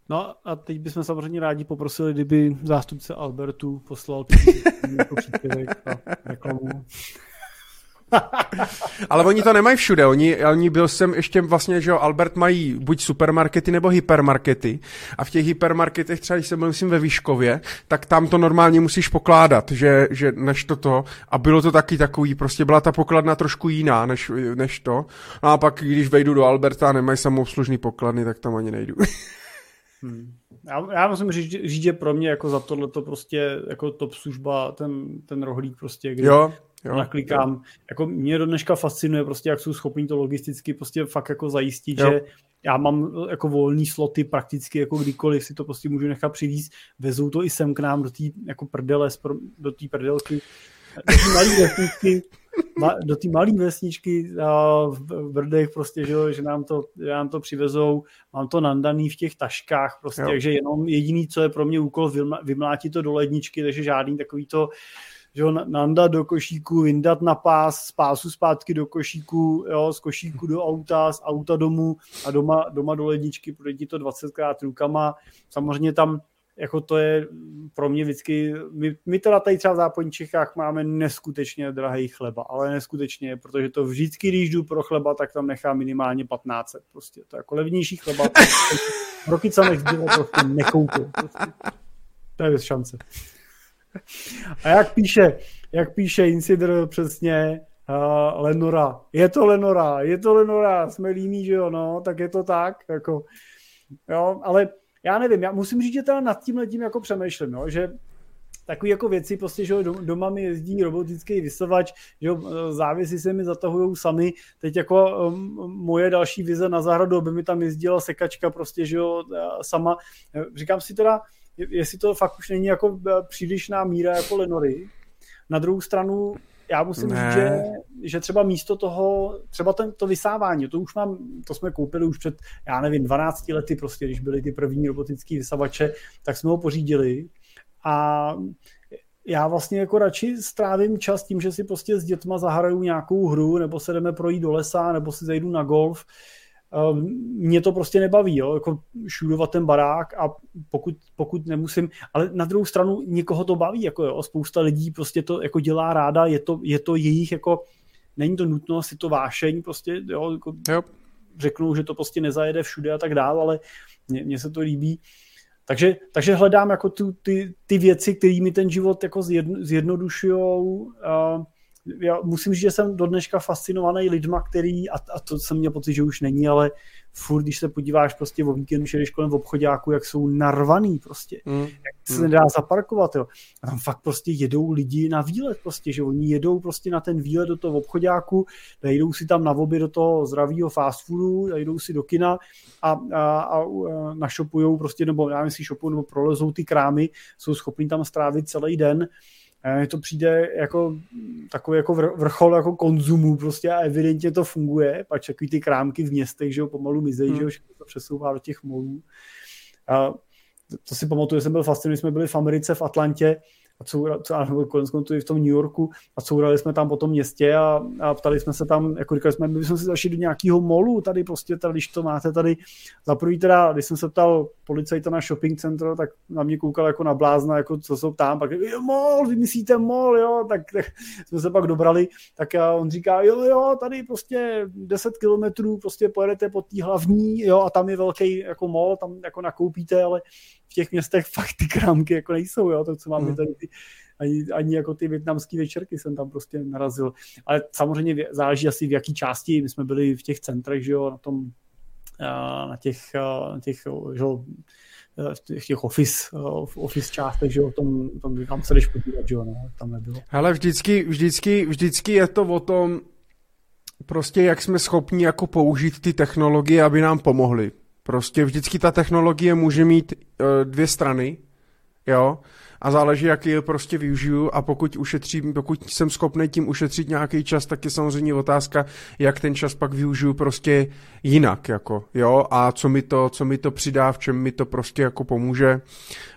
[0.10, 4.26] No a teď bychom samozřejmě rádi poprosili, kdyby zástupce Albertu poslal
[4.98, 5.92] jako příspěvek a
[6.26, 6.70] reklamu.
[9.10, 10.06] Ale oni to nemají všude.
[10.06, 14.80] Oni, oni byl jsem ještě vlastně, že jo, Albert mají buď supermarkety nebo hypermarkety.
[15.18, 18.82] A v těch hypermarketech třeba, když jsem byl, myslím, ve Výškově, tak tam to normálně
[18.82, 21.04] musíš pokládat, že, že než toto.
[21.30, 25.06] A bylo to taky takový, prostě byla ta pokladna trošku jiná, než, než to.
[25.44, 28.96] No a pak, když vejdu do Alberta a nemají samoobslužný pokladny, tak tam ani nejdu.
[30.02, 30.34] Hmm.
[30.68, 34.14] Já, já musím říct, říct, že pro mě jako za tohle to prostě jako top
[34.14, 36.54] služba, ten, ten rohlík prostě, kdy jo,
[36.86, 37.54] jo, naklikám.
[37.54, 37.62] Jo.
[37.90, 42.00] Jako mě do dneška fascinuje prostě, jak jsou schopní to logisticky prostě fakt jako zajistit,
[42.00, 42.12] jo.
[42.12, 42.22] že
[42.64, 46.72] já mám jako volný sloty prakticky jako kdykoliv si to prostě můžu nechat přivízt.
[47.00, 49.10] Vezou to i sem k nám do té jako prdele,
[49.58, 50.42] do té prdelky,
[50.96, 52.24] do té malé vesničky,
[53.06, 54.32] do té malé vesničky
[54.90, 59.16] v Brdech prostě, že, že, nám to, že nám to přivezou, mám to nandaný v
[59.16, 60.28] těch taškách prostě, jo.
[60.28, 62.12] takže jenom jediný, co je pro mě úkol,
[62.44, 64.70] vymlátit to do ledničky, takže žádný takový to
[65.40, 70.00] že ho nandat do košíku, vyndat na pás, z pásu zpátky do košíku, jo, z
[70.00, 75.16] košíku do auta, z auta domů a doma, doma do ledničky, projde to 20krát rukama.
[75.50, 76.22] Samozřejmě tam
[76.58, 77.28] jako to je
[77.74, 82.46] pro mě vždycky, my, my teda tady třeba v západních Čechách máme neskutečně drahý chleba,
[82.50, 87.22] ale neskutečně, protože to vždycky, když jdu pro chleba, tak tam nechám minimálně 1500, prostě
[87.28, 88.24] to je jako levnější chleba,
[89.28, 91.54] roky co nech prostě nekoupil, prostě.
[92.36, 92.98] to je bez šance.
[94.64, 95.40] A jak píše,
[95.72, 101.54] jak píše Insider přesně, uh, Lenora, je to Lenora, je to Lenora, jsme líní, že
[101.54, 103.24] jo, no, tak je to tak, jako,
[104.10, 104.70] jo, ale
[105.04, 107.90] já nevím, já musím říct, že teda nad tím letím jako přemýšlím, jo, že
[108.70, 112.30] takové jako věci, prostě, že doma mi jezdí robotický vysavač, že
[112.70, 114.34] závisy se mi zatahují sami.
[114.60, 118.98] Teď jako um, moje další vize na zahradu, aby mi tam jezdila sekačka prostě, že
[118.98, 119.24] jo,
[119.62, 119.98] sama.
[120.56, 121.22] Říkám si teda,
[121.58, 124.90] jestli to fakt už není jako eh, přílišná míra jako Lenory.
[125.50, 126.36] Na druhou stranu
[126.72, 127.16] já musím ne.
[127.16, 127.62] říct, že,
[128.04, 132.18] že třeba místo toho, třeba ten, to vysávání, to už mám, to jsme koupili už
[132.18, 132.36] před,
[132.68, 137.30] já nevím, 12 lety prostě, když byly ty první robotické vysavače, tak jsme ho pořídili
[137.84, 138.36] a
[139.28, 143.58] já vlastně jako radši strávím čas tím, že si prostě s dětma zahraju nějakou hru,
[143.58, 146.06] nebo se jdeme projít do lesa, nebo si zajdu na golf.
[146.72, 147.02] Ehm,
[147.38, 148.54] mě to prostě nebaví, jo?
[148.54, 150.36] jako šudovat ten barák a
[150.70, 155.22] pokud, pokud nemusím, ale na druhou stranu někoho to baví, jako jo, spousta lidí prostě
[155.22, 157.64] to jako dělá ráda, je to, je to jejich jako,
[158.18, 160.82] není to nutnost, je to vášeň, prostě jo, jako jo.
[161.40, 163.60] řeknou, že to prostě nezajede všude a tak dál, ale
[164.10, 165.00] mně se to líbí.
[165.66, 170.88] Takže, takže hledám jako tu, ty, ty věci, které mi ten život jako zjedno, zjednodušují.
[172.02, 175.72] Já musím říct, že jsem do dneška fascinovaný lidma, který, a, a to jsem měl
[175.72, 176.72] pocit, že už není, ale
[177.14, 181.00] furt, když se podíváš prostě o víkendu, že jdeš kolem v obchodáku, jak jsou narvaný
[181.00, 181.62] prostě, mm.
[181.62, 182.22] jak se mm.
[182.22, 183.28] nedá zaparkovat, jo.
[183.64, 187.22] A tam fakt prostě jedou lidi na výlet prostě, že oni jedou prostě na ten
[187.22, 188.46] výlet do toho obchodáku,
[188.84, 192.38] jdou si tam na oby do toho zdravého fast foodu, jdou si do kina
[192.82, 193.66] a, a, a,
[194.14, 198.78] našopujou prostě, nebo já myslím, šopují, nebo prolezou ty krámy, jsou schopni tam strávit celý
[198.78, 199.08] den
[199.78, 201.00] mně to přijde jako
[201.52, 206.12] takový jako vrchol jako konzumu prostě a evidentně to funguje, pač takový ty krámky v
[206.12, 207.38] městech, že jo, pomalu mizejí, hmm.
[207.38, 209.04] že jo, všechno to přesouvá do těch molů.
[209.88, 210.14] A
[210.90, 213.42] to si pamatuju, že jsem byl fascinovaný, jsme byli v Americe, v Atlantě
[213.80, 215.90] a coura, co, a konec konců i v tom New Yorku.
[216.18, 219.34] A courali jsme tam po tom městě a, a ptali jsme se tam, jako říkali
[219.34, 222.58] jsme, my jsme si zašli do nějakého molu tady prostě, tady, když to máte tady,
[223.06, 226.88] za prvý teda, když jsem se ptal policajta na shopping centro, tak na mě koukal
[226.88, 230.86] jako na blázna, jako co jsou tam, pak jo, mol, vymyslíte mol, jo, tak, tak
[231.28, 236.10] jsme se pak dobrali, tak a on říká, jo, jo, tady prostě 10 kilometrů prostě
[236.10, 240.22] pojedete po té hlavní, jo, a tam je velký jako mol, tam jako nakoupíte, ale
[240.70, 243.36] v těch městech fakt ty krámky jako nejsou, jo, to, co máme hmm.
[243.36, 243.70] tady ty,
[244.20, 247.14] ani, ani jako ty větnamské večerky jsem tam prostě narazil.
[247.46, 251.10] Ale samozřejmě záleží asi v jaký části, my jsme byli v těch centrech, že jo,
[251.10, 251.52] na tom,
[252.70, 252.98] na těch,
[253.54, 253.78] na těch
[254.14, 254.46] že jo,
[255.58, 256.30] v těch office,
[256.66, 259.92] v office částech, že jo, tom, tom kam se jdeš podívat, že jo, no, tam
[259.92, 260.22] nebylo.
[260.32, 263.02] Ale vždycky, vždycky, vždycky je to o tom,
[264.06, 267.72] prostě jak jsme schopni jako použít ty technologie, aby nám pomohly.
[268.10, 271.38] Prostě vždycky ta technologie může mít uh, dvě strany,
[272.08, 272.40] jo,
[272.82, 277.44] a záleží, jak je prostě využiju a pokud ušetřím, pokud jsem schopný tím ušetřit nějaký
[277.44, 278.86] čas, tak je samozřejmě otázka,
[279.20, 280.88] jak ten čas pak využiju prostě
[281.24, 284.66] jinak, jako, jo, a co mi to, co mi to přidá, v čem mi to
[284.66, 285.82] prostě jako pomůže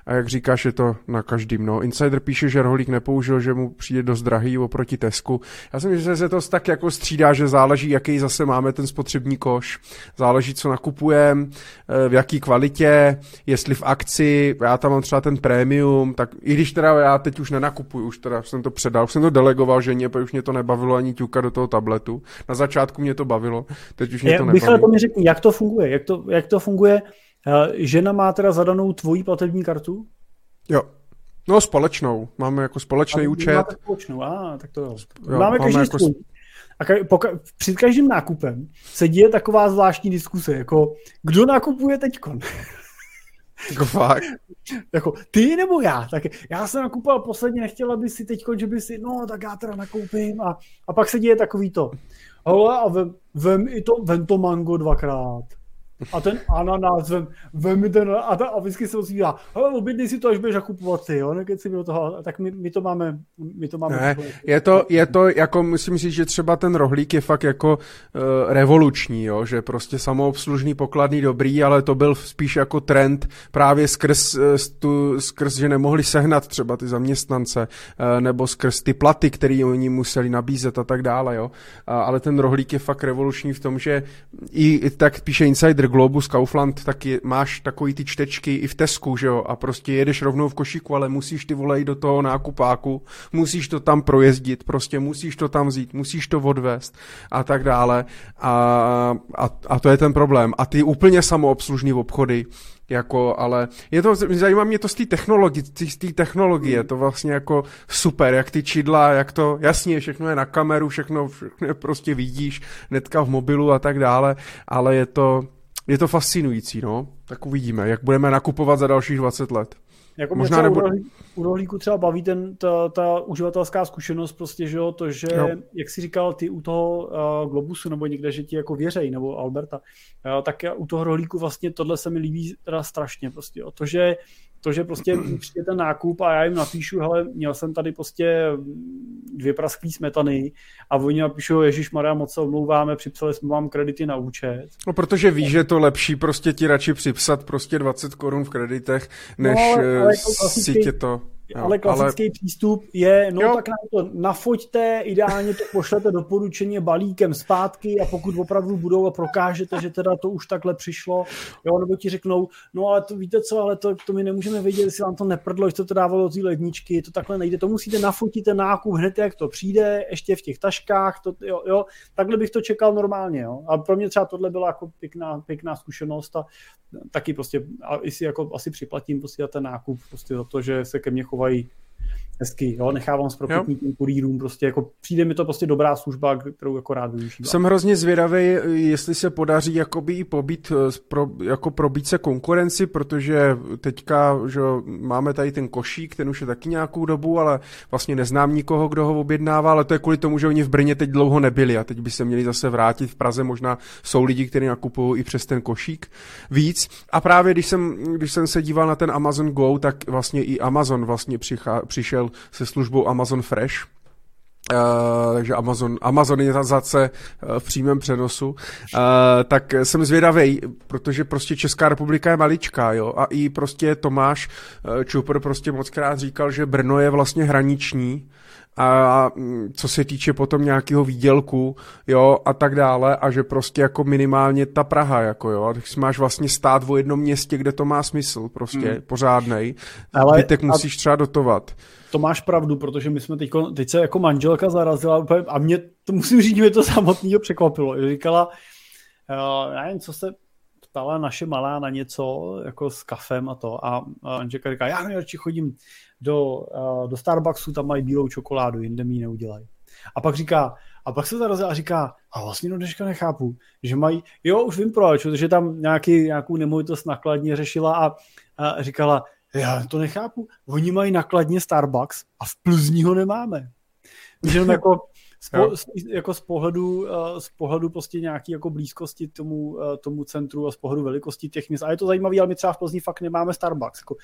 [0.07, 1.67] a jak říkáš, je to na každým.
[1.67, 1.83] No.
[1.83, 5.41] Insider píše, že rohlík nepoužil, že mu přijde dost drahý oproti Tesku.
[5.73, 8.87] Já si myslím, že se to tak jako střídá, že záleží, jaký zase máme ten
[8.87, 9.79] spotřební koš,
[10.17, 11.47] záleží, co nakupujeme,
[11.89, 16.55] eh, v jaký kvalitě, jestli v akci, já tam mám třeba ten premium, tak i
[16.55, 19.81] když teda já teď už nenakupuju, už teda jsem to předal, už jsem to delegoval
[19.81, 22.23] ženě, protože už mě to nebavilo ani ťuka do toho tabletu.
[22.49, 23.67] Na začátku mě to bavilo,
[23.97, 24.57] teď už mě to nebaví.
[24.57, 27.03] Michale, to mi řekni, jak to funguje, jak to, jak to funguje,
[27.75, 30.07] žena má teda zadanou tvoji platební kartu?
[30.69, 30.83] Jo.
[31.49, 32.29] No společnou.
[32.39, 33.55] Máme jako společný účet.
[33.55, 34.97] Máte společnou, a tak to jo.
[35.31, 35.97] jo máme každý jako...
[36.79, 42.39] A ka- poka- před každým nákupem se děje taková zvláštní diskuse, jako kdo nakupuje teďkon?
[43.71, 44.23] Jako fakt?
[44.93, 46.09] jako ty nebo já?
[46.11, 49.57] Tak já jsem nakupoval posledně, nechtěla by si teďkon, že by si, no tak já
[49.57, 51.91] teda nakoupím a, a pak se děje takový to.
[52.47, 55.45] Hele, a vem, vem, i to, vem to mango dvakrát
[56.13, 60.19] a ten ananas, vem, vem ten, a, ta, a vždycky se ozývá, hele, objednej si
[60.19, 63.19] to, až budeš nakupovat ty, jo, nekec si do toho, tak my, my, to máme,
[63.59, 63.97] my to máme.
[63.97, 64.17] Ne,
[64.47, 68.23] je to, je to, jako musím říct, že třeba ten rohlík je fakt jako uh,
[68.53, 74.35] revoluční, jo, že prostě samoobslužný, pokladný, dobrý, ale to byl spíš jako trend právě skrz,
[74.35, 74.43] uh,
[74.79, 79.89] tu, skrz že nemohli sehnat třeba ty zaměstnance, uh, nebo skrz ty platy, které oni
[79.89, 81.45] museli nabízet a tak dále, jo.
[81.45, 81.51] Uh,
[81.95, 84.03] ale ten rohlík je fakt revoluční v tom, že
[84.53, 89.17] i tak píše Insider Globus, Kaufland, tak je, máš takový ty čtečky i v Tesku,
[89.17, 93.03] že jo, a prostě jedeš rovnou v košíku, ale musíš ty volej do toho nákupáku,
[93.33, 96.97] musíš to tam projezdit, prostě musíš to tam vzít, musíš to odvést
[97.31, 98.05] a tak dále
[98.41, 98.53] a,
[99.39, 100.55] a, a to je ten problém.
[100.59, 102.45] A ty úplně samoobslužný obchody,
[102.91, 107.33] jako, ale je to, zajímá mě to z té technologie, z té technologie, to vlastně
[107.33, 112.15] jako super, jak ty čidla, jak to, jasně, všechno je na kameru, všechno, všechno prostě
[112.15, 114.37] vidíš, netka v mobilu a tak dále,
[114.69, 115.45] ale je to,
[115.93, 117.09] je to fascinující, no.
[117.25, 119.75] Tak uvidíme, jak budeme nakupovat za dalších 20 let.
[120.17, 120.91] Jako Možná nebude...
[121.35, 125.49] u rohlíku třeba baví ten, ta, ta uživatelská zkušenost prostě, že jo, to, že, jo.
[125.75, 127.07] jak jsi říkal ty u toho
[127.45, 131.39] uh, Globusu nebo někde, že ti jako věřej, nebo Alberta, uh, tak u toho rohlíku
[131.39, 133.71] vlastně tohle se mi líbí teda strašně prostě, jo.
[133.71, 134.17] to, že
[134.63, 138.53] to, že prostě přijde ten nákup a já jim napíšu, hele, měl jsem tady prostě
[139.35, 140.53] dvě prasklý smetany
[140.91, 144.69] a oni napíšou, Ježíš Maria, moc se omlouváme, připsali jsme vám kredity na účet.
[144.87, 149.09] No, protože víš, že to lepší prostě ti radši připsat prostě 20 korun v kreditech,
[149.39, 151.21] než no, jako si tě to
[151.57, 152.31] Jo, ale klasický ale...
[152.31, 153.53] přístup je, no jo.
[153.55, 159.11] tak nám to nafoďte, ideálně to pošlete doporučeně balíkem zpátky a pokud opravdu budou a
[159.11, 161.25] prokážete, že teda to už takhle přišlo,
[161.65, 164.83] jo, nebo ti řeknou, no ale to víte co, ale to, to my nemůžeme vědět,
[164.83, 168.45] jestli vám to neprdlo, že to dávalo od ledničky, to takhle nejde, to musíte nafotit
[168.45, 172.51] ten nákup hned, jak to přijde, ještě v těch taškách, to, jo, jo, takhle bych
[172.51, 173.65] to čekal normálně, jo.
[173.69, 176.45] A pro mě třeba tohle byla jako pěkná, pěkná zkušenost a
[177.11, 180.99] taky prostě, a si jako asi připlatím prostě ten nákup prostě za to, že se
[180.99, 181.67] ke mně why
[182.43, 183.39] hezky, jo, nechávám s
[183.81, 187.51] tím kurýrům, prostě jako přijde mi to prostě dobrá služba, kterou jako rád využívám.
[187.51, 193.57] Jsem hrozně zvědavý, jestli se podaří jakoby pobít, eh, pro, jako probít se konkurenci, protože
[193.81, 198.55] teďka, že máme tady ten košík, ten už je taky nějakou dobu, ale vlastně neznám
[198.55, 201.41] nikoho, kdo ho objednává, ale to je kvůli tomu, že oni v Brně teď dlouho
[201.41, 205.21] nebyli a teď by se měli zase vrátit v Praze, možná jsou lidi, kteří nakupují
[205.21, 206.07] i přes ten košík
[206.51, 206.89] víc.
[207.12, 210.61] A právě když jsem, když jsem se díval na ten Amazon Go, tak vlastně i
[210.61, 213.75] Amazon vlastně přichá, přišel se službou Amazon Fresh,
[214.73, 218.57] Uh, takže Amazon, Amazonizace uh, v přímém přenosu, uh,
[219.44, 225.05] tak jsem zvědavý, protože prostě Česká republika je maličká, jo, a i prostě Tomáš uh,
[225.05, 228.28] Čupr prostě moc krát říkal, že Brno je vlastně hraniční,
[228.77, 233.83] a mm, co se týče potom nějakého výdělku, jo, a tak dále, a že prostě
[233.83, 237.73] jako minimálně ta Praha, jako jo, a když máš vlastně stát o jednom městě, kde
[237.73, 239.02] to má smysl, prostě, hmm.
[239.07, 239.75] pořádnej,
[240.12, 240.99] Ale, musíš a...
[240.99, 241.73] třeba dotovat
[242.13, 245.79] to máš pravdu, protože my jsme teď, teď se jako manželka zarazila úplně, a mě
[246.05, 248.09] to musím říct, mě to samotného překvapilo.
[248.09, 250.35] Říkala, uh, já nevím, co se
[250.91, 253.85] ptala naše malá na něco, jako s kafem a to.
[253.85, 255.77] A, a Anžeka říká, já nejradši chodím
[256.21, 259.67] do, uh, do Starbucksu, tam mají bílou čokoládu, jinde mi ji neudělají.
[260.17, 260.75] A pak říká,
[261.05, 264.79] a pak se zarazila a říká, a vlastně do dneška nechápu, že mají, jo, už
[264.79, 268.15] vím proč, protože tam nějaký, nějakou nemovitost nakladně řešila a,
[268.59, 269.25] a říkala,
[269.55, 270.49] já to nechápu.
[270.67, 273.71] Oni mají nakladně Starbucks a v Plzni ho nemáme.
[274.47, 275.01] Že jako
[275.41, 275.71] z, po,
[276.09, 280.73] jako z pohledu, eh, z pohledu prostě nějaký jako blízkosti tomu, eh, tomu centru a
[280.73, 281.83] z pohledu velikosti těch měst.
[281.83, 284.01] A je to zajímavé, ale my třeba v Plzni fakt nemáme Starbucks.
[284.01, 284.17] Jako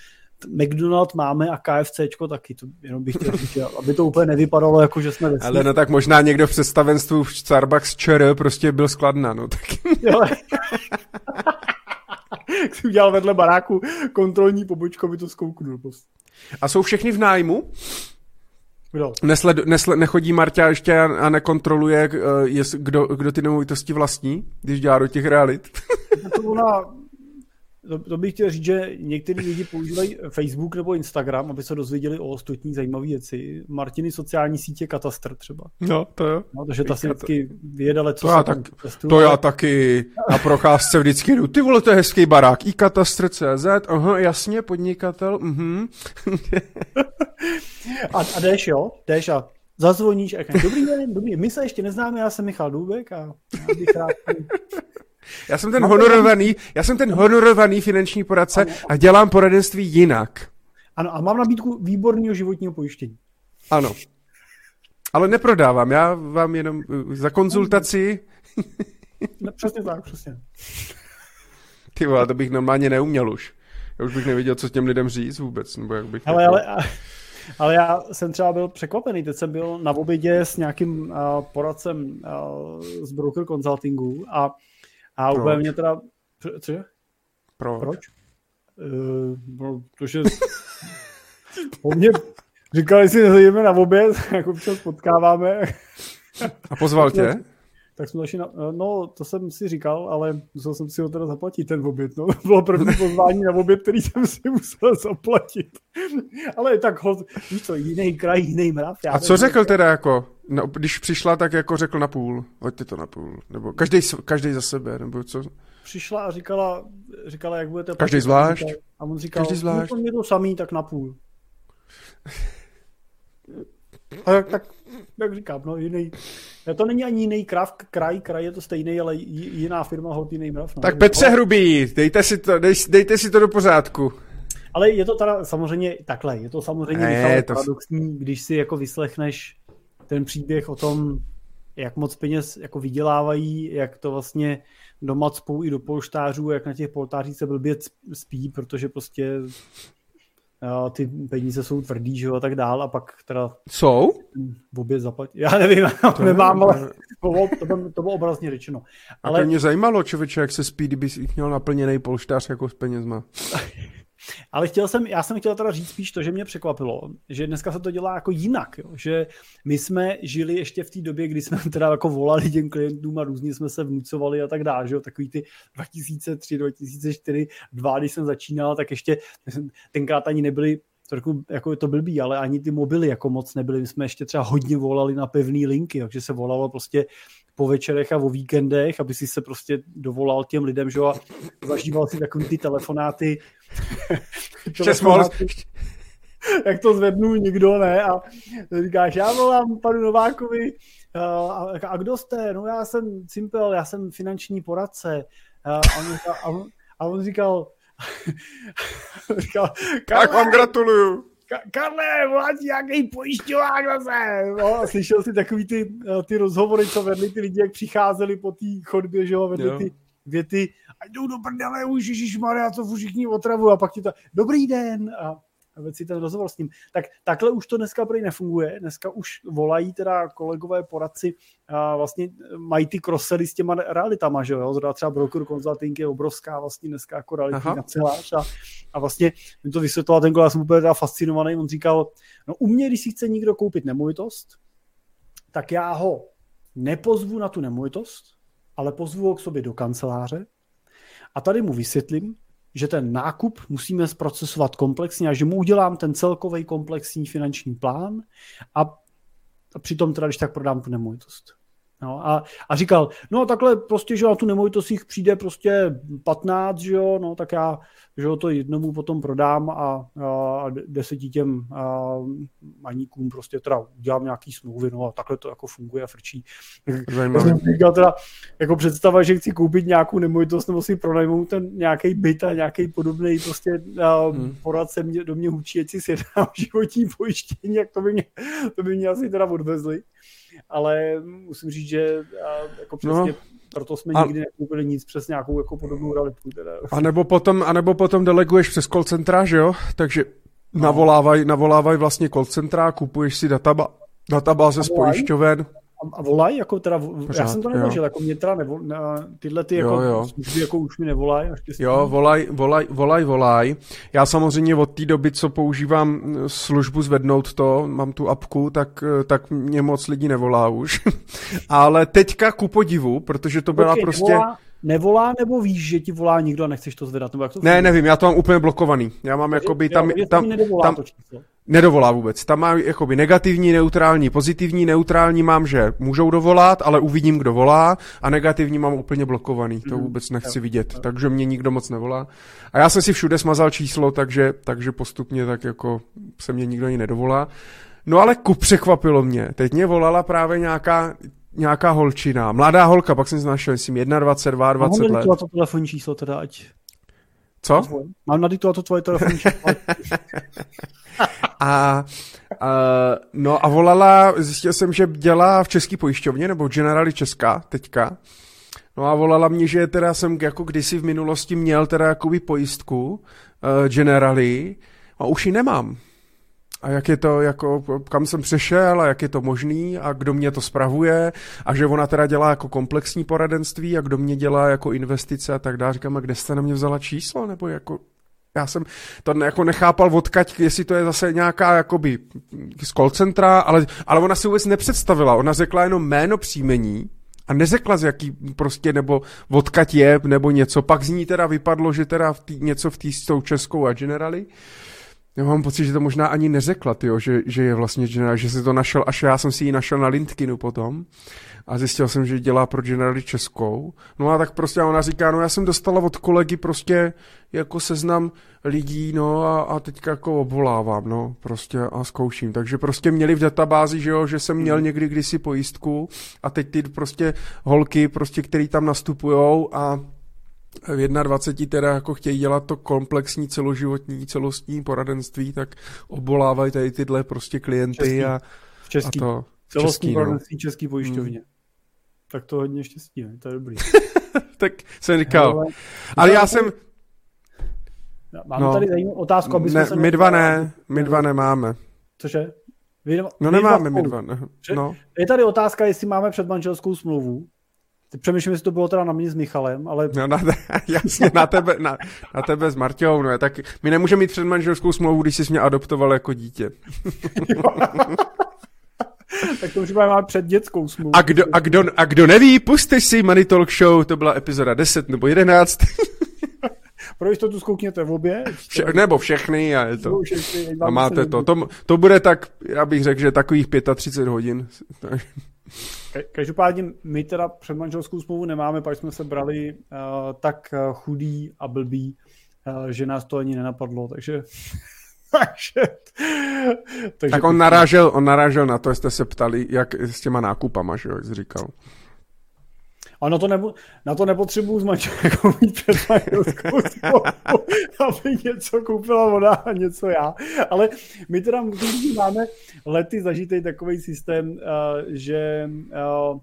[0.49, 2.55] McDonald máme a KFCčko taky.
[2.55, 5.89] To jenom bych chtěl říct, aby to úplně nevypadalo, jako že jsme Ale no tak
[5.89, 9.63] možná někdo v představenstvu Starbucks ČR prostě byl skladná, no tak.
[12.73, 13.81] si udělal vedle baráku
[14.13, 15.81] kontrolní pobočku, aby to zkouknul.
[16.61, 17.71] A jsou všechny v nájmu?
[18.93, 19.13] Kdo?
[19.23, 24.81] Nesled, nesled, nechodí Marta ještě a nekontroluje, uh, jest, kdo, kdo ty nemovitosti vlastní, když
[24.81, 25.69] dělá do těch realit?
[26.35, 26.98] to ona
[27.89, 32.19] to, to bych chtěl říct, že někteří lidi používají Facebook nebo Instagram, aby se dozvěděli
[32.19, 33.65] o ostatní zajímavé věci.
[33.69, 35.65] Martiny sociální sítě Katastr třeba.
[35.81, 36.43] No, to jo.
[36.55, 37.49] No, takže ta si vždycky
[38.15, 38.59] co to já, tak,
[39.09, 41.47] to já taky na procházce vždycky jdu.
[41.47, 42.67] Ty vole, to je hezký barák.
[42.67, 45.87] I Katastr.cz, aha, jasně, podnikatel, mhm.
[48.15, 48.91] a, a jdeš, jo?
[49.07, 49.49] Jdeš a
[49.79, 51.41] zazvoníš a dobrý den, dobrý den.
[51.41, 54.11] My se ještě neznáme, já jsem Michal Důbek a já bych rád
[55.49, 60.49] já jsem ten honorovaný, já jsem ten honorovaný finanční poradce a dělám poradenství jinak.
[60.97, 63.17] Ano, a mám nabídku výborného životního pojištění.
[63.71, 63.95] Ano.
[65.13, 68.21] Ale neprodávám, já vám jenom uh, za konzultaci...
[69.41, 70.37] No, přesně tak, přesně.
[71.95, 73.53] Ty vole, to bych normálně neuměl už.
[73.99, 76.29] Já už bych nevěděl, co těm lidem říct vůbec, nebo jak bych...
[76.29, 76.55] Ale, jako...
[76.55, 76.85] ale,
[77.59, 81.17] ale já jsem třeba byl překvapený, teď jsem byl na obědě s nějakým uh,
[81.53, 82.21] poradcem
[82.77, 84.55] uh, z broker consultingu a
[85.19, 85.41] a Proč?
[85.41, 86.01] úplně mě teda...
[86.61, 86.85] Cože?
[87.57, 87.81] Proč?
[87.81, 87.99] Proč?
[88.77, 90.23] Uh, no, protože
[91.83, 92.09] po mně
[92.75, 95.61] říkali, jestli nezajdeme na oběd, jako občas potkáváme.
[96.71, 97.35] A pozval tě?
[97.99, 101.27] Tak jsme zašli na, no, to jsem si říkal, ale musel jsem si ho teda
[101.27, 102.27] zaplatit, ten oběd, no.
[102.27, 105.67] To bylo první pozvání na oběd, který jsem si musel zaplatit.
[106.57, 107.17] ale tak, ho,
[107.51, 108.97] víš co, jiný kraj, jiný mrav.
[109.11, 110.29] A co řekl teda jako?
[110.49, 112.45] No, když přišla, tak jako řekl na půl.
[112.61, 113.41] Hoďte to na půl.
[113.51, 115.43] Nebo každý, každý za sebe, nebo co?
[115.85, 116.85] Přišla a říkala,
[117.27, 117.95] říkala jak budete...
[117.95, 118.65] Každý zvlášť?
[118.99, 119.93] A on říkal, každý zvlášť.
[119.93, 121.17] No, to to samý, tak na půl.
[124.27, 124.63] A tak, tak,
[125.21, 126.11] jak říkám, no jiný.
[126.75, 130.51] To není ani jiný krav, kraj, kraj je to stejný, ale jiná firma hod jiný
[130.51, 130.77] mrav.
[130.77, 130.83] No.
[130.83, 134.13] Tak Petře Hrubý, dejte si, to, dej, dejte si to do pořádku.
[134.75, 137.55] Ale je to teda samozřejmě takhle, je to samozřejmě ne, to...
[137.55, 139.57] paradoxní, když si jako vyslechneš
[140.07, 141.19] ten příběh o tom,
[141.77, 144.63] jak moc peněz jako vydělávají, jak to vlastně
[145.03, 147.77] doma cpou i do polštářů, jak na těch poltářích se blbě
[148.13, 149.33] spí, protože prostě
[150.91, 153.57] ty peníze jsou tvrdý, že jo, a tak dál, a pak teda...
[153.69, 154.13] Jsou?
[154.73, 155.39] V obě zaplatí.
[155.39, 156.81] Já nevím, to nemám, ale
[157.23, 158.83] to bylo, to, bylo, to bylo obrazně řečeno.
[159.23, 159.39] Ale...
[159.39, 162.75] A to mě zajímalo, člověče, jak se spí, kdyby jsi měl naplněný polštář jako s
[162.75, 163.25] penězma.
[164.53, 167.73] Ale chtěl jsem, já jsem chtěl teda říct spíš to, že mě překvapilo, že dneska
[167.73, 168.91] se to dělá jako jinak, jo?
[168.97, 169.27] že
[169.65, 173.25] my jsme žili ještě v té době, kdy jsme teda jako volali těm klientům a
[173.25, 175.01] různě jsme se vnucovali a tak dále, že jo?
[175.01, 179.19] takový ty 2003, 2004, 2, když jsem začínal, tak ještě
[179.93, 183.81] tenkrát ani nebyly trochu jako je to blbý, ale ani ty mobily jako moc nebyly.
[183.81, 187.07] My jsme ještě třeba hodně volali na pevné linky, takže se volalo prostě
[187.59, 191.13] po večerech a o víkendech, aby si se prostě dovolal těm lidem, že a
[191.67, 193.39] zažíval si takový ty telefonáty.
[194.77, 195.47] telefonáty
[196.67, 198.03] jak to zvednu, nikdo ne.
[198.03, 198.21] A
[198.85, 200.73] říkáš, já volám panu Novákovi,
[201.15, 202.53] a, a kdo jste?
[202.53, 205.25] No já jsem Cimpel, já jsem finanční poradce.
[205.65, 206.67] A on, říkal, a on,
[206.99, 207.73] a on říkal,
[209.39, 209.73] říkal
[210.09, 211.25] tak vám gratuluju.
[211.71, 214.43] Karle, volá ti nějaký pojišťovák zase.
[214.59, 218.53] No, slyšel jsi takový ty, eh, ty rozhovory, co vedli ty lidi, jak přicházeli po
[218.53, 219.79] té chodbě, že jo, vedli jo.
[219.79, 219.93] ty
[220.27, 224.67] věty, a jdou do prdele, už Maria, to všichni otravu a pak ti to, dobrý
[224.67, 225.37] den, a
[225.93, 226.69] si ten rozhovor s ním.
[226.93, 228.81] Tak takhle už to dneska prý nefunguje.
[228.81, 231.35] Dneska už volají teda kolegové poradci
[231.69, 234.75] a vlastně mají ty crossely s těma realitama, že jo?
[234.75, 238.43] Zda třeba broker consulting je obrovská vlastně dneska jako realitní kancelář a,
[238.93, 239.33] a vlastně
[239.65, 242.11] mi to vysvětloval ten já jsem úplně teda fascinovaný, on říkal,
[242.47, 244.49] no u mě, když si chce někdo koupit nemovitost,
[245.51, 246.29] tak já ho
[246.75, 248.25] nepozvu na tu nemovitost,
[248.77, 250.47] ale pozvu ho k sobě do kanceláře
[251.35, 252.37] a tady mu vysvětlím,
[252.75, 258.23] že ten nákup musíme zprocesovat komplexně a že mu udělám ten celkový komplexní finanční plán
[258.75, 258.81] a,
[259.75, 261.58] a přitom teda, když tak prodám tu nemovitost.
[262.03, 266.79] No, a, a říkal, no takhle prostě, že na tu nemovitost jich přijde prostě 15,
[266.79, 267.79] že jo, no tak já,
[268.17, 272.15] že jo, to jednomu potom prodám a, a deseti těm a,
[272.81, 276.45] maníkům prostě teda udělám nějaký smlouvy, no a takhle to jako funguje a frčí.
[277.73, 278.15] Říkal teda,
[278.59, 282.89] jako představa, že chci koupit nějakou nemovitost nebo si pronajmout ten nějaký byt a nějaký
[282.89, 284.57] podobný prostě a, hmm.
[284.63, 288.25] poradce mě, do mě hučí, ať si sjednám životní pojištění, jak to by mě,
[288.75, 290.03] to by mě asi teda odvezli
[290.69, 292.25] ale musím říct, že
[292.81, 293.39] jako přesně no.
[293.75, 294.25] proto jsme a...
[294.25, 296.51] nikdy nekoupili nic přes nějakou jako podobnou realitu.
[296.55, 296.71] Teda.
[296.91, 299.73] A nebo potom, a nebo potom deleguješ přes call centra, že jo?
[299.97, 300.25] Takže
[300.73, 300.83] no.
[300.83, 303.89] navolávaj, navolávaj vlastně call centra, kupuješ si databa,
[304.31, 305.67] databáze z pojišťoven.
[306.13, 308.81] A volají, jako teda, Pořád, já jsem to nevěděl, jako mě teda nebo,
[309.39, 310.29] tyhle ty jako, jo, jo.
[310.29, 311.51] služby jako už mi nevolají.
[311.79, 313.77] Jo, volaj, volaj, volaj, volaj.
[314.13, 319.51] Já samozřejmě od té doby, co používám službu zvednout to, mám tu apku, tak, tak
[319.51, 321.01] mě moc lidí nevolá už.
[321.69, 324.33] Ale teďka ku podivu, protože to byla Počkej, prostě...
[324.33, 327.33] Nevolá, nevolá, nebo víš, že ti volá nikdo a nechceš to zvedat?
[327.33, 329.13] Nebo jak to ne, nevím, já to mám úplně blokovaný.
[329.23, 330.11] Já mám Takže, jakoby tam...
[330.11, 330.51] Jo, tam,
[330.83, 331.43] tam, to číslo.
[331.71, 332.45] Nedovolá vůbec.
[332.45, 334.87] Tam má jakoby negativní, neutrální, pozitivní.
[334.87, 337.99] Neutrální mám, že můžou dovolat, ale uvidím, kdo volá.
[338.23, 339.81] A negativní mám úplně blokovaný.
[339.81, 340.05] To mhm.
[340.05, 340.99] vůbec nechci vidět.
[341.01, 342.27] Takže mě nikdo moc nevolá.
[342.73, 346.01] A já jsem si všude smazal číslo, takže, takže postupně tak jako
[346.41, 347.49] se mě nikdo ani nedovolá.
[348.07, 349.49] No ale ku překvapilo mě.
[349.55, 351.15] Teď mě volala právě nějaká
[351.59, 355.27] nějaká holčina, mladá holka, pak jsem našel, myslím, 21, 22 20 let.
[355.27, 356.65] Mám to telefonní číslo teda, ať...
[357.63, 357.83] Co?
[358.27, 359.71] Mám nadiktovat to tvoje telefonní číslo.
[361.61, 362.05] a, a,
[363.33, 368.17] no a volala, zjistil jsem, že dělá v české pojišťovně, nebo Generali Česká teďka.
[368.97, 373.11] No a volala mě, že teda jsem jako kdysi v minulosti měl teda jakoby pojistku
[373.11, 374.77] uh, Generali
[375.19, 375.97] a už ji nemám
[376.83, 380.35] a jak je to, jako, kam jsem přešel a jak je to možný a kdo
[380.35, 381.33] mě to spravuje
[381.67, 385.59] a že ona teda dělá jako komplexní poradenství a kdo mě dělá jako investice a
[385.59, 385.93] tak dále.
[385.93, 387.99] Říkám, a kde jste na mě vzala číslo, nebo jako
[388.57, 388.85] já jsem
[389.23, 392.19] to jako nechápal odkaď, jestli to je zase nějaká jakoby
[392.83, 395.35] z call centra, ale, ale ona si vůbec nepředstavila.
[395.35, 397.11] Ona řekla jenom jméno příjmení
[397.49, 400.83] a neřekla, z jaký prostě, nebo odkaď je, nebo něco.
[400.83, 403.87] Pak z ní teda vypadlo, že teda v tý, něco v té s tou českou
[403.87, 404.47] a generali.
[405.37, 408.51] Já mám pocit, že to možná ani neřekla, tyjo, že, že je vlastně generál, že
[408.51, 411.05] si to našel, až já jsem si ji našel na Lindkinu potom
[411.67, 413.93] a zjistil jsem, že dělá pro generály českou.
[414.19, 417.13] No a tak prostě ona říká, no já jsem dostala od kolegy prostě
[417.53, 418.33] jako seznam
[418.65, 422.53] lidí, no a, a teďka jako obvolávám, no prostě a zkouším.
[422.53, 424.85] Takže prostě měli v databázi, že jo, že jsem měl hmm.
[424.85, 426.09] někdy kdysi pojistku
[426.43, 427.35] a teď ty prostě
[427.65, 430.01] holky, prostě, který tam nastupujou a
[430.89, 435.75] v 21 teda jako chtějí dělat to komplexní celoživotní, celostní poradenství, tak
[436.09, 438.25] obolávají tady tyhle prostě klienty český.
[438.25, 438.41] a,
[438.83, 439.21] v český.
[439.21, 439.45] a to.
[439.69, 440.15] Celostní český, no.
[440.15, 440.59] poradenství no.
[440.59, 441.39] český pojišťovně.
[441.39, 441.49] Hmm.
[442.33, 443.39] Tak to hodně štěstí, ne?
[443.39, 443.77] to je dobrý.
[444.57, 445.51] tak jsem říkal.
[445.51, 445.67] Ale,
[446.17, 446.71] ale já jsem...
[448.47, 449.97] Mám no, tady zajímavou otázku, aby jsme ne, se...
[449.97, 451.75] My dva ne, my dva nemáme.
[452.19, 452.53] Cože?
[453.05, 454.21] Vy, no nemáme my dva.
[454.21, 454.39] Ne.
[454.75, 454.97] No.
[455.19, 457.47] Je tady otázka, jestli máme předmanželskou smlouvu.
[458.11, 460.11] Teď přemýšlím, jestli to bylo teda na mě s Michalem, ale...
[460.15, 460.53] No, na te,
[460.93, 461.99] jasně, na tebe, na,
[462.35, 466.13] na tebe s Marťou, no, tak my nemůžeme mít předmanželskou smlouvu, když jsi mě adoptoval
[466.13, 466.71] jako dítě.
[469.61, 471.17] tak to už máme před dětskou smlouvu.
[471.17, 474.75] A kdo, a, kdo, a kdo neví, puste si Money Talk Show, to byla epizoda
[474.75, 475.79] 10 nebo 11.
[477.19, 478.45] Pro jistotu zkoukněte v obě.
[478.69, 480.21] Vše, nebo všechny a je to.
[480.81, 481.43] A máte to.
[481.43, 481.69] to.
[481.87, 484.69] To bude tak, já bych řekl, že takových 35 hodin.
[486.33, 489.79] Každopádně my teda předmanželskou smlouvu nemáme, pak jsme se brali uh,
[490.41, 492.17] tak eh, chudý a blbý,
[492.67, 494.43] uh, že nás to ani nenapadlo, takže...
[495.31, 495.83] takže,
[497.19, 500.97] takže tak on narážel, on narážel na to, jste se ptali, jak s těma nákupama,
[500.97, 501.69] že jo, jak jsi říkal.
[503.21, 503.75] A na to, nebo,
[504.07, 505.97] na to nepotřebuju s manželkou mít před
[508.01, 510.35] aby něco koupila ona a něco já.
[510.71, 510.89] Ale
[511.29, 511.65] my teda
[512.17, 512.47] máme
[512.87, 514.59] lety zažitý takový systém, uh,
[515.09, 515.71] že,
[516.31, 516.41] uh,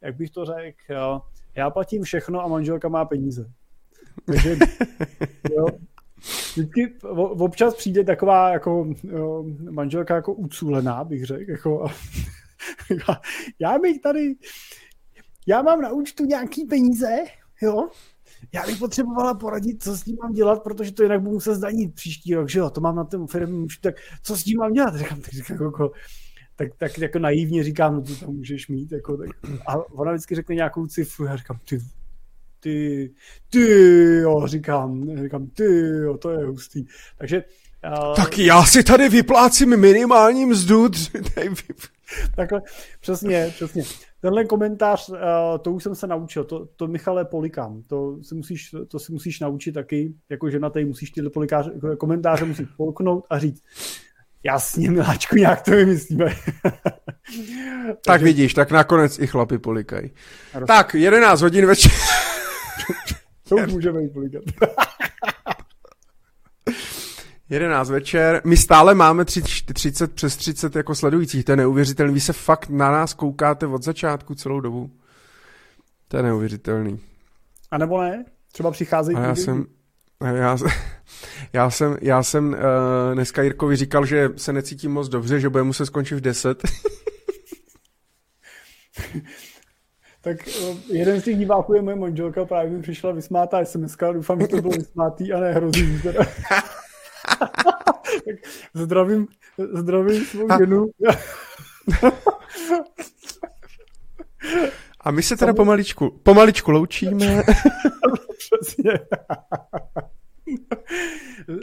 [0.00, 1.20] jak bych to řekl, uh,
[1.54, 3.50] já platím všechno a manželka má peníze.
[4.26, 4.56] Takže,
[5.50, 5.66] jo,
[6.52, 6.94] Vždycky
[7.38, 11.50] občas přijde taková jako jo, manželka jako uculená, bych řekl.
[11.50, 11.86] Jako,
[13.58, 14.34] já bych tady
[15.46, 17.08] já mám na účtu nějaký peníze,
[17.62, 17.88] jo,
[18.52, 21.94] já bych potřebovala poradit, co s tím mám dělat, protože to jinak budu muset zdanit
[21.94, 24.96] příští rok, že jo, to mám na tom firmě tak co s tím mám dělat?
[24.96, 25.92] Říkám, tak, říkám, jako,
[26.56, 29.28] tak, tak jako naivně říkám, no to tam můžeš mít, jako, tak.
[29.66, 31.78] a ona vždycky řekne nějakou cifru, já říkám, ty,
[32.60, 33.10] ty,
[33.50, 33.68] ty,
[34.16, 35.64] jo, říkám, říkám, ty,
[36.04, 36.84] jo, to je hustý.
[37.18, 37.44] Takže
[37.98, 40.88] Uh, tak já si tady vyplácím minimální mzdu.
[42.36, 42.62] Takhle,
[43.00, 43.82] přesně, přesně.
[44.24, 45.16] Tenhle komentář, uh,
[45.62, 49.40] to už jsem se naučil, to, to Michale polikám, to si musíš, to si musíš
[49.40, 53.62] naučit taky, jako žena tady musíš tyhle polikáře, komentáře musíš polknout a říct,
[54.44, 56.34] jasně, miláčku, nějak to vymyslíme.
[58.06, 60.10] tak vidíš, tak nakonec i chlapi polikají.
[60.66, 61.92] Tak, 11 hodin večer.
[63.48, 64.42] to už můžeme jít polikat.
[67.48, 68.40] 11 večer.
[68.44, 71.44] My stále máme 30 přes 30 jako sledujících.
[71.44, 72.14] To je neuvěřitelný.
[72.14, 74.90] Vy se fakt na nás koukáte od začátku celou dobu.
[76.08, 77.00] To je neuvěřitelný.
[77.70, 78.24] A nebo ne?
[78.52, 79.18] Třeba přicházejí...
[79.20, 79.66] Já jsem,
[80.24, 80.56] já,
[81.52, 82.54] já jsem, já jsem uh,
[83.14, 86.62] dneska Jirkovi říkal, že se necítím moc dobře, že bude muset skončit v 10.
[90.20, 94.40] tak uh, jeden z těch diváků je moje manželka, právě mi přišla vysmátá SMS, doufám,
[94.40, 96.02] že to bylo vysmátý a ne hrozný.
[98.74, 99.26] zdravím,
[99.72, 100.90] zdravím svou ženu.
[105.00, 107.42] A my se teda pomaličku, pomaličku loučíme.
[108.38, 108.92] Přesně.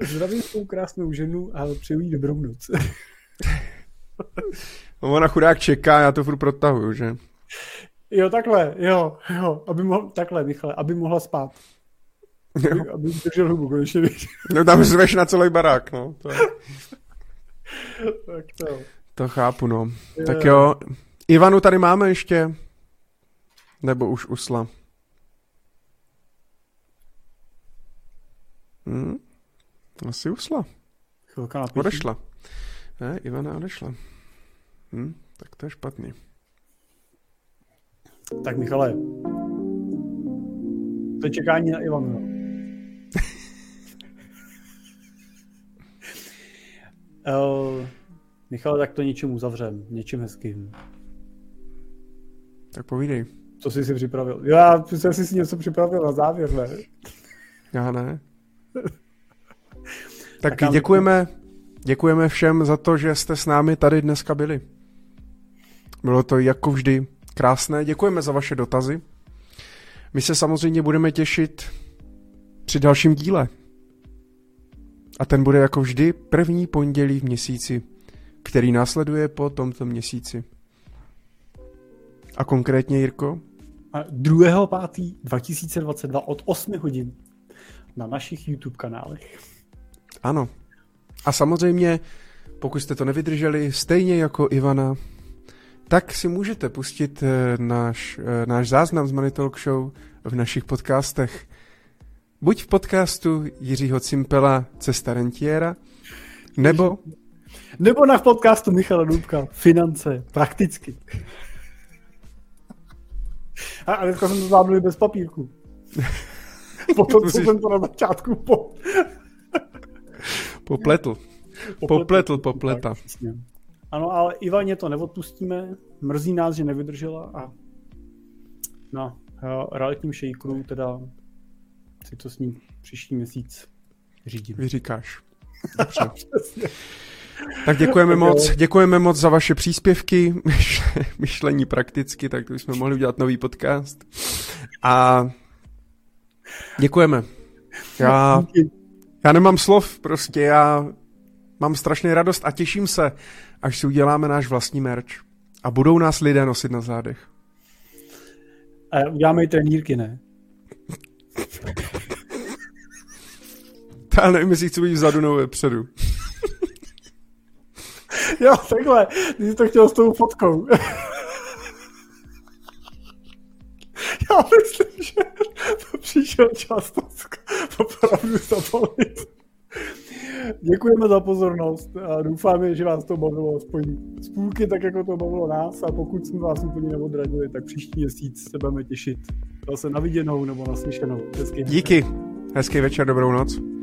[0.02, 2.72] Zdravím svou krásnou ženu a přeju jí dobrou noc.
[5.02, 7.16] No, ona chudák čeká, já to furt protahuju, že?
[8.12, 11.52] Jo, takhle, jo, jo, aby mohl, takhle, Michale, aby mohla spát.
[12.56, 14.28] Aby, aby držel hubu, konečně víš.
[14.56, 16.16] No tam zveš na celý barák, no.
[16.22, 16.30] To,
[18.26, 18.80] tak to.
[19.16, 19.92] to chápu, no.
[20.18, 20.26] Je.
[20.26, 20.76] Tak jo,
[21.28, 22.56] Ivanu tady máme ještě?
[23.82, 24.68] Nebo už usla?
[28.86, 29.18] Hm?
[30.08, 30.66] Asi usla.
[31.26, 32.18] Chvilka na Odešla.
[33.02, 33.94] Ne, Ivana odešla.
[34.92, 35.14] Hm?
[35.38, 36.14] Tak to je špatný.
[38.44, 38.94] Tak Michale,
[41.22, 42.31] to je čekání na Ivanu.
[47.28, 47.72] No.
[47.80, 47.86] Uh,
[48.50, 50.72] Michal, tak to něčím uzavřem, něčím hezkým.
[52.74, 53.26] Tak povídej.
[53.60, 54.42] Co jsi si připravil?
[54.44, 56.68] Já jsem si něco připravil na závěr, ne?
[57.74, 58.20] Já ne.
[60.42, 61.28] tak, tak děkujeme,
[61.84, 64.62] děkujeme všem za to, že jste s námi tady dneska byli.
[66.04, 67.86] Bylo to jako vždy krásné.
[67.86, 69.02] Děkujeme za vaše dotazy.
[70.14, 71.66] My se samozřejmě budeme těšit
[72.66, 73.48] při dalším díle.
[75.20, 77.82] A ten bude jako vždy první pondělí v měsíci,
[78.44, 80.44] který následuje po tomto měsíci.
[82.38, 83.40] A konkrétně, Jirko?
[83.94, 87.14] 2.5.2022 od 8 hodin
[87.96, 89.40] na našich YouTube kanálech.
[90.24, 90.50] Ano.
[91.26, 92.00] A samozřejmě,
[92.60, 94.96] pokud jste to nevydrželi, stejně jako Ivana,
[95.88, 99.92] tak si můžete pustit eh, náš, eh, náš záznam z Money Talk Show
[100.24, 101.48] v našich podcastech.
[102.44, 105.76] Buď v podcastu Jiřího Cimpela Cesta rentiera,
[106.58, 106.98] nebo...
[107.80, 110.98] Nebo na podcastu Michala Dubka Finance, prakticky.
[113.86, 115.50] A, a dneska jsem to zvládl bez papírku.
[116.96, 118.72] Potom, co jsem to na začátku po...
[120.64, 121.16] popletl.
[121.88, 122.94] Popletl, popleta.
[123.92, 125.76] ano, ale Ivaně to neodpustíme.
[126.02, 127.52] Mrzí nás, že nevydržela a
[128.94, 131.00] na uh, realitním shakeru, teda
[132.06, 133.68] si to s ním příští měsíc
[134.26, 134.56] řídím.
[134.56, 135.20] Vyříkáš.
[135.78, 136.12] Dobře.
[137.66, 140.34] tak děkujeme moc, děkujeme moc za vaše příspěvky,
[141.20, 144.04] myšlení prakticky, tak to jsme mohli udělat nový podcast.
[144.84, 145.28] A
[146.80, 147.24] děkujeme.
[148.00, 148.44] Já,
[149.26, 150.88] já nemám slov, prostě já
[151.60, 153.12] mám strašně radost a těším se,
[153.62, 155.08] až si uděláme náš vlastní merch.
[155.64, 157.28] A budou nás lidé nosit na zádech.
[158.92, 160.20] A uděláme i trenírky, ne?
[164.18, 165.84] Já nevím, jestli chci být vzadu nebo vepředu.
[168.40, 169.08] jo, takhle.
[169.38, 170.68] Ty jsi to chtěl s tou fotkou.
[174.32, 175.14] Já myslím, že
[175.92, 177.02] to přišel čas to
[177.78, 179.30] opravdu zabalit.
[180.62, 183.84] Děkujeme za pozornost a doufáme, že vás to bavilo aspoň
[184.22, 188.00] z půlky, tak jako to bavilo nás a pokud jsme vás úplně neodradili, tak příští
[188.00, 189.18] měsíc se budeme těšit
[189.70, 191.22] zase na viděnou nebo na slyšenou.
[191.38, 192.06] Hezký Díky.
[192.56, 193.81] Hezký večer, dobrou noc.